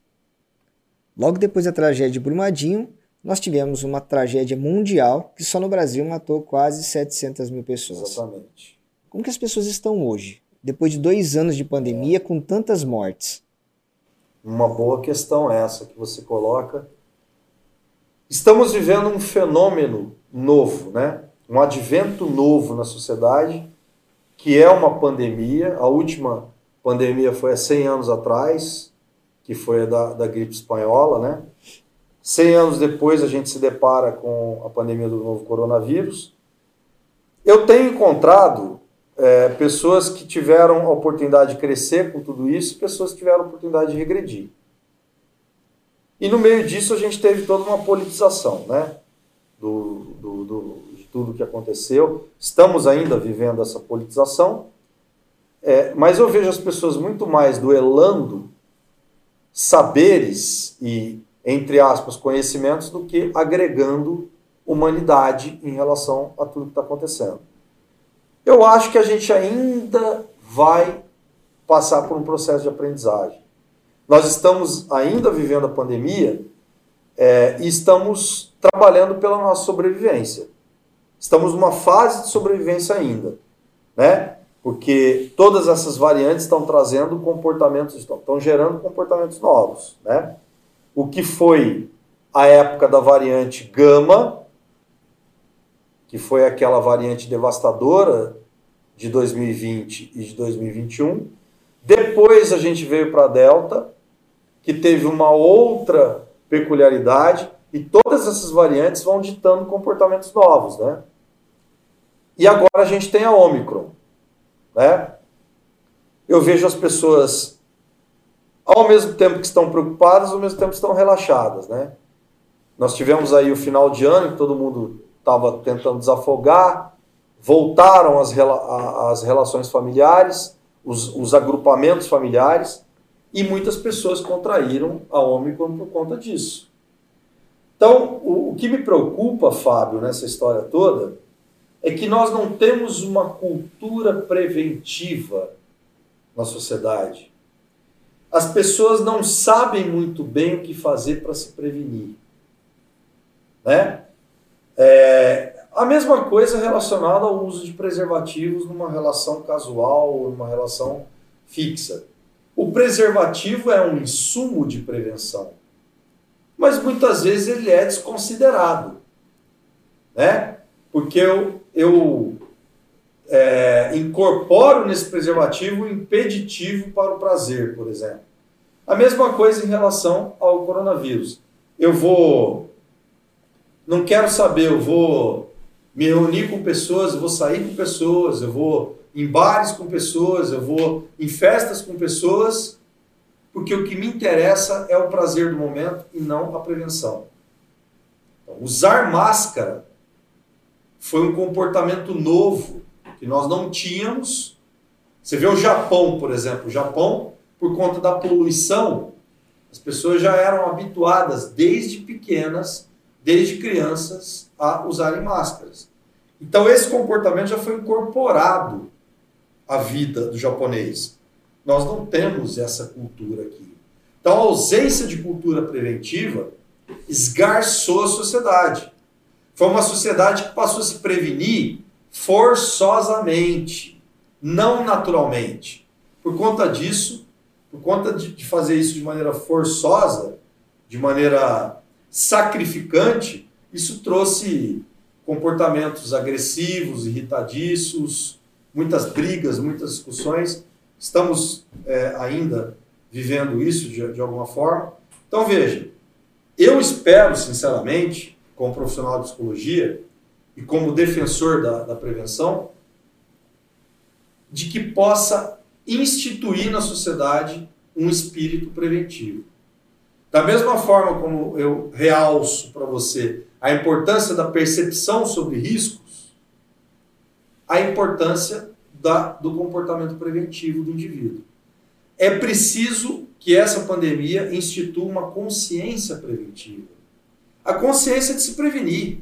Logo 1.18 1.38
depois 1.38 1.64
da 1.64 1.72
tragédia 1.72 2.12
de 2.12 2.20
Brumadinho, 2.20 2.90
nós 3.24 3.40
tivemos 3.40 3.84
uma 3.84 4.02
tragédia 4.02 4.58
mundial 4.58 5.34
que 5.36 5.44
só 5.44 5.60
no 5.60 5.70
Brasil 5.70 6.04
matou 6.04 6.42
quase 6.42 6.84
700 6.84 7.50
mil 7.50 7.64
pessoas. 7.64 8.12
Exatamente. 8.12 8.78
Como 9.10 9.24
que 9.24 9.30
as 9.30 9.38
pessoas 9.38 9.66
estão 9.66 10.06
hoje, 10.06 10.42
depois 10.62 10.92
de 10.92 11.00
dois 11.00 11.38
anos 11.38 11.56
de 11.56 11.64
pandemia, 11.64 12.20
com 12.20 12.42
tantas 12.42 12.84
mortes? 12.84 13.42
Uma 14.46 14.70
boa 14.70 15.02
questão 15.02 15.52
essa 15.52 15.88
que 15.88 15.98
você 15.98 16.22
coloca. 16.22 16.88
Estamos 18.30 18.74
vivendo 18.74 19.08
um 19.08 19.20
fenômeno 19.20 20.16
novo, 20.32 20.92
né? 20.92 21.24
um 21.50 21.60
advento 21.60 22.28
novo 22.28 22.76
na 22.76 22.84
sociedade, 22.84 23.68
que 24.38 24.62
é 24.62 24.70
uma 24.70 25.00
pandemia. 25.00 25.76
A 25.80 25.88
última 25.88 26.48
pandemia 26.84 27.34
foi 27.34 27.54
há 27.54 27.58
100 27.58 27.88
anos 27.88 28.08
atrás, 28.08 28.94
que 29.44 29.56
foi 29.56 29.82
a 29.82 29.86
da, 29.88 30.14
da 30.14 30.28
gripe 30.28 30.54
espanhola, 30.54 31.20
né? 31.20 31.42
100 32.22 32.56
anos 32.56 32.78
depois 32.78 33.24
a 33.24 33.28
gente 33.28 33.50
se 33.50 33.58
depara 33.58 34.12
com 34.12 34.62
a 34.64 34.70
pandemia 34.70 35.10
do 35.10 35.18
novo 35.18 35.44
coronavírus. 35.46 36.36
Eu 37.44 37.66
tenho 37.66 37.94
encontrado 37.94 38.80
é, 39.18 39.50
pessoas 39.50 40.10
que 40.10 40.26
tiveram 40.26 40.86
a 40.86 40.90
oportunidade 40.90 41.54
de 41.54 41.60
crescer 41.60 42.12
com 42.12 42.22
tudo 42.22 42.50
isso, 42.50 42.78
pessoas 42.78 43.12
que 43.12 43.20
tiveram 43.20 43.44
a 43.44 43.48
oportunidade 43.48 43.92
de 43.92 43.98
regredir. 43.98 44.50
E 46.20 46.28
no 46.30 46.40
meio 46.40 46.66
disso 46.66 46.94
a 46.94 46.98
gente 46.98 47.22
teve 47.22 47.46
toda 47.46 47.64
uma 47.64 47.84
politização, 47.84 48.66
né? 48.68 48.98
Do, 49.60 50.08
do, 50.20 50.44
do 50.44 50.78
tudo 51.16 51.34
que 51.34 51.42
aconteceu. 51.42 52.28
Estamos 52.38 52.86
ainda 52.86 53.18
vivendo 53.18 53.62
essa 53.62 53.80
politização, 53.80 54.68
é, 55.64 55.94
mas 55.94 56.20
eu 56.20 56.30
vejo 56.30 56.50
as 56.50 56.58
pessoas 56.58 56.98
muito 56.98 57.26
mais 57.26 57.58
duelando 57.58 58.50
saberes 59.54 60.76
e, 60.82 61.22
entre 61.46 61.80
aspas, 61.80 62.18
conhecimentos 62.18 62.90
do 62.90 63.06
que 63.06 63.32
agregando 63.34 64.30
humanidade 64.66 65.58
em 65.64 65.72
relação 65.72 66.34
a 66.38 66.46
tudo 66.46 66.66
que 66.66 66.72
está 66.72 66.82
acontecendo. 66.82 67.40
Eu 68.46 68.64
acho 68.64 68.92
que 68.92 68.98
a 68.98 69.04
gente 69.04 69.34
ainda 69.34 70.26
vai 70.50 71.04
passar 71.66 72.04
por 72.04 72.16
um 72.16 72.24
processo 72.24 72.62
de 72.62 72.70
aprendizagem. 72.70 73.42
Nós 74.08 74.26
estamos 74.26 74.90
ainda 74.92 75.32
vivendo 75.32 75.66
a 75.66 75.70
pandemia 75.70 76.46
é, 77.18 77.58
e 77.60 77.68
estamos 77.68 78.54
trabalhando 78.62 79.16
pela 79.16 79.38
nossa 79.38 79.64
sobrevivência. 79.64 80.48
Estamos 81.20 81.54
numa 81.54 81.72
fase 81.72 82.24
de 82.24 82.30
sobrevivência 82.30 82.96
ainda, 82.96 83.36
né? 83.98 84.38
Porque 84.62 85.32
todas 85.36 85.68
essas 85.68 85.98
variantes 85.98 86.44
estão 86.44 86.66
trazendo 86.66 87.18
comportamentos, 87.20 87.96
estão, 87.96 88.18
estão 88.18 88.40
gerando 88.40 88.80
comportamentos 88.80 89.40
novos, 89.40 89.98
né? 90.04 90.36
O 90.94 91.08
que 91.08 91.24
foi 91.24 91.90
a 92.34 92.46
época 92.46 92.88
da 92.88 93.00
variante 93.00 93.64
gama, 93.64 94.45
que 96.08 96.18
foi 96.18 96.46
aquela 96.46 96.80
variante 96.80 97.28
devastadora 97.28 98.38
de 98.96 99.10
2020 99.10 100.12
e 100.16 100.24
de 100.24 100.34
2021. 100.36 101.28
Depois 101.84 102.54
a 102.54 102.58
gente 102.58 102.86
veio 102.86 103.12
para 103.12 103.26
a 103.26 103.28
Delta, 103.28 103.90
que 104.62 104.74
teve 104.74 105.06
uma 105.06 105.30
outra 105.30 106.28
peculiaridade, 106.50 107.50
e 107.72 107.80
todas 107.80 108.28
essas 108.28 108.52
variantes 108.52 109.04
vão 109.04 109.20
ditando 109.20 109.66
comportamentos 109.66 110.34
novos, 110.34 110.80
né? 110.80 111.04
E 112.38 112.48
agora 112.48 112.70
a 112.76 112.86
gente 112.86 113.12
tem 113.12 113.24
a 113.24 113.32
Omicron, 113.32 113.90
né? 114.74 115.14
Eu 116.28 116.42
vejo 116.42 116.66
as 116.66 116.74
pessoas 116.74 117.60
ao 118.66 118.88
mesmo 118.88 119.14
tempo 119.14 119.40
que 119.40 119.46
estão 119.46 119.70
preocupadas, 119.70 120.32
ao 120.32 120.40
mesmo 120.40 120.58
tempo 120.58 120.72
que 120.72 120.76
estão 120.76 120.94
relaxadas, 120.94 121.68
né? 121.68 121.92
Nós 122.78 122.96
tivemos 122.96 123.34
aí 123.34 123.52
o 123.52 123.56
final 123.56 123.90
de 123.90 124.06
ano 124.06 124.32
que 124.32 124.38
todo 124.38 124.56
mundo 124.56 125.05
estava 125.26 125.58
tentando 125.64 125.98
desafogar, 125.98 126.96
voltaram 127.42 128.20
as, 128.20 128.32
as 128.38 129.24
relações 129.24 129.72
familiares, 129.72 130.56
os, 130.84 131.14
os 131.16 131.34
agrupamentos 131.34 132.08
familiares, 132.08 132.86
e 133.34 133.44
muitas 133.44 133.76
pessoas 133.76 134.22
contraíram 134.22 135.02
a 135.10 135.20
Ômicron 135.20 135.76
por 135.78 135.88
conta 135.88 136.16
disso. 136.16 136.72
Então, 137.76 138.22
o, 138.24 138.52
o 138.52 138.56
que 138.56 138.70
me 138.70 138.84
preocupa, 138.84 139.52
Fábio, 139.52 140.00
nessa 140.00 140.26
história 140.26 140.62
toda, 140.62 141.18
é 141.82 141.92
que 141.92 142.08
nós 142.08 142.32
não 142.32 142.52
temos 142.52 143.02
uma 143.02 143.32
cultura 143.32 144.14
preventiva 144.14 145.50
na 146.38 146.46
sociedade. 146.46 147.32
As 148.32 148.52
pessoas 148.54 149.02
não 149.02 149.24
sabem 149.24 149.90
muito 149.90 150.24
bem 150.24 150.56
o 150.56 150.62
que 150.62 150.74
fazer 150.74 151.22
para 151.24 151.34
se 151.34 151.52
prevenir. 151.52 152.16
Né? 153.64 154.05
É, 154.78 155.64
a 155.74 155.86
mesma 155.86 156.26
coisa 156.26 156.58
relacionada 156.58 157.26
ao 157.26 157.46
uso 157.46 157.66
de 157.66 157.74
preservativos 157.74 158.66
numa 158.66 158.90
relação 158.90 159.42
casual 159.42 160.14
ou 160.14 160.32
numa 160.32 160.48
relação 160.48 161.06
fixa. 161.48 162.04
O 162.56 162.72
preservativo 162.72 163.72
é 163.72 163.86
um 163.86 163.98
insumo 163.98 164.66
de 164.66 164.80
prevenção 164.80 165.52
mas 166.58 166.82
muitas 166.82 167.24
vezes 167.24 167.48
ele 167.48 167.70
é 167.70 167.86
desconsiderado, 167.86 168.98
né? 170.16 170.58
Porque 170.92 171.20
eu, 171.20 171.62
eu 171.74 172.38
é, 173.28 173.92
incorporo 173.96 174.88
nesse 174.88 175.06
preservativo 175.10 175.84
o 175.84 175.88
impeditivo 175.88 176.92
para 176.92 177.14
o 177.14 177.20
prazer, 177.20 177.76
por 177.76 177.90
exemplo. 177.90 178.22
A 178.88 178.96
mesma 178.96 179.34
coisa 179.34 179.66
em 179.66 179.70
relação 179.70 180.36
ao 180.40 180.66
coronavírus. 180.66 181.42
Eu 181.78 181.92
vou, 181.92 182.70
não 183.86 184.06
quero 184.06 184.30
saber, 184.30 184.72
eu 184.72 184.80
vou 184.80 185.54
me 185.94 186.06
reunir 186.06 186.50
com 186.50 186.64
pessoas, 186.64 187.14
eu 187.14 187.20
vou 187.20 187.30
sair 187.30 187.68
com 187.68 187.76
pessoas, 187.76 188.42
eu 188.42 188.52
vou 188.52 189.00
em 189.14 189.28
bares 189.28 189.72
com 189.72 189.86
pessoas, 189.88 190.52
eu 190.52 190.62
vou 190.62 191.08
em 191.20 191.28
festas 191.28 191.82
com 191.82 191.96
pessoas 191.96 192.80
porque 193.56 193.74
o 193.74 193.86
que 193.86 193.96
me 193.96 194.06
interessa 194.06 194.86
é 194.90 194.98
o 194.98 195.08
prazer 195.08 195.52
do 195.52 195.58
momento 195.58 196.04
e 196.14 196.20
não 196.20 196.58
a 196.58 196.60
prevenção. 196.60 197.28
Então, 198.44 198.58
usar 198.60 199.10
máscara 199.14 199.86
foi 201.00 201.22
um 201.22 201.34
comportamento 201.34 202.14
novo 202.14 202.82
que 203.18 203.26
nós 203.26 203.48
não 203.48 203.72
tínhamos. 203.72 204.60
Você 205.24 205.38
vê 205.38 205.48
o 205.48 205.56
Japão, 205.56 206.20
por 206.20 206.32
exemplo. 206.32 206.68
O 206.68 206.70
Japão, 206.70 207.32
por 207.58 207.78
conta 207.78 208.02
da 208.02 208.16
poluição, 208.16 209.14
as 209.72 209.80
pessoas 209.80 210.22
já 210.22 210.36
eram 210.36 210.68
habituadas 210.68 211.50
desde 211.50 212.00
pequenas, 212.00 212.90
desde 213.26 213.58
crianças, 213.58 214.52
a 214.58 214.86
usarem 214.86 215.22
máscaras. 215.22 215.90
Então 216.40 216.70
esse 216.70 216.88
comportamento 216.90 217.48
já 217.48 217.58
foi 217.58 217.76
incorporado 217.76 218.92
à 219.68 219.80
vida 219.80 220.28
do 220.28 220.38
japonês. 220.38 221.18
Nós 221.66 221.84
não 221.84 222.06
temos 222.06 222.60
essa 222.60 222.86
cultura 222.86 223.42
aqui. 223.42 223.76
Então, 224.22 224.34
a 224.34 224.40
ausência 224.40 225.08
de 225.08 225.18
cultura 225.18 225.64
preventiva 225.64 226.50
esgarçou 227.08 228.04
a 228.04 228.08
sociedade. 228.08 228.92
Foi 229.56 229.68
uma 229.68 229.82
sociedade 229.82 230.44
que 230.44 230.56
passou 230.56 230.82
a 230.82 230.84
se 230.84 230.96
prevenir 230.96 231.80
forçosamente, 232.12 234.02
não 234.42 234.84
naturalmente. 234.84 235.88
Por 236.22 236.38
conta 236.38 236.68
disso, 236.68 237.28
por 237.72 237.82
conta 237.82 238.14
de 238.14 238.46
fazer 238.46 238.76
isso 238.76 238.94
de 238.94 239.02
maneira 239.02 239.34
forçosa, 239.34 240.38
de 240.88 240.98
maneira 240.98 241.82
sacrificante, 242.18 243.50
isso 243.74 244.00
trouxe 244.00 244.84
comportamentos 245.26 246.14
agressivos, 246.14 247.08
irritadiços, 247.08 248.40
muitas 248.74 249.12
brigas, 249.12 249.60
muitas 249.60 249.96
discussões 249.96 250.64
Estamos 250.98 251.66
é, 251.86 252.16
ainda 252.18 252.78
vivendo 253.12 253.62
isso 253.62 253.90
de, 253.90 254.14
de 254.14 254.22
alguma 254.22 254.46
forma. 254.46 254.94
Então, 255.28 255.46
veja, 255.46 255.90
eu 256.58 256.80
espero, 256.80 257.36
sinceramente, 257.36 258.38
como 258.56 258.74
profissional 258.74 259.22
de 259.22 259.28
psicologia 259.28 260.02
e 260.56 260.62
como 260.62 260.94
defensor 260.94 261.62
da, 261.62 261.84
da 261.84 261.96
prevenção, 261.96 262.72
de 264.52 264.70
que 264.70 264.80
possa 264.80 265.60
instituir 265.86 266.72
na 266.72 266.82
sociedade 266.82 267.68
um 267.96 268.10
espírito 268.10 268.72
preventivo. 268.72 269.44
Da 270.36 270.44
mesma 270.44 270.78
forma 270.78 271.22
como 271.22 271.58
eu 271.58 271.90
realço 271.94 272.74
para 272.74 272.86
você 272.86 273.44
a 273.62 273.72
importância 273.72 274.36
da 274.36 274.52
percepção 274.52 275.26
sobre 275.26 275.58
riscos, 275.58 276.36
a 277.66 277.80
importância 277.80 278.70
da, 279.02 279.32
do 279.32 279.56
comportamento 279.56 280.16
preventivo 280.16 280.84
do 280.84 280.92
indivíduo. 280.92 281.42
É 282.18 282.38
preciso 282.38 283.30
que 283.40 283.56
essa 283.56 283.86
pandemia 283.86 284.54
institua 284.54 285.06
uma 285.06 285.32
consciência 285.32 286.18
preventiva. 286.18 286.84
A 287.64 287.76
consciência 287.76 288.36
de 288.36 288.42
se 288.42 288.56
prevenir, 288.56 289.20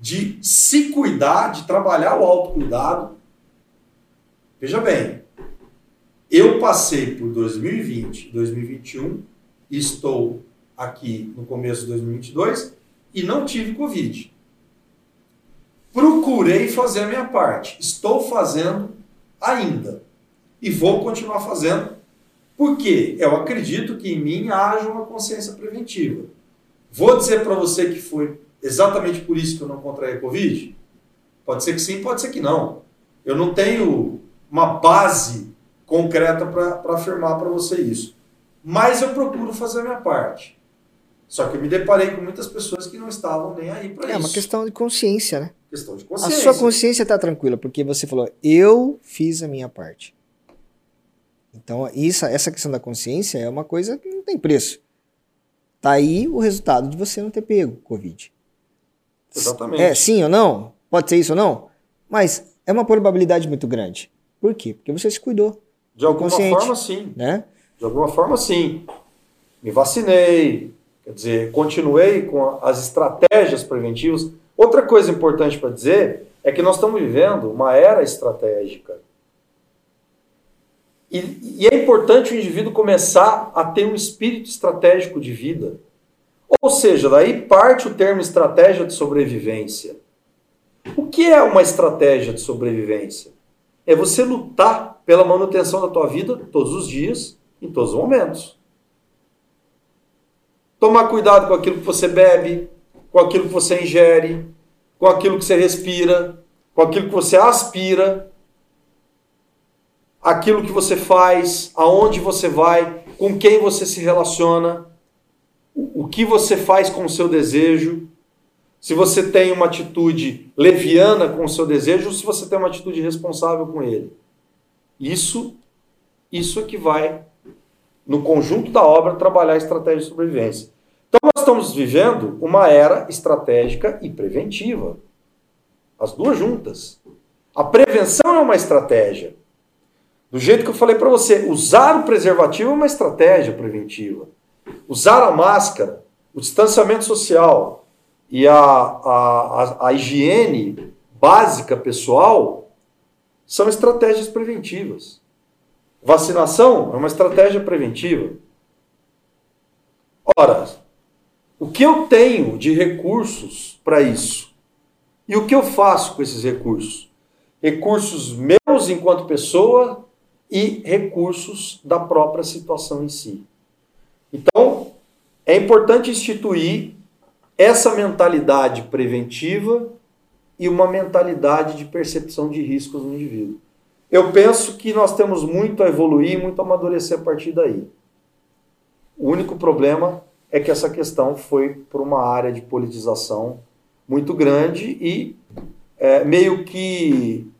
de 0.00 0.38
se 0.40 0.88
cuidar, 0.88 1.52
de 1.52 1.66
trabalhar 1.66 2.18
o 2.18 2.24
autocuidado. 2.24 3.14
Veja 4.58 4.80
bem, 4.80 5.20
eu 6.30 6.58
passei 6.58 7.14
por 7.14 7.28
2020, 7.28 8.30
2021, 8.30 9.33
estou 9.78 10.42
aqui 10.76 11.32
no 11.36 11.44
começo 11.46 11.82
de 11.82 11.88
2022 11.88 12.74
e 13.14 13.22
não 13.22 13.44
tive 13.44 13.74
Covid 13.74 14.34
procurei 15.94 16.66
fazer 16.68 17.04
a 17.04 17.06
minha 17.06 17.24
parte. 17.24 17.78
Estou 17.80 18.28
fazendo 18.28 18.90
ainda. 19.40 20.02
E 20.60 20.68
vou 20.68 21.04
continuar 21.04 21.40
fazendo, 21.40 21.90
porque 22.56 23.14
eu 23.18 23.36
acredito 23.36 23.96
que 23.96 24.12
em 24.12 24.20
mim 24.20 24.48
haja 24.48 24.88
uma 24.88 25.06
consciência 25.06 25.52
preventiva. 25.52 26.24
Vou 26.90 27.16
dizer 27.16 27.44
para 27.44 27.54
você 27.54 27.90
que 27.90 28.00
foi 28.00 28.40
exatamente 28.62 29.20
por 29.20 29.36
isso 29.36 29.56
que 29.56 29.62
eu 29.62 29.68
não 29.68 29.80
contraí 29.80 30.14
a 30.14 30.20
Covid? 30.20 30.74
Pode 31.46 31.62
ser 31.62 31.74
que 31.74 31.80
sim, 31.80 32.02
pode 32.02 32.20
ser 32.20 32.30
que 32.30 32.40
não. 32.40 32.82
Eu 33.24 33.36
não 33.36 33.54
tenho 33.54 34.20
uma 34.50 34.78
base 34.78 35.54
concreta 35.86 36.46
para 36.46 36.94
afirmar 36.94 37.38
para 37.38 37.48
você 37.48 37.80
isso. 37.80 38.16
Mas 38.64 39.02
eu 39.02 39.12
procuro 39.12 39.52
fazer 39.52 39.80
a 39.80 39.82
minha 39.82 40.00
parte. 40.00 40.58
Só 41.28 41.48
que 41.48 41.56
eu 41.56 41.60
me 41.60 41.68
deparei 41.68 42.12
com 42.12 42.22
muitas 42.22 42.46
pessoas 42.46 42.86
que 42.86 42.96
não 42.96 43.08
estavam 43.08 43.54
nem 43.54 43.70
aí 43.70 43.90
para 43.90 44.04
é, 44.04 44.08
isso. 44.08 44.16
É 44.16 44.18
uma 44.18 44.28
questão 44.28 44.64
de 44.64 44.70
consciência, 44.70 45.40
né? 45.40 45.50
Questão 45.68 45.96
de 45.96 46.04
consciência. 46.04 46.38
A 46.38 46.40
sua 46.40 46.54
consciência 46.54 47.02
está 47.02 47.18
tranquila, 47.18 47.56
porque 47.56 47.84
você 47.84 48.06
falou, 48.06 48.30
eu 48.42 48.98
fiz 49.02 49.42
a 49.42 49.48
minha 49.48 49.68
parte. 49.68 50.14
Então, 51.52 51.88
isso, 51.92 52.24
essa 52.24 52.50
questão 52.50 52.70
da 52.70 52.80
consciência 52.80 53.38
é 53.38 53.48
uma 53.48 53.64
coisa 53.64 53.98
que 53.98 54.08
não 54.08 54.22
tem 54.22 54.38
preço. 54.38 54.80
Tá 55.80 55.92
aí 55.92 56.26
o 56.28 56.38
resultado 56.38 56.88
de 56.88 56.96
você 56.96 57.20
não 57.20 57.30
ter 57.30 57.42
pego 57.42 57.76
Covid. 57.76 58.32
Exatamente. 59.34 59.82
É, 59.82 59.94
sim 59.94 60.22
ou 60.22 60.28
não? 60.28 60.72
pode 60.94 61.10
ser 61.10 61.16
isso 61.16 61.32
ou 61.32 61.36
não, 61.36 61.68
mas 62.08 62.54
é 62.64 62.72
uma 62.72 62.84
probabilidade 62.84 63.48
muito 63.48 63.66
grande. 63.66 64.12
Por 64.40 64.54
quê? 64.54 64.74
Porque 64.74 64.92
você 64.92 65.10
se 65.10 65.18
cuidou. 65.18 65.60
De 65.92 66.06
alguma 66.06 66.30
forma, 66.30 66.76
sim. 66.76 67.12
Né? 67.16 67.42
De 67.78 67.84
alguma 67.84 68.08
forma, 68.08 68.36
sim. 68.36 68.84
Me 69.62 69.70
vacinei, 69.70 70.72
quer 71.02 71.12
dizer, 71.12 71.52
continuei 71.52 72.22
com 72.22 72.58
as 72.62 72.82
estratégias 72.82 73.62
preventivas. 73.62 74.30
Outra 74.56 74.82
coisa 74.82 75.10
importante 75.10 75.58
para 75.58 75.70
dizer 75.70 76.26
é 76.42 76.52
que 76.52 76.62
nós 76.62 76.76
estamos 76.76 77.00
vivendo 77.00 77.50
uma 77.50 77.74
era 77.74 78.02
estratégica. 78.02 78.98
E, 81.10 81.60
e, 81.60 81.68
é 81.68 81.82
importante 81.82 82.34
o 82.34 82.36
indivíduo 82.36 82.72
começar 82.72 83.52
a 83.54 83.64
ter 83.64 83.86
um 83.86 83.94
espírito 83.94 84.50
estratégico 84.50 85.20
de 85.20 85.32
vida. 85.32 85.76
Ou 86.60 86.70
seja, 86.70 87.08
daí 87.08 87.42
parte 87.42 87.86
o 87.86 87.94
termo 87.94 88.20
estratégia 88.20 88.84
de 88.84 88.92
sobrevivência. 88.92 89.96
O 90.96 91.06
que 91.06 91.24
é 91.26 91.42
uma 91.42 91.62
estratégia 91.62 92.32
de 92.32 92.40
sobrevivência? 92.40 93.32
É 93.86 93.94
você 93.94 94.24
lutar 94.24 95.00
pela 95.06 95.24
manutenção 95.24 95.80
da 95.80 95.88
tua 95.88 96.06
vida 96.06 96.36
todos 96.50 96.72
os 96.74 96.88
dias, 96.88 97.38
em 97.64 97.72
todos 97.72 97.90
os 97.90 97.96
momentos. 97.96 98.58
Tomar 100.78 101.08
cuidado 101.08 101.48
com 101.48 101.54
aquilo 101.54 101.78
que 101.78 101.84
você 101.84 102.06
bebe, 102.06 102.68
com 103.10 103.18
aquilo 103.18 103.44
que 103.44 103.52
você 103.52 103.82
ingere, 103.82 104.46
com 104.98 105.06
aquilo 105.06 105.38
que 105.38 105.44
você 105.44 105.56
respira, 105.56 106.44
com 106.74 106.82
aquilo 106.82 107.08
que 107.08 107.14
você 107.14 107.36
aspira, 107.36 108.30
aquilo 110.20 110.62
que 110.62 110.72
você 110.72 110.96
faz, 110.96 111.72
aonde 111.74 112.20
você 112.20 112.48
vai, 112.48 113.04
com 113.18 113.38
quem 113.38 113.60
você 113.60 113.86
se 113.86 114.00
relaciona, 114.00 114.86
o 115.74 116.06
que 116.06 116.24
você 116.24 116.56
faz 116.56 116.90
com 116.90 117.04
o 117.04 117.10
seu 117.10 117.28
desejo, 117.28 118.08
se 118.80 118.92
você 118.92 119.30
tem 119.30 119.50
uma 119.52 119.66
atitude 119.66 120.52
leviana 120.56 121.28
com 121.28 121.44
o 121.44 121.48
seu 121.48 121.66
desejo 121.66 122.08
ou 122.08 122.12
se 122.12 122.24
você 122.24 122.46
tem 122.46 122.58
uma 122.58 122.68
atitude 122.68 123.00
responsável 123.00 123.66
com 123.66 123.82
ele. 123.82 124.12
Isso, 125.00 125.56
isso 126.30 126.60
é 126.60 126.62
que 126.64 126.76
vai, 126.76 127.24
no 128.06 128.22
conjunto 128.22 128.70
da 128.70 128.82
obra, 128.82 129.14
trabalhar 129.14 129.54
a 129.54 129.58
estratégia 129.58 130.00
de 130.00 130.06
sobrevivência. 130.06 130.70
Então, 131.08 131.20
nós 131.22 131.42
estamos 131.42 131.72
vivendo 131.72 132.38
uma 132.40 132.68
era 132.68 133.06
estratégica 133.08 133.98
e 134.02 134.10
preventiva. 134.10 134.98
As 135.98 136.12
duas 136.12 136.36
juntas. 136.36 137.00
A 137.54 137.62
prevenção 137.62 138.34
é 138.34 138.40
uma 138.40 138.56
estratégia. 138.56 139.36
Do 140.30 140.38
jeito 140.38 140.64
que 140.64 140.70
eu 140.70 140.74
falei 140.74 140.96
para 140.96 141.08
você, 141.08 141.46
usar 141.48 142.00
o 142.00 142.02
preservativo 142.02 142.70
é 142.70 142.74
uma 142.74 142.86
estratégia 142.86 143.54
preventiva. 143.54 144.26
Usar 144.88 145.22
a 145.22 145.30
máscara, 145.30 146.02
o 146.34 146.40
distanciamento 146.40 147.04
social 147.04 147.86
e 148.28 148.48
a, 148.48 148.54
a, 148.54 149.76
a, 149.80 149.88
a 149.88 149.92
higiene 149.92 150.92
básica 151.12 151.76
pessoal 151.76 152.68
são 153.46 153.68
estratégias 153.68 154.26
preventivas. 154.26 155.20
Vacinação 156.04 156.92
é 156.92 156.96
uma 156.98 157.06
estratégia 157.06 157.60
preventiva. 157.60 158.34
Ora, 160.36 160.68
o 161.58 161.68
que 161.68 161.82
eu 161.82 162.06
tenho 162.08 162.58
de 162.58 162.74
recursos 162.74 163.80
para 163.82 164.02
isso? 164.02 164.52
E 165.26 165.34
o 165.34 165.46
que 165.46 165.54
eu 165.54 165.62
faço 165.62 166.14
com 166.14 166.22
esses 166.22 166.44
recursos? 166.44 167.10
Recursos 167.62 168.36
meus 168.36 168.90
enquanto 168.90 169.24
pessoa 169.24 170.04
e 170.50 170.82
recursos 170.84 171.80
da 171.82 171.98
própria 171.98 172.44
situação 172.44 173.02
em 173.02 173.08
si. 173.08 173.42
Então, 174.30 174.92
é 175.46 175.56
importante 175.56 176.10
instituir 176.10 176.92
essa 177.56 177.94
mentalidade 177.94 178.82
preventiva 178.82 179.88
e 180.58 180.68
uma 180.68 180.86
mentalidade 180.86 181.78
de 181.78 181.86
percepção 181.86 182.50
de 182.50 182.60
riscos 182.60 183.02
no 183.02 183.14
indivíduo. 183.14 183.63
Eu 184.14 184.30
penso 184.30 184.76
que 184.76 184.92
nós 184.92 185.16
temos 185.16 185.42
muito 185.42 185.82
a 185.82 185.88
evoluir, 185.88 186.40
muito 186.40 186.62
a 186.62 186.64
amadurecer 186.64 187.18
a 187.18 187.20
partir 187.20 187.50
daí. 187.50 187.90
O 189.18 189.28
único 189.28 189.56
problema 189.56 190.22
é 190.52 190.60
que 190.60 190.70
essa 190.70 190.88
questão 190.88 191.36
foi 191.36 191.74
por 191.90 192.00
uma 192.00 192.24
área 192.24 192.52
de 192.52 192.60
politização 192.60 193.58
muito 194.06 194.32
grande 194.32 194.96
e 195.00 195.36
é, 195.98 196.24
meio 196.24 196.64
que 196.64 197.50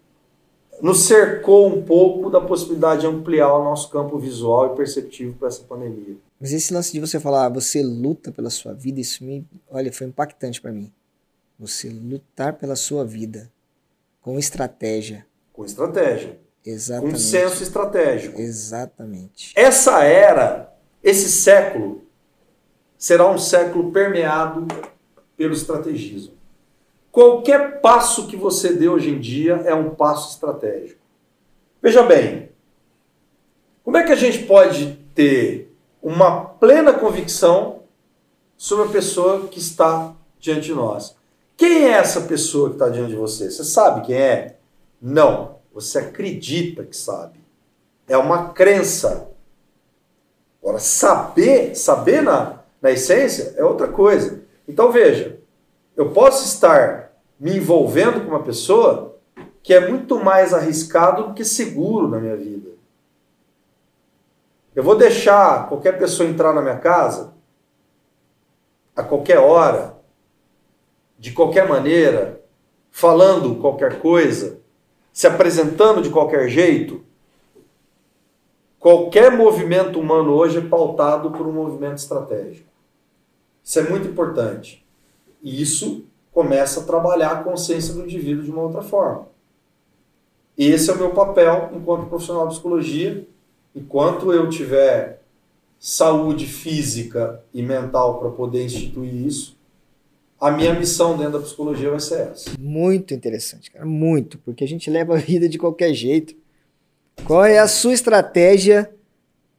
nos 0.81 1.01
cercou 1.07 1.67
um 1.67 1.83
pouco 1.83 2.31
da 2.31 2.41
possibilidade 2.41 3.01
de 3.01 3.09
ampliar 3.09 3.53
o 3.53 3.65
nosso 3.65 3.91
campo 3.91 4.17
visual 4.17 4.73
e 4.73 4.77
perceptivo 4.77 5.35
para 5.37 5.49
essa 5.49 5.65
pandemia. 5.65 6.15
Mas 6.41 6.53
esse 6.53 6.73
lance 6.73 6.93
de 6.93 7.01
você 7.01 7.19
falar, 7.19 7.49
você 7.49 7.83
luta 7.83 8.31
pela 8.31 8.49
sua 8.49 8.73
vida, 8.73 9.01
isso 9.01 9.25
me, 9.25 9.45
olha, 9.69 9.93
foi 9.93 10.07
impactante 10.07 10.61
para 10.61 10.71
mim. 10.71 10.93
Você 11.59 11.89
lutar 11.89 12.53
pela 12.53 12.77
sua 12.77 13.05
vida 13.05 13.51
com 14.21 14.39
estratégia. 14.39 15.27
Com 15.53 15.65
estratégia. 15.65 16.44
Exatamente. 16.65 17.13
Com 17.13 17.19
senso 17.19 17.63
estratégico. 17.63 18.41
Exatamente. 18.41 19.53
Essa 19.55 20.03
era, 20.03 20.73
esse 21.03 21.31
século, 21.31 22.03
será 22.97 23.29
um 23.31 23.39
século 23.39 23.93
permeado 23.93 24.67
pelo 25.37 25.53
estrategismo. 25.53 26.35
Qualquer 27.13 27.81
passo 27.81 28.27
que 28.27 28.37
você 28.37 28.73
dê 28.73 28.89
hoje 28.89 29.11
em 29.11 29.21
dia 29.21 29.63
é 29.65 29.75
um 29.75 29.91
passo 29.91 30.33
estratégico. 30.33 31.01
Veja 31.83 32.03
bem, 32.03 32.49
como 33.85 33.97
é 33.99 34.03
que 34.03 34.13
a 34.13 34.17
gente 34.17 34.45
pode 34.47 34.99
ter 35.15 35.71
uma 36.03 36.45
plena 36.45 36.93
convicção 36.95 37.83
sobre 38.57 38.89
a 38.89 38.93
pessoa 38.93 39.47
que 39.49 39.59
está 39.59 40.15
diante 40.41 40.63
de 40.63 40.75
nós? 40.75 41.15
Quem 41.57 41.85
é 41.85 41.91
essa 41.91 42.23
pessoa 42.23 42.71
que 42.71 42.77
está 42.77 42.89
diante 42.89 43.11
de 43.11 43.17
você? 43.17 43.51
Você 43.51 43.65
sabe 43.65 44.07
quem 44.07 44.17
é? 44.17 44.57
Não. 45.01 45.57
Você 45.75 45.99
acredita 45.99 46.85
que 46.85 46.97
sabe. 46.97 47.41
É 48.07 48.17
uma 48.17 48.51
crença. 48.51 49.29
Agora, 50.63 50.79
saber, 50.79 51.75
saber 51.75 52.23
na, 52.23 52.61
na 52.81 52.93
essência 52.93 53.55
é 53.57 53.65
outra 53.65 53.89
coisa. 53.89 54.43
Então 54.69 54.93
veja, 54.93 55.41
eu 55.97 56.11
posso 56.13 56.45
estar 56.45 57.13
me 57.39 57.57
envolvendo 57.57 58.21
com 58.21 58.29
uma 58.29 58.43
pessoa 58.43 59.19
que 59.63 59.75
é 59.75 59.89
muito 59.89 60.23
mais 60.23 60.55
arriscado 60.55 61.25
do 61.25 61.35
que 61.35 61.45
seguro 61.45 62.09
na 62.09 62.19
minha 62.19 62.37
vida. 62.37 62.71
Eu 64.75 64.83
vou 64.83 64.97
deixar 64.97 65.69
qualquer 65.69 65.99
pessoa 65.99 66.29
entrar 66.29 66.53
na 66.53 66.63
minha 66.63 66.79
casa 66.79 67.35
a 68.95 69.03
qualquer 69.03 69.39
hora, 69.39 69.97
de 71.19 71.33
qualquer 71.33 71.69
maneira, 71.69 72.41
falando 72.91 73.57
qualquer 73.57 74.01
coisa, 74.01 74.61
se 75.15 75.29
apresentando 75.29 76.03
de 76.03 76.11
qualquer 76.11 76.49
jeito. 76.49 77.05
Qualquer 78.81 79.31
movimento 79.31 80.01
humano 80.01 80.33
hoje 80.33 80.59
é 80.59 80.61
pautado 80.61 81.31
por 81.31 81.47
um 81.47 81.53
movimento 81.53 81.99
estratégico. 81.99 82.69
Isso 83.63 83.79
é 83.79 83.89
muito 83.89 84.09
importante. 84.09 84.85
E 85.41 85.63
isso 85.63 86.05
começa 86.33 86.81
a 86.81 86.83
trabalhar 86.83 87.31
a 87.31 87.45
consciência 87.45 87.95
do 87.95 88.03
indivíduo 88.03 88.43
de 88.43 88.51
uma 88.51 88.63
outra 88.63 88.83
forma. 88.83 89.29
Esse 90.59 90.91
é 90.91 90.93
o 90.93 90.99
meu 90.99 91.11
papel 91.11 91.71
enquanto 91.73 92.09
profissional 92.09 92.49
de 92.49 92.55
psicologia. 92.55 93.25
Enquanto 93.73 94.33
eu 94.33 94.51
tiver 94.51 95.23
saúde 95.79 96.47
física 96.47 97.41
e 97.55 97.63
mental 97.63 98.19
para 98.19 98.31
poder 98.31 98.65
instituir 98.65 99.15
isso, 99.15 99.54
a 100.41 100.51
minha 100.51 100.75
missão 100.75 101.17
dentro 101.17 101.35
da 101.35 101.41
psicologia 101.41 101.91
vai 101.91 102.01
ser 102.01 102.29
essa. 102.33 102.51
Muito 102.59 103.15
interessante, 103.15 103.71
cara, 103.71 103.85
muito, 103.85 104.39
porque 104.39 104.65
a 104.65 104.69
gente 104.69 104.91
leva 104.91 105.15
a 105.15 105.19
vida 105.19 105.49
de 105.49 105.59
qualquer 105.59 105.93
jeito. 105.95 106.35
Qual 107.25 107.45
é 107.45 107.59
a 107.59 107.69
sua 107.69 107.95
estratégia 107.95 108.93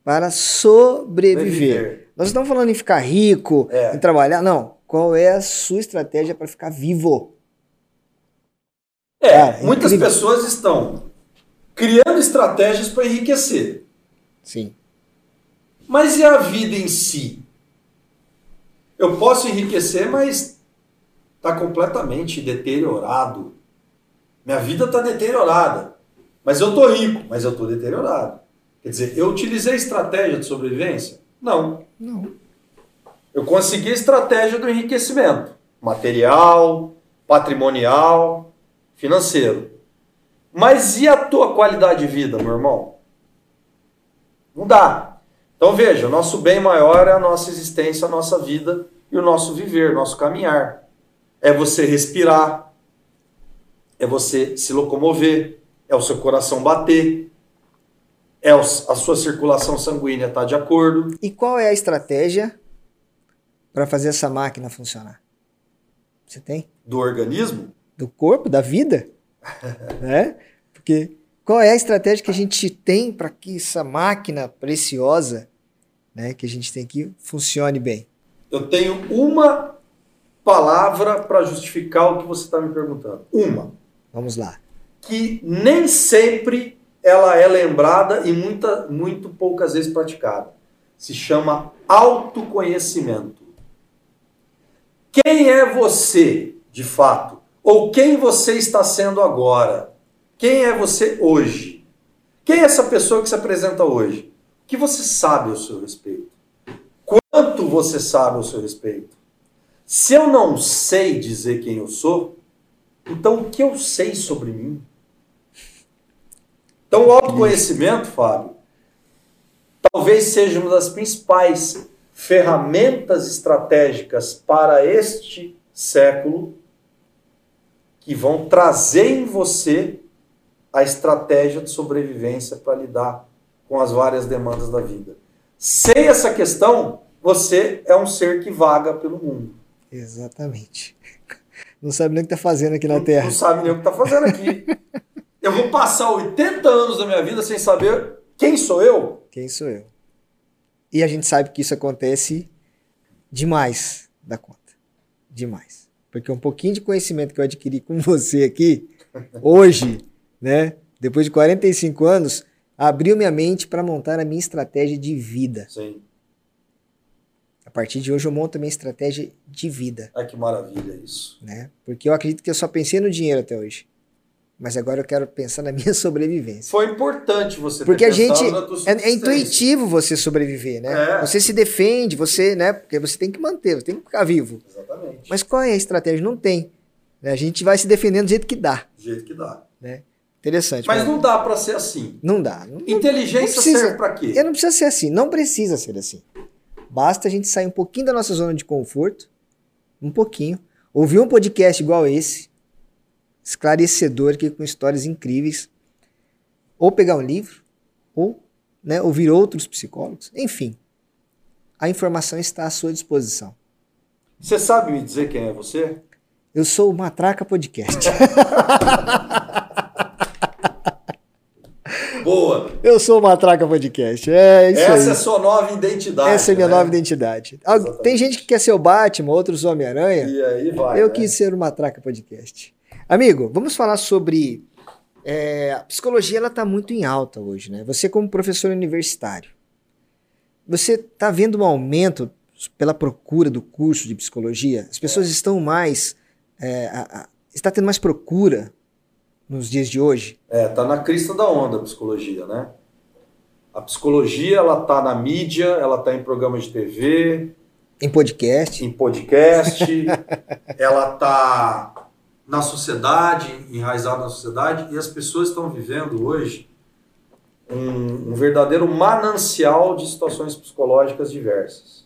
para 0.03 0.29
sobreviver? 0.29 2.09
Nós 2.15 2.27
estamos 2.27 2.47
falando 2.47 2.69
em 2.69 2.73
ficar 2.75 2.99
rico, 2.99 3.67
é. 3.71 3.95
em 3.95 3.99
trabalhar, 3.99 4.41
não. 4.41 4.75
Qual 4.87 5.15
é 5.15 5.31
a 5.31 5.41
sua 5.41 5.79
estratégia 5.79 6.35
para 6.35 6.47
ficar 6.47 6.69
vivo? 6.69 7.35
É, 9.19 9.29
Cara, 9.29 9.63
muitas 9.63 9.91
incrível. 9.91 10.07
pessoas 10.13 10.45
estão 10.45 11.03
criando 11.73 12.19
estratégias 12.19 12.89
para 12.89 13.05
enriquecer. 13.05 13.83
Sim. 14.43 14.73
Mas 15.87 16.17
e 16.17 16.23
a 16.23 16.37
vida 16.37 16.75
em 16.75 16.87
si? 16.87 17.39
Eu 18.97 19.17
posso 19.17 19.47
enriquecer, 19.47 20.09
mas 20.09 20.54
está 21.45 21.55
completamente 21.55 22.41
deteriorado. 22.41 23.53
Minha 24.43 24.59
vida 24.59 24.85
está 24.85 25.01
deteriorada. 25.01 25.95
Mas 26.43 26.59
eu 26.59 26.69
estou 26.69 26.91
rico, 26.91 27.23
mas 27.29 27.43
eu 27.43 27.51
estou 27.51 27.67
deteriorado. 27.67 28.39
Quer 28.81 28.89
dizer, 28.89 29.17
eu 29.17 29.29
utilizei 29.29 29.75
estratégia 29.75 30.39
de 30.39 30.45
sobrevivência? 30.45 31.19
Não. 31.39 31.85
Não. 31.99 32.31
Eu 33.33 33.45
consegui 33.45 33.91
a 33.91 33.93
estratégia 33.93 34.57
do 34.57 34.69
enriquecimento 34.69 35.53
material, 35.81 36.93
patrimonial, 37.27 38.51
financeiro. 38.95 39.69
Mas 40.51 40.99
e 40.99 41.07
a 41.07 41.15
tua 41.15 41.53
qualidade 41.53 41.99
de 41.99 42.07
vida, 42.07 42.37
meu 42.37 42.53
irmão? 42.53 42.95
Não 44.55 44.65
dá. 44.65 45.17
Então 45.57 45.75
veja, 45.75 46.07
o 46.07 46.09
nosso 46.09 46.39
bem 46.39 46.59
maior 46.59 47.07
é 47.07 47.11
a 47.11 47.19
nossa 47.19 47.51
existência, 47.51 48.07
a 48.07 48.09
nossa 48.09 48.39
vida 48.39 48.87
e 49.11 49.17
o 49.17 49.21
nosso 49.21 49.53
viver, 49.53 49.91
o 49.91 49.95
nosso 49.95 50.17
caminhar. 50.17 50.84
É 51.45 51.53
você 51.53 51.85
respirar, 51.85 52.73
é 53.99 54.07
você 54.07 54.57
se 54.57 54.73
locomover, 54.73 55.59
é 55.87 55.95
o 55.95 56.01
seu 56.01 56.17
coração 56.17 56.63
bater, 56.63 57.31
é 58.41 58.49
a 58.49 58.63
sua 58.63 59.15
circulação 59.15 59.77
sanguínea 59.77 60.25
estar 60.25 60.41
tá 60.41 60.47
de 60.47 60.55
acordo. 60.55 61.15
E 61.21 61.29
qual 61.29 61.59
é 61.59 61.67
a 61.67 61.71
estratégia 61.71 62.59
para 63.71 63.85
fazer 63.85 64.07
essa 64.07 64.27
máquina 64.27 64.71
funcionar? 64.71 65.21
Você 66.25 66.39
tem? 66.39 66.67
Do 66.83 66.97
organismo? 66.97 67.71
Do 67.95 68.07
corpo, 68.07 68.49
da 68.49 68.61
vida? 68.61 69.07
né? 70.01 70.37
Porque 70.73 71.15
qual 71.43 71.61
é 71.61 71.69
a 71.69 71.75
estratégia 71.75 72.25
que 72.25 72.31
a 72.31 72.33
gente 72.33 72.71
tem 72.71 73.13
para 73.13 73.29
que 73.29 73.57
essa 73.57 73.83
máquina 73.83 74.47
preciosa, 74.47 75.47
né, 76.15 76.33
que 76.33 76.47
a 76.47 76.49
gente 76.49 76.73
tem 76.73 76.83
aqui, 76.83 77.13
funcione 77.19 77.79
bem? 77.79 78.07
Eu 78.49 78.67
tenho 78.67 78.95
uma 79.13 79.74
palavra 80.45 81.23
para 81.23 81.43
justificar 81.43 82.13
o 82.13 82.19
que 82.19 82.27
você 82.27 82.45
está 82.45 82.61
me 82.61 82.71
perguntando. 82.71 83.25
Uma. 83.33 83.73
Vamos 84.13 84.37
lá. 84.37 84.57
Que 85.01 85.41
nem 85.43 85.87
sempre 85.87 86.79
ela 87.03 87.35
é 87.35 87.47
lembrada 87.47 88.21
e 88.25 88.31
muita, 88.31 88.87
muito 88.87 89.29
poucas 89.29 89.73
vezes 89.73 89.91
praticada. 89.91 90.53
Se 90.97 91.13
chama 91.13 91.73
autoconhecimento. 91.87 93.43
Quem 95.11 95.49
é 95.49 95.73
você, 95.73 96.55
de 96.71 96.83
fato? 96.83 97.39
Ou 97.63 97.91
quem 97.91 98.15
você 98.15 98.53
está 98.53 98.83
sendo 98.83 99.21
agora? 99.21 99.93
Quem 100.37 100.65
é 100.65 100.77
você 100.77 101.17
hoje? 101.19 101.83
Quem 102.43 102.59
é 102.59 102.63
essa 102.63 102.83
pessoa 102.83 103.23
que 103.23 103.29
se 103.29 103.35
apresenta 103.35 103.83
hoje? 103.83 104.31
O 104.63 104.67
que 104.67 104.77
você 104.77 105.01
sabe 105.01 105.49
ao 105.49 105.57
seu 105.57 105.81
respeito? 105.81 106.29
Quanto 107.03 107.67
você 107.67 107.99
sabe 107.99 108.37
ao 108.37 108.43
seu 108.43 108.61
respeito? 108.61 109.14
Se 109.85 110.15
eu 110.15 110.27
não 110.27 110.57
sei 110.57 111.19
dizer 111.19 111.63
quem 111.63 111.77
eu 111.77 111.87
sou, 111.87 112.39
então 113.05 113.41
o 113.41 113.49
que 113.51 113.61
eu 113.61 113.77
sei 113.77 114.15
sobre 114.15 114.51
mim? 114.51 114.81
Então 116.87 117.07
o 117.07 117.11
autoconhecimento, 117.11 118.07
Fábio, 118.07 118.55
talvez 119.91 120.23
seja 120.25 120.59
uma 120.59 120.71
das 120.71 120.89
principais 120.89 121.87
ferramentas 122.11 123.27
estratégicas 123.27 124.33
para 124.33 124.83
este 124.83 125.55
século 125.71 126.57
que 127.99 128.15
vão 128.15 128.47
trazer 128.47 129.07
em 129.07 129.25
você 129.25 129.99
a 130.73 130.81
estratégia 130.81 131.61
de 131.61 131.69
sobrevivência 131.69 132.57
para 132.57 132.75
lidar 132.75 133.27
com 133.67 133.79
as 133.79 133.91
várias 133.91 134.25
demandas 134.25 134.69
da 134.69 134.81
vida. 134.81 135.15
Sem 135.57 136.07
essa 136.07 136.33
questão, 136.33 137.01
você 137.21 137.83
é 137.85 137.95
um 137.95 138.07
ser 138.07 138.43
que 138.43 138.49
vaga 138.49 138.93
pelo 138.93 139.17
mundo. 139.17 139.64
Exatamente. 139.95 140.95
Não 141.81 141.91
sabe 141.91 142.15
nem 142.15 142.23
o 142.23 142.27
que 142.27 142.33
está 142.33 142.41
fazendo 142.41 142.73
aqui 142.73 142.87
na 142.87 142.95
não, 142.95 143.03
Terra. 143.03 143.25
Não 143.25 143.31
sabe 143.31 143.63
nem 143.63 143.71
o 143.71 143.75
que 143.75 143.87
está 143.87 143.93
fazendo 143.93 144.25
aqui. 144.25 144.65
eu 145.41 145.51
vou 145.51 145.69
passar 145.69 146.11
80 146.11 146.67
anos 146.67 146.97
da 146.97 147.05
minha 147.05 147.21
vida 147.23 147.41
sem 147.43 147.59
saber 147.59 148.15
quem 148.37 148.57
sou 148.57 148.81
eu? 148.81 149.27
Quem 149.31 149.47
sou 149.47 149.67
eu? 149.69 149.85
E 150.91 151.03
a 151.03 151.07
gente 151.07 151.25
sabe 151.25 151.51
que 151.51 151.61
isso 151.61 151.73
acontece 151.73 152.49
demais 153.31 154.09
da 154.21 154.37
conta. 154.37 154.59
Demais. 155.29 155.89
Porque 156.11 156.31
um 156.31 156.39
pouquinho 156.39 156.73
de 156.73 156.81
conhecimento 156.81 157.33
que 157.33 157.39
eu 157.39 157.45
adquiri 157.45 157.79
com 157.79 157.99
você 157.99 158.43
aqui, 158.43 158.89
hoje, 159.41 159.99
né, 160.41 160.75
depois 160.99 161.25
de 161.25 161.31
45 161.31 162.05
anos, 162.05 162.45
abriu 162.77 163.15
minha 163.15 163.31
mente 163.31 163.67
para 163.67 163.83
montar 163.83 164.19
a 164.19 164.25
minha 164.25 164.39
estratégia 164.39 164.97
de 164.97 165.15
vida. 165.15 165.67
Sim. 165.69 166.01
A 167.75 167.81
partir 167.83 167.99
de 167.99 168.09
hoje 168.09 168.25
eu 168.25 168.31
monto 168.31 168.57
a 168.57 168.59
minha 168.59 168.69
estratégia 168.69 169.29
de 169.45 169.69
vida. 169.69 170.09
Ai, 170.15 170.25
que 170.25 170.37
maravilha 170.37 170.97
isso. 171.03 171.37
Né? 171.41 171.69
Porque 171.85 172.07
eu 172.07 172.13
acredito 172.13 172.41
que 172.41 172.49
eu 172.49 172.53
só 172.53 172.69
pensei 172.69 173.01
no 173.01 173.11
dinheiro 173.11 173.41
até 173.41 173.57
hoje. 173.57 173.85
Mas 174.57 174.77
agora 174.77 175.01
eu 175.01 175.03
quero 175.03 175.27
pensar 175.27 175.61
na 175.61 175.73
minha 175.75 175.93
sobrevivência. 175.93 176.71
Foi 176.71 176.85
importante 176.85 177.59
você 177.59 177.79
ter 177.79 177.85
Porque 177.85 178.05
a 178.05 178.11
gente 178.11 178.41
é, 178.87 178.91
é, 178.91 179.11
intuitivo 179.11 179.87
você 179.87 180.15
sobreviver, 180.15 180.81
né? 180.81 181.17
É. 181.17 181.19
Você 181.19 181.37
se 181.41 181.51
defende, 181.51 182.15
você, 182.15 182.55
né? 182.55 182.71
Porque 182.71 182.97
você 182.97 183.17
tem 183.17 183.29
que 183.29 183.41
manter, 183.41 183.75
você 183.75 183.87
tem 183.87 183.95
que 183.95 184.05
ficar 184.05 184.23
vivo. 184.23 184.61
Exatamente. 184.69 185.29
Mas 185.29 185.43
qual 185.43 185.61
é 185.61 185.73
a 185.73 185.75
estratégia? 185.75 186.23
Não 186.23 186.37
tem. 186.37 186.71
Né? 187.21 187.33
A 187.33 187.35
gente 187.35 187.61
vai 187.61 187.77
se 187.77 187.87
defendendo 187.87 188.27
do 188.27 188.29
jeito 188.29 188.47
que 188.47 188.55
dá. 188.55 188.85
Do 188.95 189.03
jeito 189.03 189.25
que 189.25 189.33
dá. 189.33 189.61
Né? 189.81 190.03
Interessante. 190.39 190.87
Mas 190.87 191.05
não 191.05 191.19
dá 191.19 191.39
para 191.39 191.57
ser 191.57 191.75
assim. 191.75 192.17
Não 192.23 192.41
dá. 192.41 192.65
Não, 192.65 192.79
Inteligência 192.87 193.41
não 193.41 193.53
precisa, 193.53 193.79
serve 193.79 193.97
para 193.97 194.13
quê? 194.13 194.31
Eu 194.33 194.45
não 194.45 194.51
precisa 194.51 194.71
ser 194.71 194.85
assim. 194.85 195.09
Não 195.09 195.29
precisa 195.29 195.75
ser 195.75 195.97
assim. 195.97 196.21
Basta 196.95 197.27
a 197.27 197.31
gente 197.31 197.47
sair 197.49 197.67
um 197.67 197.71
pouquinho 197.71 198.05
da 198.05 198.13
nossa 198.13 198.33
zona 198.33 198.53
de 198.53 198.63
conforto, 198.63 199.29
um 200.01 200.09
pouquinho, 200.09 200.57
ouvir 200.93 201.19
um 201.19 201.27
podcast 201.27 201.83
igual 201.83 202.07
esse, 202.07 202.49
esclarecedor 203.43 204.35
aqui 204.35 204.49
com 204.49 204.63
histórias 204.63 205.05
incríveis, 205.05 205.69
ou 206.79 206.93
pegar 206.93 207.17
um 207.17 207.21
livro, 207.21 207.61
ou 208.15 208.41
né, 208.81 209.01
ouvir 209.01 209.29
outros 209.29 209.67
psicólogos, 209.67 210.31
enfim. 210.33 210.77
A 211.77 211.89
informação 211.89 212.39
está 212.39 212.65
à 212.65 212.69
sua 212.69 212.93
disposição. 212.93 213.53
Você 214.39 214.57
sabe 214.57 214.93
me 214.93 215.03
dizer 215.03 215.27
quem 215.27 215.49
é 215.49 215.51
você? 215.51 215.97
Eu 216.53 216.63
sou 216.63 216.89
o 216.89 216.93
Matraca 216.93 217.43
Podcast. 217.43 218.07
Boa. 222.23 222.73
Eu 222.85 222.99
sou 222.99 223.17
o 223.17 223.21
Matraca 223.23 223.67
Podcast. 223.67 224.29
É 224.29 224.69
isso 224.69 224.79
Essa 224.79 224.93
aí. 224.93 225.07
é 225.07 225.11
a 225.11 225.15
sua 225.15 225.39
nova 225.39 225.73
identidade. 225.73 226.29
Essa 226.29 226.51
é 226.51 226.55
minha 226.55 226.67
né? 226.67 226.75
nova 226.75 226.87
identidade. 226.87 227.59
Exatamente. 227.59 228.03
Tem 228.03 228.15
gente 228.15 228.37
que 228.37 228.45
quer 228.45 228.59
ser 228.59 228.73
o 228.73 228.77
Batman, 228.77 229.31
outros 229.31 229.63
o 229.63 229.69
Homem-Aranha. 229.69 230.27
E 230.27 230.45
aí 230.45 230.69
vai. 230.69 231.01
Eu 231.01 231.07
né? 231.07 231.13
quis 231.15 231.31
ser 231.31 231.51
o 231.51 231.57
Matraca 231.57 231.99
Podcast. 231.99 232.75
Amigo, 233.09 233.49
vamos 233.51 233.75
falar 233.75 233.97
sobre. 233.97 234.63
É, 235.23 235.73
a 235.73 235.79
psicologia 235.79 236.37
ela 236.37 236.45
está 236.45 236.63
muito 236.63 236.93
em 236.93 237.05
alta 237.05 237.39
hoje, 237.39 237.71
né? 237.71 237.83
Você, 237.85 238.07
como 238.07 238.29
professor 238.29 238.69
universitário, 238.69 239.49
você 240.67 240.93
está 240.93 241.31
vendo 241.31 241.57
um 241.57 241.63
aumento 241.63 242.29
pela 242.77 242.93
procura 242.93 243.49
do 243.49 243.63
curso 243.63 244.07
de 244.07 244.13
psicologia? 244.13 244.85
As 244.91 244.99
pessoas 244.99 245.27
estão 245.27 245.59
mais. 245.59 246.15
É, 246.61 246.85
a, 246.89 247.21
a, 247.21 247.27
está 247.51 247.71
tendo 247.71 247.85
mais 247.85 247.97
procura 247.97 248.71
nos 249.49 249.69
dias 249.69 249.89
de 249.89 249.99
hoje? 249.99 250.39
É, 250.49 250.67
tá 250.67 250.83
na 250.85 250.99
crista 250.99 251.33
da 251.33 251.47
onda 251.49 251.77
a 251.77 251.81
psicologia, 251.81 252.45
né? 252.45 252.69
A 253.73 253.81
psicologia, 253.81 254.57
ela 254.57 254.81
tá 254.81 255.01
na 255.01 255.13
mídia, 255.15 255.65
ela 255.65 255.97
tá 255.97 256.13
em 256.15 256.23
programas 256.23 256.63
de 256.63 256.71
TV, 256.71 257.51
em 258.01 258.09
podcast, 258.09 258.83
em 258.83 258.91
podcast, 258.91 259.85
ela 260.77 261.11
tá 261.13 262.09
na 262.47 262.61
sociedade, 262.61 263.65
enraizada 263.71 264.23
na 264.23 264.29
sociedade, 264.29 264.93
e 264.93 264.97
as 264.97 265.07
pessoas 265.07 265.49
estão 265.49 265.69
vivendo 265.69 266.25
hoje 266.25 266.69
um, 267.69 268.31
um 268.31 268.33
verdadeiro 268.33 268.87
manancial 268.87 269.95
de 269.95 270.07
situações 270.07 270.55
psicológicas 270.55 271.31
diversas. 271.31 272.05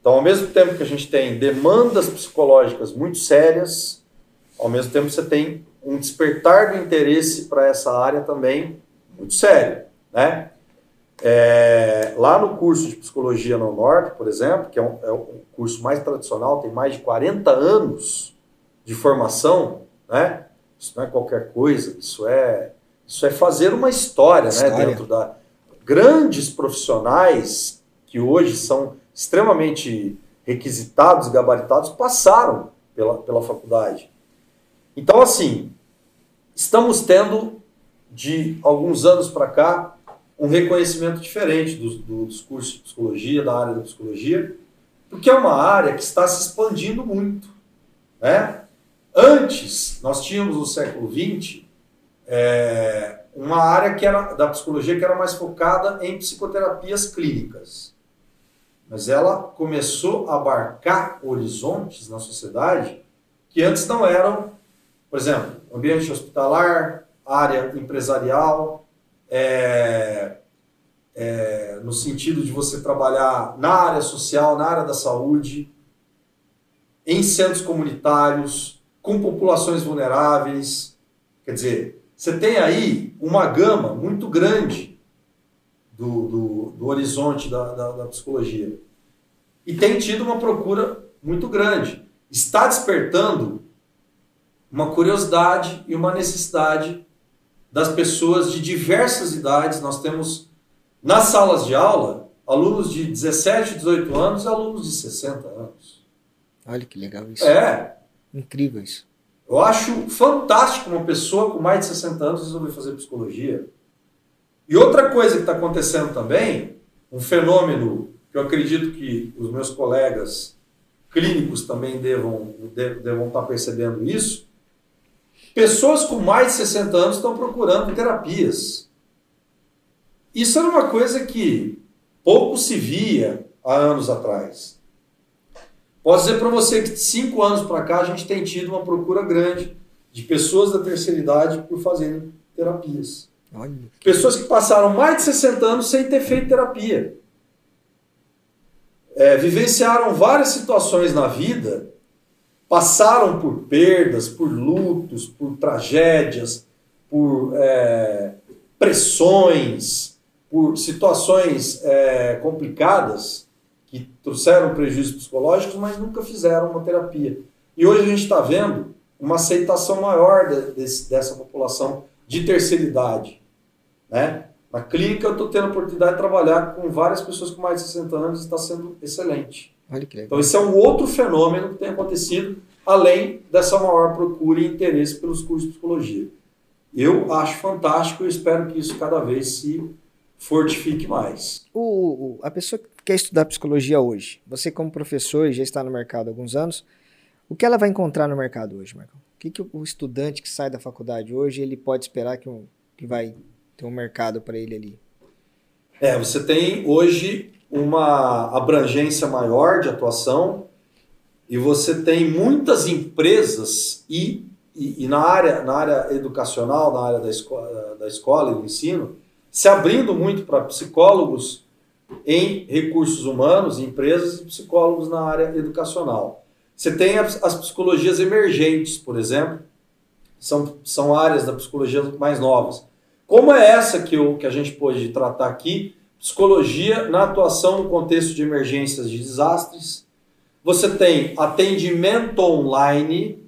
Então, 0.00 0.14
ao 0.14 0.22
mesmo 0.22 0.46
tempo 0.48 0.76
que 0.76 0.82
a 0.82 0.86
gente 0.86 1.10
tem 1.10 1.38
demandas 1.38 2.08
psicológicas 2.08 2.92
muito 2.92 3.18
sérias, 3.18 4.04
ao 4.58 4.68
mesmo 4.68 4.92
tempo 4.92 5.10
você 5.10 5.24
tem 5.24 5.66
um 5.86 5.96
despertar 5.96 6.72
do 6.72 6.78
interesse 6.84 7.44
para 7.44 7.66
essa 7.66 7.96
área 7.96 8.22
também 8.22 8.82
muito 9.16 9.32
sério, 9.32 9.84
né? 10.12 10.50
É, 11.22 12.12
lá 12.18 12.38
no 12.38 12.58
curso 12.58 12.88
de 12.88 12.96
Psicologia 12.96 13.56
no 13.56 13.74
Norte, 13.74 14.14
por 14.18 14.28
exemplo, 14.28 14.68
que 14.68 14.78
é, 14.78 14.82
um, 14.82 14.98
é 15.02 15.10
o 15.10 15.40
curso 15.54 15.82
mais 15.82 16.02
tradicional, 16.02 16.60
tem 16.60 16.70
mais 16.70 16.94
de 16.94 16.98
40 16.98 17.50
anos 17.50 18.36
de 18.84 18.94
formação, 18.94 19.82
né? 20.08 20.46
Isso 20.78 20.92
não 20.94 21.04
é 21.04 21.06
qualquer 21.06 21.52
coisa, 21.52 21.96
isso 21.98 22.28
é, 22.28 22.72
isso 23.06 23.24
é 23.24 23.30
fazer 23.30 23.72
uma 23.72 23.88
história, 23.88 24.44
né? 24.44 24.48
história. 24.50 24.76
né? 24.76 24.86
Dentro 24.86 25.06
da 25.06 25.36
grandes 25.84 26.50
profissionais 26.50 27.80
que 28.06 28.18
hoje 28.18 28.56
são 28.56 28.96
extremamente 29.14 30.18
requisitados, 30.44 31.28
gabaritados, 31.28 31.90
passaram 31.90 32.70
pela, 32.94 33.18
pela 33.18 33.40
faculdade. 33.40 34.10
Então, 34.96 35.20
assim, 35.20 35.72
estamos 36.56 37.02
tendo, 37.02 37.62
de 38.10 38.58
alguns 38.62 39.04
anos 39.04 39.28
para 39.28 39.46
cá, 39.48 39.96
um 40.38 40.48
reconhecimento 40.48 41.20
diferente 41.20 41.76
dos, 41.76 41.98
dos 41.98 42.40
cursos 42.40 42.72
de 42.72 42.78
psicologia, 42.80 43.44
da 43.44 43.58
área 43.58 43.74
da 43.74 43.82
psicologia, 43.82 44.56
porque 45.10 45.28
é 45.28 45.34
uma 45.34 45.52
área 45.52 45.94
que 45.94 46.02
está 46.02 46.26
se 46.26 46.48
expandindo 46.48 47.04
muito. 47.04 47.48
Né? 48.20 48.62
Antes, 49.14 50.00
nós 50.02 50.24
tínhamos 50.24 50.56
no 50.56 50.66
século 50.66 51.10
XX 51.12 51.62
é, 52.26 53.20
uma 53.34 53.58
área 53.62 53.94
que 53.94 54.06
era 54.06 54.32
da 54.34 54.48
psicologia 54.48 54.98
que 54.98 55.04
era 55.04 55.14
mais 55.14 55.34
focada 55.34 56.04
em 56.04 56.18
psicoterapias 56.18 57.06
clínicas. 57.06 57.94
Mas 58.88 59.08
ela 59.08 59.42
começou 59.42 60.30
a 60.30 60.36
abarcar 60.36 61.20
horizontes 61.22 62.08
na 62.08 62.18
sociedade 62.18 63.02
que 63.48 63.62
antes 63.62 63.86
não 63.86 64.06
eram 64.06 64.56
por 65.16 65.18
exemplo, 65.18 65.62
ambiente 65.76 66.10
hospitalar, 66.10 67.08
área 67.24 67.72
empresarial, 67.76 68.88
é, 69.28 70.38
é, 71.14 71.80
no 71.82 71.92
sentido 71.92 72.42
de 72.42 72.52
você 72.52 72.80
trabalhar 72.80 73.56
na 73.58 73.70
área 73.70 74.02
social, 74.02 74.56
na 74.56 74.66
área 74.66 74.84
da 74.84 74.94
saúde, 74.94 75.72
em 77.06 77.22
centros 77.22 77.62
comunitários, 77.62 78.82
com 79.00 79.20
populações 79.20 79.82
vulneráveis, 79.82 80.96
Quer 81.46 81.54
dizer, 81.54 82.04
você 82.16 82.36
tem 82.36 82.56
aí 82.56 83.14
uma 83.20 83.46
gama 83.46 83.94
muito 83.94 84.28
grande 84.28 84.98
do, 85.92 86.26
do, 86.26 86.74
do 86.76 86.86
horizonte 86.86 87.48
da, 87.48 87.72
da, 87.72 87.92
da 87.92 88.06
psicologia. 88.06 88.80
E 89.64 89.74
tem 89.76 89.96
tido 90.00 90.24
uma 90.24 90.40
procura 90.40 91.04
muito 91.22 91.48
grande. 91.48 92.04
Está 92.28 92.66
despertando 92.66 93.62
uma 94.76 94.90
curiosidade 94.94 95.82
e 95.88 95.94
uma 95.94 96.12
necessidade 96.12 97.06
das 97.72 97.88
pessoas 97.88 98.52
de 98.52 98.60
diversas 98.60 99.34
idades. 99.34 99.80
Nós 99.80 100.02
temos 100.02 100.50
nas 101.02 101.24
salas 101.24 101.64
de 101.64 101.74
aula 101.74 102.28
alunos 102.46 102.92
de 102.92 103.04
17, 103.04 103.76
18 103.76 104.14
anos 104.14 104.44
e 104.44 104.48
alunos 104.48 104.84
de 104.84 104.92
60 104.92 105.48
anos. 105.48 106.06
Olha 106.66 106.84
que 106.84 106.98
legal 106.98 107.26
isso. 107.32 107.46
É. 107.46 107.96
Incrível 108.34 108.82
isso. 108.82 109.08
Eu 109.48 109.60
acho 109.60 110.10
fantástico 110.10 110.90
uma 110.90 111.06
pessoa 111.06 111.52
com 111.52 111.58
mais 111.58 111.80
de 111.80 111.86
60 111.86 112.22
anos 112.22 112.42
resolver 112.42 112.70
fazer 112.70 112.92
psicologia. 112.92 113.66
E 114.68 114.76
outra 114.76 115.08
coisa 115.08 115.36
que 115.36 115.40
está 115.40 115.52
acontecendo 115.52 116.12
também, 116.12 116.76
um 117.10 117.18
fenômeno 117.18 118.10
que 118.30 118.36
eu 118.36 118.42
acredito 118.42 118.90
que 118.90 119.32
os 119.38 119.50
meus 119.50 119.70
colegas 119.70 120.54
clínicos 121.10 121.62
também 121.66 121.98
devam, 121.98 122.54
devam 123.02 123.28
estar 123.28 123.40
tá 123.40 123.46
percebendo 123.46 124.04
isso, 124.04 124.45
pessoas 125.56 126.04
com 126.04 126.16
mais 126.16 126.48
de 126.48 126.52
60 126.58 126.94
anos 126.94 127.16
estão 127.16 127.34
procurando 127.34 127.94
terapias. 127.94 128.90
Isso 130.34 130.58
era 130.58 130.68
uma 130.68 130.90
coisa 130.90 131.24
que 131.24 131.82
pouco 132.22 132.58
se 132.58 132.76
via 132.76 133.46
há 133.64 133.74
anos 133.74 134.10
atrás. 134.10 134.78
Posso 136.02 136.26
dizer 136.26 136.38
para 136.38 136.50
você 136.50 136.82
que 136.82 136.90
de 136.90 136.98
cinco 136.98 137.42
anos 137.42 137.66
para 137.66 137.82
cá 137.84 138.00
a 138.00 138.04
gente 138.04 138.26
tem 138.26 138.44
tido 138.44 138.68
uma 138.68 138.84
procura 138.84 139.22
grande 139.22 139.74
de 140.12 140.24
pessoas 140.24 140.72
da 140.72 140.80
terceira 140.80 141.18
idade 141.18 141.62
por 141.66 141.80
fazerem 141.80 142.34
terapias. 142.54 143.30
Pessoas 144.04 144.36
que 144.36 144.44
passaram 144.44 144.90
mais 144.90 145.16
de 145.16 145.22
60 145.22 145.64
anos 145.64 145.86
sem 145.86 146.04
ter 146.04 146.20
feito 146.20 146.48
terapia. 146.48 147.18
É, 149.14 149.38
vivenciaram 149.38 150.14
várias 150.14 150.48
situações 150.48 151.14
na 151.14 151.26
vida, 151.28 151.94
passaram 152.68 153.38
por 153.40 153.60
perdas, 153.62 154.28
por 154.28 154.50
lutos, 154.50 155.26
por 155.26 155.56
tragédias, 155.56 156.66
por 157.08 157.52
é, 157.54 158.34
pressões, 158.78 160.18
por 160.50 160.76
situações 160.76 161.84
é, 161.84 162.36
complicadas 162.36 163.46
que 163.86 164.10
trouxeram 164.22 164.74
prejuízos 164.74 165.16
psicológicos, 165.16 165.76
mas 165.76 165.98
nunca 165.98 166.22
fizeram 166.22 166.70
uma 166.70 166.82
terapia. 166.82 167.38
E 167.76 167.86
hoje 167.86 168.02
a 168.02 168.06
gente 168.06 168.22
está 168.22 168.40
vendo 168.40 168.94
uma 169.18 169.36
aceitação 169.36 170.00
maior 170.00 170.48
de, 170.48 170.72
de, 170.72 171.08
dessa 171.08 171.34
população 171.36 172.04
de 172.26 172.44
terceira 172.44 172.82
idade. 172.82 173.40
Né? 174.10 174.46
Na 174.72 174.82
clínica 174.82 175.26
eu 175.26 175.32
estou 175.32 175.48
tendo 175.48 175.66
a 175.66 175.70
oportunidade 175.70 176.12
de 176.12 176.18
trabalhar 176.18 176.74
com 176.74 176.90
várias 176.90 177.20
pessoas 177.20 177.50
com 177.50 177.62
mais 177.62 177.82
de 177.82 177.88
60 177.88 178.16
anos 178.16 178.40
e 178.40 178.44
está 178.44 178.58
sendo 178.58 178.96
excelente. 179.00 179.75
Então 180.26 180.40
esse 180.40 180.56
é 180.56 180.60
um 180.60 180.74
outro 180.74 181.06
fenômeno 181.06 181.70
que 181.70 181.78
tem 181.78 181.88
acontecido, 181.88 182.60
além 182.84 183.42
dessa 183.50 183.78
maior 183.78 184.14
procura 184.16 184.60
e 184.60 184.66
interesse 184.66 185.20
pelos 185.20 185.42
cursos 185.42 185.68
de 185.68 185.72
psicologia. 185.74 186.28
Eu 186.94 187.32
acho 187.32 187.58
fantástico 187.58 188.24
e 188.24 188.28
espero 188.28 188.66
que 188.66 188.78
isso 188.78 188.98
cada 188.98 189.20
vez 189.20 189.56
se 189.56 189.90
fortifique 190.38 191.06
mais. 191.06 191.66
O, 191.72 191.80
o, 191.80 192.38
a 192.42 192.50
pessoa 192.50 192.78
que 192.78 192.88
quer 193.04 193.14
estudar 193.14 193.44
psicologia 193.44 194.00
hoje, 194.00 194.40
você 194.46 194.70
como 194.70 194.90
professor 194.90 195.50
já 195.52 195.62
está 195.62 195.84
no 195.84 195.90
mercado 195.90 196.28
há 196.28 196.30
alguns 196.30 196.56
anos, 196.56 196.84
o 197.48 197.54
que 197.54 197.64
ela 197.64 197.76
vai 197.76 197.88
encontrar 197.88 198.26
no 198.26 198.36
mercado 198.36 198.76
hoje, 198.76 198.96
Marcão? 198.96 199.20
O 199.36 199.38
que, 199.38 199.50
que 199.50 199.62
o 199.72 199.84
estudante 199.84 200.42
que 200.42 200.48
sai 200.48 200.70
da 200.70 200.80
faculdade 200.80 201.34
hoje 201.34 201.62
ele 201.62 201.76
pode 201.76 202.04
esperar 202.04 202.38
que, 202.38 202.48
um, 202.48 202.64
que 202.96 203.06
vai 203.06 203.34
ter 203.76 203.84
um 203.84 203.90
mercado 203.90 204.40
para 204.40 204.58
ele 204.58 204.74
ali? 204.74 204.98
É, 206.00 206.18
você 206.18 206.42
tem 206.44 206.86
hoje 206.86 207.52
uma 207.70 208.56
abrangência 208.56 209.26
maior 209.26 209.80
de 209.80 209.88
atuação 209.88 210.66
e 211.48 211.56
você 211.58 212.02
tem 212.02 212.28
muitas 212.28 212.86
empresas 212.86 214.04
e, 214.08 214.44
e, 214.74 215.04
e 215.04 215.08
na, 215.08 215.20
área, 215.20 215.62
na 215.62 215.74
área 215.74 216.14
educacional, 216.14 216.92
na 216.92 217.00
área 217.00 217.20
da 217.20 217.30
escola, 217.30 217.96
da 217.98 218.06
escola 218.06 218.52
e 218.52 218.54
do 218.56 218.64
ensino, 218.64 219.16
se 219.50 219.68
abrindo 219.68 220.14
muito 220.14 220.42
para 220.42 220.64
psicólogos 220.64 221.64
em 222.24 222.66
recursos 222.66 223.24
humanos, 223.24 223.78
empresas 223.78 224.40
e 224.40 224.44
psicólogos 224.44 225.08
na 225.08 225.20
área 225.20 225.56
educacional. 225.56 226.44
Você 226.76 226.94
tem 226.94 227.18
as, 227.18 227.42
as 227.42 227.54
psicologias 227.54 228.20
emergentes, 228.20 228.98
por 228.98 229.18
exemplo, 229.18 229.60
são, 230.38 230.76
são 230.84 231.14
áreas 231.14 231.44
da 231.44 231.52
psicologia 231.52 232.02
mais 232.18 232.38
novas. 232.38 232.86
Como 233.26 233.52
é 233.52 233.70
essa 233.70 234.02
que, 234.02 234.16
eu, 234.16 234.36
que 234.36 234.46
a 234.46 234.50
gente 234.50 234.72
pode 234.72 235.08
tratar 235.08 235.48
aqui? 235.48 235.96
Psicologia 236.26 237.08
na 237.08 237.22
atuação 237.22 237.84
no 237.84 237.88
contexto 237.88 238.34
de 238.34 238.42
emergências 238.42 239.08
de 239.08 239.16
desastres. 239.16 240.04
Você 240.64 240.96
tem 240.96 241.32
atendimento 241.38 242.40
online. 242.40 243.46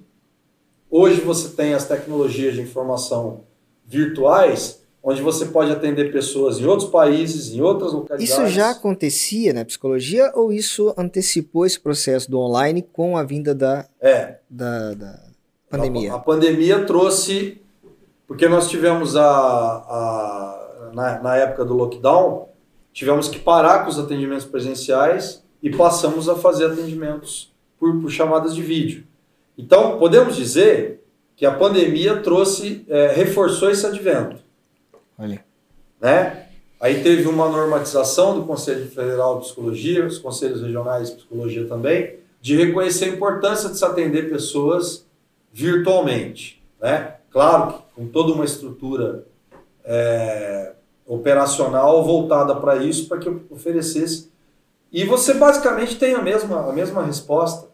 Hoje 0.89 1.19
você 1.19 1.49
tem 1.49 1.73
as 1.73 1.85
tecnologias 1.85 2.55
de 2.55 2.61
informação 2.61 3.41
virtuais 3.85 4.81
onde 5.03 5.21
você 5.21 5.47
pode 5.47 5.73
atender 5.73 6.09
pessoas 6.13 6.57
em 6.57 6.65
outros 6.65 6.89
países, 6.89 7.53
em 7.53 7.59
outras 7.59 7.91
localidades. 7.91 8.31
Isso 8.31 8.47
já 8.47 8.69
acontecia 8.69 9.53
na 9.53 9.65
psicologia 9.65 10.31
ou 10.33 10.53
isso 10.53 10.93
antecipou 10.97 11.65
esse 11.65 11.81
processo 11.81 12.31
do 12.31 12.39
online 12.39 12.81
com 12.81 13.17
a 13.17 13.23
vinda 13.23 13.53
da, 13.53 13.85
é. 13.99 14.37
da, 14.49 14.93
da 14.93 15.19
pandemia? 15.69 16.13
A, 16.13 16.15
a, 16.15 16.19
pandemia 16.19 16.85
trouxe, 16.85 17.61
porque 18.25 18.47
nós 18.47 18.69
tivemos 18.69 19.17
a, 19.17 19.25
a 19.29 20.91
na, 20.93 21.21
na 21.21 21.35
época 21.35 21.65
do 21.65 21.73
lockdown, 21.73 22.48
tivemos 22.99 23.29
que 23.29 23.39
parar 23.39 23.85
com 23.85 23.89
os 23.89 23.97
atendimentos 23.97 24.43
presenciais 24.43 25.41
e 25.63 25.69
passamos 25.69 26.27
a 26.27 26.35
fazer 26.35 26.65
atendimentos 26.65 27.49
por, 27.79 28.01
por 28.01 28.11
chamadas 28.11 28.53
de 28.53 28.61
vídeo. 28.61 29.05
Então, 29.57 29.97
podemos 29.97 30.35
dizer 30.35 31.01
que 31.37 31.45
a 31.45 31.51
pandemia 31.53 32.17
trouxe, 32.17 32.85
é, 32.89 33.13
reforçou 33.13 33.69
esse 33.71 33.85
advento. 33.85 34.35
Olha. 35.17 35.45
Né? 36.01 36.47
Aí 36.77 37.01
teve 37.01 37.25
uma 37.25 37.47
normatização 37.47 38.37
do 38.37 38.45
Conselho 38.45 38.91
Federal 38.91 39.39
de 39.39 39.45
Psicologia, 39.45 40.05
os 40.05 40.17
conselhos 40.17 40.61
regionais 40.61 41.09
de 41.09 41.15
psicologia 41.15 41.65
também, 41.67 42.17
de 42.41 42.57
reconhecer 42.57 43.05
a 43.05 43.13
importância 43.13 43.69
de 43.69 43.77
se 43.77 43.85
atender 43.85 44.29
pessoas 44.29 45.05
virtualmente. 45.53 46.61
Né? 46.81 47.15
Claro 47.31 47.71
que 47.71 47.79
com 47.95 48.07
toda 48.07 48.33
uma 48.33 48.43
estrutura 48.43 49.23
é, 49.85 50.73
operacional 51.09 52.05
voltada 52.05 52.55
para 52.55 52.77
isso, 52.77 53.07
para 53.07 53.17
que 53.17 53.27
eu 53.27 53.41
oferecesse. 53.49 54.29
E 54.91 55.03
você 55.03 55.33
basicamente 55.33 55.97
tem 55.97 56.13
a 56.13 56.21
mesma, 56.21 56.69
a 56.69 56.71
mesma 56.71 57.03
resposta. 57.03 57.67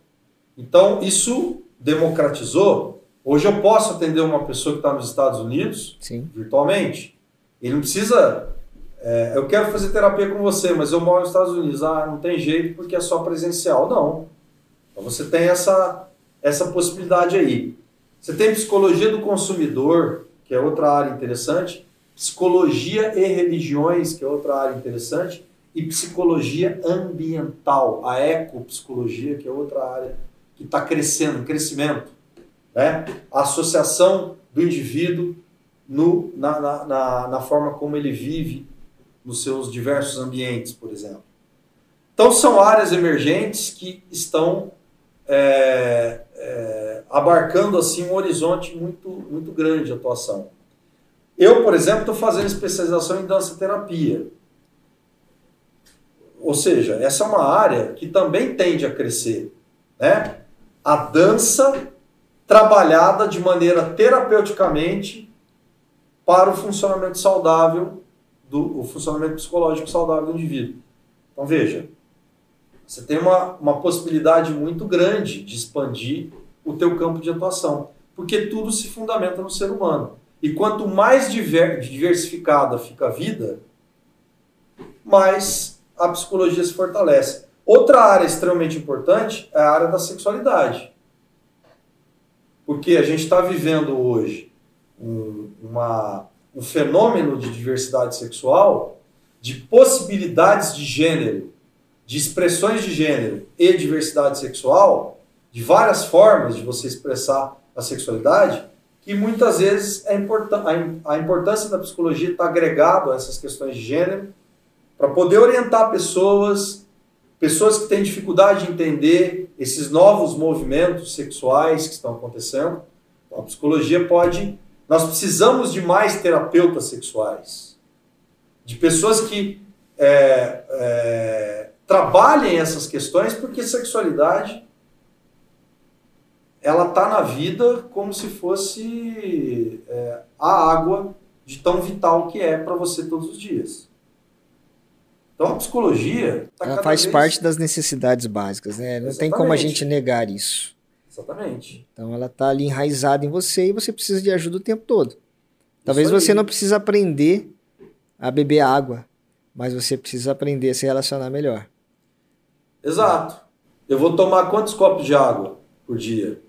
Então, 0.57 1.01
isso 1.01 1.61
democratizou. 1.77 3.03
Hoje 3.25 3.45
eu 3.45 3.61
posso 3.61 3.93
atender 3.93 4.21
uma 4.21 4.45
pessoa 4.45 4.73
que 4.73 4.79
está 4.79 4.93
nos 4.93 5.09
Estados 5.09 5.41
Unidos 5.41 5.97
Sim. 5.99 6.29
virtualmente. 6.33 7.17
Ele 7.61 7.73
não 7.73 7.81
precisa. 7.81 8.47
É, 9.01 9.33
eu 9.35 9.47
quero 9.47 9.69
fazer 9.69 9.89
terapia 9.89 10.29
com 10.29 10.41
você, 10.41 10.73
mas 10.73 10.93
eu 10.93 11.01
moro 11.01 11.19
nos 11.19 11.29
Estados 11.29 11.53
Unidos. 11.53 11.83
Ah, 11.83 12.05
não 12.05 12.19
tem 12.19 12.39
jeito 12.39 12.75
porque 12.75 12.95
é 12.95 13.01
só 13.01 13.19
presencial. 13.19 13.89
Não. 13.89 14.27
Então 14.91 15.03
você 15.03 15.25
tem 15.25 15.43
essa, 15.43 16.07
essa 16.41 16.67
possibilidade 16.67 17.35
aí. 17.35 17.75
Você 18.21 18.33
tem 18.33 18.53
psicologia 18.53 19.11
do 19.11 19.19
consumidor, 19.19 20.25
que 20.45 20.53
é 20.53 20.59
outra 20.59 20.89
área 20.89 21.11
interessante. 21.11 21.84
Psicologia 22.15 23.13
e 23.19 23.25
religiões, 23.25 24.13
que 24.13 24.23
é 24.23 24.27
outra 24.27 24.55
área 24.55 24.77
interessante. 24.77 25.45
E 25.73 25.83
psicologia 25.83 26.79
ambiental, 26.85 28.07
a 28.07 28.19
ecopsicologia, 28.19 29.35
que 29.37 29.47
é 29.47 29.51
outra 29.51 29.83
área 29.83 30.17
que 30.55 30.63
está 30.63 30.81
crescendo, 30.81 31.43
crescimento. 31.43 32.11
Né? 32.73 33.05
A 33.31 33.41
associação 33.41 34.37
do 34.53 34.61
indivíduo 34.61 35.35
no, 35.87 36.31
na, 36.35 36.59
na, 36.59 36.85
na, 36.85 37.27
na 37.27 37.41
forma 37.41 37.73
como 37.73 37.97
ele 37.97 38.11
vive 38.11 38.65
nos 39.23 39.43
seus 39.43 39.71
diversos 39.71 40.17
ambientes, 40.17 40.71
por 40.71 40.91
exemplo. 40.91 41.23
Então, 42.13 42.31
são 42.31 42.61
áreas 42.61 42.93
emergentes 42.93 43.69
que 43.71 44.01
estão 44.09 44.71
é, 45.27 46.21
é, 46.35 47.03
abarcando 47.09 47.77
assim 47.77 48.07
um 48.07 48.13
horizonte 48.13 48.75
muito, 48.75 49.09
muito 49.09 49.51
grande 49.51 49.85
de 49.85 49.93
atuação. 49.93 50.47
Eu, 51.37 51.63
por 51.63 51.73
exemplo, 51.73 52.01
estou 52.01 52.15
fazendo 52.15 52.47
especialização 52.47 53.19
em 53.19 53.25
dança-terapia. 53.25 54.27
Ou 56.39 56.53
seja, 56.53 56.95
essa 56.95 57.23
é 57.23 57.27
uma 57.27 57.43
área 57.43 57.93
que 57.93 58.07
também 58.07 58.55
tende 58.55 58.85
a 58.85 58.93
crescer. 58.93 59.53
Né? 59.99 60.41
A 60.83 60.95
dança 60.95 61.87
trabalhada 62.47 63.27
de 63.27 63.39
maneira 63.39 63.89
terapeuticamente 63.89 65.33
para 66.25 66.49
o 66.49 66.55
funcionamento 66.55 67.17
saudável, 67.17 68.03
do, 68.49 68.79
o 68.79 68.83
funcionamento 68.83 69.35
psicológico 69.35 69.89
saudável 69.89 70.27
do 70.27 70.33
indivíduo. 70.33 70.75
Então 71.33 71.45
veja, 71.45 71.89
você 72.85 73.01
tem 73.01 73.17
uma, 73.17 73.53
uma 73.55 73.81
possibilidade 73.81 74.51
muito 74.53 74.85
grande 74.85 75.41
de 75.41 75.55
expandir 75.55 76.29
o 76.63 76.73
teu 76.73 76.97
campo 76.97 77.19
de 77.19 77.29
atuação. 77.29 77.89
porque 78.15 78.47
tudo 78.47 78.71
se 78.71 78.89
fundamenta 78.89 79.41
no 79.41 79.49
ser 79.49 79.69
humano. 79.69 80.17
E 80.45 80.53
quanto 80.53 80.87
mais 80.87 81.31
diversificada 81.31 82.77
fica 82.77 83.07
a 83.07 83.09
vida, 83.09 83.57
mais 85.03 85.81
a 85.97 86.07
psicologia 86.09 86.63
se 86.63 86.71
fortalece. 86.71 87.45
Outra 87.65 87.99
área 87.99 88.27
extremamente 88.27 88.77
importante 88.77 89.49
é 89.51 89.59
a 89.59 89.71
área 89.71 89.87
da 89.87 89.97
sexualidade. 89.97 90.93
Porque 92.63 92.95
a 92.95 93.01
gente 93.01 93.23
está 93.23 93.41
vivendo 93.41 93.99
hoje 93.99 94.53
um, 95.01 95.49
uma, 95.63 96.27
um 96.55 96.61
fenômeno 96.61 97.39
de 97.39 97.51
diversidade 97.51 98.15
sexual, 98.15 98.99
de 99.41 99.55
possibilidades 99.55 100.75
de 100.75 100.85
gênero, 100.85 101.55
de 102.05 102.19
expressões 102.19 102.83
de 102.83 102.93
gênero 102.93 103.47
e 103.57 103.75
diversidade 103.75 104.37
sexual, 104.37 105.19
de 105.51 105.63
várias 105.63 106.05
formas 106.05 106.55
de 106.55 106.61
você 106.61 106.85
expressar 106.85 107.59
a 107.75 107.81
sexualidade, 107.81 108.74
que 109.05 109.13
muitas 109.13 109.59
vezes 109.59 110.03
é 110.07 110.15
a 111.05 111.17
importância 111.17 111.69
da 111.69 111.77
psicologia 111.77 112.31
está 112.31 112.45
agregado 112.45 113.11
a 113.11 113.15
essas 113.15 113.37
questões 113.37 113.75
de 113.75 113.83
gênero 113.83 114.33
para 114.97 115.09
poder 115.09 115.37
orientar 115.37 115.91
pessoas, 115.91 116.87
pessoas 117.39 117.77
que 117.77 117.87
têm 117.87 118.01
dificuldade 118.01 118.65
de 118.65 118.71
entender 118.71 119.53
esses 119.59 119.91
novos 119.91 120.35
movimentos 120.35 121.13
sexuais 121.13 121.87
que 121.87 121.93
estão 121.93 122.15
acontecendo. 122.15 122.81
A 123.37 123.43
psicologia 123.43 124.07
pode. 124.07 124.57
Nós 124.89 125.03
precisamos 125.03 125.71
de 125.71 125.81
mais 125.81 126.21
terapeutas 126.21 126.85
sexuais, 126.85 127.77
de 128.63 128.75
pessoas 128.75 129.21
que 129.21 129.61
é, 129.99 130.63
é, 130.69 131.69
trabalhem 131.85 132.57
essas 132.57 132.87
questões, 132.87 133.33
porque 133.33 133.61
sexualidade 133.61 134.64
ela 136.65 136.87
está 136.87 137.07
na 137.07 137.21
vida 137.21 137.83
como 137.91 138.11
se 138.11 138.27
fosse 138.27 139.83
é, 139.87 140.21
a 140.39 140.71
água 140.71 141.15
de 141.45 141.59
tão 141.59 141.79
vital 141.79 142.27
que 142.27 142.41
é 142.41 142.57
para 142.57 142.73
você 142.73 143.05
todos 143.05 143.29
os 143.29 143.39
dias. 143.39 143.87
Então 145.35 145.45
a 145.45 145.55
psicologia 145.57 146.49
tá 146.57 146.65
ela 146.65 146.81
faz 146.81 147.03
vez... 147.03 147.11
parte 147.13 147.43
das 147.43 147.57
necessidades 147.57 148.25
básicas, 148.25 148.79
né? 148.79 148.99
Não 148.99 149.09
Exatamente. 149.09 149.19
tem 149.19 149.29
como 149.29 149.53
a 149.53 149.55
gente 149.55 149.85
negar 149.85 150.27
isso. 150.27 150.75
Exatamente. 151.07 151.87
Então 151.93 152.15
ela 152.15 152.25
está 152.25 152.49
ali 152.49 152.63
enraizada 152.63 153.23
em 153.23 153.29
você 153.29 153.67
e 153.67 153.71
você 153.71 153.93
precisa 153.93 154.19
de 154.19 154.31
ajuda 154.31 154.57
o 154.57 154.59
tempo 154.59 154.83
todo. 154.87 155.15
Talvez 155.83 156.09
você 156.09 156.33
não 156.33 156.43
precise 156.43 156.73
aprender 156.73 157.47
a 158.17 158.31
beber 158.31 158.61
água, 158.61 159.05
mas 159.53 159.71
você 159.71 159.95
precisa 159.95 160.31
aprender 160.31 160.71
a 160.71 160.73
se 160.73 160.87
relacionar 160.87 161.29
melhor. 161.29 161.67
Exato. 162.83 163.39
Eu 163.87 163.99
vou 163.99 164.15
tomar 164.15 164.49
quantos 164.49 164.73
copos 164.73 165.05
de 165.05 165.13
água 165.13 165.59
por 165.85 165.95
dia? 165.99 166.43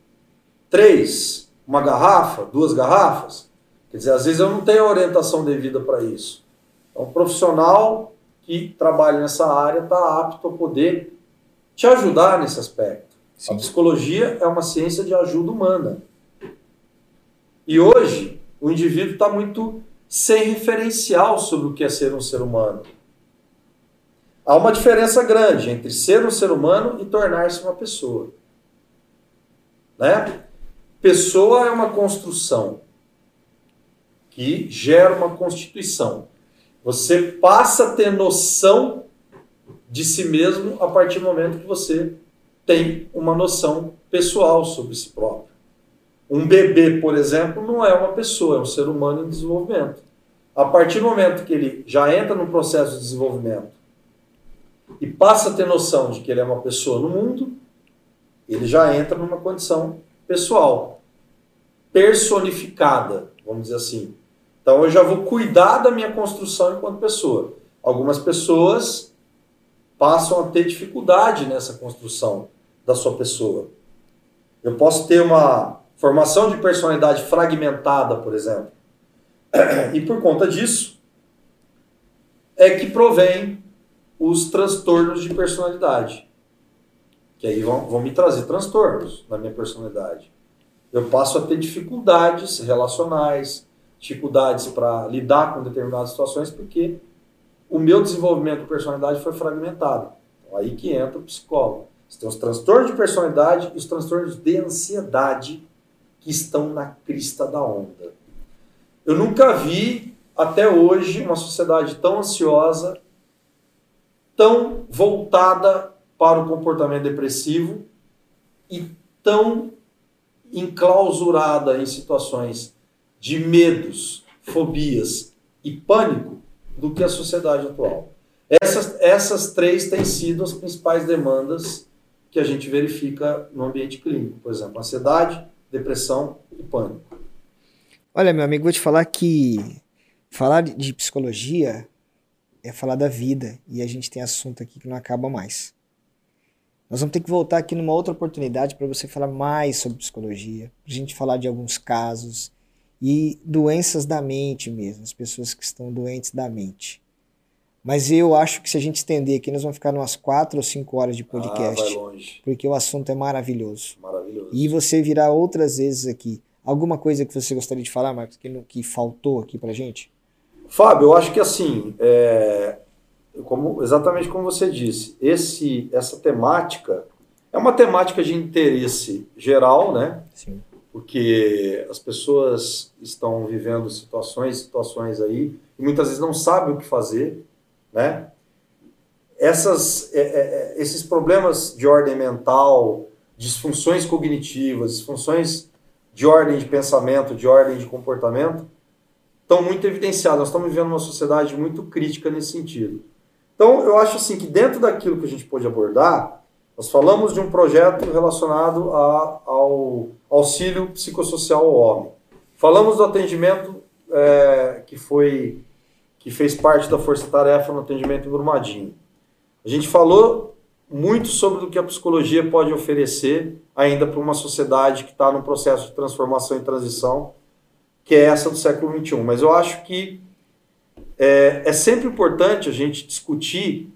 Três, 0.71 1.51
uma 1.67 1.81
garrafa, 1.81 2.45
duas 2.45 2.73
garrafas. 2.73 3.51
Quer 3.91 3.99
dizer, 3.99 4.13
às 4.13 4.25
vezes 4.25 4.41
eu 4.41 4.51
não 4.51 4.63
tenho 4.63 4.85
a 4.85 4.91
orientação 4.91 5.45
devida 5.45 5.81
para 5.81 6.03
isso. 6.03 6.45
Então, 6.91 7.05
um 7.05 7.13
profissional 7.13 8.15
que 8.43 8.75
trabalha 8.79 9.21
nessa 9.21 9.47
área 9.53 9.81
está 9.81 10.21
apto 10.21 10.49
a 10.49 10.53
poder 10.53 11.17
te 11.75 11.87
ajudar 11.87 12.39
nesse 12.39 12.59
aspecto. 12.59 13.17
Sim. 13.37 13.55
A 13.55 13.57
psicologia 13.57 14.39
é 14.41 14.47
uma 14.47 14.63
ciência 14.63 15.05
de 15.05 15.15
ajuda 15.15 15.51
humana. 15.51 15.99
E 17.67 17.79
hoje, 17.81 18.41
o 18.61 18.71
indivíduo 18.71 19.13
está 19.15 19.29
muito 19.29 19.83
sem 20.09 20.51
referencial 20.51 21.39
sobre 21.39 21.67
o 21.67 21.75
que 21.75 21.85
é 21.85 21.89
ser 21.89 22.15
um 22.15 22.21
ser 22.21 22.41
humano. 22.41 22.83
Há 24.45 24.57
uma 24.57 24.71
diferença 24.71 25.25
grande 25.25 25.71
entre 25.71 25.91
ser 25.91 26.25
um 26.25 26.31
ser 26.31 26.53
humano 26.53 27.03
e 27.03 27.05
tornar-se 27.05 27.63
uma 27.63 27.75
pessoa. 27.75 28.29
Né? 29.99 30.46
Pessoa 31.07 31.69
é 31.69 31.71
uma 31.71 31.91
construção 31.91 32.81
que 34.29 34.69
gera 34.69 35.15
uma 35.15 35.37
constituição. 35.37 36.27
Você 36.83 37.23
passa 37.23 37.93
a 37.93 37.95
ter 37.95 38.11
noção 38.11 39.05
de 39.89 40.05
si 40.05 40.25
mesmo 40.25 40.83
a 40.83 40.89
partir 40.89 41.21
do 41.21 41.27
momento 41.27 41.61
que 41.61 41.65
você 41.65 42.15
tem 42.67 43.09
uma 43.15 43.37
noção 43.37 43.95
pessoal 44.11 44.65
sobre 44.65 44.97
si 44.97 45.11
próprio. 45.11 45.47
Um 46.29 46.45
bebê, 46.45 47.01
por 47.01 47.15
exemplo, 47.17 47.65
não 47.65 47.87
é 47.87 47.95
uma 47.95 48.13
pessoa, 48.13 48.57
é 48.57 48.61
um 48.61 48.67
ser 48.67 48.89
humano 48.89 49.25
em 49.25 49.29
desenvolvimento. 49.29 50.03
A 50.57 50.65
partir 50.65 50.99
do 50.99 51.05
momento 51.05 51.45
que 51.45 51.55
ele 51.55 51.85
já 51.87 52.13
entra 52.13 52.35
no 52.35 52.49
processo 52.49 52.95
de 52.95 52.99
desenvolvimento 52.99 53.71
e 55.01 55.07
passa 55.07 55.51
a 55.51 55.55
ter 55.55 55.69
noção 55.69 56.11
de 56.11 56.19
que 56.19 56.33
ele 56.33 56.41
é 56.41 56.45
uma 56.45 56.63
pessoa 56.63 56.99
no 56.99 57.09
mundo, 57.09 57.53
ele 58.49 58.67
já 58.67 58.93
entra 58.97 59.17
numa 59.17 59.37
condição 59.37 60.01
pessoal 60.27 60.96
personificada, 61.97 63.33
vamos 63.43 63.63
dizer 63.63 63.77
assim. 63.77 64.15
Então 64.61 64.85
eu 64.85 64.91
já 64.91 65.03
vou 65.03 65.23
cuidar 65.23 65.79
da 65.79 65.91
minha 65.91 66.13
construção 66.13 66.77
enquanto 66.77 66.99
pessoa. 66.99 67.55
Algumas 67.83 68.19
pessoas 68.19 69.15
passam 69.99 70.41
a 70.41 70.49
ter 70.49 70.65
dificuldade 70.65 71.47
nessa 71.47 71.79
construção 71.79 72.49
da 72.85 72.95
sua 72.95 73.17
pessoa. 73.17 73.69
Eu 74.63 74.75
posso 74.75 75.09
ter 75.09 75.23
uma 75.23 75.81
formação 75.97 76.51
de 76.51 76.59
personalidade 76.59 77.23
fragmentada, 77.23 78.17
por 78.17 78.35
exemplo. 78.35 78.73
E 79.95 80.03
por 80.03 80.21
conta 80.21 80.47
disso 80.47 81.01
é 82.59 82.79
que 82.79 82.91
provém 82.91 83.65
os 84.19 84.51
transtornos 84.51 85.23
de 85.23 85.33
personalidade. 85.33 86.29
Que 87.39 87.47
aí 87.47 87.63
vão, 87.63 87.87
vão 87.87 88.03
me 88.03 88.11
trazer 88.11 88.45
transtornos 88.45 89.25
na 89.31 89.39
minha 89.39 89.55
personalidade 89.55 90.36
eu 90.97 91.11
passo 91.11 91.37
a 91.37 91.43
ter 91.43 91.59
dificuldades 91.59 92.59
relacionais, 92.61 93.67
dificuldades 93.99 94.67
para 94.69 95.07
lidar 95.09 95.53
com 95.53 95.63
determinadas 95.63 96.09
situações, 96.09 96.51
porque 96.51 96.97
o 97.69 97.79
meu 97.79 98.03
desenvolvimento 98.03 98.61
de 98.61 98.67
personalidade 98.67 99.23
foi 99.23 99.35
fragmentado. 99.35 100.13
Então, 100.41 100.57
aí 100.57 100.75
que 100.75 100.91
entra 100.95 101.19
o 101.19 101.23
psicólogo. 101.23 101.89
Você 102.09 102.19
tem 102.19 102.27
os 102.27 102.37
transtornos 102.37 102.93
de 102.93 102.97
personalidade 102.97 103.73
e 103.75 103.77
os 103.77 103.85
transtornos 103.85 104.37
de 104.37 104.57
ansiedade 104.57 105.69
que 106.19 106.31
estão 106.31 106.71
na 106.71 106.87
crista 107.05 107.47
da 107.47 107.63
onda. 107.63 108.15
Eu 109.05 109.19
nunca 109.19 109.53
vi, 109.53 110.17
até 110.35 110.67
hoje, 110.67 111.23
uma 111.23 111.37
sociedade 111.37 111.97
tão 111.97 112.21
ansiosa, 112.21 112.99
tão 114.35 114.87
voltada 114.89 115.93
para 116.17 116.41
o 116.41 116.49
comportamento 116.49 117.03
depressivo 117.03 117.85
e 118.71 118.91
tão 119.23 119.76
enclausurada 120.53 121.79
em 121.79 121.87
situações 121.87 122.75
de 123.19 123.39
medos, 123.41 124.25
fobias 124.43 125.35
e 125.63 125.73
pânico 125.73 126.41
do 126.77 126.95
que 126.95 127.03
a 127.03 127.09
sociedade 127.09 127.67
atual. 127.67 128.13
Essas, 128.49 129.01
essas 129.01 129.53
três 129.53 129.91
têm 129.91 130.05
sido 130.05 130.45
as 130.45 130.53
principais 130.53 131.07
demandas 131.07 131.89
que 132.31 132.39
a 132.39 132.45
gente 132.45 132.69
verifica 132.69 133.49
no 133.53 133.65
ambiente 133.65 133.99
clínico, 133.99 134.39
por 134.41 134.53
exemplo, 134.53 134.79
ansiedade, 134.79 135.45
depressão 135.71 136.39
e 136.57 136.63
pânico. 136.63 137.19
Olha, 138.15 138.33
meu 138.33 138.45
amigo, 138.45 138.65
vou 138.65 138.73
te 138.73 138.81
falar 138.81 139.05
que 139.05 139.81
falar 140.31 140.63
de 140.63 140.93
psicologia 140.93 141.89
é 142.63 142.73
falar 142.73 142.97
da 142.97 143.09
vida 143.09 143.59
e 143.67 143.83
a 143.83 143.87
gente 143.87 144.11
tem 144.11 144.23
assunto 144.23 144.63
aqui 144.63 144.81
que 144.81 144.89
não 144.89 144.97
acaba 144.97 145.29
mais. 145.29 145.75
Nós 146.89 147.01
vamos 147.01 147.13
ter 147.13 147.21
que 147.21 147.31
voltar 147.31 147.59
aqui 147.59 147.75
numa 147.75 147.93
outra 147.93 148.13
oportunidade 148.13 148.77
para 148.77 148.87
você 148.87 149.09
falar 149.09 149.27
mais 149.27 149.79
sobre 149.79 149.99
psicologia, 149.99 150.71
para 150.85 150.93
a 150.93 150.97
gente 150.97 151.15
falar 151.15 151.37
de 151.37 151.49
alguns 151.49 151.79
casos 151.79 152.53
e 153.03 153.39
doenças 153.45 154.07
da 154.07 154.23
mente 154.23 154.71
mesmo, 154.71 155.03
as 155.03 155.13
pessoas 155.13 155.53
que 155.53 155.65
estão 155.65 155.93
doentes 155.93 156.31
da 156.31 156.49
mente. 156.49 157.03
Mas 157.83 158.11
eu 158.11 158.35
acho 158.35 158.63
que 158.63 158.71
se 158.71 158.77
a 158.77 158.81
gente 158.81 158.97
estender 158.97 159.39
aqui, 159.39 159.51
nós 159.53 159.63
vamos 159.63 159.77
ficar 159.77 159.95
umas 159.95 160.17
quatro 160.17 160.59
ou 160.59 160.63
cinco 160.63 160.97
horas 160.97 161.17
de 161.17 161.23
ah, 161.23 161.27
podcast. 161.31 161.97
Ah, 161.97 162.41
porque 162.43 162.67
o 162.67 162.75
assunto 162.75 163.11
é 163.13 163.15
maravilhoso. 163.15 163.97
Maravilhoso. 164.03 164.51
E 164.53 164.67
você 164.67 165.01
virá 165.01 165.31
outras 165.31 165.79
vezes 165.79 166.07
aqui. 166.07 166.43
Alguma 166.65 166.99
coisa 166.99 167.25
que 167.25 167.33
você 167.33 167.55
gostaria 167.55 167.85
de 167.85 167.91
falar, 167.91 168.13
Marcos, 168.13 168.37
que, 168.37 168.51
que 168.67 168.83
faltou 168.83 169.39
aqui 169.39 169.57
pra 169.57 169.73
gente? 169.73 170.11
Fábio, 170.69 171.07
eu 171.07 171.15
acho 171.15 171.33
que 171.33 171.39
assim, 171.39 171.95
é, 172.01 172.77
como, 173.45 173.83
exatamente 173.83 174.29
como 174.29 174.45
você 174.45 174.71
disse, 174.71 175.17
esse, 175.21 175.89
essa 175.93 176.17
temática 176.19 177.05
é 177.53 177.59
uma 177.59 177.73
temática 177.73 178.23
de 178.23 178.35
interesse 178.35 179.27
geral, 179.37 179.93
né? 179.93 180.23
Sim. 180.35 180.63
Porque 180.93 181.87
as 181.91 181.99
pessoas 181.99 182.93
estão 183.01 183.47
vivendo 183.47 183.89
situações, 183.91 184.59
situações 184.59 185.21
aí, 185.21 185.55
e 185.79 185.83
muitas 185.83 186.09
vezes 186.09 186.21
não 186.21 186.33
sabem 186.33 186.75
o 186.75 186.79
que 186.79 186.85
fazer, 186.85 187.45
né? 187.93 188.29
Essas, 189.39 190.13
é, 190.15 190.21
é, 190.21 190.75
é 190.79 190.83
esses 190.83 191.03
problemas 191.03 191.77
de 191.77 191.87
ordem 191.87 192.17
mental, 192.17 193.09
disfunções 193.37 194.07
cognitivas, 194.07 194.97
disfunções 194.97 195.69
de 196.15 196.27
ordem 196.27 196.59
de 196.59 196.65
pensamento, 196.65 197.35
de 197.35 197.47
ordem 197.47 197.77
de 197.77 197.85
comportamento, 197.87 198.67
estão 199.43 199.63
muito 199.63 199.87
evidenciados. 199.87 200.41
Nós 200.41 200.49
estamos 200.49 200.69
vivendo 200.71 200.87
uma 200.87 200.99
sociedade 200.99 201.55
muito 201.55 201.83
crítica 201.85 202.31
nesse 202.31 202.53
sentido. 202.53 203.03
Então, 203.57 203.81
eu 203.81 203.97
acho 203.97 204.17
assim 204.17 204.39
que 204.39 204.47
dentro 204.47 204.79
daquilo 204.79 205.17
que 205.17 205.25
a 205.25 205.29
gente 205.29 205.45
pôde 205.45 205.67
abordar, 205.67 206.45
nós 206.77 206.91
falamos 206.91 207.33
de 207.33 207.41
um 207.41 207.51
projeto 207.51 208.05
relacionado 208.13 208.93
a, 208.93 209.41
ao, 209.47 210.11
auxílio 210.31 210.91
psicossocial 210.91 211.65
ao 211.65 211.75
homem. 211.75 212.13
Falamos 212.55 212.99
do 212.99 213.05
atendimento 213.05 213.83
é, 214.13 214.83
que 214.87 214.97
foi 214.97 215.65
que 216.19 216.31
fez 216.31 216.57
parte 216.57 216.91
da 216.91 216.99
força-tarefa 216.99 217.73
no 217.73 217.81
atendimento 217.81 218.27
em 218.27 218.31
Brumadinho. 218.31 218.95
A 219.65 219.69
gente 219.69 219.87
falou 219.87 220.57
muito 220.91 221.29
sobre 221.29 221.65
o 221.65 221.71
que 221.71 221.79
a 221.79 221.83
psicologia 221.83 222.49
pode 222.51 222.73
oferecer 222.73 223.63
ainda 223.75 224.07
para 224.07 224.19
uma 224.21 224.35
sociedade 224.35 225.05
que 225.05 225.13
está 225.13 225.31
num 225.31 225.43
processo 225.43 225.87
de 225.87 225.93
transformação 225.93 226.57
e 226.57 226.61
transição, 226.61 227.35
que 228.05 228.15
é 228.15 228.25
essa 228.25 228.51
do 228.51 228.57
século 228.57 228.93
XXI. 228.99 229.17
Mas 229.23 229.41
eu 229.41 229.53
acho 229.53 229.85
que 229.85 230.21
é, 231.19 231.63
é 231.65 231.73
sempre 231.73 232.09
importante 232.09 232.69
a 232.69 232.73
gente 232.73 233.07
discutir 233.07 233.93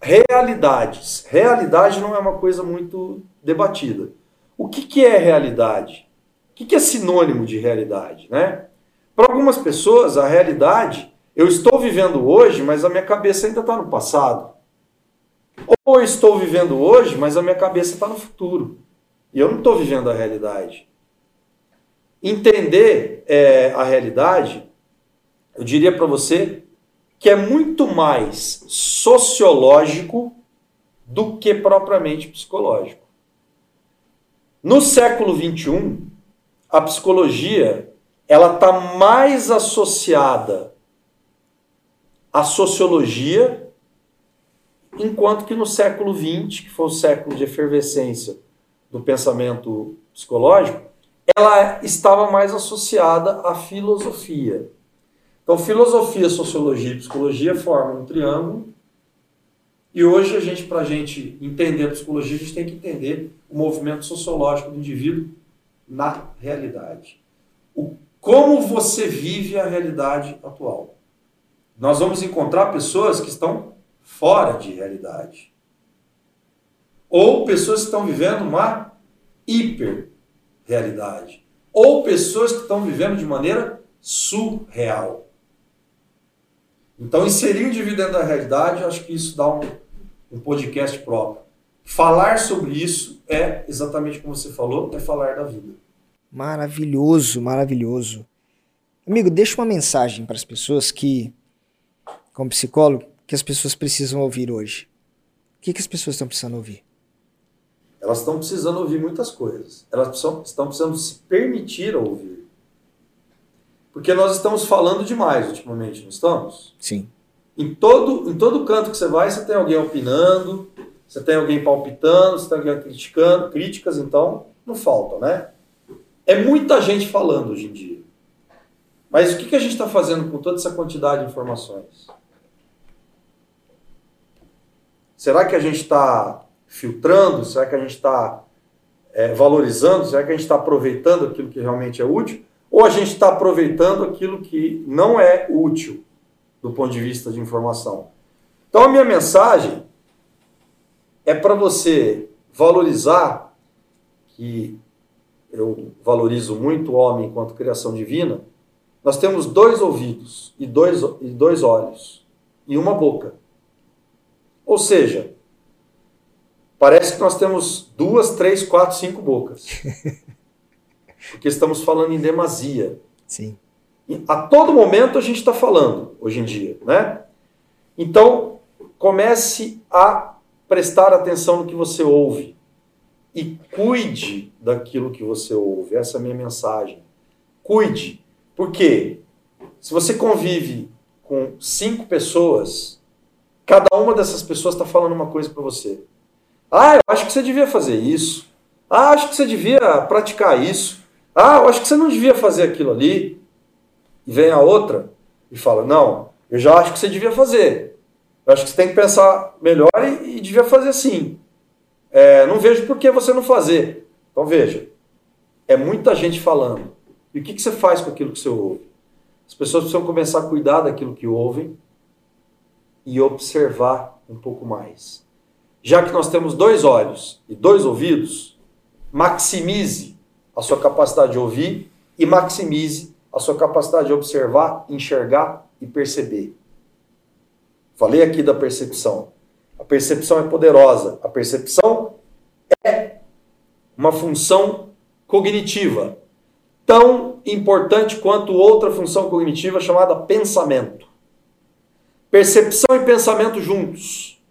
realidades. 0.00 1.24
Realidade 1.28 2.00
não 2.00 2.14
é 2.14 2.18
uma 2.18 2.38
coisa 2.38 2.62
muito 2.62 3.22
debatida. 3.42 4.10
O 4.56 4.68
que, 4.68 4.82
que 4.82 5.04
é 5.04 5.16
realidade? 5.18 6.08
O 6.50 6.54
que, 6.54 6.64
que 6.64 6.74
é 6.74 6.80
sinônimo 6.80 7.46
de 7.46 7.58
realidade? 7.58 8.26
Né? 8.30 8.66
Para 9.14 9.32
algumas 9.32 9.58
pessoas, 9.58 10.16
a 10.16 10.26
realidade, 10.26 11.14
eu 11.34 11.46
estou 11.46 11.78
vivendo 11.78 12.28
hoje, 12.28 12.62
mas 12.62 12.84
a 12.84 12.88
minha 12.88 13.04
cabeça 13.04 13.46
ainda 13.46 13.60
está 13.60 13.76
no 13.76 13.88
passado. 13.88 14.50
Ou 15.84 16.02
estou 16.02 16.38
vivendo 16.38 16.78
hoje, 16.78 17.16
mas 17.16 17.36
a 17.36 17.42
minha 17.42 17.54
cabeça 17.54 17.94
está 17.94 18.06
no 18.06 18.16
futuro. 18.16 18.78
E 19.32 19.40
eu 19.40 19.50
não 19.50 19.58
estou 19.58 19.78
vivendo 19.78 20.10
a 20.10 20.14
realidade. 20.14 20.88
Entender 22.22 23.22
é, 23.26 23.72
a 23.72 23.84
realidade, 23.84 24.67
eu 25.58 25.64
diria 25.64 25.90
para 25.90 26.06
você 26.06 26.62
que 27.18 27.28
é 27.28 27.34
muito 27.34 27.88
mais 27.88 28.64
sociológico 28.68 30.32
do 31.04 31.36
que 31.36 31.52
propriamente 31.52 32.28
psicológico. 32.28 33.04
No 34.62 34.80
século 34.80 35.34
XXI, 35.34 35.98
a 36.70 36.80
psicologia 36.82 37.92
ela 38.28 38.54
está 38.54 38.72
mais 38.96 39.50
associada 39.50 40.72
à 42.32 42.44
sociologia 42.44 43.68
enquanto 44.96 45.44
que 45.44 45.56
no 45.56 45.66
século 45.66 46.14
XX, 46.14 46.60
que 46.60 46.70
foi 46.70 46.86
o 46.86 46.90
século 46.90 47.34
de 47.34 47.42
efervescência 47.42 48.38
do 48.92 49.00
pensamento 49.00 49.96
psicológico, 50.12 50.82
ela 51.36 51.80
estava 51.82 52.30
mais 52.30 52.54
associada 52.54 53.40
à 53.40 53.56
filosofia. 53.56 54.70
Então, 55.48 55.56
filosofia, 55.56 56.28
sociologia 56.28 56.92
e 56.92 56.98
psicologia 56.98 57.54
formam 57.54 58.02
um 58.02 58.04
triângulo. 58.04 58.68
E 59.94 60.04
hoje, 60.04 60.36
a 60.36 60.40
gente, 60.40 60.64
para 60.64 60.80
a 60.80 60.84
gente 60.84 61.38
entender 61.40 61.84
a 61.84 61.90
psicologia, 61.90 62.36
a 62.36 62.38
gente 62.38 62.52
tem 62.52 62.66
que 62.66 62.74
entender 62.74 63.34
o 63.48 63.56
movimento 63.56 64.04
sociológico 64.04 64.70
do 64.70 64.76
indivíduo 64.76 65.30
na 65.88 66.32
realidade. 66.38 67.18
O, 67.74 67.96
como 68.20 68.60
você 68.60 69.08
vive 69.08 69.58
a 69.58 69.66
realidade 69.66 70.38
atual. 70.42 70.96
Nós 71.78 71.98
vamos 71.98 72.22
encontrar 72.22 72.66
pessoas 72.66 73.18
que 73.18 73.30
estão 73.30 73.72
fora 74.02 74.58
de 74.58 74.72
realidade. 74.72 75.50
Ou 77.08 77.46
pessoas 77.46 77.80
que 77.80 77.86
estão 77.86 78.04
vivendo 78.04 78.42
uma 78.42 78.92
hiperrealidade. 79.46 81.42
Ou 81.72 82.02
pessoas 82.02 82.52
que 82.52 82.60
estão 82.60 82.84
vivendo 82.84 83.16
de 83.16 83.24
maneira 83.24 83.82
surreal. 83.98 85.24
Então, 86.98 87.26
inserir 87.26 87.64
o 87.64 87.68
indivíduo 87.68 87.96
dentro 87.96 88.14
da 88.14 88.24
realidade, 88.24 88.82
eu 88.82 88.88
acho 88.88 89.04
que 89.04 89.12
isso 89.12 89.36
dá 89.36 89.48
um, 89.48 89.60
um 90.32 90.40
podcast 90.40 90.98
próprio. 91.00 91.42
Falar 91.84 92.38
sobre 92.38 92.72
isso 92.72 93.22
é, 93.28 93.64
exatamente 93.68 94.20
como 94.20 94.34
você 94.34 94.52
falou, 94.52 94.90
é 94.92 94.98
falar 94.98 95.36
da 95.36 95.44
vida. 95.44 95.74
Maravilhoso, 96.30 97.40
maravilhoso. 97.40 98.26
Amigo, 99.06 99.30
deixa 99.30 99.54
uma 99.58 99.66
mensagem 99.66 100.26
para 100.26 100.36
as 100.36 100.44
pessoas 100.44 100.90
que, 100.90 101.32
como 102.34 102.50
psicólogo, 102.50 103.06
que 103.26 103.34
as 103.34 103.42
pessoas 103.42 103.74
precisam 103.74 104.20
ouvir 104.20 104.50
hoje? 104.50 104.88
O 105.58 105.62
que, 105.62 105.72
que 105.72 105.80
as 105.80 105.86
pessoas 105.86 106.14
estão 106.14 106.28
precisando 106.28 106.56
ouvir? 106.56 106.84
Elas 108.00 108.18
estão 108.18 108.38
precisando 108.38 108.78
ouvir 108.80 109.00
muitas 109.00 109.30
coisas. 109.30 109.86
Elas 109.90 110.14
estão, 110.14 110.42
estão 110.42 110.66
precisando 110.66 110.96
se 110.96 111.14
permitir 111.28 111.96
ouvir. 111.96 112.37
Porque 113.98 114.14
nós 114.14 114.36
estamos 114.36 114.64
falando 114.64 115.04
demais 115.04 115.48
ultimamente, 115.48 116.02
não 116.02 116.08
estamos? 116.08 116.72
Sim. 116.78 117.08
Em 117.56 117.74
todo, 117.74 118.30
em 118.30 118.38
todo 118.38 118.64
canto 118.64 118.92
que 118.92 118.96
você 118.96 119.08
vai, 119.08 119.28
você 119.28 119.44
tem 119.44 119.56
alguém 119.56 119.76
opinando, 119.76 120.70
você 121.04 121.20
tem 121.20 121.34
alguém 121.34 121.64
palpitando, 121.64 122.38
você 122.38 122.48
tem 122.48 122.58
alguém 122.58 122.80
criticando, 122.80 123.50
críticas, 123.50 123.98
então 123.98 124.46
não 124.64 124.76
faltam, 124.76 125.18
né? 125.18 125.48
É 126.24 126.40
muita 126.40 126.80
gente 126.80 127.08
falando 127.08 127.50
hoje 127.50 127.66
em 127.66 127.72
dia. 127.72 128.00
Mas 129.10 129.34
o 129.34 129.38
que, 129.38 129.46
que 129.46 129.56
a 129.56 129.58
gente 129.58 129.72
está 129.72 129.88
fazendo 129.88 130.30
com 130.30 130.38
toda 130.38 130.58
essa 130.58 130.70
quantidade 130.70 131.24
de 131.24 131.30
informações? 131.32 132.06
Será 135.16 135.44
que 135.44 135.56
a 135.56 135.60
gente 135.60 135.80
está 135.80 136.44
filtrando? 136.68 137.44
Será 137.44 137.66
que 137.66 137.74
a 137.74 137.80
gente 137.80 137.96
está 137.96 138.44
é, 139.12 139.34
valorizando? 139.34 140.04
Será 140.04 140.22
que 140.22 140.28
a 140.28 140.34
gente 140.34 140.42
está 140.42 140.54
aproveitando 140.54 141.26
aquilo 141.26 141.48
que 141.48 141.58
realmente 141.58 142.00
é 142.00 142.04
útil? 142.04 142.46
Ou 142.70 142.84
a 142.84 142.90
gente 142.90 143.12
está 143.12 143.28
aproveitando 143.28 144.04
aquilo 144.04 144.40
que 144.40 144.84
não 144.86 145.18
é 145.18 145.46
útil 145.50 146.04
do 146.62 146.72
ponto 146.72 146.92
de 146.92 147.00
vista 147.00 147.30
de 147.30 147.40
informação? 147.40 148.08
Então 148.68 148.82
a 148.82 148.88
minha 148.88 149.04
mensagem 149.04 149.84
é 151.24 151.34
para 151.34 151.54
você 151.54 152.28
valorizar 152.52 153.56
que 154.28 154.78
eu 155.50 155.92
valorizo 156.04 156.54
muito 156.54 156.92
o 156.92 156.94
homem 156.94 157.28
enquanto 157.28 157.54
criação 157.54 157.94
divina. 157.94 158.40
Nós 159.02 159.16
temos 159.16 159.46
dois 159.46 159.80
ouvidos 159.80 160.54
e 160.58 160.66
dois, 160.66 161.02
e 161.20 161.30
dois 161.30 161.62
olhos 161.62 162.26
e 162.66 162.76
uma 162.76 162.94
boca. 162.94 163.34
Ou 164.66 164.76
seja, 164.76 165.32
parece 166.78 167.14
que 167.14 167.20
nós 167.20 167.38
temos 167.38 167.90
duas, 167.96 168.36
três, 168.36 168.62
quatro, 168.62 168.96
cinco 168.96 169.22
bocas. 169.22 169.66
Porque 171.30 171.48
estamos 171.48 171.82
falando 171.82 172.12
em 172.12 172.18
demasia. 172.18 173.00
Sim. 173.26 173.56
E 174.08 174.22
a 174.26 174.42
todo 174.42 174.72
momento 174.72 175.18
a 175.18 175.20
gente 175.20 175.38
está 175.38 175.52
falando, 175.52 176.16
hoje 176.20 176.40
em 176.40 176.44
dia, 176.44 176.78
né? 176.84 177.22
Então, 177.96 178.60
comece 178.98 179.82
a 179.90 180.36
prestar 180.68 181.12
atenção 181.12 181.58
no 181.58 181.66
que 181.66 181.74
você 181.74 182.02
ouve 182.02 182.56
e 183.34 183.58
cuide 183.72 184.52
daquilo 184.60 185.10
que 185.10 185.22
você 185.22 185.54
ouve. 185.54 185.94
Essa 185.94 186.16
é 186.16 186.20
a 186.20 186.22
minha 186.22 186.34
mensagem. 186.34 187.02
Cuide. 187.62 188.24
Por 188.56 188.72
quê? 188.72 189.20
Se 189.80 189.92
você 189.92 190.14
convive 190.14 190.88
com 191.22 191.52
cinco 191.60 192.06
pessoas, 192.06 192.98
Cada 193.68 193.94
uma 193.94 194.14
dessas 194.14 194.42
pessoas 194.42 194.74
está 194.74 194.86
falando 194.86 195.12
uma 195.12 195.26
coisa 195.26 195.50
para 195.50 195.62
você. 195.62 196.00
Ah, 196.70 196.94
eu 196.94 197.00
acho 197.06 197.26
que 197.26 197.32
você 197.32 197.42
devia 197.42 197.66
fazer 197.66 197.96
isso. 197.96 198.48
Ah, 198.88 199.10
acho 199.10 199.28
que 199.28 199.36
você 199.36 199.44
devia 199.44 199.78
praticar 200.08 200.58
isso. 200.64 201.04
Ah, 201.34 201.58
eu 201.58 201.68
acho 201.68 201.80
que 201.80 201.88
você 201.88 201.96
não 201.96 202.08
devia 202.08 202.34
fazer 202.34 202.64
aquilo 202.64 202.90
ali. 202.90 203.40
E 204.26 204.32
vem 204.32 204.50
a 204.50 204.60
outra 204.60 205.12
e 205.50 205.56
fala: 205.56 205.84
Não, 205.84 206.30
eu 206.50 206.58
já 206.58 206.74
acho 206.78 206.92
que 206.92 206.98
você 206.98 207.08
devia 207.08 207.32
fazer. 207.32 207.96
Eu 208.46 208.52
acho 208.52 208.64
que 208.64 208.70
você 208.70 208.76
tem 208.76 208.88
que 208.88 208.94
pensar 208.94 209.56
melhor 209.60 209.90
e, 209.96 210.36
e 210.36 210.40
devia 210.40 210.64
fazer 210.64 210.88
assim. 210.88 211.38
É, 212.10 212.46
não 212.46 212.58
vejo 212.58 212.86
por 212.86 212.98
que 212.98 213.10
você 213.10 213.32
não 213.32 213.42
fazer. 213.42 214.08
Então 214.32 214.46
veja, 214.46 214.88
é 215.66 215.76
muita 215.76 216.14
gente 216.14 216.40
falando. 216.40 216.96
E 217.34 217.40
o 217.40 217.42
que, 217.42 217.54
que 217.54 217.62
você 217.62 217.72
faz 217.72 218.00
com 218.00 218.10
aquilo 218.10 218.32
que 218.32 218.38
você 218.38 218.48
ouve? 218.48 218.88
As 219.46 219.54
pessoas 219.54 219.84
precisam 219.84 220.04
começar 220.04 220.40
a 220.40 220.48
cuidar 220.48 220.82
daquilo 220.82 221.14
que 221.14 221.26
ouvem 221.26 221.78
e 223.04 223.20
observar 223.20 224.20
um 224.28 224.36
pouco 224.36 224.66
mais. 224.66 225.26
Já 225.82 226.02
que 226.02 226.12
nós 226.12 226.28
temos 226.28 226.54
dois 226.54 226.84
olhos 226.84 227.42
e 227.48 227.54
dois 227.54 227.84
ouvidos, 227.84 228.58
maximize 229.10 230.17
a 230.58 230.62
sua 230.62 230.80
capacidade 230.80 231.32
de 231.32 231.38
ouvir 231.38 231.88
e 232.18 232.26
maximize 232.26 233.14
a 233.32 233.38
sua 233.38 233.56
capacidade 233.56 234.08
de 234.08 234.12
observar, 234.12 234.84
enxergar 234.88 235.64
e 235.80 235.86
perceber. 235.86 236.52
Falei 237.94 238.24
aqui 238.24 238.42
da 238.42 238.52
percepção. 238.52 239.28
A 239.78 239.84
percepção 239.84 240.40
é 240.40 240.48
poderosa. 240.48 241.20
A 241.22 241.28
percepção 241.28 242.16
é 242.84 243.18
uma 243.96 244.10
função 244.10 244.88
cognitiva, 245.28 246.18
tão 246.84 247.40
importante 247.46 248.16
quanto 248.16 248.52
outra 248.52 248.90
função 248.90 249.30
cognitiva 249.30 249.78
chamada 249.78 250.16
pensamento. 250.16 251.06
Percepção 252.32 252.96
e 252.96 253.04
pensamento 253.04 253.60
juntos. 253.60 254.42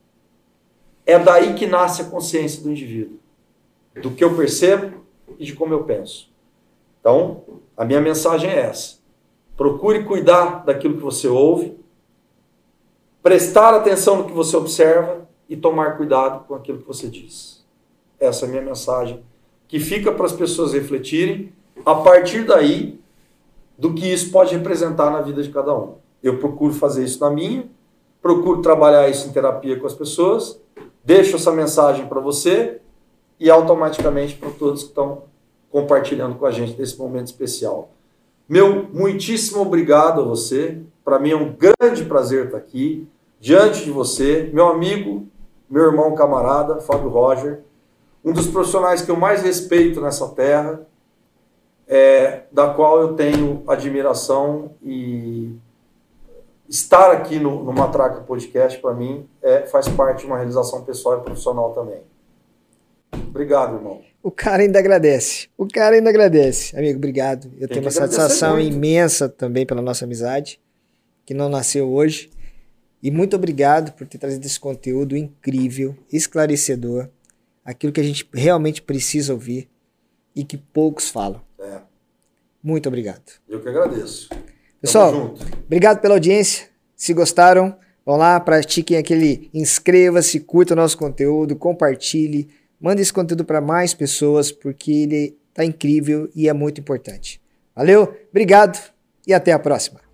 É 1.06 1.20
daí 1.20 1.54
que 1.56 1.68
nasce 1.68 2.02
a 2.02 2.06
consciência 2.06 2.64
do 2.64 2.72
indivíduo. 2.72 3.20
Do 4.02 4.12
que 4.12 4.24
eu 4.24 4.34
percebo 4.34 5.06
e 5.38 5.46
de 5.46 5.54
como 5.54 5.74
eu 5.74 5.84
penso. 5.84 6.32
Então, 7.00 7.42
a 7.76 7.86
minha 7.86 8.02
mensagem 8.02 8.50
é 8.50 8.60
essa. 8.60 8.98
Procure 9.56 10.04
cuidar 10.04 10.66
daquilo 10.66 10.96
que 10.96 11.04
você 11.04 11.28
ouve, 11.28 11.78
prestar 13.24 13.74
atenção 13.74 14.18
no 14.18 14.26
que 14.26 14.32
você 14.32 14.56
observa 14.56 15.28
e 15.50 15.56
tomar 15.56 15.98
cuidado 15.98 16.46
com 16.46 16.56
aquilo 16.56 16.80
que 16.80 16.88
você 16.88 17.08
diz. 17.08 17.66
Essa 18.20 18.46
é 18.46 18.48
a 18.48 18.52
minha 18.52 18.62
mensagem 18.62 19.24
que 19.68 19.80
fica 19.80 20.12
para 20.12 20.26
as 20.26 20.34
pessoas 20.34 20.74
refletirem 20.74 21.52
a 21.86 21.96
partir 21.96 22.46
daí 22.46 23.00
do 23.78 23.94
que 23.94 24.12
isso 24.12 24.32
pode 24.32 24.56
representar 24.56 25.12
na 25.12 25.22
vida 25.22 25.44
de 25.44 25.50
cada 25.50 25.76
um. 25.76 25.96
Eu 26.24 26.40
procuro 26.40 26.74
fazer 26.74 27.04
isso 27.04 27.20
na 27.20 27.30
minha, 27.30 27.70
procuro 28.22 28.62
trabalhar 28.62 29.10
isso 29.10 29.28
em 29.28 29.32
terapia 29.32 29.80
com 29.80 29.86
as 29.86 29.94
pessoas, 29.94 30.60
deixo 31.04 31.36
essa 31.36 31.52
mensagem 31.52 32.08
para 32.08 32.20
você 32.20 32.82
e 33.40 33.50
automaticamente 33.50 34.36
para 34.36 34.50
todos 34.50 34.84
que 34.84 34.90
estão 34.90 35.24
compartilhando 35.72 36.36
com 36.36 36.46
a 36.46 36.52
gente 36.52 36.78
nesse 36.78 36.98
momento 36.98 37.28
especial. 37.28 37.90
Meu 38.48 38.88
muitíssimo 38.94 39.62
obrigado 39.62 40.22
a 40.22 40.24
você. 40.24 40.82
Para 41.04 41.20
mim 41.20 41.32
é 41.32 41.36
um 41.36 41.54
grande 41.54 42.06
prazer 42.06 42.46
estar 42.46 42.58
aqui 42.58 43.08
diante 43.40 43.84
de 43.84 43.92
você, 43.92 44.50
meu 44.54 44.68
amigo, 44.68 45.28
meu 45.70 45.84
irmão 45.84 46.16
camarada, 46.16 46.80
Fábio 46.82 47.10
Roger, 47.10 47.62
um 48.24 48.34
dos 48.34 48.48
profissionais 48.48 49.02
que 49.02 49.12
eu 49.12 49.16
mais 49.16 49.44
respeito 49.44 50.02
nessa 50.02 50.28
terra, 50.30 50.82
é, 51.88 52.44
da 52.52 52.74
qual 52.74 53.02
eu 53.02 53.14
tenho 53.14 53.64
admiração 53.68 54.72
e 54.82 55.56
estar 56.68 57.12
aqui 57.12 57.40
no, 57.40 57.64
no 57.64 57.72
Matraca 57.72 58.22
Podcast, 58.22 58.80
para 58.80 58.94
mim, 58.94 59.28
é, 59.42 59.66
faz 59.68 59.88
parte 59.88 60.22
de 60.22 60.26
uma 60.26 60.36
realização 60.38 60.84
pessoal 60.84 61.20
e 61.20 61.22
profissional 61.22 61.72
também. 61.74 62.02
Obrigado, 63.12 63.76
irmão. 63.76 64.02
O 64.22 64.32
cara 64.32 64.64
ainda 64.64 64.80
agradece. 64.80 65.48
O 65.58 65.68
cara 65.68 65.96
ainda 65.96 66.10
agradece. 66.10 66.78
Amigo, 66.78 66.98
obrigado. 66.98 67.46
Eu 67.56 67.68
Tem 67.68 67.68
tenho 67.70 67.82
uma 67.82 67.92
satisfação 67.92 68.56
muito. 68.56 68.74
imensa 68.76 69.30
também 69.30 69.66
pela 69.66 69.82
nossa 69.82 70.06
amizade, 70.06 70.60
que 71.26 71.34
não 71.34 71.48
nasceu 71.50 71.90
hoje. 71.90 72.30
E 73.02 73.12
muito 73.12 73.36
obrigado 73.36 73.94
por 73.94 74.08
ter 74.08 74.18
trazido 74.18 74.46
esse 74.46 74.60
conteúdo 74.60 75.16
incrível, 75.16 75.96
esclarecedor, 76.12 77.08
aquilo 77.64 77.94
que 77.94 78.02
a 78.02 78.04
gente 78.04 78.28
realmente 78.34 78.82
precisa 78.82 79.34
ouvir 79.34 79.70
e 80.36 80.44
que 80.44 80.58
poucos 80.58 81.10
falam. 81.10 81.42
É. 81.60 81.80
Muito 82.62 82.88
obrigado. 82.90 83.22
Eu 83.48 83.62
que 83.62 83.70
agradeço. 83.70 84.30
Pessoal, 84.82 85.36
obrigado 85.66 86.02
pela 86.02 86.16
audiência. 86.16 86.68
Se 86.96 87.14
gostaram, 87.14 87.78
vão 88.06 88.18
lá, 88.18 88.40
pratiquem 88.40 88.98
aquele 88.98 89.50
inscreva-se, 89.54 90.40
curta 90.40 90.74
o 90.74 90.78
nosso 90.78 90.98
conteúdo, 90.98 91.56
compartilhe, 91.56 92.50
mande 92.80 93.02
esse 93.02 93.14
conteúdo 93.14 93.44
para 93.44 93.62
mais 93.62 93.94
pessoas, 93.94 94.52
porque 94.52 94.92
ele 94.92 95.38
tá 95.54 95.66
incrível 95.66 96.30
e 96.36 96.48
é 96.48 96.54
muito 96.54 96.80
importante. 96.80 97.42
Valeu, 97.76 98.16
obrigado 98.30 98.80
e 99.26 99.34
até 99.34 99.52
a 99.52 99.60
próxima. 99.60 100.07